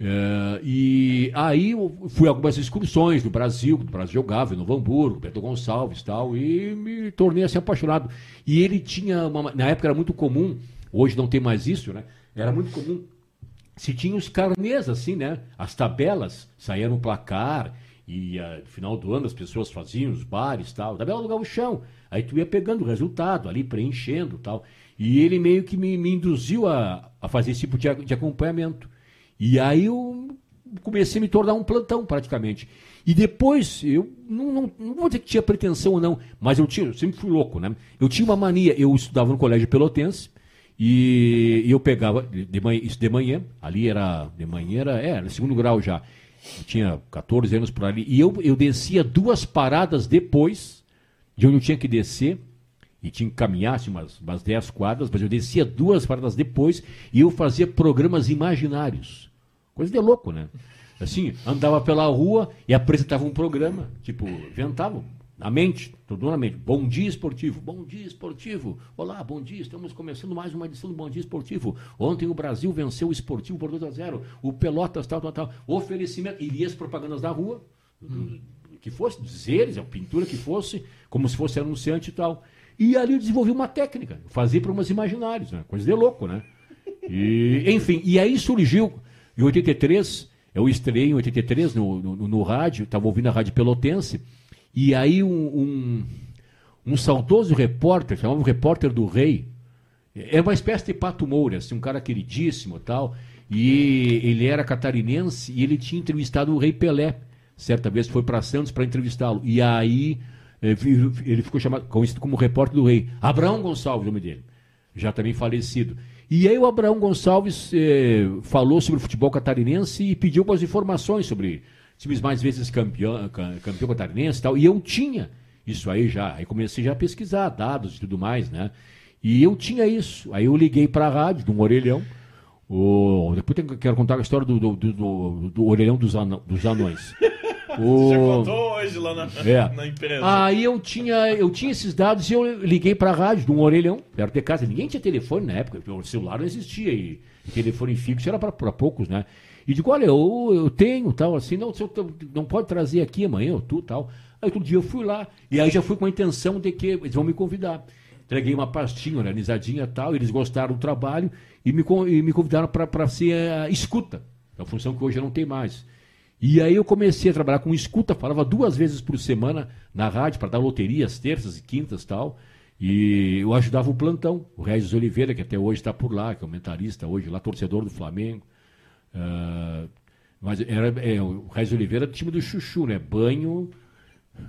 Uh, 0.00 0.56
e 0.64 1.30
aí 1.34 1.74
fui 2.08 2.26
a 2.26 2.30
algumas 2.30 2.56
excursões 2.56 3.22
no 3.22 3.28
Brasil, 3.28 3.76
no 3.76 3.84
Brasil 3.84 4.14
jogava, 4.14 4.54
no 4.54 4.62
Hamburgo, 4.72 5.20
Beto 5.20 5.42
Gonçalves 5.42 6.02
tal, 6.02 6.34
e 6.34 6.74
me 6.74 7.10
tornei 7.10 7.44
assim 7.44 7.58
apaixonado. 7.58 8.08
E 8.46 8.62
ele 8.62 8.78
tinha, 8.78 9.26
uma, 9.26 9.52
na 9.52 9.66
época 9.66 9.88
era 9.88 9.94
muito 9.94 10.14
comum 10.14 10.58
Hoje 10.92 11.16
não 11.16 11.26
tem 11.26 11.40
mais 11.40 11.66
isso, 11.66 11.92
né? 11.92 12.04
Era 12.34 12.52
muito 12.52 12.70
comum. 12.72 13.04
Se 13.76 13.94
tinha 13.94 14.16
os 14.16 14.28
carnês, 14.28 14.88
assim, 14.88 15.16
né? 15.16 15.40
As 15.56 15.74
tabelas 15.74 16.48
saíam 16.58 16.90
no 16.90 17.00
placar 17.00 17.74
E 18.06 18.38
ah, 18.38 18.58
no 18.60 18.66
final 18.66 18.96
do 18.96 19.14
ano 19.14 19.26
as 19.26 19.32
pessoas 19.32 19.70
faziam 19.70 20.10
os 20.10 20.24
bares 20.24 20.72
tal, 20.72 20.96
tabela 20.96 21.22
do 21.22 21.28
gauchão. 21.28 21.82
Aí 22.10 22.22
tu 22.22 22.36
ia 22.36 22.44
pegando 22.44 22.82
o 22.82 22.86
resultado 22.86 23.48
ali, 23.48 23.62
preenchendo 23.62 24.36
tal. 24.38 24.64
E 25.00 25.20
ele 25.20 25.38
meio 25.38 25.64
que 25.64 25.78
me, 25.78 25.96
me 25.96 26.10
induziu 26.10 26.66
a, 26.66 27.10
a 27.18 27.26
fazer 27.26 27.52
esse 27.52 27.60
tipo 27.60 27.78
de, 27.78 27.88
de 28.04 28.12
acompanhamento. 28.12 28.86
E 29.38 29.58
aí 29.58 29.86
eu 29.86 30.28
comecei 30.82 31.18
a 31.18 31.22
me 31.22 31.28
tornar 31.28 31.54
um 31.54 31.64
plantão 31.64 32.04
praticamente. 32.04 32.68
E 33.06 33.14
depois, 33.14 33.82
eu 33.82 34.12
não, 34.28 34.52
não, 34.52 34.72
não 34.78 34.94
vou 34.94 35.08
dizer 35.08 35.20
que 35.20 35.26
tinha 35.26 35.42
pretensão 35.42 35.94
ou 35.94 36.00
não, 36.02 36.18
mas 36.38 36.58
eu 36.58 36.66
tinha, 36.66 36.88
eu 36.88 36.92
sempre 36.92 37.18
fui 37.18 37.30
louco, 37.30 37.58
né? 37.58 37.74
Eu 37.98 38.10
tinha 38.10 38.26
uma 38.26 38.36
mania, 38.36 38.78
eu 38.78 38.94
estudava 38.94 39.32
no 39.32 39.38
colégio 39.38 39.66
pelotense, 39.66 40.28
e 40.78 41.64
eu 41.66 41.80
pegava, 41.80 42.22
de 42.22 42.60
manhã, 42.60 42.80
isso 42.82 43.00
de 43.00 43.08
manhã, 43.08 43.42
ali 43.60 43.88
era, 43.88 44.30
de 44.36 44.44
manhã 44.44 44.82
era, 44.82 45.02
é, 45.02 45.08
era 45.08 45.30
segundo 45.30 45.54
grau 45.54 45.80
já, 45.80 46.02
eu 46.58 46.64
tinha 46.64 47.00
14 47.10 47.56
anos 47.56 47.70
por 47.70 47.86
ali, 47.86 48.04
e 48.06 48.20
eu, 48.20 48.34
eu 48.42 48.54
descia 48.54 49.02
duas 49.02 49.46
paradas 49.46 50.06
depois, 50.06 50.84
de 51.34 51.46
onde 51.46 51.56
eu 51.56 51.60
tinha 51.60 51.78
que 51.78 51.88
descer, 51.88 52.38
e 53.02 53.10
tinha 53.10 53.28
que 53.28 53.36
caminhar 53.36 53.74
assim, 53.74 53.90
umas, 53.90 54.20
umas 54.20 54.42
10 54.42 54.70
quadras, 54.70 55.10
mas 55.10 55.22
eu 55.22 55.28
descia 55.28 55.64
duas 55.64 56.04
paradas 56.04 56.34
depois, 56.34 56.82
e 57.12 57.20
eu 57.20 57.30
fazia 57.30 57.66
programas 57.66 58.28
imaginários. 58.28 59.30
Coisa 59.74 59.90
de 59.90 59.98
louco, 59.98 60.32
né? 60.32 60.48
Assim, 61.00 61.32
andava 61.46 61.80
pela 61.80 62.06
rua 62.06 62.50
e 62.68 62.74
apresentava 62.74 63.24
um 63.24 63.30
programa, 63.30 63.90
tipo, 64.02 64.28
inventava 64.28 65.02
na 65.40 65.50
mente, 65.50 65.94
tudo 66.06 66.30
na 66.30 66.36
mente. 66.36 66.58
Bom 66.58 66.86
dia 66.86 67.08
esportivo, 67.08 67.58
bom 67.62 67.82
dia 67.82 68.06
esportivo. 68.06 68.78
Olá, 68.94 69.24
bom 69.24 69.40
dia, 69.40 69.62
estamos 69.62 69.90
começando 69.94 70.34
mais 70.34 70.54
uma 70.54 70.66
edição 70.66 70.90
do 70.90 70.94
Bom 70.94 71.08
Dia 71.08 71.20
Esportivo. 71.20 71.74
Ontem 71.98 72.28
o 72.28 72.34
Brasil 72.34 72.70
venceu 72.70 73.08
o 73.08 73.12
esportivo 73.12 73.58
por 73.58 73.70
2 73.70 73.82
a 73.84 73.90
0 73.90 74.22
O 74.42 74.52
Pelotas, 74.52 75.06
tal, 75.06 75.18
tal, 75.18 75.32
tal. 75.32 75.50
Oferecimento, 75.66 76.44
iria 76.44 76.66
as 76.66 76.74
propagandas 76.74 77.22
da 77.22 77.30
rua, 77.30 77.64
hum. 78.02 78.38
que 78.82 78.90
fosse, 78.90 79.22
dizeres, 79.22 79.78
a 79.78 79.82
pintura 79.82 80.26
que 80.26 80.36
fosse, 80.36 80.84
como 81.08 81.26
se 81.26 81.36
fosse 81.36 81.58
anunciante 81.58 82.10
e 82.10 82.12
tal. 82.12 82.44
E 82.80 82.96
ali 82.96 83.12
eu 83.12 83.18
desenvolvi 83.18 83.50
uma 83.50 83.68
técnica, 83.68 84.18
fazia 84.28 84.58
para 84.58 84.72
umas 84.72 84.88
imaginários, 84.88 85.52
né? 85.52 85.62
coisa 85.68 85.84
de 85.84 85.92
louco, 85.92 86.26
né? 86.26 86.42
E, 87.06 87.64
enfim, 87.66 88.00
e 88.02 88.18
aí 88.18 88.38
surgiu, 88.38 88.94
em 89.36 89.42
83, 89.42 90.30
eu 90.54 90.66
estreiei 90.66 91.10
em 91.10 91.14
83 91.14 91.74
no, 91.74 92.00
no, 92.00 92.26
no 92.26 92.42
rádio, 92.42 92.84
estava 92.84 93.06
ouvindo 93.06 93.26
a 93.26 93.32
Rádio 93.32 93.52
Pelotense, 93.52 94.22
e 94.74 94.94
aí 94.94 95.22
um, 95.22 95.28
um, 95.28 96.06
um 96.86 96.96
saudoso 96.96 97.54
repórter, 97.54 98.16
chamava 98.16 98.40
o 98.40 98.44
repórter 98.44 98.90
do 98.90 99.04
rei, 99.04 99.46
é 100.14 100.40
uma 100.40 100.54
espécie 100.54 100.86
de 100.86 100.94
Pato 100.94 101.26
Moura, 101.26 101.58
assim, 101.58 101.74
um 101.74 101.80
cara 101.80 102.00
queridíssimo 102.00 102.80
tal, 102.80 103.14
e 103.50 104.22
ele 104.24 104.46
era 104.46 104.64
catarinense 104.64 105.52
e 105.52 105.62
ele 105.62 105.76
tinha 105.76 106.00
entrevistado 106.00 106.54
o 106.54 106.58
rei 106.58 106.72
Pelé, 106.72 107.18
certa 107.58 107.90
vez 107.90 108.08
foi 108.08 108.22
para 108.22 108.40
Santos 108.40 108.72
para 108.72 108.84
entrevistá-lo, 108.84 109.42
e 109.44 109.60
aí 109.60 110.18
ele 110.62 111.42
ficou 111.42 111.60
chamado, 111.60 111.86
conhecido 111.86 112.20
como 112.20 112.36
repórter 112.36 112.76
do 112.76 112.84
rei, 112.84 113.08
Abraão 113.20 113.62
Gonçalves, 113.62 114.02
o 114.02 114.10
nome 114.10 114.20
dele, 114.20 114.44
já 114.94 115.10
também 115.12 115.32
falecido. 115.32 115.96
E 116.30 116.46
aí 116.46 116.58
o 116.58 116.66
Abraão 116.66 116.98
Gonçalves 116.98 117.72
eh, 117.74 118.28
falou 118.42 118.80
sobre 118.80 118.98
o 118.98 119.00
futebol 119.00 119.30
catarinense 119.30 120.04
e 120.04 120.14
pediu 120.14 120.42
algumas 120.42 120.62
informações 120.62 121.26
sobre 121.26 121.62
times 121.98 122.20
mais 122.20 122.40
vezes 122.40 122.70
campeão, 122.70 123.28
campeão 123.28 123.88
catarinense 123.88 124.38
e 124.38 124.42
tal. 124.42 124.56
E 124.56 124.64
eu 124.64 124.80
tinha 124.80 125.30
isso 125.66 125.90
aí 125.90 126.08
já. 126.08 126.34
Aí 126.34 126.46
comecei 126.46 126.84
já 126.84 126.92
a 126.92 126.96
pesquisar 126.96 127.48
dados 127.48 127.96
e 127.96 128.00
tudo 128.00 128.16
mais, 128.16 128.50
né? 128.50 128.70
E 129.22 129.42
eu 129.42 129.54
tinha 129.56 129.86
isso. 129.86 130.32
Aí 130.32 130.46
eu 130.46 130.56
liguei 130.56 130.88
para 130.88 131.06
a 131.06 131.10
rádio, 131.10 131.44
de 131.44 131.50
um 131.50 131.60
orelhão. 131.60 132.02
O... 132.68 133.32
Depois 133.34 133.58
eu 133.58 133.76
quero 133.76 133.96
contar 133.96 134.16
a 134.16 134.20
história 134.20 134.46
do, 134.46 134.58
do, 134.58 134.76
do, 134.76 135.50
do 135.50 135.66
orelhão 135.66 135.96
dos, 135.96 136.14
anão, 136.14 136.42
dos 136.46 136.64
anões. 136.64 137.14
O... 137.80 138.08
Você 138.08 138.16
contou 138.16 138.72
hoje 138.74 138.98
lá 138.98 139.14
na, 139.14 139.28
é. 139.48 139.68
na 139.74 139.86
empresa. 139.86 140.20
Aí 140.22 140.62
eu 140.62 140.78
tinha, 140.78 141.32
eu 141.32 141.50
tinha 141.50 141.72
esses 141.72 141.94
dados 141.94 142.30
e 142.30 142.34
eu 142.34 142.62
liguei 142.62 142.94
para 142.94 143.10
a 143.10 143.14
rádio 143.14 143.46
de 143.46 143.52
um 143.52 143.60
orelhão, 143.60 144.02
perto 144.14 144.34
de 144.34 144.42
casa. 144.42 144.66
Ninguém 144.66 144.86
tinha 144.86 145.00
telefone 145.00 145.46
na 145.46 145.54
época, 145.54 145.80
o 145.90 146.04
celular 146.04 146.38
não 146.38 146.44
existia 146.44 146.92
e, 146.92 147.20
telefone 147.52 147.96
fixo 147.96 148.28
era 148.28 148.38
para 148.38 148.72
poucos, 148.72 149.08
né? 149.08 149.24
E 149.66 149.74
digo, 149.74 149.90
olha, 149.90 150.06
eu, 150.06 150.50
eu 150.54 150.70
tenho 150.70 151.12
tal, 151.12 151.36
assim, 151.36 151.56
não, 151.56 151.72
você 151.72 151.88
não 152.34 152.44
pode 152.44 152.66
trazer 152.66 153.02
aqui 153.02 153.24
amanhã, 153.24 153.54
ou 153.54 153.60
tu 153.60 153.82
tal. 153.82 154.10
Aí 154.40 154.46
outro 154.46 154.60
dia 154.60 154.76
eu 154.76 154.82
fui 154.82 155.04
lá, 155.04 155.26
e 155.50 155.60
aí 155.60 155.70
já 155.70 155.82
fui 155.82 155.96
com 155.96 156.06
a 156.06 156.08
intenção 156.08 156.58
de 156.58 156.72
que 156.72 156.86
eles 156.86 157.14
vão 157.14 157.24
me 157.24 157.32
convidar. 157.32 157.84
Entreguei 158.24 158.54
uma 158.54 158.66
pastinha 158.66 159.18
organizadinha 159.18 159.86
tal, 159.86 160.14
eles 160.14 160.30
gostaram 160.30 160.74
do 160.74 160.80
trabalho 160.80 161.30
e 161.64 161.72
me, 161.72 161.84
e 162.08 162.22
me 162.22 162.32
convidaram 162.32 162.68
para 162.68 163.08
ser 163.08 163.34
uh, 163.34 163.70
escuta, 163.70 164.22
é 164.56 164.62
uma 164.62 164.66
função 164.66 164.94
que 164.94 165.02
hoje 165.02 165.18
eu 165.18 165.22
não 165.22 165.30
tenho 165.30 165.48
mais. 165.48 165.84
E 166.40 166.60
aí 166.60 166.74
eu 166.74 166.84
comecei 166.84 167.30
a 167.30 167.34
trabalhar 167.34 167.58
com 167.58 167.74
escuta, 167.74 168.14
falava 168.14 168.44
duas 168.44 168.76
vezes 168.76 169.00
por 169.00 169.18
semana 169.18 169.68
na 169.94 170.08
rádio 170.08 170.40
para 170.40 170.48
dar 170.48 170.58
loterias, 170.58 171.18
terças 171.18 171.58
e 171.58 171.62
quintas 171.62 172.04
tal. 172.04 172.38
E 172.80 173.40
eu 173.40 173.52
ajudava 173.52 173.90
o 173.90 173.94
plantão, 173.94 174.46
o 174.56 174.62
Regis 174.62 174.94
Oliveira, 174.94 175.34
que 175.34 175.42
até 175.42 175.58
hoje 175.58 175.80
está 175.80 175.92
por 175.92 176.14
lá, 176.14 176.34
que 176.34 176.42
é 176.42 176.46
o 176.46 176.50
mentalista 176.50 177.06
hoje, 177.06 177.28
lá 177.28 177.38
torcedor 177.38 177.84
do 177.84 177.90
Flamengo. 177.90 178.46
Uh, 179.14 179.86
mas 180.40 180.62
era, 180.62 180.88
é, 181.06 181.20
o 181.20 181.46
Regis 181.48 181.74
Oliveira 181.74 182.06
é 182.06 182.08
time 182.08 182.30
do 182.30 182.40
Chuchu, 182.40 182.86
né? 182.86 182.98
Banho 182.98 183.68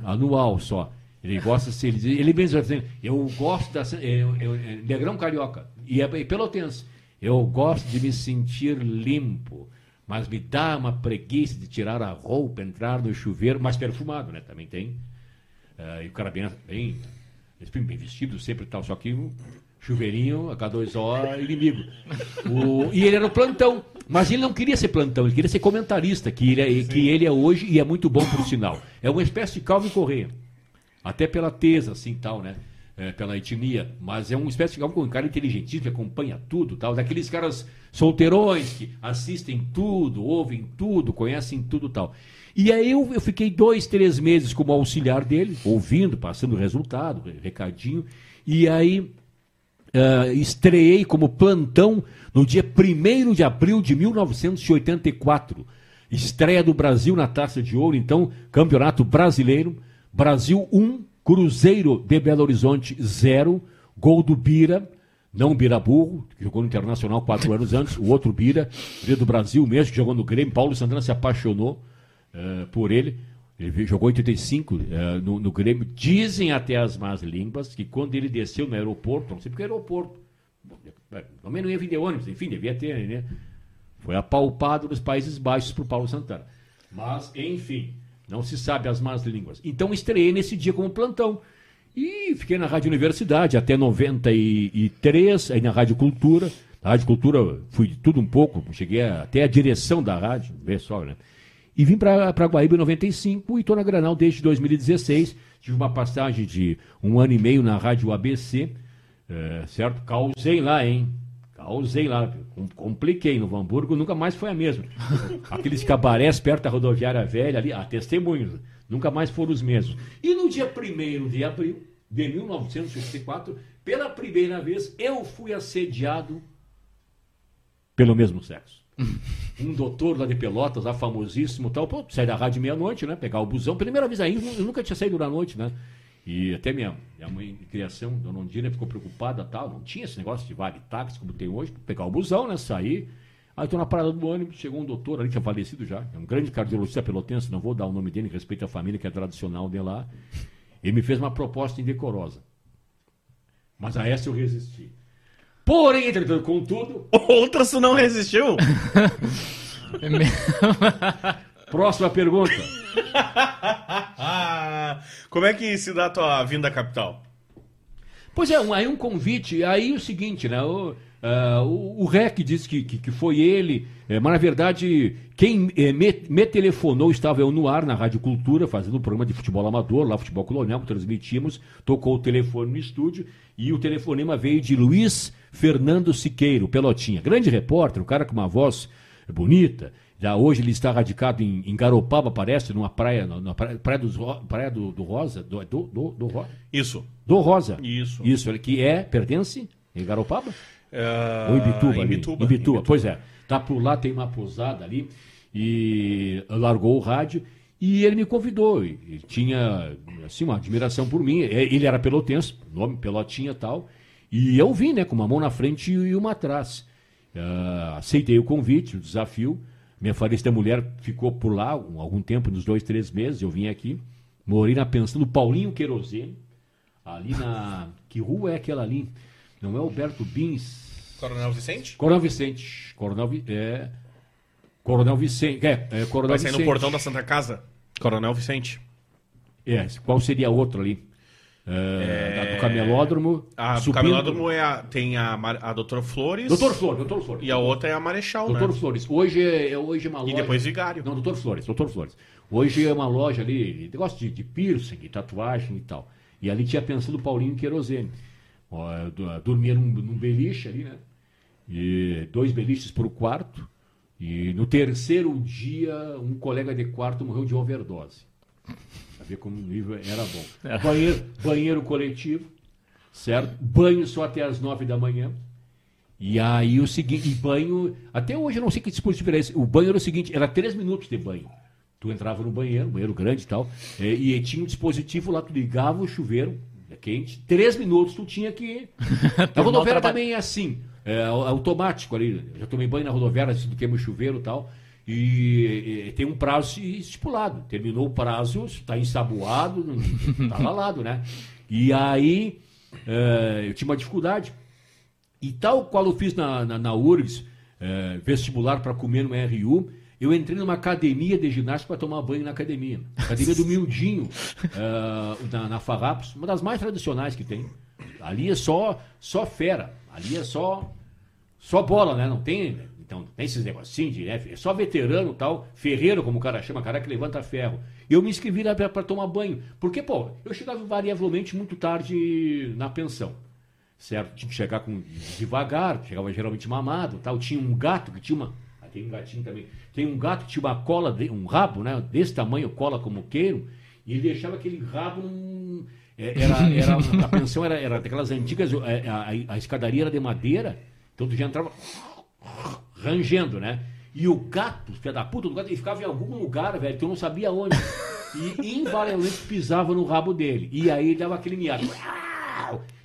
anual 0.06 0.60
só. 0.60 0.94
Ele 1.22 1.40
gosta, 1.42 1.70
ele, 1.86 2.20
ele 2.20 2.34
mesmo 2.34 2.58
assim, 2.58 2.82
eu 3.04 3.30
gosto 3.38 3.74
da. 3.74 3.82
Eu, 4.00 4.36
eu, 4.38 4.56
Negrão 4.84 5.18
Carioca 5.18 5.68
e, 5.86 6.02
é, 6.02 6.06
e 6.18 6.24
Pelotense. 6.24 6.86
Eu 7.22 7.44
gosto 7.44 7.86
de 7.88 8.00
me 8.00 8.14
sentir 8.14 8.78
limpo 8.78 9.68
mas 10.12 10.28
me 10.28 10.40
dá 10.40 10.76
uma 10.76 10.92
preguiça 10.92 11.58
de 11.58 11.68
tirar 11.68 12.02
a 12.02 12.12
roupa, 12.12 12.62
entrar 12.62 13.02
no 13.02 13.14
chuveiro, 13.14 13.62
mais 13.62 13.78
perfumado, 13.78 14.30
né? 14.30 14.42
Também 14.42 14.68
tem. 14.68 14.88
Uh, 15.80 16.04
e 16.04 16.08
o 16.08 16.12
cara 16.12 16.30
bem, 16.30 16.50
bem, 16.68 17.00
bem 17.74 17.96
vestido 17.96 18.38
sempre 18.38 18.66
tal, 18.66 18.84
só 18.84 18.94
que 18.94 19.14
um 19.14 19.32
chuveirinho 19.80 20.52
a 20.52 20.58
cada 20.58 20.74
duas 20.74 20.98
horas, 20.98 21.42
inimigo. 21.42 21.82
O, 22.46 22.92
e 22.92 23.06
ele 23.06 23.16
era 23.16 23.26
o 23.26 23.30
plantão, 23.30 23.86
mas 24.06 24.30
ele 24.30 24.42
não 24.42 24.52
queria 24.52 24.76
ser 24.76 24.90
plantão, 24.90 25.28
ele 25.28 25.34
queria 25.34 25.50
ser 25.50 25.60
comentarista, 25.60 26.30
que 26.30 26.52
ele, 26.52 26.60
é, 26.62 26.84
que 26.84 27.08
ele 27.08 27.26
é 27.26 27.32
hoje 27.32 27.66
e 27.66 27.80
é 27.80 27.84
muito 27.86 28.10
bom 28.10 28.26
por 28.26 28.46
sinal. 28.46 28.82
É 29.02 29.10
uma 29.10 29.24
espécie 29.24 29.54
de 29.54 29.62
Calvin 29.62 29.88
Correia. 29.88 30.28
Até 31.02 31.26
pela 31.26 31.50
tesa, 31.50 31.94
assim, 31.94 32.16
tal, 32.16 32.42
né? 32.42 32.58
É, 33.02 33.12
pela 33.12 33.36
etnia, 33.36 33.96
mas 34.00 34.32
é 34.32 34.38
uma 34.38 34.48
espécie 34.48 34.76
de 34.76 34.84
um 34.84 35.10
cara 35.10 35.26
inteligentíssimo 35.26 35.82
que 35.82 35.88
acompanha 35.88 36.40
tudo, 36.48 36.78
tal, 36.78 36.94
daqueles 36.94 37.32
caras 37.32 37.68
solteirões 37.92 38.74
que 38.74 38.92
assistem 39.02 39.68
tudo, 39.74 40.24
ouvem 40.24 40.68
tudo, 40.78 41.12
conhecem 41.12 41.64
tudo 41.64 41.90
tal. 41.90 42.14
E 42.56 42.72
aí 42.72 42.92
eu, 42.92 43.10
eu 43.12 43.20
fiquei 43.20 43.50
dois, 43.50 43.88
três 43.88 44.20
meses 44.20 44.54
como 44.54 44.72
auxiliar 44.72 45.26
dele, 45.26 45.58
ouvindo, 45.66 46.16
passando 46.16 46.56
resultado, 46.56 47.24
recadinho, 47.42 48.06
e 48.46 48.70
aí 48.70 49.00
uh, 49.00 50.32
estreiei 50.34 51.04
como 51.04 51.28
plantão 51.28 52.04
no 52.32 52.46
dia 52.46 52.64
1 52.64 53.34
de 53.34 53.44
abril 53.44 53.82
de 53.82 53.96
1984. 53.96 55.66
Estreia 56.12 56.64
do 56.64 56.74
Brasil 56.74 57.16
na 57.16 57.28
Taça 57.28 57.64
de 57.64 57.76
Ouro, 57.76 57.96
então, 57.96 58.32
Campeonato 58.52 59.04
Brasileiro, 59.04 59.78
Brasil 60.14 60.70
1, 60.72 61.00
Cruzeiro 61.24 62.04
de 62.06 62.20
Belo 62.20 62.44
Horizonte, 62.44 62.96
zero. 63.02 63.62
Gol 63.98 64.24
do 64.24 64.36
Bira, 64.36 64.90
não 65.34 65.54
Bira 65.54 65.80
Burro, 65.80 66.28
que 66.36 66.44
jogou 66.44 66.62
no 66.62 66.68
Internacional 66.68 67.22
quatro 67.22 67.54
anos 67.54 67.74
antes. 67.74 67.98
O 67.98 68.06
outro 68.06 68.34
Bira, 68.34 68.70
Bira 69.04 69.16
do 69.16 69.26
Brasil 69.26 69.66
mesmo, 69.68 69.92
que 69.92 69.98
jogou 69.98 70.16
no 70.16 70.24
Grêmio. 70.24 70.54
Paulo 70.54 70.76
Santana 70.76 71.02
se 71.02 71.12
apaixonou 71.12 71.84
uh, 72.34 72.68
por 72.68 72.92
ele. 72.92 73.20
Ele 73.60 73.86
jogou 73.86 74.10
em 74.10 74.14
85 74.14 74.76
uh, 74.76 74.80
no, 75.22 75.40
no, 75.40 75.52
Grêmio. 75.52 75.86
Dizem 75.86 76.52
até 76.52 76.78
as 76.78 76.98
más 76.98 77.22
línguas 77.22 77.76
que 77.76 77.86
quando 77.86 78.16
ele 78.16 78.28
desceu 78.28 78.68
no 78.68 78.74
aeroporto, 78.74 79.34
não 79.34 79.40
sei 79.40 79.52
porque 79.52 79.62
é 79.62 79.66
aeroporto, 79.66 80.20
também 81.44 81.62
não 81.62 81.70
ia 81.70 81.78
vir 81.78 81.96
ônibus, 81.98 82.28
enfim, 82.28 82.50
devia 82.50 82.74
ter, 82.74 83.08
né? 83.08 83.24
Foi 84.00 84.16
apalpado 84.16 84.88
nos 84.88 85.00
Países 85.00 85.38
Baixos 85.38 85.72
por 85.72 85.86
Paulo 85.86 86.08
Santana. 86.08 86.46
Mas, 86.92 87.32
enfim, 87.36 87.94
não 88.32 88.42
se 88.42 88.58
sabe 88.58 88.88
as 88.88 89.02
más 89.02 89.24
línguas. 89.24 89.60
Então 89.62 89.94
estreiei 89.94 90.32
nesse 90.32 90.56
dia 90.56 90.72
como 90.72 90.90
plantão. 90.90 91.42
E 91.94 92.34
fiquei 92.38 92.58
na 92.58 92.66
Rádio 92.66 92.88
Universidade 92.88 93.58
até 93.58 93.76
93, 93.76 95.52
aí 95.52 95.60
na 95.60 95.72
Rádio 95.72 95.98
Cultura. 95.98 96.50
Na 96.82 96.92
Rádio 96.92 97.06
Cultura 97.06 97.60
fui 97.72 97.88
de 97.88 97.98
tudo 97.98 98.22
um 98.22 98.26
pouco, 98.26 98.64
cheguei 98.72 99.02
até 99.02 99.44
a 99.44 99.48
direção 99.48 100.02
da 100.02 100.18
rádio, 100.18 100.56
vê 100.64 100.80
só, 100.80 101.04
né? 101.04 101.18
E 101.76 101.84
vim 101.84 101.98
para 101.98 102.32
Guaíba 102.32 102.76
em 102.76 102.78
95 102.78 103.58
e 103.58 103.62
estou 103.62 103.76
na 103.76 103.84
Granal 103.84 104.16
desde 104.16 104.42
2016. 104.42 105.36
Tive 105.60 105.76
uma 105.76 105.94
passagem 105.94 106.46
de 106.46 106.78
um 107.04 107.20
ano 107.20 107.34
e 107.34 107.38
meio 107.38 107.62
na 107.62 107.78
Rádio 107.78 108.14
ABC, 108.14 108.70
é, 109.30 109.64
certo? 109.68 110.02
Causei 110.04 110.62
lá, 110.62 110.86
hein? 110.86 111.10
Causei 111.64 112.08
lá, 112.08 112.34
compliquei 112.76 113.40
no 113.40 113.56
Hamburgo, 113.56 113.96
nunca 113.96 114.16
mais 114.16 114.34
foi 114.34 114.50
a 114.50 114.54
mesma. 114.54 114.84
Aqueles 115.50 115.84
cabarés 115.84 116.40
perto 116.40 116.64
da 116.64 116.70
rodoviária 116.72 117.24
velha 117.24 117.60
ali, 117.60 117.72
ah, 117.72 117.86
testemunhos, 117.86 118.60
nunca 118.90 119.12
mais 119.12 119.30
foram 119.30 119.52
os 119.52 119.62
mesmos. 119.62 119.96
E 120.24 120.34
no 120.34 120.50
dia 120.50 120.66
1 120.66 121.28
de 121.28 121.44
abril 121.44 121.84
de 122.10 122.28
1964, 122.30 123.58
pela 123.86 124.10
primeira 124.10 124.60
vez, 124.60 124.96
eu 124.98 125.24
fui 125.24 125.54
assediado 125.54 126.42
pelo 127.96 128.16
mesmo 128.16 128.44
sexo. 128.44 128.82
Um 129.60 129.74
doutor 129.74 130.18
lá 130.18 130.26
de 130.26 130.34
Pelotas, 130.34 130.86
lá 130.86 130.94
famosíssimo 130.94 131.70
tal. 131.70 131.88
Pô, 131.88 132.04
sai 132.10 132.26
da 132.26 132.36
rádio 132.36 132.60
meia-noite, 132.60 133.06
né? 133.06 133.16
Pegar 133.16 133.40
o 133.42 133.46
busão. 133.46 133.78
Primeira 133.78 134.08
vez 134.08 134.20
aí, 134.20 134.34
eu 134.58 134.66
nunca 134.66 134.82
tinha 134.82 134.96
saído 134.96 135.20
da 135.20 135.30
noite, 135.30 135.56
né? 135.56 135.72
E 136.26 136.54
até 136.54 136.72
minha, 136.72 136.96
minha 137.18 137.30
mãe 137.30 137.56
de 137.56 137.66
criação, 137.66 138.18
Dona 138.18 138.40
Ondina, 138.40 138.70
ficou 138.70 138.88
preocupada 138.88 139.44
tal. 139.44 139.70
Não 139.70 139.82
tinha 139.82 140.06
esse 140.06 140.18
negócio 140.18 140.48
de 140.48 140.54
vale 140.54 140.80
táxi 140.90 141.20
como 141.20 141.34
tem 141.34 141.48
hoje. 141.48 141.74
Pegar 141.86 142.06
o 142.06 142.12
busão, 142.12 142.48
né? 142.48 142.58
Sair. 142.58 143.10
Aí 143.56 143.68
tô 143.68 143.78
na 143.78 143.86
parada 143.86 144.12
do 144.12 144.28
ônibus, 144.28 144.56
chegou 144.56 144.82
um 144.82 144.86
doutor 144.86 145.20
ali, 145.20 145.30
tinha 145.30 145.42
falecido 145.42 145.86
já, 145.86 146.08
é 146.14 146.18
um 146.18 146.26
grande 146.26 146.50
cardiologista 146.50 147.04
pelotense, 147.04 147.52
não 147.52 147.60
vou 147.60 147.76
dar 147.76 147.86
o 147.86 147.92
nome 147.92 148.10
dele, 148.10 148.30
respeito 148.30 148.64
à 148.64 148.68
família 148.68 148.98
que 148.98 149.06
é 149.06 149.12
tradicional 149.12 149.70
de 149.70 149.80
lá. 149.80 150.08
Ele 150.82 150.94
me 150.94 151.02
fez 151.02 151.20
uma 151.20 151.32
proposta 151.32 151.82
indecorosa. 151.82 152.42
Mas 153.78 153.98
a 153.98 154.08
essa 154.08 154.30
eu 154.30 154.34
resisti. 154.34 154.92
Porém, 155.66 156.08
entretanto, 156.08 156.44
contudo, 156.44 157.08
Outras 157.12 157.72
tu 157.72 157.80
não 157.80 157.94
resistiu? 157.94 158.56
É 160.02 161.70
próxima 161.70 162.10
pergunta. 162.10 162.81
Como 165.30 165.46
é 165.46 165.54
que 165.54 165.78
se 165.78 165.94
dá 165.94 166.08
a 166.08 166.10
tua 166.10 166.44
vinda 166.44 166.68
à 166.68 166.72
capital? 166.72 167.24
Pois 168.34 168.50
é, 168.50 168.60
um, 168.60 168.74
aí 168.74 168.88
um 168.88 168.96
convite, 168.96 169.64
aí 169.64 169.92
o 169.92 170.00
seguinte, 170.00 170.48
né? 170.48 170.62
O, 170.62 170.96
ah, 171.24 171.62
o, 171.64 172.02
o 172.02 172.06
REC 172.06 172.44
disse 172.44 172.68
que, 172.68 172.84
que, 172.84 172.98
que 172.98 173.12
foi 173.12 173.40
ele, 173.40 173.88
eh, 174.10 174.20
mas 174.20 174.34
na 174.34 174.40
verdade 174.40 175.16
quem 175.38 175.72
eh, 175.78 175.94
me, 175.94 176.24
me 176.28 176.46
telefonou 176.48 177.12
estava 177.12 177.42
eu 177.42 177.52
no 177.52 177.68
ar 177.68 177.86
na 177.86 177.94
Rádio 177.94 178.20
Cultura, 178.20 178.68
fazendo 178.68 178.98
um 178.98 179.02
programa 179.02 179.26
de 179.26 179.34
futebol 179.34 179.68
amador, 179.68 180.08
lá 180.08 180.18
Futebol 180.18 180.44
Colonial, 180.44 180.80
que 180.80 180.88
transmitimos, 180.88 181.62
tocou 181.86 182.16
o 182.16 182.20
telefone 182.20 182.72
no 182.72 182.78
estúdio 182.78 183.28
e 183.56 183.72
o 183.72 183.78
telefonema 183.78 184.36
veio 184.36 184.60
de 184.60 184.76
Luiz 184.76 185.32
Fernando 185.52 186.12
Siqueiro, 186.12 186.68
Pelotinha, 186.68 187.22
grande 187.22 187.52
repórter, 187.52 188.02
um 188.02 188.06
cara 188.06 188.26
com 188.26 188.34
uma 188.34 188.48
voz 188.48 188.90
bonita. 189.32 189.94
Já 190.22 190.36
hoje 190.36 190.62
ele 190.62 190.70
está 190.70 190.92
radicado 190.92 191.42
em, 191.42 191.64
em 191.66 191.76
Garopaba, 191.76 192.30
parece, 192.30 192.72
numa 192.74 192.90
praia, 192.90 193.26
na, 193.26 193.56
praia, 193.56 193.80
praia, 193.80 193.98
dos 193.98 194.16
praia 194.48 194.70
do, 194.70 194.92
do 194.92 195.02
Rosa, 195.02 195.42
do, 195.42 195.66
do, 195.66 195.84
do, 195.92 196.12
do 196.12 196.28
Ro- 196.28 196.46
Isso. 196.72 197.04
do 197.26 197.40
Rosa. 197.40 197.80
Isso. 197.82 198.22
Isso, 198.24 198.48
ele 198.48 198.60
que 198.60 198.80
é, 198.82 199.02
pertence 199.02 199.68
em 199.96 200.06
Garopaba? 200.06 200.54
Ah, 200.94 201.48
Ou 201.50 201.58
em 201.58 201.62
Bituba? 201.62 202.04
Em? 202.04 202.08
Bituba. 202.08 202.44
Em 202.46 202.48
Bituba, 202.48 202.84
pois 202.84 203.04
é. 203.04 203.18
Tá 203.48 203.60
por 203.60 203.82
lá, 203.82 203.98
tem 203.98 204.12
uma 204.12 204.28
pousada 204.28 204.86
ali, 204.86 205.10
e 205.54 206.44
largou 206.50 206.96
o 206.98 207.00
rádio, 207.00 207.42
e 207.80 208.06
ele 208.06 208.16
me 208.16 208.26
convidou. 208.26 208.86
e- 208.86 209.22
tinha, 209.28 209.98
assim, 210.24 210.44
uma 210.44 210.58
admiração 210.58 211.10
por 211.10 211.24
mim. 211.24 211.42
É, 211.42 211.64
Ele 211.64 211.86
era 211.88 211.98
pelotense, 211.98 212.54
nome 212.72 212.96
Pelotinha 212.98 213.52
e 213.52 213.56
tal, 213.56 213.90
e 214.32 214.56
eu 214.58 214.72
vim, 214.72 214.94
né, 214.94 215.04
com 215.04 215.16
uma 215.16 215.28
mão 215.28 215.40
na 215.40 215.50
frente 215.50 215.92
e 215.92 216.16
uma 216.16 216.32
atrás. 216.34 216.86
Ah, 217.36 217.96
aceitei 217.98 218.38
o 218.38 218.44
convite, 218.44 218.98
o 218.98 219.00
desafio. 219.00 219.60
Minha 220.02 220.14
falecida 220.16 220.52
mulher 220.52 220.84
ficou 221.02 221.32
por 221.32 221.54
lá 221.54 221.76
um- 221.76 222.02
algum 222.02 222.22
tempo, 222.22 222.50
nos 222.50 222.66
dois, 222.66 222.82
três 222.82 223.12
meses, 223.12 223.42
eu 223.42 223.50
vim 223.50 223.68
aqui. 223.68 224.00
Morei 224.46 224.74
na 224.74 224.86
pensão 224.86 225.22
do 225.22 225.28
Paulinho 225.28 225.72
Querosene, 225.72 226.36
ali 227.06 227.32
na... 227.36 227.90
Que 228.10 228.20
rua 228.20 228.52
é 228.54 228.56
aquela 228.56 228.82
ali? 228.82 229.08
Não 229.62 229.76
é 229.76 229.80
Alberto 229.80 230.26
Bins... 230.26 230.90
Coronel 231.20 231.52
Vicente? 231.52 231.96
Coronel 231.98 232.20
Vicente. 232.20 232.96
Coronel, 232.96 233.30
é, 233.48 233.90
Coronel 234.84 235.16
Vicente. 235.16 235.64
É, 235.68 235.88
é 235.92 236.06
Coronel 236.08 236.30
Vai 236.30 236.40
sair 236.40 236.48
Vicente. 236.50 236.60
no 236.62 236.66
portão 236.66 236.90
da 236.92 236.98
Santa 236.98 237.22
Casa? 237.22 237.64
Coronel 238.00 238.34
Vicente. 238.34 238.82
É, 239.64 239.86
qual 240.04 240.20
seria 240.20 240.50
outro 240.50 240.82
ali? 240.82 241.08
É, 241.68 242.36
da- 242.46 242.56
do 242.56 242.62
Camelódromo. 242.62 243.46
A 243.56 243.76
do 243.76 243.82
subindo- 243.82 243.94
Camelódromo 243.94 244.50
é 244.50 244.60
a, 244.60 244.78
tem 244.84 245.16
a, 245.18 245.34
a 245.34 245.74
Doutora 245.74 246.02
Flores. 246.02 246.48
Doutor 246.48 246.74
Flores, 246.74 246.98
Doutor 246.98 247.24
Flores. 247.24 247.48
E 247.48 247.52
a 247.52 247.58
outra 247.58 247.90
é 247.90 247.94
a 247.94 248.00
Marechal, 248.00 248.48
Doutor 248.48 248.70
né? 248.70 248.76
Flores. 248.76 249.06
Hoje 249.10 249.42
é, 249.42 249.72
é- 249.72 249.78
hoje 249.78 250.08
é 250.08 250.10
uma 250.10 250.22
loja. 250.22 250.34
E 250.34 250.36
depois 250.36 250.64
Vigário. 250.66 251.04
Não, 251.06 251.14
Doutor 251.14 251.36
Flores, 251.36 251.66
Doutor 251.66 251.88
Flores. 251.90 252.18
Hoje 252.50 252.86
é 252.86 252.92
uma 252.92 253.08
loja 253.08 253.42
ali, 253.44 253.90
negócio 253.92 254.18
de, 254.20 254.30
de 254.30 254.44
piercing, 254.44 254.96
de 254.98 255.08
tatuagem 255.08 255.78
e 255.78 255.82
tal. 255.82 256.10
E 256.42 256.50
ali 256.50 256.64
tinha 256.66 256.82
pensado 256.82 257.18
o 257.18 257.22
Paulinho 257.22 257.56
Querosene. 257.56 258.10
Dormia 259.44 259.74
num, 259.76 259.82
num 259.82 260.18
beliche 260.18 260.68
ali, 260.68 260.84
né? 260.84 260.96
E 261.70 262.28
dois 262.32 262.52
beliches 262.52 262.92
por 262.92 263.10
quarto. 263.10 263.68
E 264.20 264.54
no 264.54 264.66
terceiro 264.66 265.34
dia, 265.40 265.96
um 266.20 266.34
colega 266.36 266.74
de 266.76 266.86
quarto 266.86 267.24
morreu 267.24 267.46
de 267.46 267.56
overdose. 267.56 268.22
Como 269.38 269.58
o 269.58 269.62
nível 269.62 269.96
era 269.96 270.24
bom. 270.26 270.46
Banheiro, 270.84 271.24
banheiro 271.44 271.82
coletivo, 271.82 272.46
certo? 273.12 273.56
Banho 273.62 274.06
só 274.08 274.24
até 274.24 274.42
as 274.44 274.60
nove 274.62 274.86
da 274.86 274.98
manhã. 274.98 275.32
E 276.20 276.40
aí 276.40 276.80
o 276.80 276.88
seguinte, 276.88 277.28
e 277.30 277.34
banho, 277.34 277.96
até 278.14 278.38
hoje 278.38 278.60
eu 278.60 278.62
não 278.62 278.70
sei 278.70 278.82
que 278.82 278.92
dispositivo 278.92 279.30
era 279.32 279.40
esse. 279.40 279.54
O 279.58 279.66
banho 279.66 279.90
era 279.90 279.98
o 279.98 280.02
seguinte, 280.02 280.36
era 280.36 280.48
três 280.48 280.76
minutos 280.76 281.10
de 281.10 281.18
banho. 281.18 281.50
Tu 282.00 282.12
entrava 282.12 282.44
no 282.44 282.52
banheiro, 282.52 282.88
banheiro 282.90 283.14
grande 283.14 283.44
e 283.44 283.48
tal, 283.48 283.70
eh, 284.00 284.14
e, 284.14 284.40
tinha 284.42 284.62
um 284.64 284.66
dispositivo 284.66 285.32
lá, 285.32 285.42
tu 285.42 285.52
ligava 285.54 286.02
o 286.02 286.08
chuveiro, 286.08 286.60
é 286.90 286.96
quente, 286.96 287.40
três 287.48 287.76
minutos 287.76 288.14
tu 288.16 288.26
tinha 288.26 288.52
que. 288.52 288.88
A 289.56 289.62
rodoviária 289.62 290.02
também 290.02 290.34
é 290.34 290.36
assim, 290.36 290.80
é 291.06 291.24
au- 291.24 291.48
automático 291.48 292.16
ali. 292.16 292.44
Eu 292.54 292.62
já 292.62 292.66
tomei 292.68 292.88
banho 292.88 293.06
na 293.06 293.12
rodoviária, 293.12 293.54
assim, 293.54 293.68
do 293.68 293.76
queima 293.76 293.96
o 293.96 294.00
chuveiro 294.00 294.38
e 294.40 294.42
tal. 294.42 294.72
E, 295.08 296.06
e 296.08 296.12
tem 296.14 296.26
um 296.26 296.36
prazo 296.36 296.80
estipulado. 296.80 297.66
Terminou 297.68 298.08
o 298.08 298.12
prazo, 298.12 298.66
está 298.66 298.98
ensaboado, 298.98 299.86
está 300.40 300.58
ralado, 300.58 301.04
né? 301.04 301.24
E 301.70 301.92
aí 301.92 302.62
eh, 303.08 303.66
eu 303.68 303.74
tinha 303.74 303.88
uma 303.88 303.98
dificuldade. 303.98 304.54
E 305.42 305.52
tal 305.52 305.86
qual 305.86 306.06
eu 306.06 306.16
fiz 306.16 306.34
na, 306.34 306.64
na, 306.66 306.78
na 306.78 306.94
URGS, 306.94 307.46
eh, 307.80 308.20
vestibular 308.24 308.82
para 308.82 308.94
comer 308.94 309.24
no 309.24 309.30
RU, 309.30 309.90
eu 310.20 310.32
entrei 310.32 310.56
numa 310.56 310.74
academia 310.74 311.38
de 311.38 311.50
ginástica 311.50 311.94
para 311.94 312.00
tomar 312.00 312.22
banho 312.22 312.44
na 312.44 312.52
academia. 312.52 313.02
Academia 313.18 313.56
do 313.56 313.66
Mildinho, 313.66 314.30
eh, 314.64 315.38
na, 315.52 315.68
na 315.68 315.80
Farrapos, 315.80 316.36
uma 316.36 316.46
das 316.46 316.62
mais 316.62 316.80
tradicionais 316.80 317.36
que 317.36 317.44
tem. 317.44 317.66
Ali 318.20 318.50
é 318.50 318.56
só, 318.56 319.02
só 319.20 319.46
fera, 319.48 319.94
ali 320.14 320.38
é 320.38 320.44
só, 320.44 320.94
só 321.58 321.82
bola, 321.82 322.16
né? 322.16 322.28
Não 322.28 322.42
tem, 322.42 322.78
então, 323.12 323.28
tem 323.36 323.46
esses 323.46 323.66
negocinhos 323.66 324.14
de, 324.16 324.24
né? 324.24 324.42
É 324.50 324.56
só 324.56 324.74
veterano 324.74 325.34
tal, 325.34 325.68
ferreiro, 325.76 326.24
como 326.24 326.38
o 326.40 326.42
cara 326.42 326.62
chama, 326.62 326.82
cara 326.82 327.02
que 327.02 327.10
levanta 327.10 327.44
ferro. 327.44 327.78
Eu 328.10 328.22
me 328.22 328.30
inscrevi 328.30 328.64
lá 328.64 328.74
para 328.74 329.04
tomar 329.04 329.28
banho, 329.28 329.62
porque, 329.82 330.02
pô, 330.02 330.30
eu 330.46 330.54
chegava 330.54 330.80
invariavelmente 330.80 331.56
muito 331.56 331.76
tarde 331.76 332.74
na 332.78 332.90
pensão 332.90 333.36
certo? 333.98 334.34
Tinha 334.34 334.50
que 334.50 334.56
chegar 334.56 334.80
com 334.80 335.00
devagar, 335.38 336.02
chegava 336.08 336.32
geralmente 336.34 336.68
mamado, 336.68 337.20
tal. 337.22 337.38
Tinha 337.38 337.60
um 337.62 337.76
gato 337.78 338.12
que 338.12 338.20
tinha 338.20 338.36
uma, 338.36 338.52
ah, 338.82 338.88
tem 338.88 339.06
um 339.06 339.10
gatinho 339.10 339.44
também. 339.44 339.68
Tem 339.94 340.08
um 340.08 340.18
gato 340.18 340.46
que 340.46 340.54
tinha 340.54 340.62
uma 340.66 340.76
cola, 340.82 341.12
de- 341.12 341.30
um 341.30 341.46
rabo, 341.46 341.84
né? 341.84 342.02
Desse 342.12 342.34
tamanho, 342.34 342.68
cola 342.72 342.98
como 342.98 343.22
queiro, 343.24 343.68
e 344.04 344.14
ele 344.14 344.22
deixava 344.22 344.56
aquele 344.56 344.80
rabo 344.84 345.22
num, 345.22 345.86
é, 346.18 346.42
era, 346.42 346.68
era 346.74 346.96
a 347.26 347.28
pensão 347.28 347.64
era, 347.64 347.76
era 347.80 348.00
daquelas 348.02 348.32
antigas, 348.32 348.74
é, 348.74 349.08
a, 349.08 349.18
a- 349.30 349.54
a 349.54 349.58
escadaria 349.58 350.02
era 350.04 350.10
de 350.12 350.20
madeira, 350.20 350.80
então 351.14 351.28
tu 351.28 351.36
já 351.36 351.46
entrava 351.46 351.72
rangendo, 353.02 353.60
né? 353.60 353.80
E 354.14 354.28
o 354.28 354.36
gato, 354.36 354.94
filho 354.94 355.14
da 355.14 355.24
puta 355.24 355.48
do 355.48 355.56
gato, 355.56 355.68
ele 355.68 355.78
ficava 355.78 356.02
em 356.02 356.06
algum 356.06 356.38
lugar, 356.38 356.78
velho, 356.78 356.98
que 356.98 357.04
eu 357.04 357.10
não 357.10 357.16
sabia 357.16 357.52
onde. 357.52 357.78
E 358.62 358.80
invariavelmente 358.80 359.38
pisava 359.48 359.94
no 359.94 360.06
rabo 360.06 360.34
dele. 360.34 360.70
E 360.72 360.90
aí 360.92 361.10
ele 361.10 361.20
dava 361.20 361.36
aquele 361.36 361.58
miado. 361.58 361.88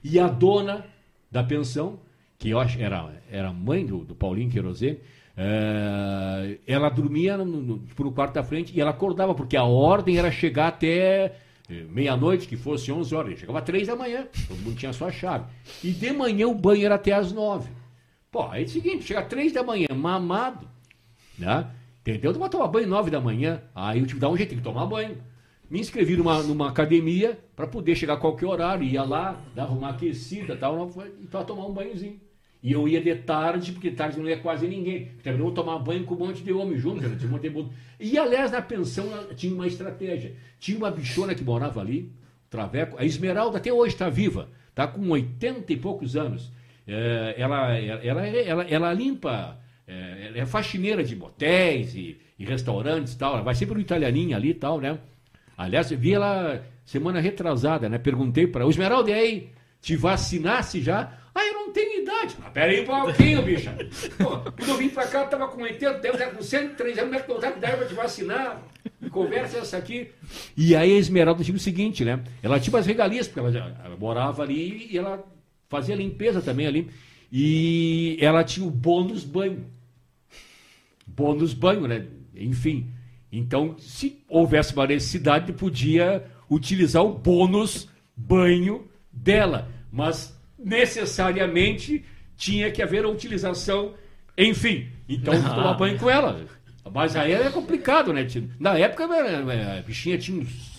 E 0.02 0.18
a 0.18 0.28
dona 0.28 0.85
da 1.31 1.43
pensão, 1.43 1.98
que 2.39 2.51
eu 2.51 2.60
acho 2.60 2.81
era, 2.81 3.12
era 3.31 3.52
mãe 3.52 3.85
do, 3.85 3.98
do 4.05 4.14
Paulinho 4.14 4.51
Querosene, 4.51 4.98
eh, 5.36 6.59
ela 6.66 6.89
dormia 6.89 7.36
no, 7.36 7.44
no, 7.44 7.78
tipo, 7.81 8.05
no 8.05 8.12
quarto 8.12 8.35
da 8.35 8.43
frente 8.43 8.73
e 8.74 8.81
ela 8.81 8.90
acordava, 8.90 9.35
porque 9.35 9.56
a 9.56 9.64
ordem 9.64 10.16
era 10.16 10.31
chegar 10.31 10.68
até 10.68 11.36
eh, 11.68 11.85
meia-noite, 11.90 12.48
que 12.48 12.56
fosse 12.56 12.90
11 12.90 13.14
horas. 13.14 13.31
Ele 13.31 13.40
Chegava 13.40 13.59
às 13.59 13.64
3 13.64 13.86
da 13.86 13.97
manhã, 13.97 14.27
todo 14.48 14.59
mundo 14.59 14.77
tinha 14.77 14.90
a 14.90 14.94
sua 14.94 15.10
chave. 15.10 15.44
E 15.82 15.90
de 15.90 16.12
manhã 16.12 16.47
o 16.47 16.55
banho 16.55 16.86
era 16.86 16.94
até 16.94 17.12
às 17.12 17.32
9. 17.32 17.68
Pô, 18.31 18.48
aí 18.48 18.62
é 18.62 18.66
o 18.66 18.69
seguinte, 18.69 19.05
chega 19.05 19.23
3 19.23 19.53
da 19.53 19.62
manhã, 19.62 19.86
mamado, 19.94 20.69
né? 21.39 21.70
Entendeu? 22.01 22.32
Tu 22.32 22.39
vai 22.39 22.48
tomar 22.48 22.69
banho 22.69 22.86
9 22.86 23.11
da 23.11 23.20
manhã, 23.20 23.62
aí 23.74 23.98
eu 23.98 24.07
tive 24.07 24.15
que 24.15 24.20
dar 24.20 24.31
um 24.31 24.36
jeito, 24.36 24.51
tem 24.51 24.59
que 24.59 24.65
tomar 24.65 24.86
banho. 24.86 25.16
Me 25.69 25.81
inscrevi 25.81 26.16
numa, 26.16 26.43
numa 26.43 26.69
academia 26.69 27.39
para 27.57 27.66
poder 27.66 27.97
chegar 27.97 28.15
a 28.15 28.19
qualquer 28.19 28.47
horário, 28.47 28.85
ia 28.85 29.03
lá, 29.03 29.40
dava 29.55 29.73
uma 29.73 29.90
aquecida 29.90 30.55
e 30.55 30.57
tal, 30.57 30.90
e 31.20 31.27
para 31.27 31.44
tomar 31.44 31.66
um 31.66 31.73
banhozinho. 31.73 32.20
E 32.62 32.73
eu 32.73 32.89
ia 32.89 33.01
de 33.01 33.15
tarde, 33.15 33.73
porque 33.73 33.90
tarde 33.90 34.19
não 34.19 34.28
ia 34.28 34.39
quase 34.39 34.66
ninguém. 34.66 35.12
Também 35.23 35.39
não 35.39 35.47
vou 35.47 35.55
tomar 35.55 35.78
banho 35.78 36.05
com 36.05 36.15
um 36.15 36.19
monte 36.19 36.43
de 36.43 36.53
homem 36.53 36.78
junto, 36.78 37.01
cara, 37.01 37.15
tinha 37.16 37.28
um 37.28 37.32
monte 37.32 37.43
de 37.43 37.51
mundo. 37.51 37.70
E 37.98 38.19
aliás, 38.19 38.51
na 38.51 38.62
pensão 38.62 39.07
tinha 39.35 39.55
uma 39.55 39.66
estratégia. 39.66 40.35
Tinha 40.59 40.77
uma 40.77 40.90
bichona 40.90 41.35
que 41.35 41.44
morava 41.44 41.81
ali, 41.81 42.12
Traveco, 42.51 42.97
a 42.98 43.05
Esmeralda 43.05 43.59
até 43.59 43.73
hoje 43.73 43.94
está 43.94 44.09
viva, 44.09 44.48
está 44.69 44.86
com 44.86 45.09
80 45.09 45.73
e 45.73 45.77
poucos 45.77 46.16
anos. 46.16 46.51
É, 46.86 47.34
ela, 47.36 47.74
ela, 47.78 48.26
ela, 48.26 48.62
ela, 48.64 48.92
limpa, 48.92 49.58
é, 49.86 50.26
ela 50.28 50.38
é 50.38 50.46
faxineira 50.46 51.02
de 51.02 51.16
motéis 51.16 51.94
e, 51.94 52.18
e 52.38 52.44
restaurantes 52.44 53.14
e 53.14 53.18
tal. 53.18 53.34
Ela 53.34 53.42
vai 53.42 53.54
sempre 53.54 53.74
no 53.74 53.80
italianinho 53.80 54.36
ali 54.36 54.50
e 54.50 54.54
tal, 54.54 54.80
né? 54.80 54.98
Aliás, 55.58 55.90
eu 55.90 55.98
vi 55.98 56.14
ela 56.14 56.62
semana 56.84 57.20
retrasada, 57.20 57.88
né? 57.88 57.98
Perguntei 57.98 58.46
para 58.46 58.64
o 58.66 58.70
Esmeralda, 58.70 59.10
e 59.10 59.14
aí, 59.14 59.50
te 59.80 59.96
vacinasse 59.96 60.80
já? 60.80 61.12
Ah, 61.34 61.44
eu 61.44 61.52
não 61.54 61.72
tenho 61.72 62.02
idade. 62.02 62.36
Ah, 62.44 62.50
pera 62.50 62.70
aí 62.72 62.80
um 62.82 62.84
pouquinho, 62.86 63.42
bicha. 63.42 63.74
Pô, 64.16 64.38
quando 64.38 64.68
eu 64.68 64.76
vim 64.76 64.88
pra 64.88 65.06
cá, 65.06 65.22
eu 65.22 65.26
tava 65.28 65.48
com 65.48 65.60
80, 65.62 66.06
eu 66.06 66.16
tava 66.16 66.30
com 66.30 66.42
103 66.42 66.98
anos, 66.98 67.10
como 67.10 67.14
é 67.20 67.22
que 67.22 67.30
eu 67.32 67.38
tava 67.38 67.56
idade 67.58 67.76
pra 67.76 67.86
te 67.86 67.94
vacinar? 67.94 68.62
Conversa 69.10 69.58
essa 69.58 69.76
aqui? 69.76 70.10
E 70.56 70.74
aí 70.76 70.92
a 70.96 70.98
Esmeralda 70.98 71.42
tinha 71.44 71.56
o 71.56 71.60
seguinte, 71.60 72.04
né? 72.04 72.20
Ela 72.42 72.58
tinha 72.60 72.74
umas 72.74 72.86
regalias, 72.86 73.26
porque 73.26 73.40
ela, 73.40 73.52
já- 73.52 73.70
ela 73.84 73.96
morava 73.96 74.42
ali 74.42 74.88
e 74.90 74.96
ela 74.96 75.22
fazia 75.68 75.94
limpeza 75.94 76.40
também 76.40 76.66
ali. 76.66 76.88
E 77.30 78.16
ela 78.20 78.44
tinha 78.44 78.66
o 78.66 78.70
bônus 78.70 79.24
banho. 79.24 79.66
Bônus 81.06 81.52
banho, 81.52 81.86
né? 81.86 82.06
Enfim. 82.34 82.90
Então, 83.30 83.76
se 83.78 84.22
houvesse 84.28 84.74
uma 84.74 84.86
necessidade, 84.86 85.52
podia 85.52 86.24
utilizar 86.51 87.05
o 87.05 87.12
bônus 87.12 87.88
banho 88.16 88.88
dela. 89.12 89.68
Mas 89.93 90.38
necessariamente 90.59 92.05
tinha 92.36 92.70
que 92.70 92.82
haver 92.82 93.05
a 93.05 93.09
utilização, 93.09 93.94
enfim. 94.36 94.88
Então, 95.09 95.34
tomar 95.43 95.74
banho 95.74 95.98
com 95.98 96.09
ela. 96.09 96.44
Mas 96.93 97.16
aí 97.16 97.32
era 97.32 97.51
complicado, 97.51 98.12
né? 98.12 98.26
Na 98.60 98.78
época, 98.78 99.05
a 99.05 99.82
bichinha 99.82 100.16
tinha 100.16 100.40
uns 100.40 100.76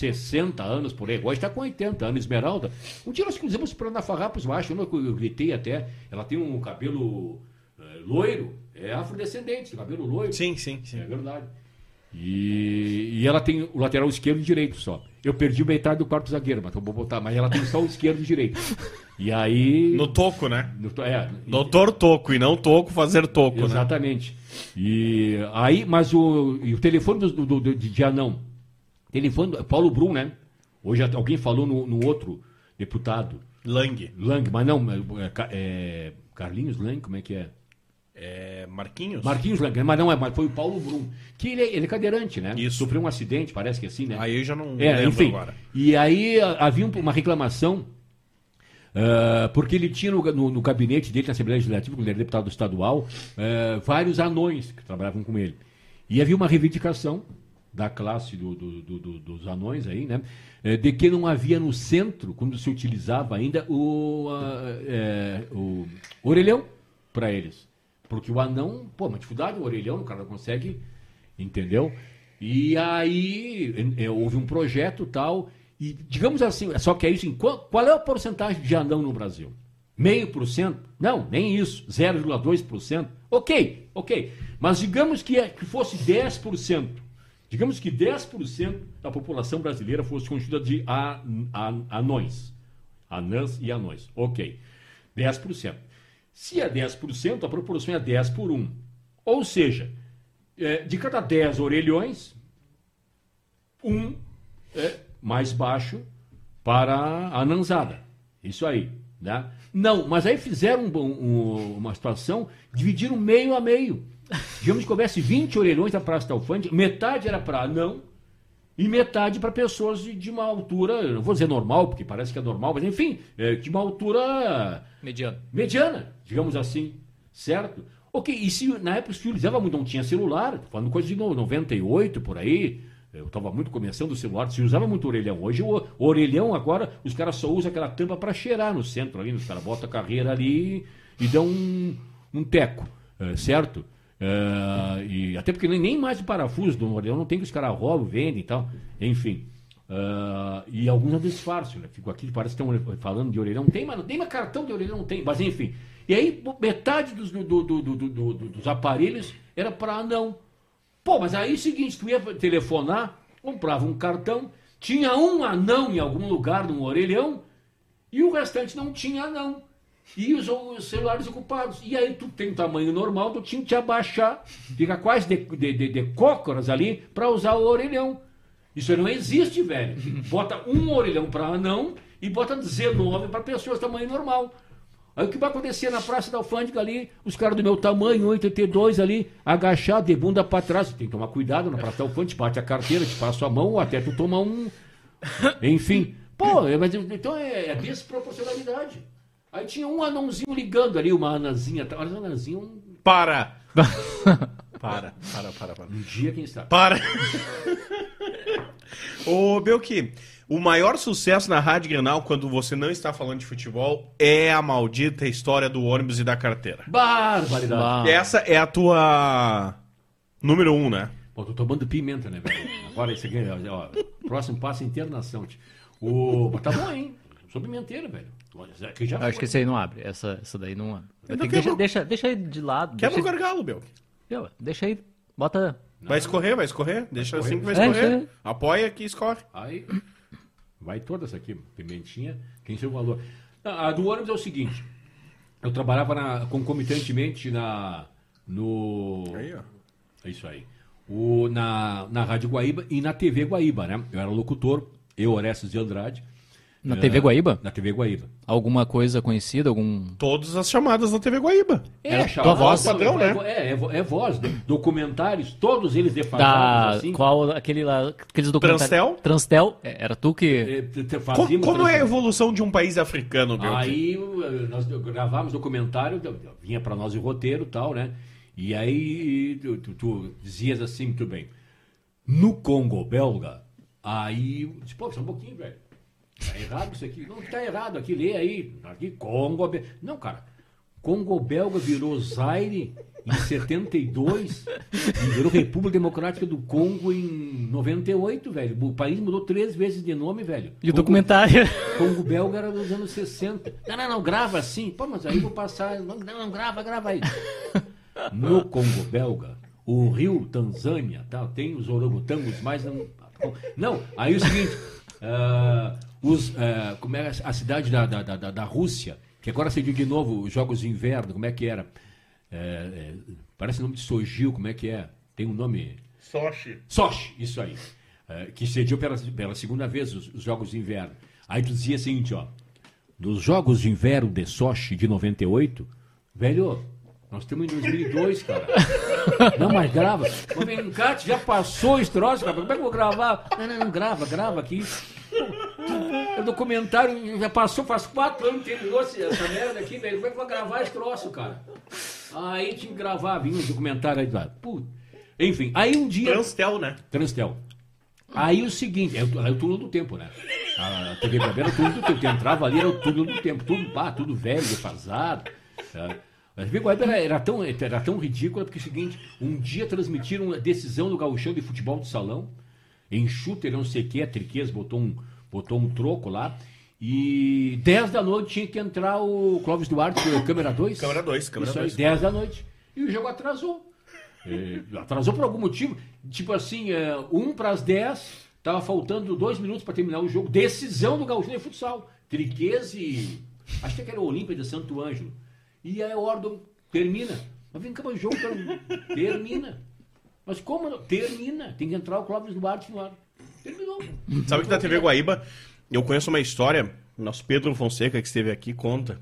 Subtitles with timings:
[0.00, 2.70] 60 anos por aí, agora está com 80 anos, Esmeralda.
[3.06, 5.88] Um dia nós cruzamos para na Farrapos Baixo, eu, eu gritei até.
[6.10, 7.38] Ela tem um cabelo
[7.78, 10.32] eh, loiro, é afrodescendente, cabelo loiro.
[10.32, 11.00] Sim, sim, sim.
[11.00, 11.44] É verdade.
[12.12, 15.02] E, e ela tem o lateral esquerdo e direito só.
[15.22, 17.20] Eu perdi metade do quarto zagueiro, mas eu vou botar.
[17.20, 18.58] Mas ela tem só o esquerdo e direito.
[19.18, 19.94] E aí.
[19.96, 20.74] No toco, né?
[20.78, 23.64] no- é, Doutor Toco, e não Toco fazer Toco, né?
[23.64, 24.36] Exatamente.
[24.76, 28.40] E aí, mas o, o telefone do, do, do- de anão.
[29.10, 30.32] Telefone Paulo Brum, né?
[30.82, 32.40] Hoje alguém falou no, no outro
[32.78, 34.10] deputado, Lang.
[34.16, 34.86] Lang, mas não,
[35.20, 37.50] é, é, Carlinhos Lang, como é que é?
[38.14, 39.22] É, Marquinhos?
[39.24, 41.08] Marquinhos Lang, mas não é, mas foi o Paulo Brum.
[41.38, 42.54] Que ele, é- ele é cadeirante, né?
[42.56, 42.78] Isso.
[42.78, 44.16] Sofreu um acidente, parece que é assim, né?
[44.18, 45.28] Aí eu já não É, lembro enfim.
[45.28, 45.54] agora.
[45.74, 47.84] E aí havia um- uma reclamação,
[48.94, 52.18] ah, porque ele tinha no, no- no gabinete dele, na Assembleia Legislativa, quando ele era
[52.18, 53.06] deputado estadual,
[53.36, 55.56] ah, vários anões que trabalhavam com ele.
[56.08, 57.22] E havia uma reivindicação
[57.72, 60.20] da classe do- do- do- do- dos anões aí, né?
[60.64, 65.86] eh, de que não havia no centro, quando se utilizava ainda, o, ah, eh, o
[66.22, 66.64] orelhão
[67.12, 67.68] para eles.
[68.08, 70.80] Porque o anão, pô, uma dificuldade, o orelhão, o cara não consegue,
[71.38, 71.92] entendeu?
[72.40, 75.48] E aí eh, houve um projeto tal,
[75.78, 79.12] e digamos assim, só que é isso, qual, qual é a porcentagem de anão no
[79.12, 79.52] Brasil?
[79.96, 80.78] Meio por cento?
[80.98, 83.06] Não, nem isso, 0,2%.
[83.30, 84.32] Ok, ok.
[84.58, 86.88] Mas digamos que, é- que fosse 10%.
[87.50, 91.20] Digamos que 10% da população brasileira fosse constituída de a-
[91.52, 92.54] a- anões.
[93.10, 94.08] Anãs e anões.
[94.14, 94.58] Ok.
[95.16, 95.76] 10%.
[96.32, 98.70] Se é 10%, a proporção é 10 por 1.
[99.24, 99.90] Ou seja,
[100.56, 102.36] é, de cada 10 orelhões,
[103.82, 104.14] um
[104.74, 106.00] é mais baixo
[106.62, 108.00] para a anãzada.
[108.44, 108.90] Isso aí.
[109.20, 109.50] Né?
[109.74, 114.06] Não, mas aí fizeram um- um- uma situação, dividiram meio a meio.
[114.60, 118.02] Digamos que houvesse 20 orelhões na Praça da Alfândega, metade era para anão
[118.78, 122.38] e metade para pessoas de, de uma altura, não vou dizer normal, porque parece que
[122.38, 125.36] é normal, mas enfim, é, de uma altura Mediano.
[125.52, 126.94] mediana, digamos assim,
[127.32, 127.84] certo?
[128.12, 131.34] Ok, e se na época se utilizava muito, não tinha celular, falando coisa de no-
[131.34, 132.80] 98 por aí,
[133.12, 135.42] eu estava muito começando o celular, se usava muito orelhão.
[135.42, 139.20] Hoje o, o orelhão agora, os caras só usam aquela tampa para cheirar no centro
[139.20, 140.86] ali, os caras botam a carreira ali
[141.20, 141.96] e dão um,
[142.32, 142.88] um teco,
[143.18, 143.84] é, certo?
[144.20, 147.76] É, e até porque nem, mais o parafuso do orelhão não tem que os caras
[147.76, 148.68] roubam, vendem e tal,
[149.00, 149.46] enfim.
[149.88, 151.88] Ah, e alguns é disfarce, né?
[151.90, 153.64] Fico aqui, parece que estão falando de orelhão.
[153.66, 155.24] Tem, mas não tem, mas cartão de orelhão não tem.
[155.24, 155.74] Mas enfim.
[156.06, 160.36] E aí, metade dos, do- do- do- do- do- do- dos aparelhos era para anão.
[161.02, 165.90] Pô, mas aí é o seguinte, tu ia telefonar, comprava um cartão, tinha um anão
[165.92, 167.42] em algum lugar no orelhão,
[168.12, 169.62] e o restante não tinha anão.
[170.16, 171.80] E os, os celulares ocupados.
[171.84, 175.36] E aí tu tem um tamanho normal, tu tinha que te abaixar, fica quase de,
[175.36, 178.20] de, de, de cócoras ali para usar o orelhão.
[178.74, 179.96] Isso não existe, velho.
[180.28, 184.52] Bota um orelhão para anão e bota 19 para pessoas tamanho normal.
[185.16, 188.28] Aí o que vai acontecer na Praça da Alfândega ali, os caras do meu tamanho,
[188.28, 190.88] 82 ali, agachado, de bunda para trás.
[190.92, 193.72] Tem que tomar cuidado na Praça da Alfândega, bate a carteira, te passa a mão,
[193.72, 194.70] ou até tu tomar um.
[195.62, 196.14] Enfim.
[196.38, 199.02] Pô, mas então é, é desproporcionalidade.
[199.52, 201.86] Aí tinha um anãozinho ligando ali, uma anãzinha.
[201.96, 203.56] Olha, um anãzinho, um, Para.
[204.80, 205.86] para, para, para, para.
[205.86, 206.68] um dia, quem sabe.
[206.68, 207.00] Para.
[209.26, 210.12] Ô, Belki,
[210.48, 214.62] o maior sucesso na Rádio Grenal, quando você não está falando de futebol, é a
[214.62, 216.84] maldita história do ônibus e da carteira.
[216.86, 218.08] Barbaridade.
[218.08, 219.74] Essa é a tua
[220.40, 221.10] número um, né?
[221.34, 222.70] Pô, tô tomando pimenta, né, velho?
[222.88, 223.36] Agora esse aqui,
[223.68, 223.88] ó,
[224.26, 225.46] próximo passo é internação.
[226.00, 227.14] O, mas tá bom, hein?
[227.52, 228.26] Sou pimenteiro, velho.
[228.96, 230.00] Que já Eu acho que esse aí não abre.
[230.02, 231.08] Essa, essa daí não abre.
[231.28, 232.96] Eu Então deixa, deixa, deixa aí de lado.
[232.96, 233.86] Quebra o Deixa, gargalo, Belki.
[234.28, 234.48] Viu?
[234.58, 234.98] deixa aí.
[235.36, 235.78] Bota.
[236.02, 237.06] Vai escorrer, vai escorrer.
[237.12, 238.18] Deixa assim que vai É, escorrer.
[238.18, 239.38] isso Apoia que escorre.
[239.52, 239.86] Aí
[240.80, 243.20] vai toda essa aqui, pimentinha, tem seu valor.
[243.62, 244.82] Ah, A do ônibus é o seguinte.
[245.62, 248.06] Eu trabalhava na- concomitantemente na.
[248.46, 249.24] No.
[249.36, 249.60] Aí, ó.
[250.24, 250.66] É isso aí.
[251.08, 254.02] O, na, na Rádio Guaíba e na TV Guaíba, né?
[254.12, 256.22] Eu era locutor, eu, Orestes de Andrade.
[256.82, 257.60] Na TV Guaíba?
[257.62, 258.26] Na TV Guaíba.
[258.46, 259.68] Alguma coisa conhecida?
[259.68, 260.02] Algum.
[260.16, 261.82] Todas as chamadas da TV Guaíba.
[262.28, 262.82] Chama- tua voz.
[262.82, 263.36] padrão, né?
[263.44, 264.38] É, é, é voz.
[264.38, 266.22] de- Documentários, todos eles Da.
[266.22, 267.12] defasados assim.
[267.12, 267.50] Qual?
[267.50, 268.08] Aquele lá.
[268.08, 268.88] Aqueles documentários.
[268.88, 269.16] Transtel?
[269.22, 269.78] Transtel.
[269.84, 270.82] É, Era tu que.
[270.90, 273.76] te- te- Como, fazíamos é a trans- evolução de um país africano, meu?
[273.76, 276.32] Aí eh, nós gravávamos documentário, d-
[276.62, 278.12] vinha para nós o roteiro e tal, né?
[278.56, 281.48] E aí tu, tu- tu dizias assim, muito bem.
[282.26, 283.60] No Congo belga,
[284.02, 284.66] aí.
[284.82, 285.74] disse, Pô, só um pouquinho, velho.
[286.40, 287.26] Tá errado isso aqui.
[287.28, 288.74] Não, tá errado aqui, lê aí.
[288.84, 289.70] Aqui, Congo.
[290.02, 290.44] Não, cara.
[291.02, 292.94] Congo belga virou Zaire
[293.26, 294.64] em 72
[295.02, 298.76] e virou República Democrática do Congo em 98, velho.
[298.84, 300.72] O país mudou três vezes de nome, velho.
[300.82, 301.62] E o Congo- documentário.
[301.96, 303.72] Congo belga era dos anos 60.
[303.88, 304.90] Não, não, não, grava assim.
[304.90, 306.00] Pô, mas aí vou passar.
[306.00, 307.20] Não, não, grava, grava aí.
[308.32, 309.56] No Congo belga,
[309.86, 313.06] o rio Tanzânia, tá, tem os orangotangos, mas não.
[313.76, 314.76] Não, aí o seguinte.
[315.22, 319.80] ah, os, ah, como é a cidade da, da, da, da Rússia, que agora se
[319.82, 321.86] de novo os Jogos de Inverno, como é que era?
[322.50, 323.14] É, é,
[323.56, 325.08] parece o nome de Sojil, como é que é?
[325.34, 325.96] Tem um nome.
[326.18, 326.78] Sochi.
[326.88, 327.76] Sochi, isso aí.
[328.28, 331.12] É, que cediu pela, pela segunda vez os, os Jogos de Inverno.
[331.48, 332.46] Aí tu dizia o seguinte, ó.
[333.18, 335.86] Dos Jogos de Inverno de Sochi de 98,
[336.34, 336.84] velho,
[337.30, 338.66] nós estamos em 2002, cara.
[339.58, 340.26] Não, mas grava.
[340.56, 342.56] Ô, vem cá, já passou esse troço, cara.
[342.56, 343.48] Como é que eu vou gravar?
[343.56, 344.84] Não, não, não, grava, grava aqui.
[346.50, 350.16] Documentário já passou, faz quatro anos que terminou essa merda aqui, velho.
[350.16, 351.62] Como é que vou gravar esse troço, cara?
[352.34, 354.30] Aí tinha que gravar, vinha um documentário aí.
[354.30, 354.48] lá.
[354.60, 354.86] Puta.
[355.38, 356.32] Enfim, aí um dia.
[356.32, 356.96] Transtel, né?
[357.10, 357.56] Transtel.
[358.34, 360.28] Aí o seguinte, é, o- é o túnel do tempo, né?
[360.78, 362.20] A TV Guaíba era o túnel do tempo.
[362.20, 363.64] Tu entrava ali, era o túnel do tempo.
[363.64, 365.50] Tudo, pá, tudo velho, defasado.
[365.92, 366.16] tá?
[366.56, 369.86] A TV Guaíba era, era tão, era tão ridícula porque é o seguinte, um dia
[369.86, 372.48] transmitiram a decisão do gauchão de futebol de salão,
[373.10, 375.16] em shooter, não sei o que, a Triquez botou um,
[375.50, 376.56] botou um troco lá,
[377.00, 381.00] e 10 da noite tinha que entrar o Clóvis Duarte, o câmera 2.
[381.00, 381.96] Câmera dois, câmera Isso aí, dois.
[381.96, 382.66] 10 da noite.
[382.94, 383.90] E o jogo atrasou.
[384.46, 385.96] É, atrasou por algum motivo.
[386.28, 390.48] Tipo assim, é, 1 para as 10, tava faltando dois minutos para terminar o jogo.
[390.48, 392.10] Decisão do Gauchão de Futsal.
[392.28, 393.40] Triquez e.
[393.82, 395.32] Acho que era o Olímpia de Santo Ângelo.
[395.82, 396.60] E aí a Ordem
[396.90, 397.38] termina.
[397.72, 399.80] Mas vem cá, mas o jogo tá- termina.
[400.44, 400.98] Mas como?
[400.98, 401.72] Termina.
[401.78, 403.12] Tem que entrar o Clóvis Duarte no ar.
[403.62, 404.02] Terminou.
[404.46, 405.46] Sabe que da TV Guaíba,
[405.90, 409.20] eu conheço uma história, o nosso Pedro Fonseca, que esteve aqui, conta.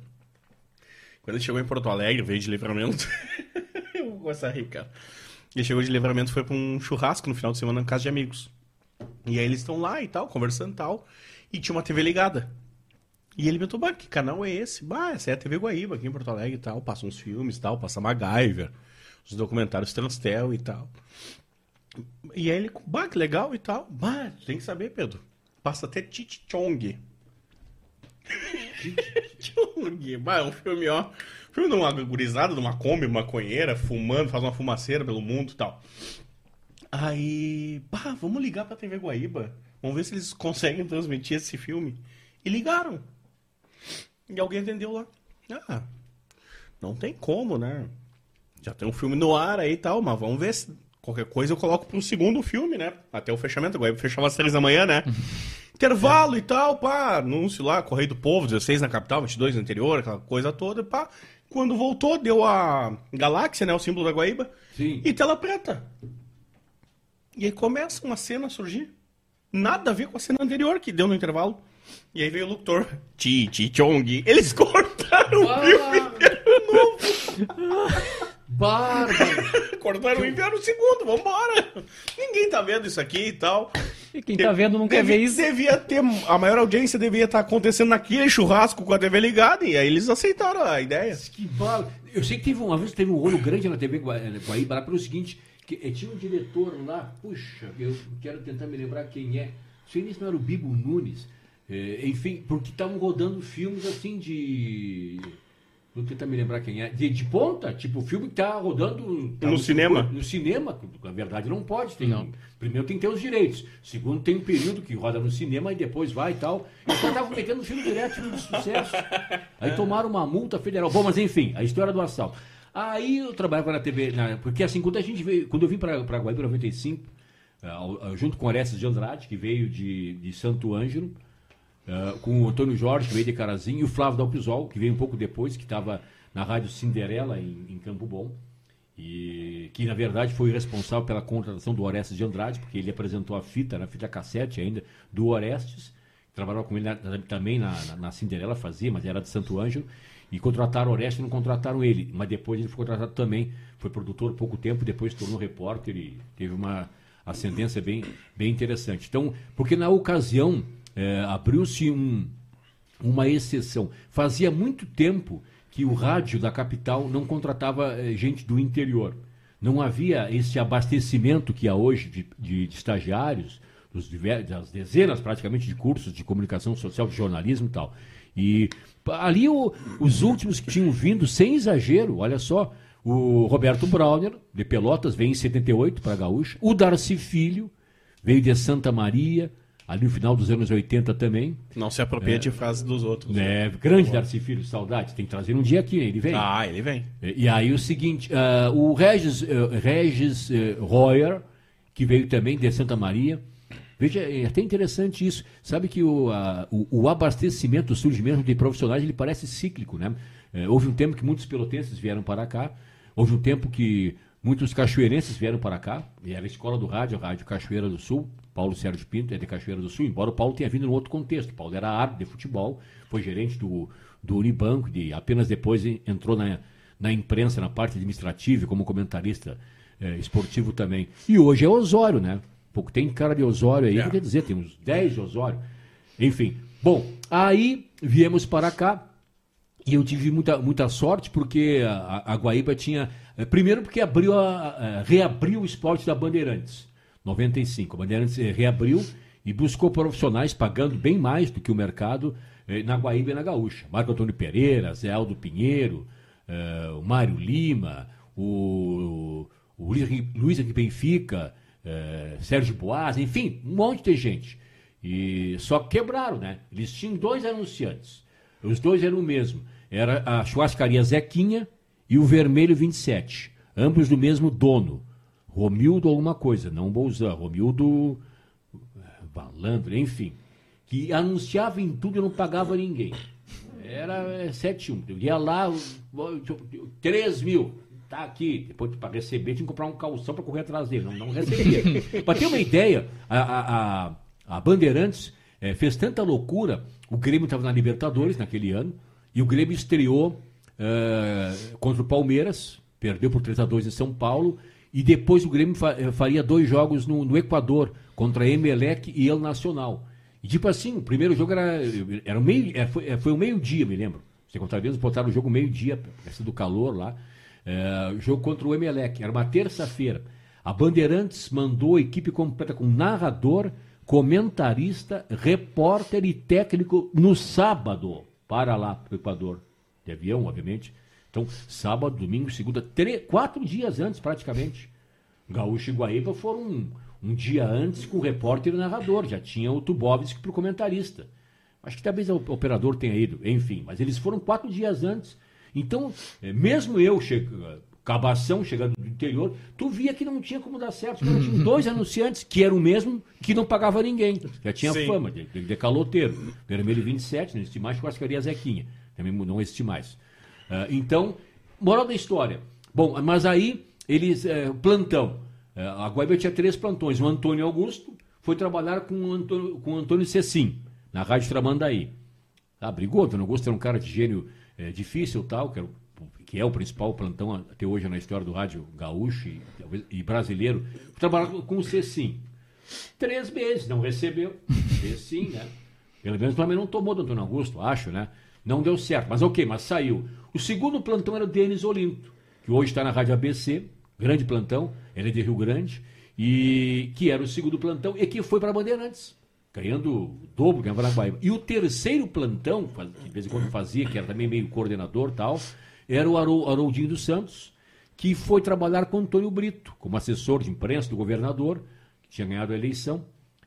[1.22, 3.06] Quando ele chegou em Porto Alegre, veio de livramento.
[3.94, 4.90] eu vou começar a rir, cara.
[5.54, 8.08] Ele chegou de livramento, foi pra um churrasco no final de semana na casa de
[8.08, 8.50] amigos.
[9.26, 11.06] E aí eles estão lá e tal, conversando e tal.
[11.52, 12.50] E tinha uma TV ligada.
[13.36, 14.84] E ele me bah, que canal é esse?
[14.84, 16.80] Bah, essa é a TV Guaíba aqui em Porto Alegre e tal.
[16.80, 18.70] Passa uns filmes e tal, passa MacGyver,
[19.24, 20.90] os documentários Transtel e tal.
[22.34, 23.86] E aí ele, bah, que legal e tal.
[23.90, 25.22] Bah, tem que saber, Pedro.
[25.62, 26.98] Passa até Titi Chong.
[29.38, 30.16] Chong.
[30.18, 31.10] Bah, é um filme, ó.
[31.52, 35.56] Filme de uma gurizada, de uma Kombi, maconheira, fumando, faz uma fumaceira pelo mundo e
[35.56, 35.82] tal.
[36.90, 39.52] Aí, bah, vamos ligar pra TV Guaíba.
[39.82, 41.98] Vamos ver se eles conseguem transmitir esse filme.
[42.44, 43.02] E ligaram.
[44.28, 45.06] E alguém atendeu lá.
[45.68, 45.82] Ah,
[46.80, 47.88] não tem como, né?
[48.62, 51.52] Já tem um filme no ar aí e tal, mas vamos ver se qualquer coisa
[51.52, 52.92] eu coloco pro segundo filme, né?
[53.12, 53.76] Até o fechamento.
[53.76, 55.02] Agora fechava às três da manhã, né?
[55.74, 60.00] Intervalo e tal, pá, anúncio lá, Correio do Povo, 16 na capital, 22 no interior,
[60.00, 61.08] aquela coisa toda, pá.
[61.50, 63.72] Quando voltou, deu a galáxia, né?
[63.72, 64.50] O símbolo da Guaíba.
[64.76, 65.00] Sim.
[65.04, 65.86] E tela preta.
[67.36, 68.92] E aí começa uma cena a surgir.
[69.52, 71.58] Nada a ver com a cena anterior que deu no intervalo.
[72.14, 72.86] E aí veio o locutor.
[73.16, 74.24] Chi, Chi, Chong.
[74.26, 78.28] Eles cortaram o filme inteiro novo.
[78.48, 79.78] Bárbaro.
[79.78, 81.68] Cortaram o inverno no segundo, vambora.
[82.16, 83.70] Ninguém tá vendo isso aqui e tal.
[84.12, 85.36] E quem tá vendo não quer ver isso.
[85.36, 89.64] Devia ter, a maior audiência devia estar acontecendo naquele churrasco com a TV ligada.
[89.64, 91.14] E aí eles aceitaram a ideia.
[91.14, 91.92] Que bala.
[92.12, 94.82] Eu sei que teve uma vez teve um rolo grande na TV eh, Guaíba lá
[94.82, 99.38] pelo seguinte, que eh, tinha um diretor lá, puxa, eu quero tentar me lembrar quem
[99.38, 99.44] é.
[99.44, 101.28] Não sei nem se não era o Bibo Nunes.
[101.68, 105.20] Eh, enfim, porque estavam rodando filmes assim de.
[105.98, 106.88] Vou tentar me lembrar quem é.
[106.88, 109.36] De, de ponta, tipo, o filme que tá rodando.
[109.40, 110.02] tá No cinema?
[110.04, 111.96] No cinema, na verdade não pode.
[111.96, 112.08] Tem,
[112.58, 113.64] Primeiro tem que ter os direitos.
[113.82, 116.68] Segundo, tem um período que roda no cinema e depois vai e tal.
[116.86, 118.92] E os caras estavam metendo filme direto, filme de sucesso.
[119.60, 120.90] Aí tomaram uma multa federal.
[120.90, 122.38] Bom, mas enfim, a história do assalto.
[122.72, 125.78] Aí eu trabalhava na TV, na- porque assim, quando a gente veio, quando eu vim
[125.78, 127.02] para Guaíba em 95,
[127.62, 127.68] eh,
[128.14, 131.12] junto com Orestes de Andrade, que veio de, de Santo Ângelo,
[131.88, 134.92] eh, com o Antônio Jorge, que veio de Carazinho, e o Flávio Dalpisol, que veio
[134.92, 136.00] um pouco depois, que estava
[136.34, 138.30] na Rádio Cinderela, em, em Campo Bom,
[138.96, 143.36] e que na verdade foi responsável pela contratação do Orestes de Andrade, porque ele apresentou
[143.36, 144.82] a fita, na fita cassete ainda,
[145.12, 145.92] do Orestes,
[146.34, 146.96] trabalhava com ele na-
[147.26, 149.86] também na, na, na Cinderela, fazia, mas era de Santo Ângelo.
[150.30, 152.10] E contrataram o Orestes e não contrataram ele.
[152.12, 153.50] Mas depois ele foi contratado também.
[153.78, 156.90] Foi produtor pouco tempo, depois tornou repórter e teve uma
[157.24, 158.04] ascendência bem,
[158.36, 159.06] bem interessante.
[159.08, 160.62] Então, porque na ocasião
[161.00, 162.26] eh, abriu-se um,
[163.02, 163.90] uma exceção.
[164.10, 169.16] Fazia muito tempo que o rádio da capital não contratava eh, gente do interior.
[169.60, 173.60] Não havia esse abastecimento que há hoje de, de- de estagiários,
[173.92, 174.08] dos
[174.46, 177.94] das dezenas praticamente de cursos de comunicação social, de jornalismo e tal.
[178.36, 178.68] E
[179.10, 182.72] ali o- os últimos que tinham vindo, sem exagero, olha só,
[183.04, 187.70] o Roberto Brauner, de Pelotas, veio em 78 para Gaúcha, o Darcy Filho,
[188.22, 189.50] veio de Santa Maria,
[189.88, 191.56] ali no final dos anos 80 também.
[191.74, 193.34] Não se apropria de frases dos outros.
[193.36, 195.14] É, grande Darcy Filho, saudade.
[195.14, 196.34] Tem que trazer um dia aqui, ele vem.
[196.36, 197.06] Ah, ele vem.
[197.22, 201.40] E, e aí o seguinte, ah, o Regis, eh, Regis eh, Royer,
[201.94, 203.40] que veio também de Santa Maria.
[203.98, 205.42] Veja, é até interessante isso.
[205.62, 210.14] Sabe que o, a- o, o abastecimento, o surgimento de profissionais, ele parece cíclico, né?
[210.52, 212.70] Eh, houve um tempo que muitos pelotenses vieram para cá.
[213.16, 216.06] Houve um tempo que muitos cachoeirenses vieram para cá.
[216.22, 218.28] E era a escola do rádio, a Rádio Cachoeira do Sul.
[218.58, 221.10] Paulo Sérgio Pinto é de Cachoeira do Sul, embora o Paulo tenha vindo num outro
[221.10, 221.50] contexto.
[221.50, 223.88] O Paulo era árbitro de futebol, foi gerente do,
[224.20, 226.58] do Unibanco, de, apenas depois en- entrou na,
[226.98, 229.56] na imprensa, na parte administrativa, como comentarista
[230.00, 231.06] eh, esportivo também.
[231.28, 232.40] E hoje é Osório, né?
[232.72, 234.10] Pouco tem cara de Osório aí, É.
[234.10, 235.60] quer dizer, tem uns 10 de Osório.
[236.18, 239.06] Enfim, bom, aí viemos para cá,
[239.86, 243.08] e eu tive muita, muita sorte porque a, a Guaíba tinha.
[243.36, 246.87] eh, Primeiro porque abriu a, a- reabriu o esporte da Bandeirantes.
[247.28, 247.96] 95.
[247.96, 249.04] A Bandeirantes eh, reabriu
[249.44, 252.34] e buscou profissionais pagando bem mais do que o mercado
[252.66, 253.86] eh, na Guaíba e na Gaúcha.
[253.90, 256.06] Marco Antônio Pereira, Zé Aldo Pinheiro,
[256.46, 259.46] eh, o Mário Lima, o,
[259.76, 264.58] o Luiz Henrique- Benfica, eh, Sérgio Boas, enfim, um monte de gente.
[265.02, 266.58] E só que quebraram, né?
[266.72, 268.24] Eles tinham dois anunciantes.
[268.62, 269.62] Os dois eram o mesmo.
[269.90, 271.68] Era a churrascaria Zequinha
[272.10, 273.52] e o Vermelho 27.
[273.76, 275.02] Ambos do mesmo dono.
[275.58, 277.32] Romildo alguma coisa, não Bolzan.
[277.32, 278.16] Romildo
[278.74, 279.00] eh,
[279.34, 280.34] Valandro, enfim.
[280.86, 283.12] Que anunciava em tudo e não pagava ninguém.
[283.82, 285.02] Era eh, 7-1.
[285.08, 285.68] Eu ia lá,
[287.00, 287.72] 3 mil.
[288.08, 288.66] Tá aqui.
[288.68, 291.06] Depois para receber, tinha que comprar um calção para correr atrás dele.
[291.06, 291.82] Não, não recebia.
[292.22, 294.14] para ter uma ideia, a, a,
[294.46, 296.84] a, Bandeirantes eh, fez tanta loucura.
[297.10, 298.94] O Grêmio estava na Libertadores naquele ano.
[299.34, 300.40] E o Grêmio estreou
[300.78, 302.78] eh, contra o Palmeiras.
[303.00, 304.58] Perdeu por 3 a 2 em São Paulo.
[304.92, 309.38] E depois o Grêmio eh, faria dois jogos no, no Equador, contra Emelec e El
[309.38, 310.06] Nacional.
[310.42, 311.80] E tipo assim, o primeiro jogo era,
[312.24, 314.22] era meio, eh, foi, eh, foi um meio-dia, me lembro.
[314.48, 317.16] Você contra vezes botaram o jogo meio-dia, por do calor lá.
[317.66, 320.22] Eh, jogo contra o Emelec, era uma terça-feira.
[320.64, 323.70] A Bandeirantes mandou a equipe completa com narrador,
[324.06, 329.60] comentarista, repórter e técnico no sábado para lá, para o Equador.
[330.04, 330.94] De avião, obviamente.
[331.30, 334.88] Então, sábado, domingo, segunda, três, quatro dias antes praticamente.
[335.48, 336.90] Gaúcho e Guaíba foram um,
[337.22, 339.26] um dia antes com o repórter e o narrador.
[339.26, 341.26] Já tinha o Tubovski para o comentarista.
[341.82, 343.82] Acho que talvez o operador tenha ido, enfim.
[343.86, 345.38] Mas eles foram quatro dias antes.
[345.74, 347.48] Então, eh, mesmo eu, che...
[348.04, 351.24] cabação, chegando do interior, tu via que não tinha como dar certo.
[351.24, 354.40] porque tinha dois anunciantes, que eram o mesmo, que não pagava ninguém.
[354.64, 355.06] Já tinha Sim.
[355.06, 356.54] fama de, de, de caloteiro.
[356.66, 358.86] Vermelho 27, não existe mais, churrascaria Zequinha.
[359.16, 360.18] Também não existe mais.
[360.70, 361.36] Ah, então,
[361.80, 362.60] moral da história.
[362.94, 364.44] Bom, mas aí eles.
[364.44, 365.40] eh, plantão.
[365.74, 367.20] Eh, a Guaíba tinha três plantões.
[367.20, 370.80] O Antônio Augusto foi trabalhar com o Antônio, com o Antônio Cecim,
[371.12, 372.10] na Rádio Tramandaí.
[372.80, 375.88] Ah, brigou, Antônio Augusto era um cara de gênio eh, difícil tal, que, era
[376.46, 379.60] que é o principal plantão até hoje na história do rádio gaúcho e,
[380.10, 380.86] e brasileiro.
[381.12, 382.40] Foi trabalhar com, com o Cecim.
[383.18, 384.56] Três meses, não recebeu.
[385.00, 385.66] Cecim, né?
[386.22, 388.28] Pelo menos também não tomou do Antônio Augusto, acho, né?
[388.64, 390.28] Não deu certo, mas ok, mas saiu.
[390.54, 392.32] O segundo plantão era o Denis Olinto,
[392.64, 393.84] que hoje está na Rádio ABC,
[394.18, 396.02] grande plantão, ele é de Rio Grande,
[396.36, 399.36] e que era o segundo plantão e que foi para Bandeirantes,
[399.72, 401.38] ganhando o dobro, ganhava na Guaíba.
[401.42, 405.30] E o terceiro plantão, que de vez em quando fazia, que era também meio coordenador
[405.32, 405.60] tal,
[406.08, 407.72] era o Harol- Haroldinho dos Santos,
[408.16, 411.82] que foi trabalhar com Antônio Brito, como assessor de imprensa do governador,
[412.22, 413.24] que tinha ganhado a eleição.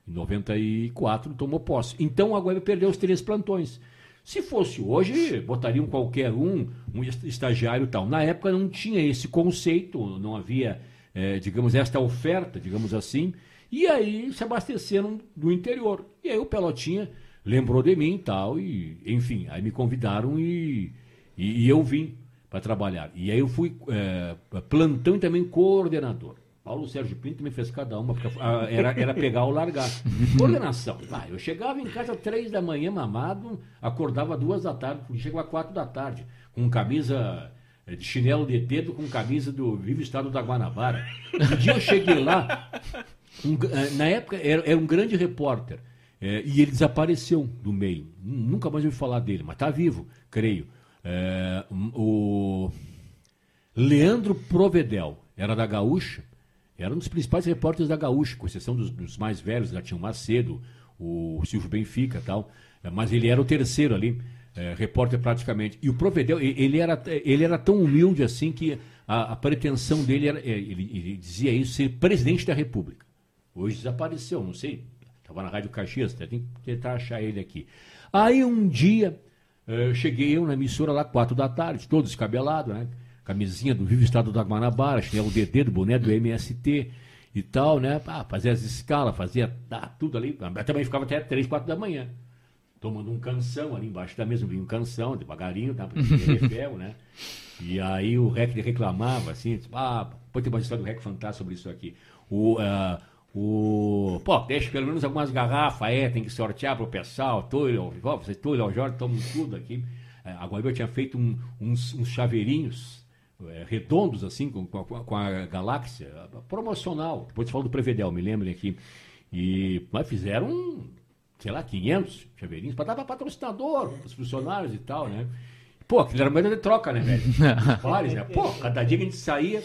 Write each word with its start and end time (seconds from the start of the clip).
Em 0.08 0.12
94 0.14 1.34
tomou 1.36 1.60
posse. 1.60 1.96
Então 2.00 2.36
a 2.36 2.40
Guaíba 2.40 2.62
perdeu 2.62 2.90
os 2.90 2.98
três 2.98 3.22
plantões. 3.22 3.80
Se 4.24 4.42
fosse 4.42 4.82
hoje, 4.82 5.40
botariam 5.42 5.88
qualquer 5.88 6.32
um, 6.32 6.68
um 6.94 7.04
est- 7.04 7.24
estagiário 7.24 7.86
e 7.86 7.88
tal. 7.88 8.08
Na 8.08 8.24
época 8.24 8.52
não 8.52 8.70
tinha 8.70 9.02
esse 9.02 9.28
conceito, 9.28 10.20
não 10.20 10.36
havia, 10.36 10.82
eh, 11.14 11.40
digamos, 11.40 11.74
esta 11.76 12.00
oferta, 12.00 12.60
digamos 12.60 12.94
assim. 12.94 13.34
E 13.72 13.88
aí 13.88 14.32
se 14.34 14.44
abasteceram 14.44 15.20
do 15.36 15.52
interior. 15.52 16.06
E 16.24 16.30
aí 16.30 16.38
o 16.38 16.46
Pelotinha 16.46 17.10
lembrou 17.46 17.82
de 17.82 17.96
mim 17.96 18.16
e 18.16 18.20
tal, 18.20 18.60
e 18.60 18.98
enfim, 19.06 19.48
aí 19.50 19.62
me 19.62 19.72
convidaram 19.72 20.40
e, 20.40 20.92
e, 21.38 21.64
e 21.66 21.70
eu 21.70 21.84
vim 21.84 22.16
para 22.50 22.60
trabalhar. 22.62 23.12
E 23.16 23.32
aí 23.32 23.40
eu 23.40 23.48
fui 23.48 23.76
eh, 23.90 24.36
plantão 24.70 25.16
e 25.16 25.20
também 25.20 25.44
coordenador. 25.44 26.36
Paulo 26.72 26.88
Sérgio 26.88 27.18
Pinto 27.18 27.44
me 27.44 27.52
fez 27.52 27.70
cada 27.70 28.00
uma, 28.00 28.14
porque 28.14 28.32
ah, 28.40 28.66
era, 28.70 28.98
era 28.98 29.14
pegar 29.14 29.44
ou 29.44 29.52
largar. 29.52 29.90
Coordenação. 30.40 30.98
Ah, 31.12 31.26
eu 31.28 31.38
chegava 31.38 31.82
em 31.82 31.86
casa 31.86 32.16
três 32.16 32.50
da 32.50 32.62
manhã 32.62 32.90
mamado, 32.90 33.60
acordava 33.82 34.38
duas 34.38 34.64
da 34.64 34.74
tarde, 34.74 35.02
chegava 35.20 35.44
quatro 35.44 35.74
da 35.74 35.86
tarde, 35.86 36.26
com 36.54 36.70
camisa 36.70 37.52
eh, 37.86 37.98
de 37.98 38.06
chinelo 38.06 38.46
de 38.46 38.58
dedo, 38.58 38.94
com 38.94 39.06
camisa 39.10 39.52
do 39.52 39.76
Vivo 39.76 40.02
Estado 40.02 40.30
da 40.30 40.42
Guanabara. 40.42 41.06
Um 41.34 41.58
dia 41.58 41.74
eu 41.74 41.82
cheguei 41.82 42.24
lá, 42.24 42.72
um, 43.44 43.56
eh, 43.66 43.90
na 43.98 44.06
época 44.06 44.38
era, 44.38 44.64
era 44.66 44.80
um 44.80 44.86
grande 44.86 45.18
repórter, 45.18 45.78
eh, 46.22 46.42
e 46.46 46.62
ele 46.62 46.72
desapareceu 46.72 47.50
do 47.62 47.74
meio. 47.74 48.08
Nunca 48.24 48.70
mais 48.70 48.86
ouvi 48.86 48.96
falar 48.96 49.20
dele, 49.20 49.44
mas 49.44 49.56
está 49.56 49.70
vivo, 49.70 50.08
creio. 50.30 50.68
Eh, 51.04 51.66
o 51.70 52.72
Leandro 53.76 54.34
Provedel 54.34 55.18
era 55.36 55.54
da 55.54 55.66
Gaúcha, 55.66 56.31
era 56.82 56.94
um 56.94 56.98
dos 56.98 57.08
principais 57.08 57.46
repórteres 57.46 57.90
da 57.90 57.96
Gaúcha, 57.96 58.36
com 58.36 58.48
exceção 58.48 58.76
dos, 58.76 58.90
dos 58.90 59.18
mais 59.18 59.40
velhos, 59.40 59.70
já 59.70 59.82
tinha 59.82 59.98
o 59.98 60.02
Macedo, 60.02 60.62
o 61.00 61.42
Silvio 61.46 61.70
Benfica 61.70 62.20
e 62.20 62.22
tal, 62.22 62.52
eh, 62.84 62.90
mas 62.90 63.12
ele 63.12 63.28
era 63.28 63.42
o 63.42 63.46
terceiro 63.46 63.96
ali, 63.96 64.22
é, 64.56 64.74
repórter 64.78 65.20
praticamente. 65.20 65.80
E 65.82 65.90
o 65.90 65.94
Provedel, 65.94 66.40
ele 66.40 66.80
era, 66.80 67.02
ele 67.08 67.44
era 67.44 67.58
tão 67.58 67.82
humilde 67.82 68.24
assim 68.24 68.52
que 68.52 68.78
a, 69.08 69.34
a 69.34 69.36
pretensão 69.36 70.04
dele 70.04 70.28
era, 70.28 70.40
é, 70.40 70.50
ele, 70.50 70.90
ele 70.94 71.18
dizia 71.18 71.52
isso, 71.52 71.74
ser 71.74 71.90
presidente 71.90 72.46
da 72.46 72.54
República. 72.54 73.06
Hoje 73.56 73.78
desapareceu, 73.78 74.44
não 74.44 74.54
sei, 74.54 74.86
estava 75.22 75.44
na 75.44 75.50
Rádio 75.50 75.70
Caxias, 75.70 76.14
tem 76.14 76.28
que 76.28 76.46
tentar 76.64 76.94
achar 76.94 77.22
ele 77.22 77.40
aqui. 77.40 77.68
Aí 78.12 78.44
um 78.44 78.68
dia, 78.68 79.20
eh, 79.68 79.94
cheguei 79.94 80.36
eu 80.36 80.46
na 80.46 80.54
emissora 80.54 80.92
lá, 80.92 81.04
quatro 81.04 81.36
da 81.36 81.48
tarde, 81.48 81.88
todo 81.88 82.06
descabelado, 82.06 82.74
né? 82.74 82.88
Camisinha 83.24 83.76
do 83.76 83.86
Vivo 83.86 84.04
Estado 84.04 84.32
da 84.32 84.42
Guanabara, 84.42 85.02
chinelo 85.02 85.30
DD 85.30 85.66
do 85.66 85.72
boné 85.72 86.00
do 86.00 86.12
MST 86.12 86.92
e 87.34 87.42
tal, 87.44 87.80
né? 87.80 88.02
Ah, 88.08 88.26
fazia 88.28 88.52
as 88.52 88.62
escalas, 88.64 89.16
fazia 89.16 89.56
ah, 89.70 89.88
tudo 89.88 90.18
ali. 90.18 90.38
Também 90.66 90.84
ficava 90.84 91.06
até 91.06 91.20
três, 91.20 91.46
quatro 91.48 91.68
da 91.68 91.76
manhã. 91.76 92.10
Tomando 92.80 93.12
um 93.12 93.20
canção 93.20 93.76
ali 93.76 93.88
embaixo 93.88 94.18
da 94.18 94.26
mesa, 94.26 94.46
vinha 94.46 94.62
um 94.62 94.66
canção, 94.66 95.16
devagarinho, 95.16 95.74
tá? 95.76 95.86
Porque 95.86 96.04
né? 96.78 96.96
E 97.60 97.80
aí 97.80 98.18
o 98.18 98.30
REC 98.30 98.56
reclamava, 98.56 99.32
assim, 99.32 99.60
ah, 99.72 100.10
pode 100.34 100.44
ter 100.46 100.50
uma 100.50 100.60
história 100.60 100.84
do 100.84 100.88
REC 100.88 101.00
fantástico 101.00 101.38
sobre 101.44 101.54
isso 101.54 101.70
aqui. 101.70 101.94
O, 102.28 102.58
ah, 102.60 103.00
o, 103.36 104.20
pô, 104.26 104.40
deixa 104.40 104.72
pelo 104.72 104.88
menos 104.88 105.04
algumas 105.04 105.30
garrafas, 105.30 105.90
é, 105.90 106.10
tem 106.10 106.24
que 106.24 106.30
sortear 106.32 106.76
pro 106.76 106.88
pessoal, 106.88 107.44
Túlio, 107.44 107.94
ó, 108.04 108.18
você, 108.18 108.34
Túlio, 108.34 108.72
Jorge, 108.74 108.98
tomam 108.98 109.20
tudo 109.32 109.56
aqui. 109.56 109.86
É, 110.26 110.32
a 110.32 110.46
Guaíba 110.46 110.74
tinha 110.74 110.88
feito 110.88 111.18
um- 111.18 111.38
uns, 111.60 111.94
uns 111.94 112.08
chaveirinhos 112.08 113.01
é, 113.50 113.66
redondos, 113.68 114.24
assim, 114.24 114.50
com, 114.50 114.66
com 114.66 114.96
a, 114.96 115.04
com 115.04 115.16
a 115.16 115.46
galáxia, 115.46 116.12
promocional. 116.48 117.26
Depois 117.28 117.48
você 117.48 117.52
falou 117.52 117.64
do 117.64 117.70
Prevedel, 117.70 118.12
me 118.12 118.22
lembrem 118.22 118.52
aqui. 118.52 118.78
E, 119.32 119.88
mas 119.92 120.08
fizeram, 120.08 120.84
sei 121.40 121.52
lá, 121.52 121.64
500 121.64 122.28
chaveirinhos 122.38 122.76
para 122.76 122.86
dar 122.86 122.96
para 122.96 123.06
patrocinador, 123.06 123.94
os 124.06 124.14
funcionários 124.14 124.74
e 124.74 124.78
tal, 124.78 125.08
né? 125.08 125.28
Pô, 125.88 126.00
aquilo 126.00 126.22
era 126.22 126.30
moeda 126.30 126.50
de 126.50 126.58
troca, 126.58 126.92
né, 126.94 127.02
velho? 127.02 127.22
Os 127.78 127.82
bares, 127.82 128.14
né? 128.14 128.24
Pô, 128.24 128.50
cada 128.62 128.84
dia 128.84 128.98
que 128.98 129.04
a 129.04 129.06
gente 129.08 129.18
saía, 129.18 129.62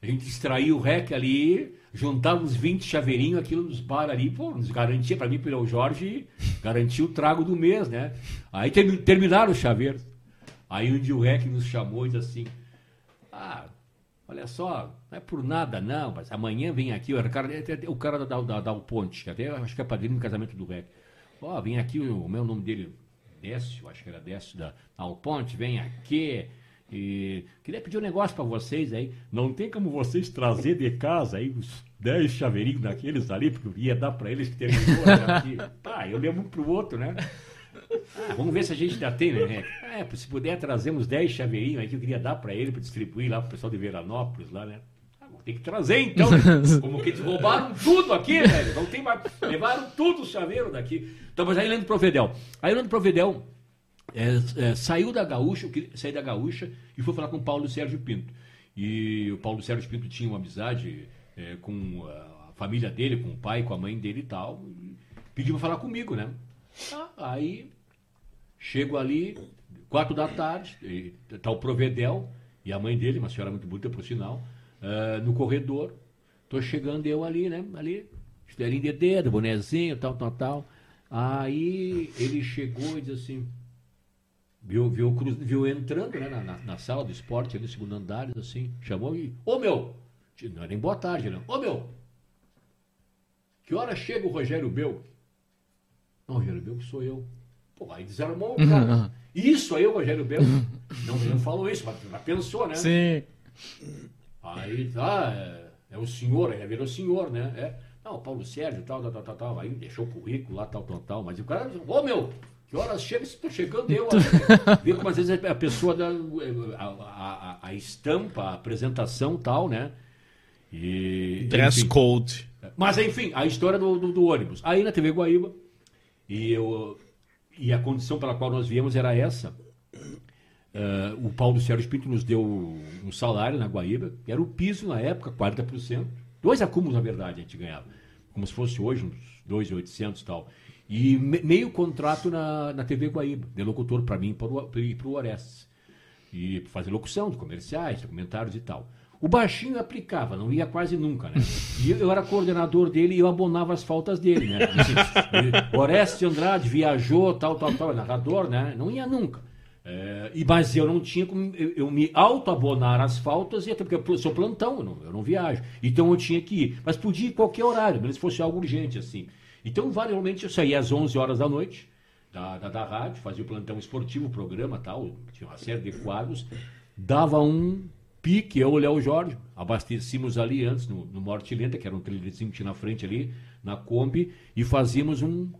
a 0.00 0.06
gente 0.06 0.24
extraía 0.26 0.74
o 0.74 0.78
rec 0.78 1.10
ali, 1.12 1.74
juntava 1.92 2.42
uns 2.44 2.54
20 2.54 2.84
chaveirinhos, 2.84 3.40
aquilo 3.40 3.62
nos 3.62 3.80
bar 3.80 4.08
ali, 4.08 4.30
pô, 4.30 4.50
nos 4.52 4.70
garantia, 4.70 5.16
para 5.16 5.28
mim, 5.28 5.38
pelo 5.38 5.66
Jorge, 5.66 6.26
garantia 6.62 7.04
o 7.04 7.08
trago 7.08 7.44
do 7.44 7.56
mês, 7.56 7.88
né? 7.88 8.12
Aí 8.52 8.70
termi- 8.70 8.98
terminaram 8.98 9.50
os 9.50 9.58
chaveiros. 9.58 10.04
Aí 10.70 10.92
um 10.92 10.98
dia 10.98 11.14
o 11.16 11.20
rec 11.20 11.44
nos 11.46 11.64
chamou 11.64 12.06
e 12.06 12.10
disse 12.10 12.30
assim, 12.30 12.46
ah, 13.34 13.68
olha 14.28 14.46
só, 14.46 14.94
não 15.10 15.18
é 15.18 15.20
por 15.20 15.42
nada 15.42 15.80
não, 15.80 16.12
mas 16.12 16.30
amanhã 16.30 16.72
vem 16.72 16.92
aqui, 16.92 17.12
o 17.12 17.30
cara, 17.30 17.48
o 17.88 17.96
cara 17.96 18.24
da, 18.24 18.40
da, 18.40 18.60
da 18.60 18.74
Ponte, 18.74 19.24
que 19.24 19.30
até 19.30 19.48
acho 19.48 19.74
que 19.74 19.80
é 19.80 19.84
padrinho 19.84 20.14
no 20.14 20.20
casamento 20.20 20.56
do 20.56 20.64
rec. 20.64 20.86
Ó, 21.40 21.60
vem 21.60 21.78
aqui, 21.78 21.98
o 22.00 22.28
meu 22.28 22.44
nome 22.44 22.62
dele, 22.62 22.94
Décio, 23.42 23.88
acho 23.88 24.02
que 24.02 24.08
era 24.08 24.20
Décio 24.20 24.56
da 24.56 24.72
Alponte, 24.96 25.56
vem 25.56 25.78
aqui. 25.78 26.48
E 26.90 27.44
queria 27.62 27.80
pedir 27.80 27.98
um 27.98 28.00
negócio 28.00 28.36
para 28.36 28.44
vocês 28.44 28.92
aí. 28.92 29.12
Não 29.32 29.52
tem 29.52 29.70
como 29.70 29.90
vocês 29.90 30.28
trazer 30.28 30.76
de 30.76 30.90
casa 30.92 31.38
aí 31.38 31.50
uns 31.50 31.84
10 31.98 32.30
chaveirinhos 32.30 32.80
daqueles 32.80 33.30
ali, 33.30 33.50
porque 33.50 33.68
eu 33.68 33.74
ia 33.76 33.96
dar 33.96 34.12
para 34.12 34.30
eles 34.30 34.48
que 34.48 34.56
terminou. 34.56 35.04
Né? 35.04 35.34
Aqui. 35.34 35.56
Pá, 35.82 36.06
eu 36.08 36.18
lembro 36.18 36.42
um 36.42 36.48
pro 36.48 36.68
outro, 36.68 36.98
né? 36.98 37.16
Ah, 38.16 38.34
vamos 38.36 38.52
ver 38.52 38.64
se 38.64 38.72
a 38.72 38.76
gente 38.76 38.94
ainda 38.94 39.12
tem, 39.12 39.32
né? 39.32 39.64
É, 39.82 40.16
se 40.16 40.26
puder 40.26 40.58
trazer 40.58 40.90
uns 40.90 41.06
10 41.06 41.30
chaveirinhos 41.30 41.82
aí 41.82 41.88
que 41.88 41.96
eu 41.96 42.00
queria 42.00 42.18
dar 42.18 42.36
para 42.36 42.54
ele, 42.54 42.72
para 42.72 42.80
distribuir 42.80 43.30
lá 43.30 43.40
pro 43.40 43.50
pessoal 43.50 43.70
de 43.70 43.76
Veranópolis, 43.76 44.50
lá, 44.50 44.66
né? 44.66 44.80
Ah, 45.20 45.26
vou 45.30 45.40
ter 45.40 45.54
que 45.54 45.60
trazer 45.60 45.98
então. 45.98 46.28
Como 46.80 47.02
que 47.02 47.10
eles 47.10 47.20
roubaram 47.20 47.74
tudo 47.74 48.12
aqui, 48.12 48.40
velho. 48.40 48.74
Não 48.74 48.86
tem 48.86 49.02
mais. 49.02 49.20
Levaram 49.42 49.90
tudo 49.90 50.22
o 50.22 50.26
chaveiro 50.26 50.72
daqui. 50.72 51.16
Então, 51.32 51.44
mas 51.44 51.58
aí 51.58 51.68
Leandro 51.68 51.86
Provedel. 51.86 52.32
Aí 52.60 52.72
Leandro 52.72 52.90
Provedel 52.90 53.46
é, 54.14 54.70
é, 54.70 54.74
saiu 54.74 55.12
da 55.12 55.24
Gaúcha, 55.24 55.68
sair 55.94 56.12
da 56.12 56.22
Gaúcha 56.22 56.70
e 56.96 57.02
foi 57.02 57.12
falar 57.12 57.28
com 57.28 57.38
o 57.38 57.42
Paulo 57.42 57.68
Sérgio 57.68 57.98
Pinto. 57.98 58.32
E 58.76 59.30
o 59.32 59.38
Paulo 59.38 59.62
Sérgio 59.62 59.88
Pinto 59.88 60.08
tinha 60.08 60.28
uma 60.28 60.38
amizade 60.38 61.08
é, 61.36 61.56
com 61.60 62.06
a 62.06 62.52
família 62.54 62.90
dele, 62.90 63.16
com 63.16 63.30
o 63.30 63.36
pai, 63.36 63.62
com 63.62 63.74
a 63.74 63.78
mãe 63.78 63.98
dele 63.98 64.20
e 64.20 64.24
tal. 64.24 64.64
E 64.80 64.96
pediu 65.34 65.54
para 65.54 65.62
falar 65.62 65.76
comigo, 65.78 66.14
né? 66.14 66.30
Ah, 66.92 67.08
aí 67.16 67.70
chego 68.64 68.96
ali, 68.96 69.36
quatro 69.90 70.14
da 70.14 70.26
tarde, 70.26 70.76
e 70.82 71.12
tá 71.38 71.50
o 71.50 71.58
Provedel 71.58 72.28
e 72.64 72.72
a 72.72 72.78
mãe 72.78 72.96
dele, 72.96 73.18
uma 73.18 73.28
senhora 73.28 73.50
muito 73.50 73.66
bonita 73.66 73.90
por 73.90 74.02
sinal, 74.02 74.42
ah, 74.80 75.18
no 75.22 75.34
corredor. 75.34 75.94
Tô 76.48 76.60
chegando 76.62 77.06
eu 77.06 77.24
ali, 77.24 77.48
né? 77.48 77.64
Ali, 77.74 78.06
estelinho 78.48 78.82
de 78.82 78.92
dedo, 78.92 79.30
bonezinho, 79.30 79.96
tal, 79.96 80.14
tal, 80.16 80.30
tal. 80.30 80.68
Aí 81.10 82.10
ele 82.18 82.42
chegou 82.42 82.96
e 82.98 83.02
disse 83.02 83.12
assim, 83.32 83.48
viu, 84.62 84.88
viu, 84.90 85.14
Cruz- 85.14 85.36
viu 85.38 85.66
entrando 85.66 86.18
né, 86.18 86.28
na, 86.28 86.40
na- 86.58 86.78
sala 86.78 87.04
do 87.04 87.12
esporte, 87.12 87.56
ali 87.56 87.66
no 87.66 87.70
segundo 87.70 87.94
andar, 87.94 88.36
assim, 88.38 88.72
chamou 88.80 89.14
e, 89.14 89.32
ô 89.44 89.58
meu, 89.58 89.94
não 90.42 90.58
era 90.58 90.68
nem 90.68 90.78
boa 90.78 90.96
tarde, 90.96 91.30
não, 91.30 91.42
ô 91.46 91.58
meu, 91.58 91.88
que 93.64 93.74
hora 93.74 93.94
chega 93.96 94.26
o 94.26 94.30
Rogério 94.30 94.70
Bel? 94.70 95.02
Não, 96.28 96.36
Rogério 96.36 96.60
Bel 96.60 96.80
sou 96.80 97.02
eu. 97.02 97.26
Pô, 97.76 97.92
aí 97.92 98.04
desarmou 98.04 98.52
o 98.54 98.56
cara. 98.68 99.10
Isso 99.34 99.74
aí, 99.74 99.86
o 99.86 99.92
Rogério 99.92 100.24
Bel. 100.24 100.42
Não, 101.06 101.16
não 101.18 101.38
falou 101.38 101.68
isso, 101.68 101.84
mas, 101.84 101.96
mas 102.10 102.22
pensou, 102.22 102.68
né? 102.68 102.74
Sim. 102.74 103.22
Aí, 104.42 104.90
tá, 104.92 105.32
é, 105.36 105.94
é 105.94 105.98
o 105.98 106.06
senhor, 106.06 106.52
aí 106.52 106.66
virou 106.66 106.86
senhor, 106.86 107.30
né? 107.30 107.52
É, 107.56 107.74
não, 108.04 108.20
Paulo 108.20 108.44
Sérgio, 108.44 108.82
tal, 108.82 109.02
tal, 109.10 109.22
tal, 109.22 109.34
tal. 109.34 109.58
Aí 109.60 109.70
deixou 109.70 110.04
o 110.04 110.08
currículo 110.08 110.58
lá, 110.58 110.66
tal, 110.66 110.82
tal, 110.82 110.98
tal. 111.00 111.22
Mas 111.22 111.38
o 111.38 111.44
cara, 111.44 111.70
ô 111.86 112.02
meu, 112.02 112.30
que 112.68 112.76
horas 112.76 113.02
chega? 113.02 113.24
Estou 113.24 113.50
chegando 113.50 113.90
eu. 113.90 114.06
ó. 114.06 114.76
Vê 114.82 114.92
como 114.94 115.08
às 115.08 115.16
vezes 115.16 115.42
a 115.44 115.54
pessoa 115.54 115.94
dá 115.96 116.08
a, 116.08 116.84
a, 116.84 117.50
a- 117.52 117.58
a 117.62 117.74
estampa, 117.74 118.42
a 118.42 118.54
apresentação 118.54 119.36
tal, 119.36 119.68
né? 119.68 119.92
E, 120.72 121.46
Dress 121.48 121.78
enfim. 121.78 121.88
code. 121.88 122.48
Mas 122.76 122.98
enfim, 122.98 123.30
a 123.34 123.46
história 123.46 123.78
do, 123.78 123.98
do, 123.98 124.12
do 124.12 124.24
ônibus. 124.24 124.60
Aí 124.64 124.82
na 124.82 124.90
TV 124.92 125.10
Guaíba, 125.10 125.52
e, 126.28 126.50
eu, 126.52 126.98
e 127.58 127.72
a 127.72 127.78
condição 127.78 128.18
pela 128.18 128.34
qual 128.34 128.50
nós 128.50 128.68
viemos 128.68 128.96
era 128.96 129.14
essa. 129.14 129.54
Eh, 130.72 131.14
o 131.22 131.30
Paulo 131.30 131.60
Sérgio 131.60 131.88
Pinto 131.88 132.08
nos 132.08 132.24
deu 132.24 132.42
um 133.04 133.12
salário 133.12 133.58
na 133.58 133.66
Guaíba, 133.66 134.12
era 134.26 134.40
o 134.42 134.46
piso 134.46 134.88
na 134.88 135.00
época, 135.00 135.30
40%. 135.30 136.06
Dois 136.42 136.60
acúmulos, 136.60 136.94
na 136.94 137.00
verdade, 137.00 137.40
a 137.40 137.42
gente 137.42 137.56
ganhava. 137.56 137.86
Como 138.32 138.46
se 138.46 138.52
fosse 138.52 138.82
hoje, 138.82 139.04
uns 139.04 139.42
2,800 139.46 140.20
e 140.20 140.24
tal. 140.24 140.48
E 140.88 141.16
me- 141.16 141.40
meio 141.42 141.70
contrato 141.70 142.30
na, 142.30 142.72
na 142.72 142.84
TV 142.84 143.08
Guaíba, 143.08 143.46
de 143.54 143.62
locutor 143.62 144.02
para 144.02 144.18
mim 144.18 144.30
e 144.30 144.94
para 144.94 145.08
o 145.08 145.12
Orestes. 145.14 145.68
E 146.32 146.60
fazer 146.66 146.90
locução 146.90 147.30
de 147.30 147.36
comerciais, 147.36 148.02
documentários 148.02 148.56
e 148.56 148.60
tal. 148.60 148.90
O 149.24 149.28
baixinho 149.28 149.80
aplicava, 149.80 150.36
não 150.36 150.52
ia 150.52 150.66
quase 150.66 150.98
nunca, 150.98 151.30
né? 151.30 151.36
E 151.82 151.92
eu, 151.92 152.10
era 152.10 152.22
coordenador 152.22 152.90
dele 152.90 153.14
e 153.14 153.20
eu 153.20 153.26
abonava 153.26 153.72
as 153.72 153.82
faltas 153.82 154.20
dele, 154.20 154.48
né? 154.48 154.58
E 155.72 155.76
Orestes 155.78 156.22
Andrade 156.24 156.68
viajou, 156.68 157.32
tal, 157.32 157.54
tal, 157.54 157.72
tal, 157.72 157.94
narrador, 157.94 158.50
né? 158.50 158.74
Não 158.76 158.90
ia 158.90 159.06
nunca. 159.06 159.40
É, 159.82 160.30
e, 160.34 160.44
mas 160.44 160.76
eu 160.76 160.86
não 160.86 161.00
tinha 161.00 161.24
como 161.24 161.54
eu, 161.56 161.70
eu 161.70 161.90
me 161.90 162.10
auto-abonar 162.12 163.00
as 163.00 163.16
faltas, 163.18 163.66
e 163.66 163.70
até 163.70 163.82
porque 163.82 164.12
eu 164.12 164.18
sou 164.18 164.34
plantão, 164.34 164.76
eu 164.76 164.84
não, 164.84 164.98
eu 165.02 165.10
não 165.10 165.22
viajo. 165.22 165.62
Então 165.82 166.10
eu 166.10 166.18
tinha 166.18 166.42
que 166.42 166.62
ir. 166.62 166.80
Mas 166.84 166.98
podia 166.98 167.28
ir 167.28 167.32
qualquer 167.32 167.64
horário, 167.64 168.02
menos 168.02 168.16
se 168.16 168.20
fosse 168.20 168.42
algo 168.42 168.58
urgente, 168.58 168.98
assim. 168.98 169.28
Então, 169.64 169.90
variamente, 169.90 170.44
eu 170.44 170.50
saía 170.50 170.78
às 170.78 170.92
11 170.92 171.16
horas 171.16 171.38
da 171.38 171.48
noite 171.48 171.88
da, 172.30 172.58
da, 172.58 172.68
da 172.68 172.84
rádio, 172.84 173.22
fazia 173.22 173.42
o 173.42 173.46
plantão 173.46 173.78
esportivo, 173.78 174.26
o 174.26 174.30
programa 174.30 174.76
tal, 174.76 175.12
tinha 175.32 175.48
uma 175.48 175.56
série 175.56 175.80
de 175.80 175.92
quadros, 175.92 176.44
dava 176.94 177.40
um 177.40 177.84
pique, 178.24 178.58
eu 178.58 178.72
o 178.72 178.78
Léo 178.78 178.98
Jorge, 179.02 179.36
abastecíamos 179.54 180.38
ali 180.38 180.64
antes, 180.64 180.88
no, 180.88 181.04
no 181.04 181.20
Morte 181.20 181.54
Lenta, 181.54 181.76
que 181.76 181.86
era 181.86 181.94
um 181.94 182.00
trailerzinho 182.00 182.50
que 182.50 182.56
tinha 182.56 182.66
na 182.66 182.72
frente 182.72 183.04
ali, 183.04 183.34
na 183.62 183.76
Kombi, 183.76 184.32
e 184.56 184.64
fazíamos 184.64 185.20
um, 185.20 185.50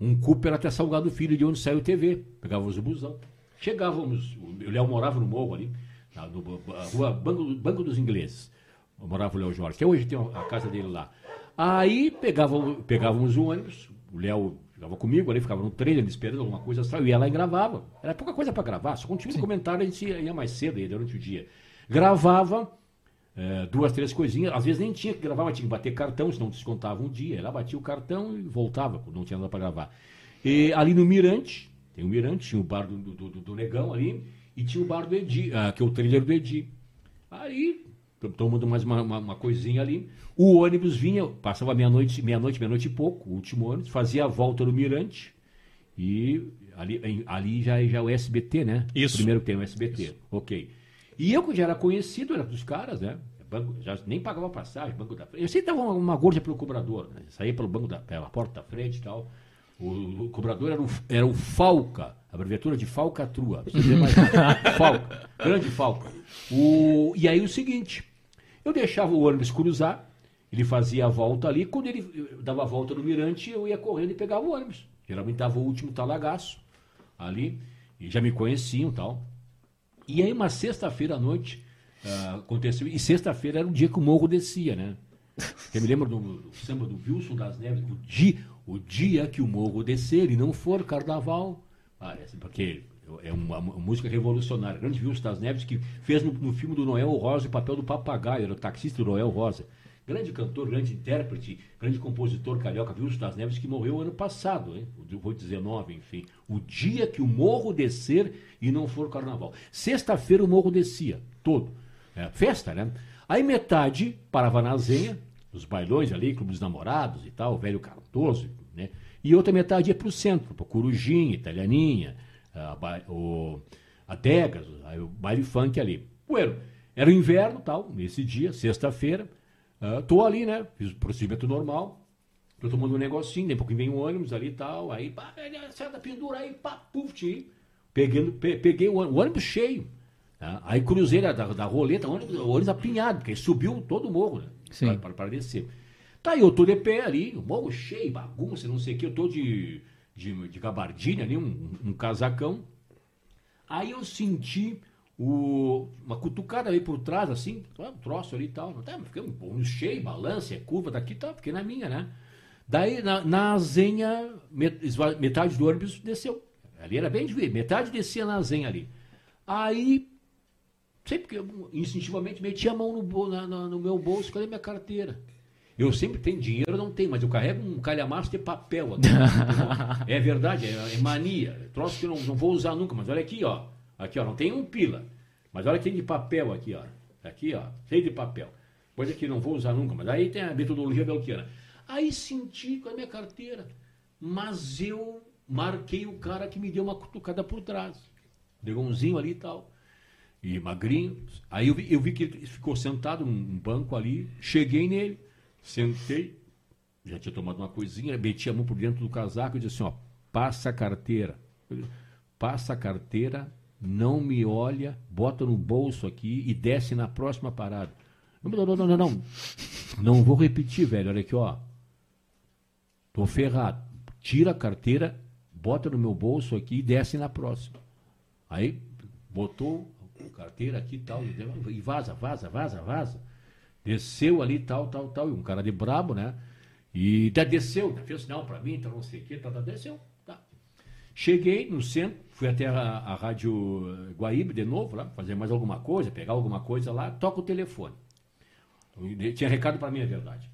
um 0.00 0.14
Cooper 0.14 0.54
até 0.54 0.70
Salgado 0.70 1.10
Filho, 1.10 1.36
de 1.36 1.44
onde 1.44 1.58
saiu 1.58 1.78
o 1.78 1.80
TV. 1.82 2.22
Pegávamos 2.40 2.78
o 2.78 2.82
busão. 2.82 3.18
Chegávamos, 3.58 4.36
o 4.36 4.70
Léo 4.70 4.86
morava 4.86 5.18
no 5.18 5.26
morro 5.26 5.52
ali, 5.52 5.72
na 6.14 6.24
no, 6.28 6.60
rua 6.94 7.10
Banco, 7.10 7.54
Banco 7.56 7.82
dos 7.82 7.98
Ingleses. 7.98 8.52
morava 8.96 9.36
o 9.36 9.40
Léo 9.40 9.52
Jorge, 9.52 9.76
que 9.76 9.84
hoje 9.84 10.06
tem 10.06 10.16
a 10.16 10.44
casa 10.44 10.70
dele 10.70 10.86
lá. 10.86 11.10
Aí 11.58 12.08
pegava, 12.08 12.76
pegávamos 12.86 13.36
o 13.36 13.46
ônibus, 13.46 13.90
o 14.12 14.18
Léo 14.20 14.58
ficava 14.72 14.96
comigo 14.96 15.28
ali, 15.28 15.40
ficava 15.40 15.60
no 15.60 15.70
trailer 15.70 16.04
esperando 16.04 16.38
alguma 16.38 16.60
coisa, 16.60 16.82
eu 16.96 17.04
ia 17.04 17.18
lá 17.18 17.26
e 17.26 17.30
gravava. 17.30 17.82
Era 18.00 18.14
pouca 18.14 18.32
coisa 18.32 18.52
para 18.52 18.62
gravar, 18.62 18.94
só 18.94 19.08
quando 19.08 19.18
tinha 19.18 19.34
um 19.34 19.40
comentário 19.40 19.82
a 19.82 19.84
gente 19.84 20.06
ia, 20.06 20.20
ia 20.20 20.32
mais 20.32 20.52
cedo 20.52 20.78
aí, 20.78 20.86
durante 20.86 21.16
o 21.16 21.18
dia. 21.18 21.48
Gravava 21.88 22.70
é, 23.36 23.66
duas, 23.66 23.92
três 23.92 24.12
coisinhas, 24.12 24.52
às 24.54 24.64
vezes 24.64 24.80
nem 24.80 24.92
tinha 24.92 25.14
que 25.14 25.20
gravar, 25.20 25.44
mas 25.44 25.56
tinha 25.56 25.66
que 25.66 25.70
bater 25.70 25.92
cartão, 25.94 26.30
senão 26.30 26.50
descontava 26.50 27.02
um 27.02 27.08
dia. 27.08 27.38
Ela 27.38 27.50
batia 27.50 27.78
o 27.78 27.82
cartão 27.82 28.36
e 28.36 28.42
voltava, 28.42 29.02
não 29.12 29.24
tinha 29.24 29.38
nada 29.38 29.48
para 29.48 29.60
gravar. 29.60 29.94
E 30.44 30.72
ali 30.72 30.92
no 30.92 31.04
Mirante, 31.04 31.70
tem 31.94 32.04
o 32.04 32.08
Mirante, 32.08 32.48
tinha 32.48 32.60
o 32.60 32.64
bar 32.64 32.86
do, 32.86 32.96
do, 32.96 33.28
do, 33.28 33.40
do 33.40 33.54
Negão 33.54 33.92
ali, 33.92 34.24
e 34.56 34.64
tinha 34.64 34.84
o 34.84 34.86
bar 34.86 35.06
do 35.06 35.14
Edi, 35.14 35.50
ah, 35.54 35.72
que 35.72 35.82
é 35.82 35.86
o 35.86 35.90
trailer 35.90 36.24
do 36.24 36.32
Edi. 36.32 36.68
Aí, 37.30 37.86
tomando 38.36 38.66
mais 38.66 38.84
uma, 38.84 39.00
uma, 39.00 39.18
uma, 39.18 39.36
coisinha 39.36 39.80
ali, 39.80 40.10
o 40.36 40.56
ônibus 40.56 40.94
vinha, 40.94 41.26
passava 41.26 41.74
meia-noite, 41.74 42.20
meia-noite, 42.20 42.58
meia-noite 42.58 42.88
e 42.88 42.90
pouco, 42.90 43.30
o 43.30 43.32
último 43.34 43.70
ônibus, 43.70 43.88
fazia 43.88 44.24
a 44.24 44.28
volta 44.28 44.64
no 44.64 44.72
Mirante, 44.72 45.34
e 45.96 46.48
ali, 46.76 47.24
ali 47.26 47.62
já, 47.62 47.82
já 47.82 47.98
é 47.98 48.02
o 48.02 48.10
SBT, 48.10 48.64
né? 48.64 48.86
Isso. 48.94 49.16
Primeiro 49.16 49.40
tem 49.40 49.56
o 49.56 49.62
SBT, 49.62 50.02
Isso. 50.02 50.16
ok. 50.30 50.68
E 51.22 51.32
eu, 51.32 51.44
que 51.44 51.54
já 51.54 51.62
era 51.62 51.74
conhecido, 51.76 52.34
era 52.34 52.42
dos 52.42 52.64
caras, 52.64 53.00
né? 53.00 53.16
Banco, 53.48 53.76
já 53.80 53.96
nem 54.08 54.18
pagava 54.18 54.50
passagem, 54.50 54.92
banco 54.96 55.14
da 55.14 55.24
frente. 55.24 55.40
Eu 55.40 55.48
sempre 55.48 55.68
dava 55.68 55.80
uma, 55.80 55.92
uma 55.92 56.16
gorja 56.16 56.40
pelo 56.40 56.56
cobrador, 56.56 57.08
né? 57.14 57.22
Saía 57.28 57.54
pelo 57.54 57.68
banco 57.68 57.86
da, 57.86 58.00
pela 58.00 58.28
porta 58.28 58.54
da 58.54 58.62
frente 58.64 58.98
e 58.98 59.02
tal. 59.02 59.30
O, 59.78 60.24
o, 60.24 60.28
cobrador 60.30 60.72
era 60.72 60.82
o, 60.82 60.86
era 61.08 61.24
o 61.24 61.32
Falca, 61.32 62.16
abreviatura 62.32 62.76
de 62.76 62.86
Falcatrua. 62.86 63.64
Falca, 64.76 65.30
grande 65.38 65.70
Falca. 65.70 66.10
O, 66.50 67.12
e 67.14 67.28
aí 67.28 67.40
o 67.40 67.48
seguinte, 67.48 68.02
eu 68.64 68.72
deixava 68.72 69.14
o 69.14 69.20
ônibus 69.20 69.52
cruzar, 69.52 70.10
ele 70.52 70.64
fazia 70.64 71.06
a 71.06 71.08
volta 71.08 71.46
ali, 71.46 71.64
quando 71.64 71.86
ele 71.86 72.02
dava 72.42 72.62
a 72.62 72.66
volta 72.66 72.96
no 72.96 73.04
mirante, 73.04 73.48
eu 73.48 73.68
ia 73.68 73.78
correndo 73.78 74.10
e 74.10 74.14
pegava 74.14 74.44
o 74.44 74.54
ônibus. 74.54 74.88
Geralmente 75.06 75.36
dava 75.36 75.56
o 75.60 75.62
último 75.62 75.92
talagaço 75.92 76.58
ali, 77.16 77.60
e 78.00 78.10
já 78.10 78.20
me 78.20 78.32
conheciam 78.32 78.90
e 78.90 78.92
tal. 78.92 79.31
E 80.12 80.22
aí 80.22 80.30
uma 80.30 80.50
sexta-feira 80.50 81.14
à 81.14 81.18
noite 81.18 81.64
uh, 82.04 82.36
aconteceu, 82.36 82.86
e 82.86 82.98
sexta-feira 82.98 83.60
era 83.60 83.66
o 83.66 83.72
dia 83.72 83.88
que 83.88 83.98
o 83.98 84.02
morro 84.02 84.28
descia, 84.28 84.76
né? 84.76 84.94
Eu 85.74 85.80
me 85.80 85.88
lembro 85.88 86.06
do, 86.06 86.18
do 86.18 86.54
samba 86.54 86.84
do 86.84 87.00
Wilson 87.10 87.34
das 87.34 87.58
Neves, 87.58 87.82
o 87.82 87.96
dia, 88.06 88.36
o 88.66 88.78
dia 88.78 89.26
que 89.26 89.40
o 89.40 89.46
morro 89.46 89.82
descer 89.82 90.30
e 90.30 90.36
não 90.36 90.52
for 90.52 90.84
carnaval, 90.84 91.64
parece, 91.98 92.36
porque 92.36 92.82
é 93.22 93.32
uma, 93.32 93.56
uma, 93.56 93.78
música 93.78 94.06
revolucionária. 94.06 94.78
Grande 94.78 95.02
Wilson 95.02 95.22
das 95.22 95.40
Neves 95.40 95.64
que 95.64 95.78
fez 96.02 96.22
no, 96.22 96.30
no, 96.30 96.52
filme 96.52 96.74
do 96.74 96.84
Noel 96.84 97.10
Rosa 97.12 97.48
o 97.48 97.50
papel 97.50 97.76
do 97.76 97.82
papagaio, 97.82 98.44
era 98.44 98.52
o 98.52 98.56
taxista 98.56 99.02
do 99.02 99.10
Noel 99.10 99.30
Rosa. 99.30 99.64
Grande 100.06 100.32
cantor, 100.32 100.68
grande 100.68 100.92
intérprete, 100.94 101.60
grande 101.80 101.98
compositor 101.98 102.58
carioca, 102.58 102.94
Wilson 102.98 103.18
das 103.18 103.36
Neves, 103.36 103.58
que 103.58 103.68
morreu 103.68 104.00
ano 104.00 104.10
passado, 104.10 104.76
hein? 104.76 104.86
vou 104.96 105.32
19, 105.32 105.94
enfim. 105.94 106.26
O 106.48 106.58
dia 106.58 107.06
que 107.06 107.22
o 107.22 107.26
morro 107.26 107.72
descer 107.72 108.32
e 108.60 108.72
não 108.72 108.88
for 108.88 109.08
carnaval. 109.08 109.52
Sexta-feira 109.70 110.42
o 110.42 110.48
morro 110.48 110.72
descia, 110.72 111.20
todo. 111.42 111.70
É, 112.16 112.28
festa, 112.30 112.74
né? 112.74 112.90
Aí 113.28 113.44
metade 113.44 114.18
parava 114.30 114.60
na 114.60 114.76
Zenha, 114.76 115.16
os 115.52 115.64
bailões 115.64 116.12
ali, 116.12 116.34
clubes 116.34 116.58
namorados 116.58 117.24
e 117.24 117.30
tal, 117.30 117.56
velho 117.56 117.78
Cardoso, 117.78 118.50
né? 118.74 118.90
E 119.22 119.36
outra 119.36 119.52
metade 119.52 119.90
ia 119.90 119.94
para 119.94 120.08
o 120.08 120.12
centro, 120.12 120.52
para 120.52 120.66
Corujinha, 120.66 121.34
Italianinha, 121.34 122.16
a, 122.52 122.76
o, 123.08 123.60
a 124.08 124.16
Degas, 124.16 124.66
o 124.98 125.06
baile 125.06 125.44
funk 125.44 125.78
ali. 125.78 126.08
Bueno, 126.26 126.56
era 126.96 127.08
o 127.08 127.12
inverno 127.12 127.60
tal, 127.60 127.90
nesse 127.94 128.24
dia, 128.24 128.52
sexta-feira. 128.52 129.28
Uh, 129.82 130.00
tô 130.02 130.24
ali, 130.24 130.46
né? 130.46 130.64
Fiz 130.76 130.92
o 130.92 130.96
procedimento 130.96 131.48
normal. 131.48 132.06
Tô 132.60 132.68
tomando 132.68 132.94
um 132.94 132.98
negocinho, 132.98 133.48
daqui 133.48 133.54
a 133.54 133.58
pouco 133.58 133.74
vem 133.74 133.90
um 133.90 133.98
ônibus 133.98 134.32
ali 134.32 134.46
e 134.46 134.52
tal. 134.52 134.92
Aí, 134.92 135.10
pá, 135.10 135.34
da 135.92 135.98
pendura 135.98 136.38
aí, 136.38 136.52
pá, 136.52 136.76
puf, 136.76 137.12
tchim. 137.12 137.46
Peguei, 137.92 138.30
peguei 138.30 138.88
o 138.88 138.94
ônibus, 138.94 139.16
o 139.16 139.20
ônibus 139.20 139.42
cheio. 139.42 139.88
Tá? 140.38 140.62
Aí 140.64 140.80
cruzei 140.80 141.20
da, 141.20 141.32
da 141.32 141.64
roleta, 141.64 142.06
o 142.06 142.12
ônibus, 142.12 142.36
o 142.36 142.48
ônibus 142.48 142.68
apinhado, 142.68 143.18
porque 143.18 143.34
subiu 143.34 143.82
todo 143.82 144.08
o 144.08 144.12
morro, 144.12 144.40
né? 144.40 144.48
Sim. 144.70 144.96
Para, 144.98 145.12
para 145.12 145.28
descer. 145.28 145.66
Tá, 146.22 146.36
eu 146.36 146.52
tô 146.52 146.64
de 146.64 146.76
pé 146.76 147.00
ali, 147.00 147.32
o 147.36 147.42
morro 147.42 147.72
cheio, 147.72 148.12
bagunça, 148.12 148.68
não 148.68 148.78
sei 148.78 148.94
o 148.94 148.98
que, 148.98 149.06
eu 149.06 149.12
tô 149.12 149.26
de, 149.26 149.82
de, 150.14 150.48
de 150.48 150.60
gabardina 150.60 151.24
ali, 151.24 151.36
um, 151.36 151.72
um 151.84 151.92
casacão. 151.92 152.64
Aí 153.68 153.90
eu 153.90 154.04
senti 154.04 154.80
o, 155.24 155.88
uma 156.04 156.16
cutucada 156.16 156.68
ali 156.68 156.80
por 156.80 156.98
trás, 156.98 157.30
assim, 157.30 157.62
um 157.78 157.92
troço 157.98 158.34
ali 158.34 158.46
e 158.46 158.48
tal. 158.48 158.74
Tá, 158.82 158.98
fiquei 159.00 159.22
um 159.22 159.64
cheio, 159.64 160.02
balança, 160.02 160.54
é 160.54 160.58
curva 160.58 160.90
daqui, 160.90 161.14
tá, 161.14 161.32
fiquei 161.34 161.52
na 161.52 161.62
minha, 161.62 161.88
né? 161.88 162.10
Daí, 162.66 163.02
na, 163.02 163.24
na 163.24 163.52
azenha, 163.52 164.34
metade 164.50 165.56
do 165.56 165.66
ônibus 165.66 165.98
desceu. 166.00 166.42
Ali 166.80 166.98
era 166.98 167.10
bem 167.10 167.26
de 167.26 167.34
ver, 167.34 167.52
metade 167.52 167.90
descia 167.90 168.24
na 168.24 168.36
azenha 168.36 168.68
ali. 168.68 168.88
Aí 169.46 170.08
Sempre 171.04 171.26
que 171.26 171.36
eu 171.36 171.68
instintivamente 171.72 172.40
meti 172.40 172.68
a 172.68 172.74
mão 172.74 172.92
no, 172.92 173.28
na, 173.28 173.46
na, 173.46 173.66
no 173.66 173.80
meu 173.80 173.98
bolso, 173.98 174.32
cadê 174.32 174.46
minha 174.46 174.58
carteira? 174.58 175.20
Eu 175.76 175.92
sempre 175.92 176.20
tenho 176.20 176.38
dinheiro, 176.38 176.76
não 176.76 176.92
tenho, 176.92 177.10
mas 177.10 177.22
eu 177.22 177.28
carrego 177.28 177.60
um 177.66 177.80
calhamaço 177.80 178.30
de 178.30 178.38
papel 178.38 178.94
aqui. 178.94 179.08
é 180.06 180.20
verdade, 180.20 180.66
é, 180.66 180.94
é, 180.94 180.98
mania. 180.98 181.70
Troço 181.74 181.98
que 181.98 182.06
eu 182.06 182.10
não, 182.10 182.20
não 182.20 182.34
vou 182.36 182.52
usar 182.52 182.76
nunca, 182.76 182.94
mas 182.94 183.08
olha 183.08 183.20
aqui, 183.20 183.44
ó. 183.44 183.64
Aqui, 183.98 184.18
ó, 184.18 184.24
não 184.24 184.36
tem 184.36 184.52
um 184.52 184.64
pila. 184.64 185.04
Mas 185.52 185.66
olha 185.66 185.78
que 185.78 185.90
de 185.90 186.02
papel 186.02 186.52
aqui, 186.52 186.74
ó. 186.74 186.84
Aqui, 187.22 187.54
ó, 187.54 187.70
cheio 187.88 188.02
de 188.02 188.10
papel. 188.10 188.52
Coisa 188.96 189.12
que 189.12 189.28
não 189.28 189.40
vou 189.40 189.54
usar 189.54 189.72
nunca, 189.72 189.94
mas 189.94 190.08
aí 190.08 190.30
tem 190.30 190.42
a 190.42 190.54
metodologia 190.54 191.04
belquiana. 191.04 191.48
Aí 191.86 192.12
senti 192.12 192.78
com 192.78 192.88
a 192.88 192.94
minha 192.94 193.06
carteira. 193.06 193.68
Mas 194.18 194.80
eu 194.80 195.22
marquei 195.48 196.06
o 196.06 196.18
cara 196.18 196.48
que 196.48 196.58
me 196.58 196.70
deu 196.70 196.84
uma 196.84 196.94
cutucada 196.94 197.44
por 197.44 197.60
trás. 197.60 198.10
Dragãozinho 198.62 199.18
ali 199.18 199.30
e 199.30 199.34
tal 199.34 199.72
e 200.42 200.58
magrinho. 200.58 201.24
Aí 201.50 201.68
eu 201.68 201.74
vi, 201.74 201.92
eu 201.92 202.00
vi 202.00 202.12
que 202.12 202.24
ele 202.24 202.46
ficou 202.46 202.74
sentado 202.74 203.24
num 203.24 203.58
banco 203.58 203.94
ali, 203.94 204.28
cheguei 204.40 204.88
nele, 204.88 205.20
sentei, 205.62 206.42
já 207.04 207.18
tinha 207.18 207.32
tomado 207.32 207.58
uma 207.58 207.68
coisinha, 207.68 208.18
meti 208.18 208.50
a 208.50 208.52
mão 208.52 208.64
por 208.64 208.76
dentro 208.76 209.00
do 209.00 209.08
casaco 209.08 209.56
e 209.56 209.60
disse 209.60 209.82
assim, 209.82 209.84
ó, 209.84 209.96
passa 210.32 210.70
a 210.70 210.72
carteira. 210.72 211.38
Passa 212.38 212.72
a 212.72 212.76
carteira, 212.76 213.52
não 213.82 214.20
me 214.20 214.44
olha, 214.44 214.98
bota 215.10 215.44
no 215.44 215.56
bolso 215.56 216.06
aqui 216.06 216.44
e 216.46 216.54
desce 216.54 216.94
na 216.94 217.08
próxima 217.08 217.50
parada. 217.50 217.92
Não, 218.42 218.50
não, 218.50 218.76
não, 218.76 218.86
não, 218.86 218.96
não. 218.96 219.22
Não 219.98 220.22
vou 220.22 220.36
repetir, 220.36 220.86
velho. 220.86 221.10
Olha 221.10 221.20
aqui, 221.20 221.34
ó. 221.34 221.56
Tô 223.12 223.26
ferrado. 223.26 223.82
Tira 224.20 224.52
a 224.52 224.54
carteira, 224.54 225.20
bota 225.52 225.90
no 225.90 225.98
meu 225.98 226.14
bolso 226.14 226.56
aqui 226.56 226.76
e 226.76 226.82
desce 226.82 227.18
na 227.18 227.28
próxima. 227.28 227.80
Aí 228.48 228.80
botou 229.30 229.90
carteira 230.30 230.78
aqui 230.78 230.98
tal, 230.98 231.24
e 231.24 231.80
vaza, 231.80 232.14
vaza, 232.14 232.48
vaza, 232.48 232.80
vaza. 232.82 233.20
Desceu 233.84 234.42
ali 234.42 234.58
tal, 234.58 234.88
tal, 234.88 235.08
tal, 235.08 235.28
e 235.28 235.32
um 235.32 235.42
cara 235.42 235.62
de 235.62 235.72
brabo, 235.72 236.14
né? 236.14 236.34
E 236.94 237.28
até 237.28 237.44
desceu, 237.44 237.96
fez 238.04 238.22
sinal 238.22 238.44
para 238.44 238.60
mim, 238.60 238.74
então 238.74 238.90
não 238.90 239.02
sei 239.02 239.20
o 239.20 239.24
que, 239.24 239.36
tá, 239.36 239.50
tá, 239.50 239.60
desceu. 239.60 239.98
Tá. 240.24 240.40
Cheguei 241.14 241.68
no 241.68 241.82
centro, 241.82 242.18
fui 242.42 242.48
até 242.48 242.66
a, 242.66 242.98
a 242.98 243.14
Rádio 243.14 244.14
Guaíbe 244.18 244.52
de 244.52 244.64
novo, 244.64 244.96
lá, 244.96 245.08
fazer 245.10 245.36
mais 245.36 245.52
alguma 245.52 245.78
coisa, 245.78 246.10
pegar 246.10 246.32
alguma 246.32 246.58
coisa 246.58 246.90
lá, 246.90 247.08
toca 247.08 247.38
o 247.38 247.42
telefone. 247.42 247.94
Tinha 249.36 249.48
recado 249.48 249.78
para 249.78 249.92
mim, 249.92 250.00
é 250.00 250.06
verdade. 250.06 250.50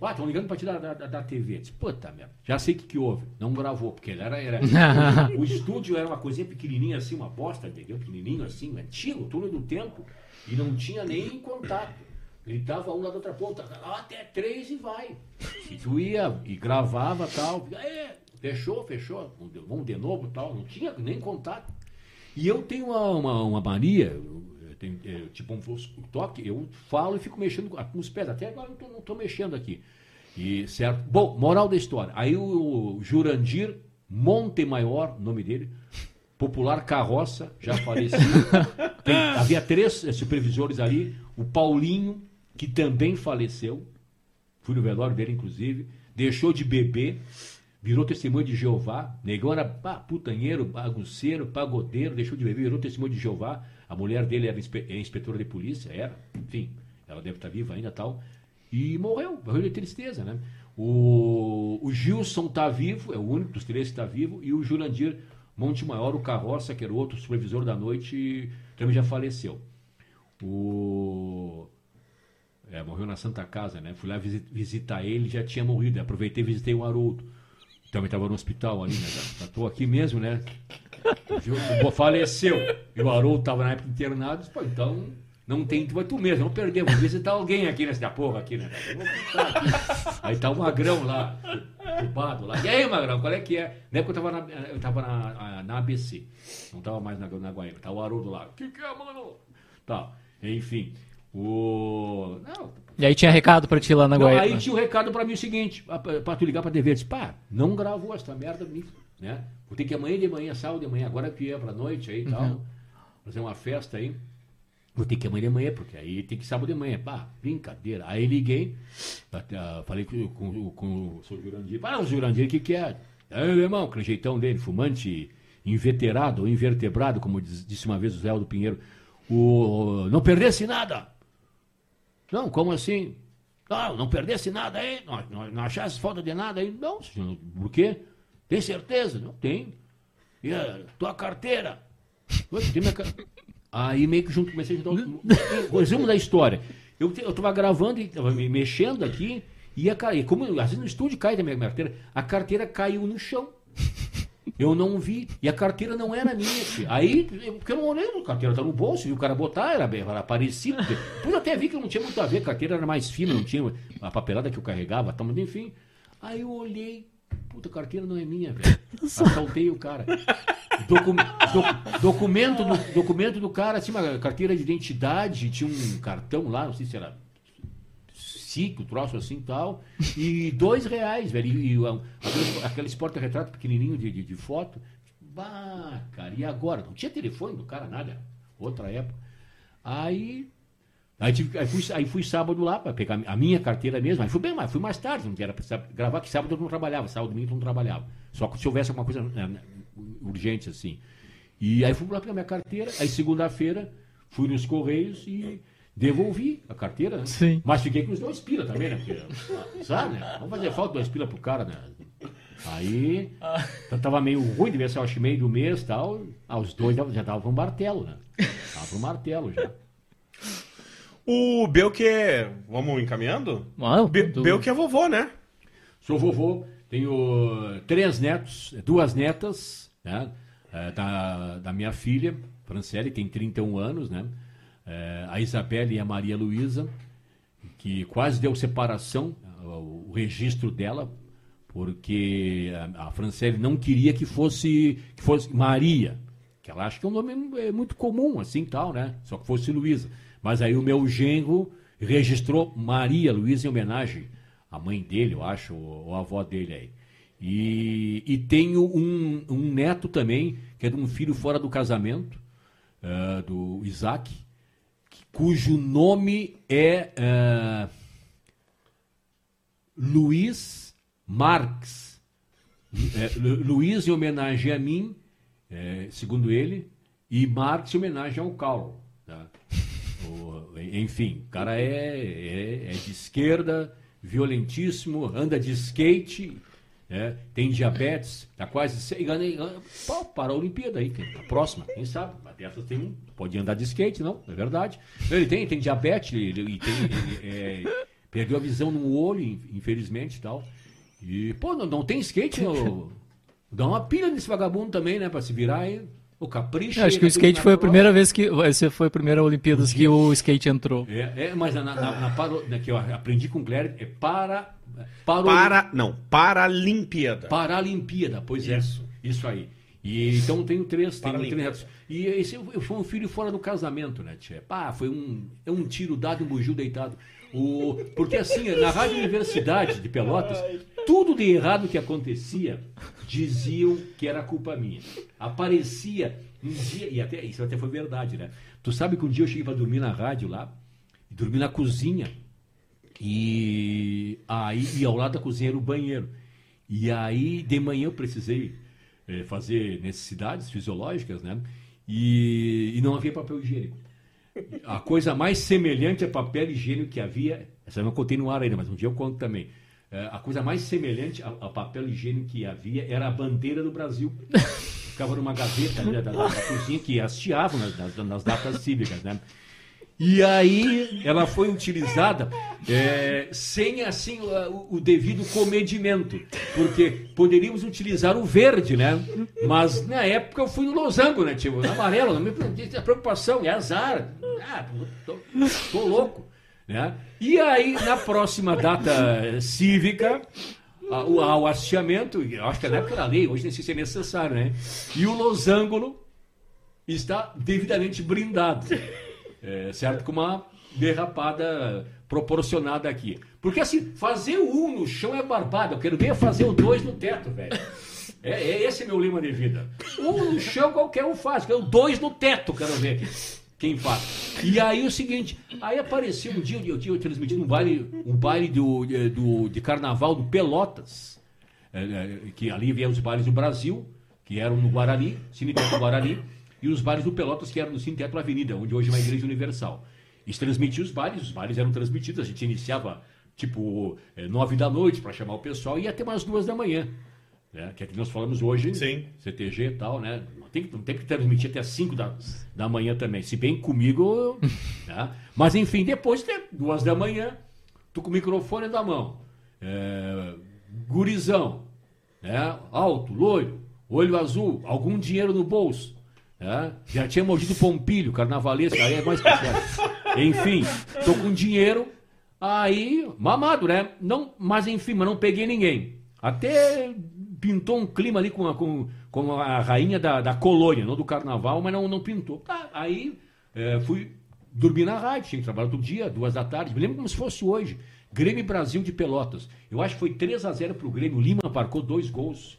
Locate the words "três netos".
227.86-228.74, 321.38-321.86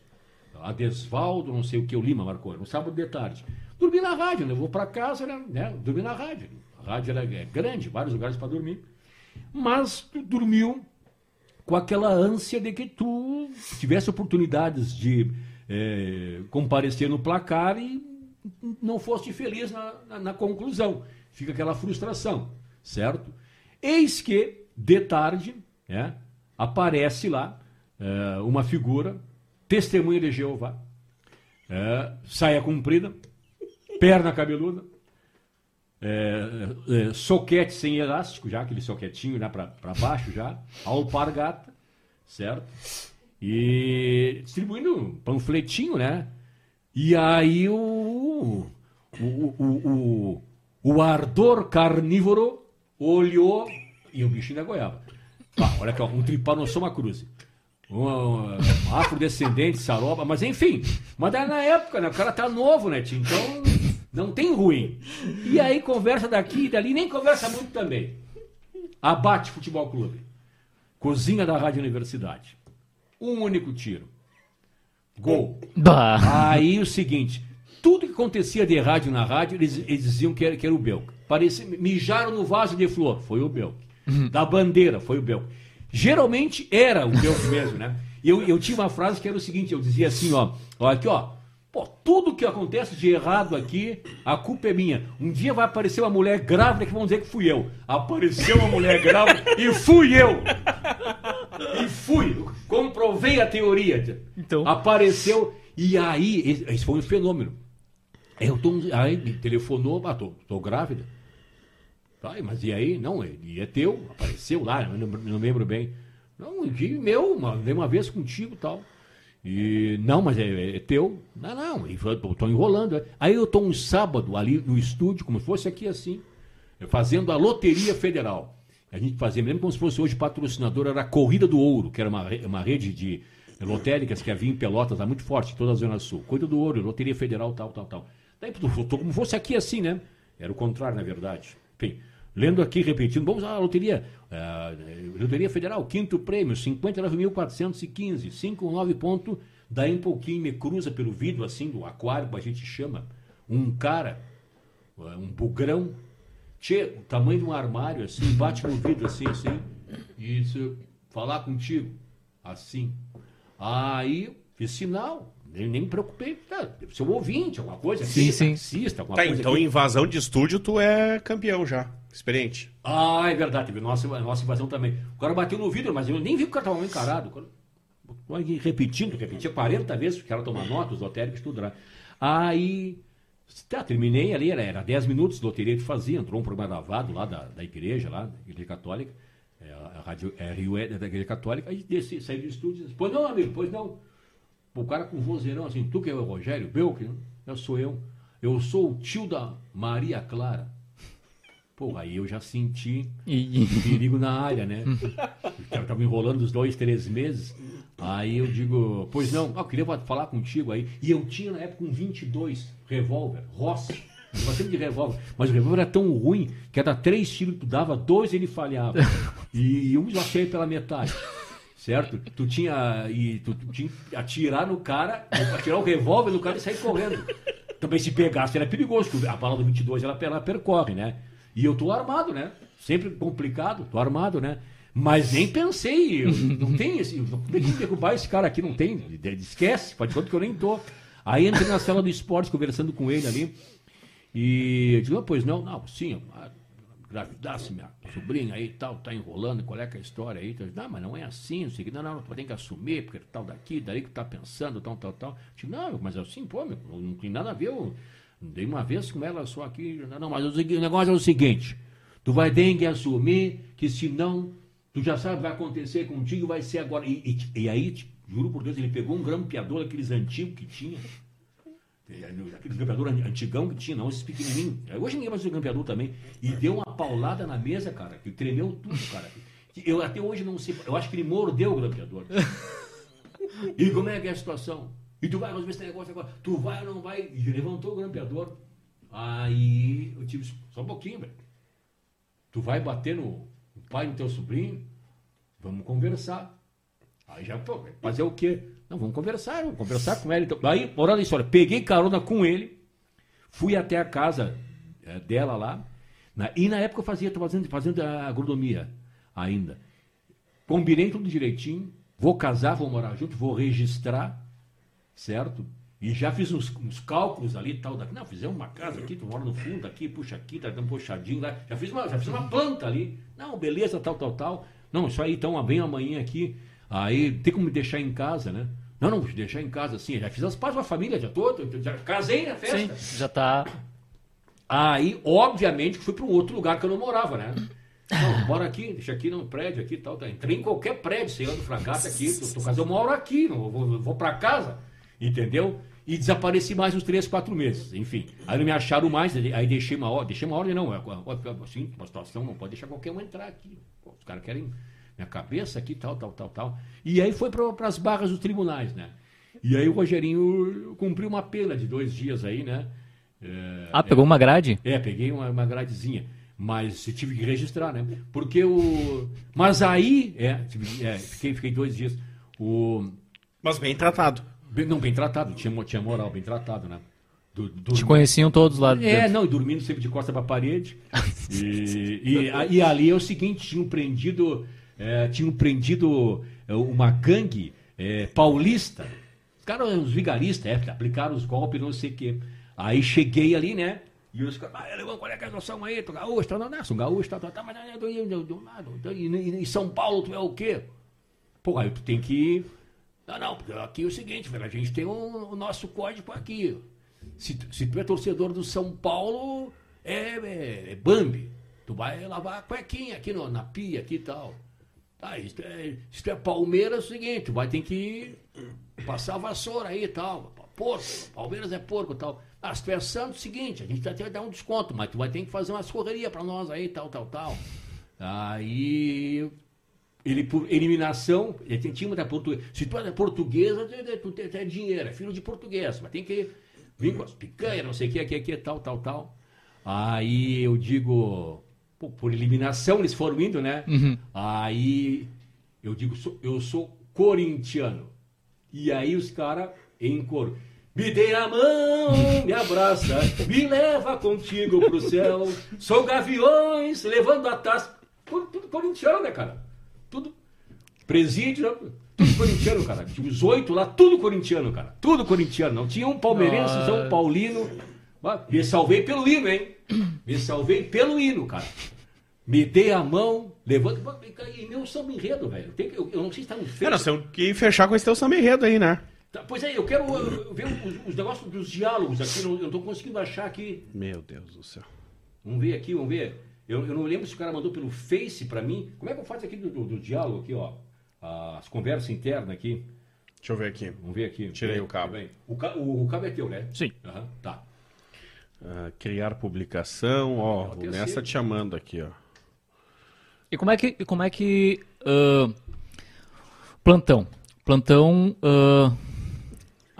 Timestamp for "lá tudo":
463.73-464.17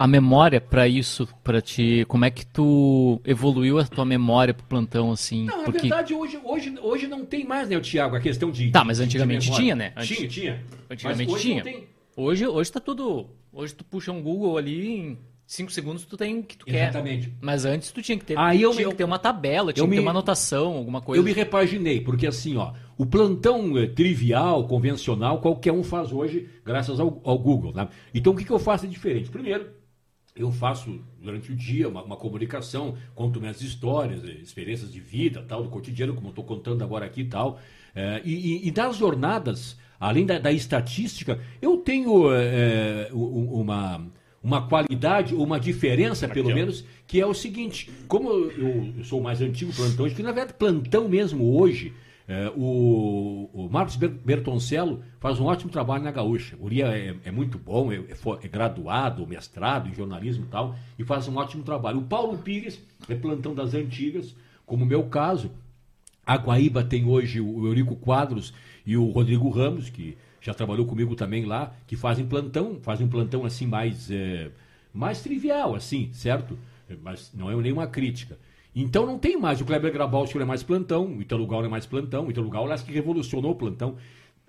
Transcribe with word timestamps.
a 0.00 0.06
memória 0.06 0.60
pra 0.60 0.86
isso, 0.86 1.26
pra 1.42 1.60
te. 1.60 2.04
Como 2.06 2.24
é 2.24 2.30
que 2.30 2.46
tu 2.46 3.20
evoluiu 3.24 3.78
a 3.80 3.84
tua 3.84 4.04
memória 4.04 4.54
pro 4.54 4.64
plantão, 4.64 5.10
assim? 5.10 5.44
Não, 5.44 5.58
na 5.58 5.64
Porque. 5.64 5.80
verdade, 5.88 6.14
hoje, 6.14 6.38
hoje, 6.44 6.74
hoje 6.80 7.06
não 7.08 7.24
tem 7.26 7.44
mais, 7.44 7.68
né, 7.68 7.76
o 7.76 7.80
Thiago, 7.80 8.14
a 8.14 8.20
questão 8.20 8.50
de. 8.50 8.70
Tá, 8.70 8.84
mas 8.84 9.00
antigamente 9.00 9.50
tinha, 9.50 9.74
né? 9.74 9.92
Antes- 9.96 10.16
Tinha, 10.16 10.28
tinha. 10.28 10.64
Antigamente 10.88 11.26
Mas 11.26 11.34
hoje 11.34 11.42
tinha. 11.42 11.56
Não 11.56 11.62
tem. 11.64 11.88
Hoje, 12.16 12.46
hoje 12.46 12.70
tá 12.72 12.78
tudo. 12.80 13.28
Hoje 13.52 13.74
tu 13.74 13.84
puxa 13.84 14.12
um 14.12 14.22
Google 14.22 14.56
ali, 14.56 14.88
em 14.88 15.18
5 15.48 15.72
segundos 15.72 16.04
tu 16.04 16.14
tem 16.14 16.40
o 16.40 16.42
que 16.42 16.58
tu 16.58 16.66
Exatamente. 16.68 17.28
quer. 17.28 17.36
Mas 17.40 17.64
antes 17.64 17.90
tu 17.90 18.02
tinha 18.02 18.18
que 18.18 18.24
ter. 18.26 18.38
Aí 18.38 18.60
eu 18.60 18.70
tinha 18.72 18.84
me- 18.86 18.92
que 18.92 18.98
ter 18.98 19.04
uma 19.04 19.18
tabela, 19.18 19.72
tinha 19.72 19.82
eu 19.82 19.88
que 19.88 19.94
ter 19.94 20.00
me- 20.00 20.04
uma 20.04 20.10
anotação, 20.10 20.74
alguma 20.74 21.00
coisa. 21.00 21.18
Eu 21.18 21.24
me 21.24 21.32
repaginei, 21.32 22.02
porque 22.02 22.26
assim, 22.26 22.58
ó, 22.58 22.74
o 22.98 23.06
plantão 23.06 23.78
eh, 23.78 23.86
trivial, 23.86 24.66
convencional, 24.68 25.40
qualquer 25.40 25.72
um 25.72 25.82
faz 25.82 26.12
hoje, 26.12 26.50
graças 26.62 27.00
ao, 27.00 27.18
ao 27.24 27.38
Google, 27.38 27.72
né? 27.72 27.88
Então 28.14 28.34
o 28.34 28.36
que, 28.36 28.44
que 28.44 28.50
eu 28.50 28.58
faço 28.58 28.86
de 28.86 28.92
diferente? 28.92 29.30
Primeiro, 29.30 29.70
eu 30.36 30.52
faço 30.52 31.00
durante 31.18 31.50
o 31.50 31.56
dia 31.56 31.88
uma, 31.88 32.02
uma 32.04 32.16
comunicação, 32.16 32.96
conto 33.14 33.40
minhas 33.40 33.62
histórias, 33.62 34.22
eh, 34.24 34.32
experiências 34.42 34.92
de 34.92 35.00
vida, 35.00 35.42
tal, 35.48 35.62
do 35.62 35.70
cotidiano, 35.70 36.14
como 36.14 36.26
eu 36.26 36.30
estou 36.32 36.44
contando 36.44 36.84
agora 36.84 37.06
aqui 37.06 37.22
e 37.22 37.24
tal. 37.26 37.58
Eh, 37.94 38.20
e, 38.22 38.34
e- 38.34 38.68
e 38.68 38.70
nas 38.70 38.96
jornadas, 38.96 39.78
além 39.98 40.26
da, 40.26 40.38
da 40.38 40.52
estatística, 40.52 41.40
eu 41.62 41.78
tenho 41.78 42.26
u- 43.12 43.60
uma, 43.60 44.06
uma 44.42 44.66
qualidade, 44.68 45.34
uma 45.34 45.58
diferença, 45.58 46.28
pelo 46.28 46.50
ó. 46.50 46.54
menos, 46.54 46.84
que 47.06 47.20
é 47.20 47.26
o 47.26 47.34
seguinte: 47.34 47.90
como 48.06 48.30
eu, 48.30 48.94
eu 48.98 49.04
sou 49.04 49.20
o 49.20 49.22
mais 49.22 49.40
antigo 49.40 49.72
plantão, 49.72 50.04
hoje, 50.04 50.14
que 50.14 50.22
na 50.22 50.32
verdade, 50.32 50.58
plantão 50.58 51.08
mesmo 51.08 51.58
hoje. 51.58 51.92
É, 52.30 52.52
o, 52.54 53.48
o 53.54 53.68
Marcos 53.70 53.96
Ber- 53.96 54.10
Bertoncello 54.10 55.02
faz 55.18 55.40
um 55.40 55.46
ótimo 55.46 55.70
trabalho 55.70 56.04
na 56.04 56.10
Gaúcha. 56.10 56.56
O 56.60 56.66
Uri 56.66 56.82
é, 56.82 57.16
é 57.24 57.30
muito 57.30 57.56
bom, 57.58 57.90
é, 57.90 57.96
é 57.96 58.14
é 58.42 58.48
graduado, 58.48 59.26
mestrado 59.26 59.88
em 59.88 59.94
jornalismo 59.94 60.44
e 60.44 60.48
tal, 60.48 60.76
e 60.98 61.04
faz 61.04 61.26
um 61.26 61.36
ótimo 61.38 61.62
trabalho. 61.62 62.00
O 62.00 62.04
Paulo 62.04 62.36
Pires 62.36 62.78
é 63.08 63.14
plantão 63.14 63.54
das 63.54 63.72
antigas, 63.72 64.36
como 64.66 64.84
o 64.84 64.86
meu 64.86 65.04
caso. 65.04 65.50
A 66.26 66.36
Guaíba 66.36 66.84
tem 66.84 67.06
hoje 67.06 67.40
o 67.40 67.66
Eurico 67.66 67.96
Quadros 67.96 68.52
e 68.84 68.94
o 68.94 69.06
Rodrigo 69.06 69.48
Ramos, 69.48 69.88
que 69.88 70.18
já 70.48 70.54
trabalhou 70.54 70.86
comigo 70.86 71.14
também 71.14 71.44
lá, 71.44 71.74
que 71.86 71.94
fazem 71.94 72.26
plantão, 72.26 72.78
fazem 72.80 73.06
um 73.06 73.10
plantão 73.10 73.44
assim 73.44 73.66
mais, 73.66 74.10
é, 74.10 74.50
mais 74.94 75.20
trivial, 75.20 75.74
assim, 75.74 76.10
certo? 76.12 76.58
É, 76.88 76.96
Mas 77.02 77.30
não 77.34 77.50
é 77.50 77.56
nenhuma 77.56 77.86
crítica. 77.86 78.38
Então 78.74 79.04
não 79.04 79.18
tem 79.18 79.38
mais. 79.38 79.60
O 79.60 79.64
Kleber 79.64 79.92
Grabowski 79.92 80.38
é 80.38 80.44
mais 80.44 80.62
plantão, 80.62 81.06
o 81.06 81.20
Italo 81.20 81.64
é 81.64 81.68
mais 81.68 81.84
plantão. 81.84 82.26
O 82.26 82.30
Italo 82.30 82.48
Gal, 82.48 82.62
aliás, 82.64 82.82
que 82.82 82.92
revolucionou 82.92 83.52
o 83.52 83.54
plantão. 83.54 83.96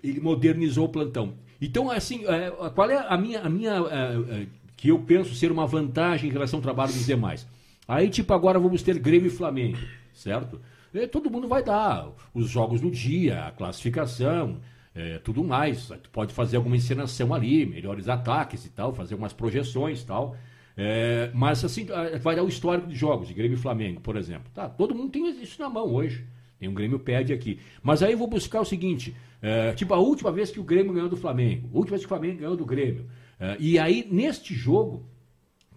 Ele 0.02 0.20
modernizou 0.20 0.86
o 0.86 0.88
plantão. 0.88 1.34
Então, 1.60 1.90
assim, 1.90 2.24
é, 2.26 2.50
qual 2.74 2.88
é 2.88 2.96
a 2.96 3.18
minha, 3.18 3.40
a 3.40 3.50
minha 3.50 3.72
é, 3.72 4.42
é, 4.42 4.46
que 4.76 4.88
eu 4.88 5.00
penso 5.00 5.34
ser 5.34 5.52
uma 5.52 5.66
vantagem 5.66 6.30
em 6.30 6.32
relação 6.32 6.58
ao 6.58 6.62
trabalho 6.62 6.92
dos 6.92 7.04
demais? 7.04 7.46
Aí, 7.86 8.08
tipo, 8.08 8.32
agora 8.32 8.58
vamos 8.58 8.82
ter 8.82 8.98
Grêmio 8.98 9.26
e 9.26 9.30
Flamengo, 9.30 9.76
certo? 10.14 10.60
É, 10.94 11.06
todo 11.06 11.30
mundo 11.30 11.46
vai 11.46 11.62
dar 11.62 12.08
os 12.32 12.48
jogos 12.48 12.80
do 12.80 12.90
dia, 12.90 13.44
a 13.44 13.50
classificação, 13.50 14.56
é, 15.00 15.18
tudo 15.18 15.42
mais. 15.42 15.88
Tu 16.02 16.10
pode 16.10 16.34
fazer 16.34 16.56
alguma 16.56 16.76
encenação 16.76 17.32
ali, 17.32 17.64
melhores 17.64 18.08
ataques 18.08 18.66
e 18.66 18.70
tal, 18.70 18.92
fazer 18.92 19.14
umas 19.14 19.32
projeções 19.32 20.02
e 20.02 20.06
tal. 20.06 20.36
É, 20.76 21.30
mas 21.34 21.64
assim, 21.64 21.86
ah, 21.92 22.18
vai 22.18 22.36
dar 22.36 22.42
o 22.42 22.48
histórico 22.48 22.88
de 22.88 22.94
jogos, 22.94 23.28
de 23.28 23.34
Grêmio 23.34 23.56
e 23.56 23.60
Flamengo, 23.60 24.00
por 24.00 24.16
exemplo. 24.16 24.50
Tá, 24.54 24.68
todo 24.68 24.94
mundo 24.94 25.10
tem 25.10 25.28
isso 25.42 25.60
na 25.60 25.68
mão 25.68 25.92
hoje. 25.94 26.24
Tem 26.58 26.68
um 26.68 26.74
Grêmio 26.74 26.98
pede 26.98 27.32
aqui. 27.32 27.58
Mas 27.82 28.02
aí 28.02 28.12
eu 28.12 28.18
vou 28.18 28.28
buscar 28.28 28.60
o 28.60 28.64
seguinte: 28.64 29.16
é, 29.40 29.72
tipo, 29.72 29.94
a 29.94 29.98
última 29.98 30.30
vez 30.30 30.50
que 30.50 30.60
o 30.60 30.64
Grêmio 30.64 30.92
ganhou 30.92 31.08
do 31.08 31.16
Flamengo, 31.16 31.68
a 31.72 31.76
última 31.76 31.96
vez 31.96 32.02
que 32.02 32.06
o 32.06 32.16
Flamengo 32.16 32.38
ganhou 32.38 32.56
do 32.56 32.66
Grêmio. 32.66 33.06
É, 33.38 33.56
e 33.58 33.78
aí, 33.78 34.06
neste 34.10 34.54
jogo, 34.54 35.06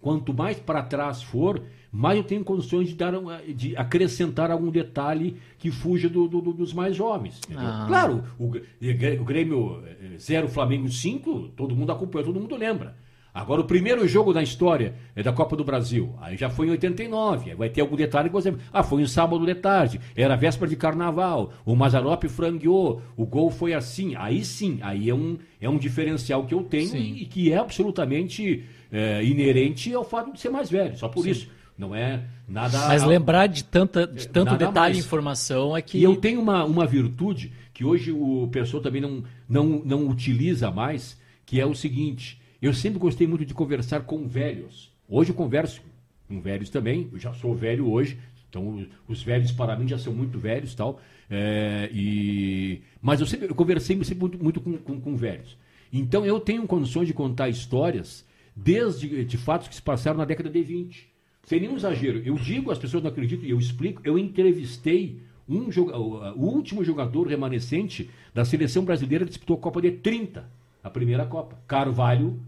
quanto 0.00 0.34
mais 0.34 0.58
para 0.58 0.82
trás 0.82 1.22
for, 1.22 1.62
mais 1.96 2.18
eu 2.18 2.24
tenho 2.24 2.42
condições 2.42 2.88
de, 2.88 2.94
dar 2.96 3.14
um- 3.14 3.28
de 3.54 3.76
acrescentar 3.76 4.50
algum 4.50 4.68
detalhe 4.70 5.36
que 5.58 5.70
fuja 5.70 6.08
do- 6.08 6.26
do- 6.26 6.40
do- 6.40 6.52
dos 6.52 6.72
mais 6.74 6.96
jovens. 6.96 7.40
Ah. 7.56 7.84
Claro, 7.86 8.24
o, 8.38 8.46
o 9.20 9.24
Grêmio 9.24 9.80
0, 10.18 10.48
Flamengo 10.48 10.88
5, 10.88 11.50
todo 11.56 11.76
mundo 11.76 11.92
acompanha, 11.92 12.24
todo 12.24 12.40
mundo 12.40 12.56
lembra. 12.56 12.96
Agora, 13.32 13.60
o 13.60 13.64
primeiro 13.64 14.06
jogo 14.06 14.32
da 14.32 14.40
história 14.42 14.94
é 15.16 15.20
da 15.20 15.32
Copa 15.32 15.56
do 15.56 15.64
Brasil. 15.64 16.14
Aí 16.20 16.36
já 16.36 16.48
foi 16.48 16.68
em 16.68 16.70
89. 16.70 17.50
Aí 17.50 17.56
vai 17.56 17.68
ter 17.68 17.80
algum 17.80 17.96
detalhe 17.96 18.28
que 18.28 18.32
você. 18.32 18.54
Ah, 18.72 18.84
foi 18.84 19.02
um 19.02 19.06
sábado 19.08 19.44
de 19.44 19.54
tarde. 19.56 20.00
Era 20.14 20.36
véspera 20.36 20.68
de 20.70 20.76
carnaval. 20.76 21.52
O 21.66 21.74
Mazarop 21.74 22.22
frangueou. 22.28 23.02
O 23.16 23.26
gol 23.26 23.50
foi 23.50 23.74
assim. 23.74 24.14
Aí 24.16 24.44
sim, 24.44 24.78
aí 24.82 25.10
é 25.10 25.14
um, 25.14 25.36
é 25.60 25.68
um 25.68 25.78
diferencial 25.78 26.44
que 26.46 26.54
eu 26.54 26.62
tenho 26.62 26.90
Sim. 26.90 27.16
e, 27.22 27.26
que 27.26 27.50
é 27.52 27.56
absolutamente 27.58 28.62
é, 28.92 29.24
inerente 29.24 29.92
ao 29.92 30.04
fato 30.04 30.32
de 30.32 30.38
ser 30.40 30.50
mais 30.50 30.70
velho. 30.70 30.96
Só 30.96 31.08
por 31.08 31.26
isso. 31.26 31.48
Não 31.76 31.94
é 31.94 32.24
nada. 32.48 32.86
Mas 32.88 33.02
lembrar 33.02 33.46
de, 33.48 33.64
tanta, 33.64 34.06
de 34.06 34.28
tanto 34.28 34.52
Nada 34.52 34.66
detalhe 34.66 34.96
e 34.96 35.00
informação 35.00 35.76
é 35.76 35.82
que. 35.82 35.98
E 35.98 36.02
eu 36.04 36.16
tenho 36.16 36.40
uma, 36.40 36.64
uma 36.64 36.86
virtude 36.86 37.52
que 37.72 37.84
hoje 37.84 38.12
o 38.12 38.48
pessoal 38.52 38.80
também 38.82 39.00
não, 39.02 39.24
não, 39.48 39.82
não 39.84 40.08
utiliza 40.08 40.70
mais, 40.70 41.18
que 41.44 41.60
é 41.60 41.66
o 41.66 41.74
seguinte: 41.74 42.40
eu 42.62 42.72
sempre 42.72 42.98
gostei 42.98 43.26
muito 43.26 43.44
de 43.44 43.52
conversar 43.54 44.02
com 44.02 44.26
velhos. 44.28 44.92
Hoje 45.08 45.30
eu 45.30 45.34
converso 45.34 45.80
com 46.28 46.40
velhos 46.40 46.70
também, 46.70 47.08
eu 47.12 47.18
já 47.18 47.34
sou 47.34 47.54
velho 47.54 47.90
hoje, 47.90 48.18
então 48.48 48.68
os- 48.76 48.86
os 49.08 49.22
velhos 49.22 49.50
para 49.52 49.76
mim 49.76 49.86
já 49.88 49.98
são 49.98 50.12
muito 50.14 50.38
velhos 50.38 50.74
tal. 50.74 51.00
é, 51.28 51.90
e, 51.92 52.82
mas 53.02 53.20
eu 53.20 53.26
sempre 53.26 53.48
eu 53.48 53.54
conversei 53.54 53.96
sempre 54.04 54.20
muito, 54.20 54.42
muito 54.42 54.60
com, 54.60 54.76
com, 54.78 55.00
com 55.00 55.16
velhos. 55.16 55.56
Então 55.92 56.24
eu 56.24 56.38
tenho 56.38 56.66
condições 56.66 57.06
de 57.08 57.12
contar 57.14 57.48
histórias 57.48 58.24
desde 58.54 59.24
de 59.24 59.36
fatos 59.36 59.66
que 59.68 59.74
se 59.74 59.82
passaram 59.82 60.18
na 60.18 60.24
década 60.24 60.48
de 60.48 60.62
20. 60.62 61.12
Sem 61.44 61.60
nenhum 61.60 61.76
exagero. 61.76 62.22
Eu 62.24 62.34
digo, 62.36 62.70
as 62.70 62.78
pessoas 62.78 63.02
não 63.02 63.10
acreditam, 63.10 63.46
e 63.46 63.50
eu 63.50 63.58
explico, 63.58 64.00
eu 64.04 64.18
entrevistei 64.18 65.20
um 65.48 65.68
o 66.36 66.46
último 66.46 66.82
jogador 66.82 67.26
remanescente 67.26 68.10
da 68.32 68.44
seleção 68.44 68.84
brasileira 68.84 69.24
que 69.24 69.30
disputou 69.30 69.56
a 69.56 69.60
Copa 69.60 69.80
de 69.80 69.92
30, 69.92 70.48
a 70.82 70.90
primeira 70.90 71.26
Copa. 71.26 71.58
Carvalho 71.66 72.40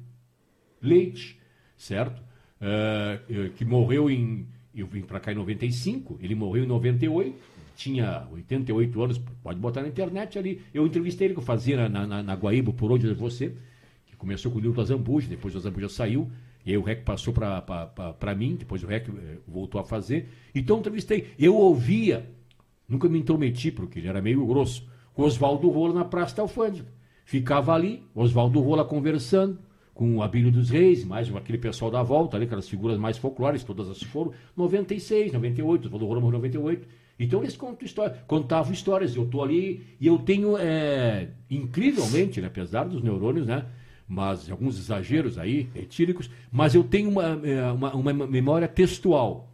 Leite, 0.81 1.39
certo? 1.77 2.23
Eh, 2.61 3.51
que 3.57 3.65
morreu 3.65 4.11
em. 4.11 4.47
Eu 4.75 4.87
vim 4.87 5.03
para 5.03 5.21
cá 5.21 5.33
em 5.33 5.35
95, 5.35 6.19
ele 6.21 6.35
morreu 6.35 6.65
em 6.65 6.67
98, 6.67 7.35
tinha 7.77 8.27
88 8.31 9.03
anos, 9.03 9.21
pode 9.43 9.59
botar 9.59 9.83
na 9.83 9.89
internet 9.89 10.39
ali. 10.39 10.63
Eu 10.73 10.87
entrevistei 10.87 11.29
ele, 11.29 11.35
que 11.35 11.41
eu 11.41 11.45
fazia 11.45 11.89
na, 11.89 12.07
na, 12.07 12.23
na 12.23 12.35
Guaíba, 12.35 12.73
por 12.73 12.93
onde 12.93 13.13
você, 13.15 13.55
que 14.07 14.15
começou 14.17 14.53
com 14.53 14.59
o 14.59 14.61
Nilton 14.61 14.83
Azambuja, 14.83 15.29
depois 15.29 15.55
o 15.55 15.59
Azambuja 15.59 15.89
saiu, 15.89 16.31
e 16.67 16.73
aí 16.73 16.77
o 16.77 16.83
REC 16.83 17.05
passou 17.05 17.33
para 17.33 18.35
mim, 18.35 18.57
depois 18.57 18.83
o 18.83 18.89
REC 18.89 19.09
eh, 19.09 19.39
voltou 19.47 19.81
a 19.81 19.85
fazer. 19.85 20.29
Então 20.53 20.81
entrevistei. 20.81 21.29
Eu 21.39 21.55
ouvia, 21.55 22.29
nunca 22.89 23.09
me 23.09 23.21
intrometi, 23.21 23.71
porque 23.71 24.01
ele 24.01 24.09
era 24.09 24.21
meio 24.21 24.45
grosso, 24.45 24.85
com 25.15 25.23
Oswaldo 25.23 25.71
Rola 25.71 25.95
na 25.95 26.05
Praça 26.05 26.35
da 26.35 26.43
Alfândega. 26.43 26.89
Ficava 27.25 27.73
ali, 27.73 28.03
Oswaldo 28.13 28.61
Rola 28.61 28.85
conversando 28.85 29.61
com 29.95 30.17
o 30.17 30.23
Abílio 30.23 30.51
dos 30.51 30.69
Reis, 30.69 31.05
mais 31.05 31.35
aquele 31.35 31.57
pessoal 31.57 31.89
da 31.89 32.03
volta, 32.03 32.37
ali, 32.37 32.47
aquelas 32.47 32.69
figuras 32.69 32.99
mais 32.99 33.17
folclóricas, 33.17 33.65
todas 33.65 33.89
as 33.89 34.03
foram, 34.03 34.33
96, 34.57 35.33
98, 35.33 35.87
Oswaldo 35.87 36.07
Rola 36.07 36.21
morreu 36.21 36.39
em 36.39 36.43
98. 36.43 36.89
Então 37.19 37.43
eles 37.43 37.57
contam 37.57 37.87
história, 37.87 38.23
contavam 38.27 38.73
histórias, 38.73 39.15
eu 39.15 39.23
estou 39.23 39.43
ali 39.43 39.85
e 40.01 40.07
eu 40.07 40.19
tenho, 40.19 40.59
é, 40.59 41.31
incrivelmente, 41.49 42.41
né, 42.41 42.49
apesar 42.49 42.85
dos 42.85 43.03
neurônios, 43.03 43.47
né, 43.47 43.65
mas 44.09 44.51
alguns 44.51 44.79
exageros 44.79 45.39
aí, 45.39 45.69
etíricos, 45.75 46.31
mas 46.51 46.75
eu 46.75 46.85
tenho 46.85 47.11
uma, 47.11 47.41
é, 47.43 47.71
uma, 47.73 47.95
uma 47.95 48.13
memória 48.13 48.69
textual, 48.69 49.53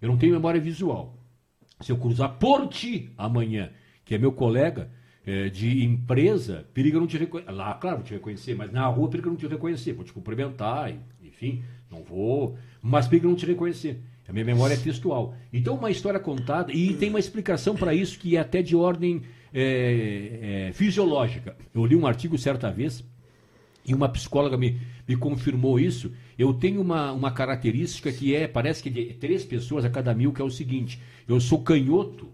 eu 0.00 0.08
não 0.08 0.16
tenho 0.16 0.32
memória 0.32 0.60
visual. 0.60 1.16
Se 1.80 1.92
eu 1.92 1.96
cruzar 1.96 2.38
por 2.38 2.68
ti 2.68 3.12
amanhã, 3.16 3.70
que 4.04 4.14
é 4.14 4.18
meu 4.18 4.32
colega, 4.32 4.90
eh, 5.24 5.48
de 5.50 5.84
empresa, 5.84 6.66
periga 6.74 6.98
não 6.98 7.06
te 7.06 7.16
reconhecer. 7.16 7.52
Lá, 7.52 7.74
claro, 7.74 7.98
vou 7.98 8.06
te 8.06 8.14
reconhecer, 8.14 8.56
mas 8.56 8.72
na 8.72 8.86
rua 8.86 9.08
periga 9.08 9.28
não 9.28 9.36
te 9.36 9.46
reconhecer. 9.46 9.92
Vou 9.92 10.04
te 10.04 10.12
cumprimentar, 10.12 10.92
enfim, 11.22 11.62
não 11.90 12.02
vou. 12.02 12.56
Mas 12.80 13.06
periga 13.06 13.28
não 13.28 13.36
te 13.36 13.46
reconhecer. 13.46 14.00
A 14.28 14.32
minha 14.32 14.44
memória 14.44 14.74
é 14.74 14.76
textual. 14.76 15.34
Então, 15.52 15.74
uma 15.74 15.90
história 15.90 16.18
contada, 16.18 16.72
e 16.72 16.94
tem 16.94 17.08
uma 17.08 17.20
explicação 17.20 17.76
para 17.76 17.94
isso 17.94 18.18
que 18.18 18.36
é 18.36 18.40
até 18.40 18.62
de 18.62 18.74
ordem 18.74 19.22
eh, 19.52 20.68
eh, 20.68 20.72
fisiológica. 20.72 21.56
Eu 21.72 21.84
li 21.84 21.94
um 21.94 22.06
artigo 22.06 22.36
certa 22.38 22.70
vez 22.70 23.04
e 23.86 23.94
uma 23.94 24.08
psicóloga 24.08 24.56
me, 24.56 24.80
me 25.08 25.16
confirmou 25.16 25.78
isso. 25.78 26.12
Eu 26.38 26.52
tenho 26.54 26.80
uma, 26.80 27.12
uma 27.12 27.30
característica 27.32 28.12
que 28.12 28.34
é, 28.34 28.46
parece 28.46 28.82
que 28.82 28.90
de 28.90 29.14
três 29.14 29.44
pessoas 29.44 29.84
a 29.84 29.90
cada 29.90 30.14
mil, 30.14 30.32
que 30.32 30.40
é 30.40 30.44
o 30.44 30.50
seguinte: 30.50 31.00
eu 31.28 31.40
sou 31.40 31.62
canhoto 31.62 32.28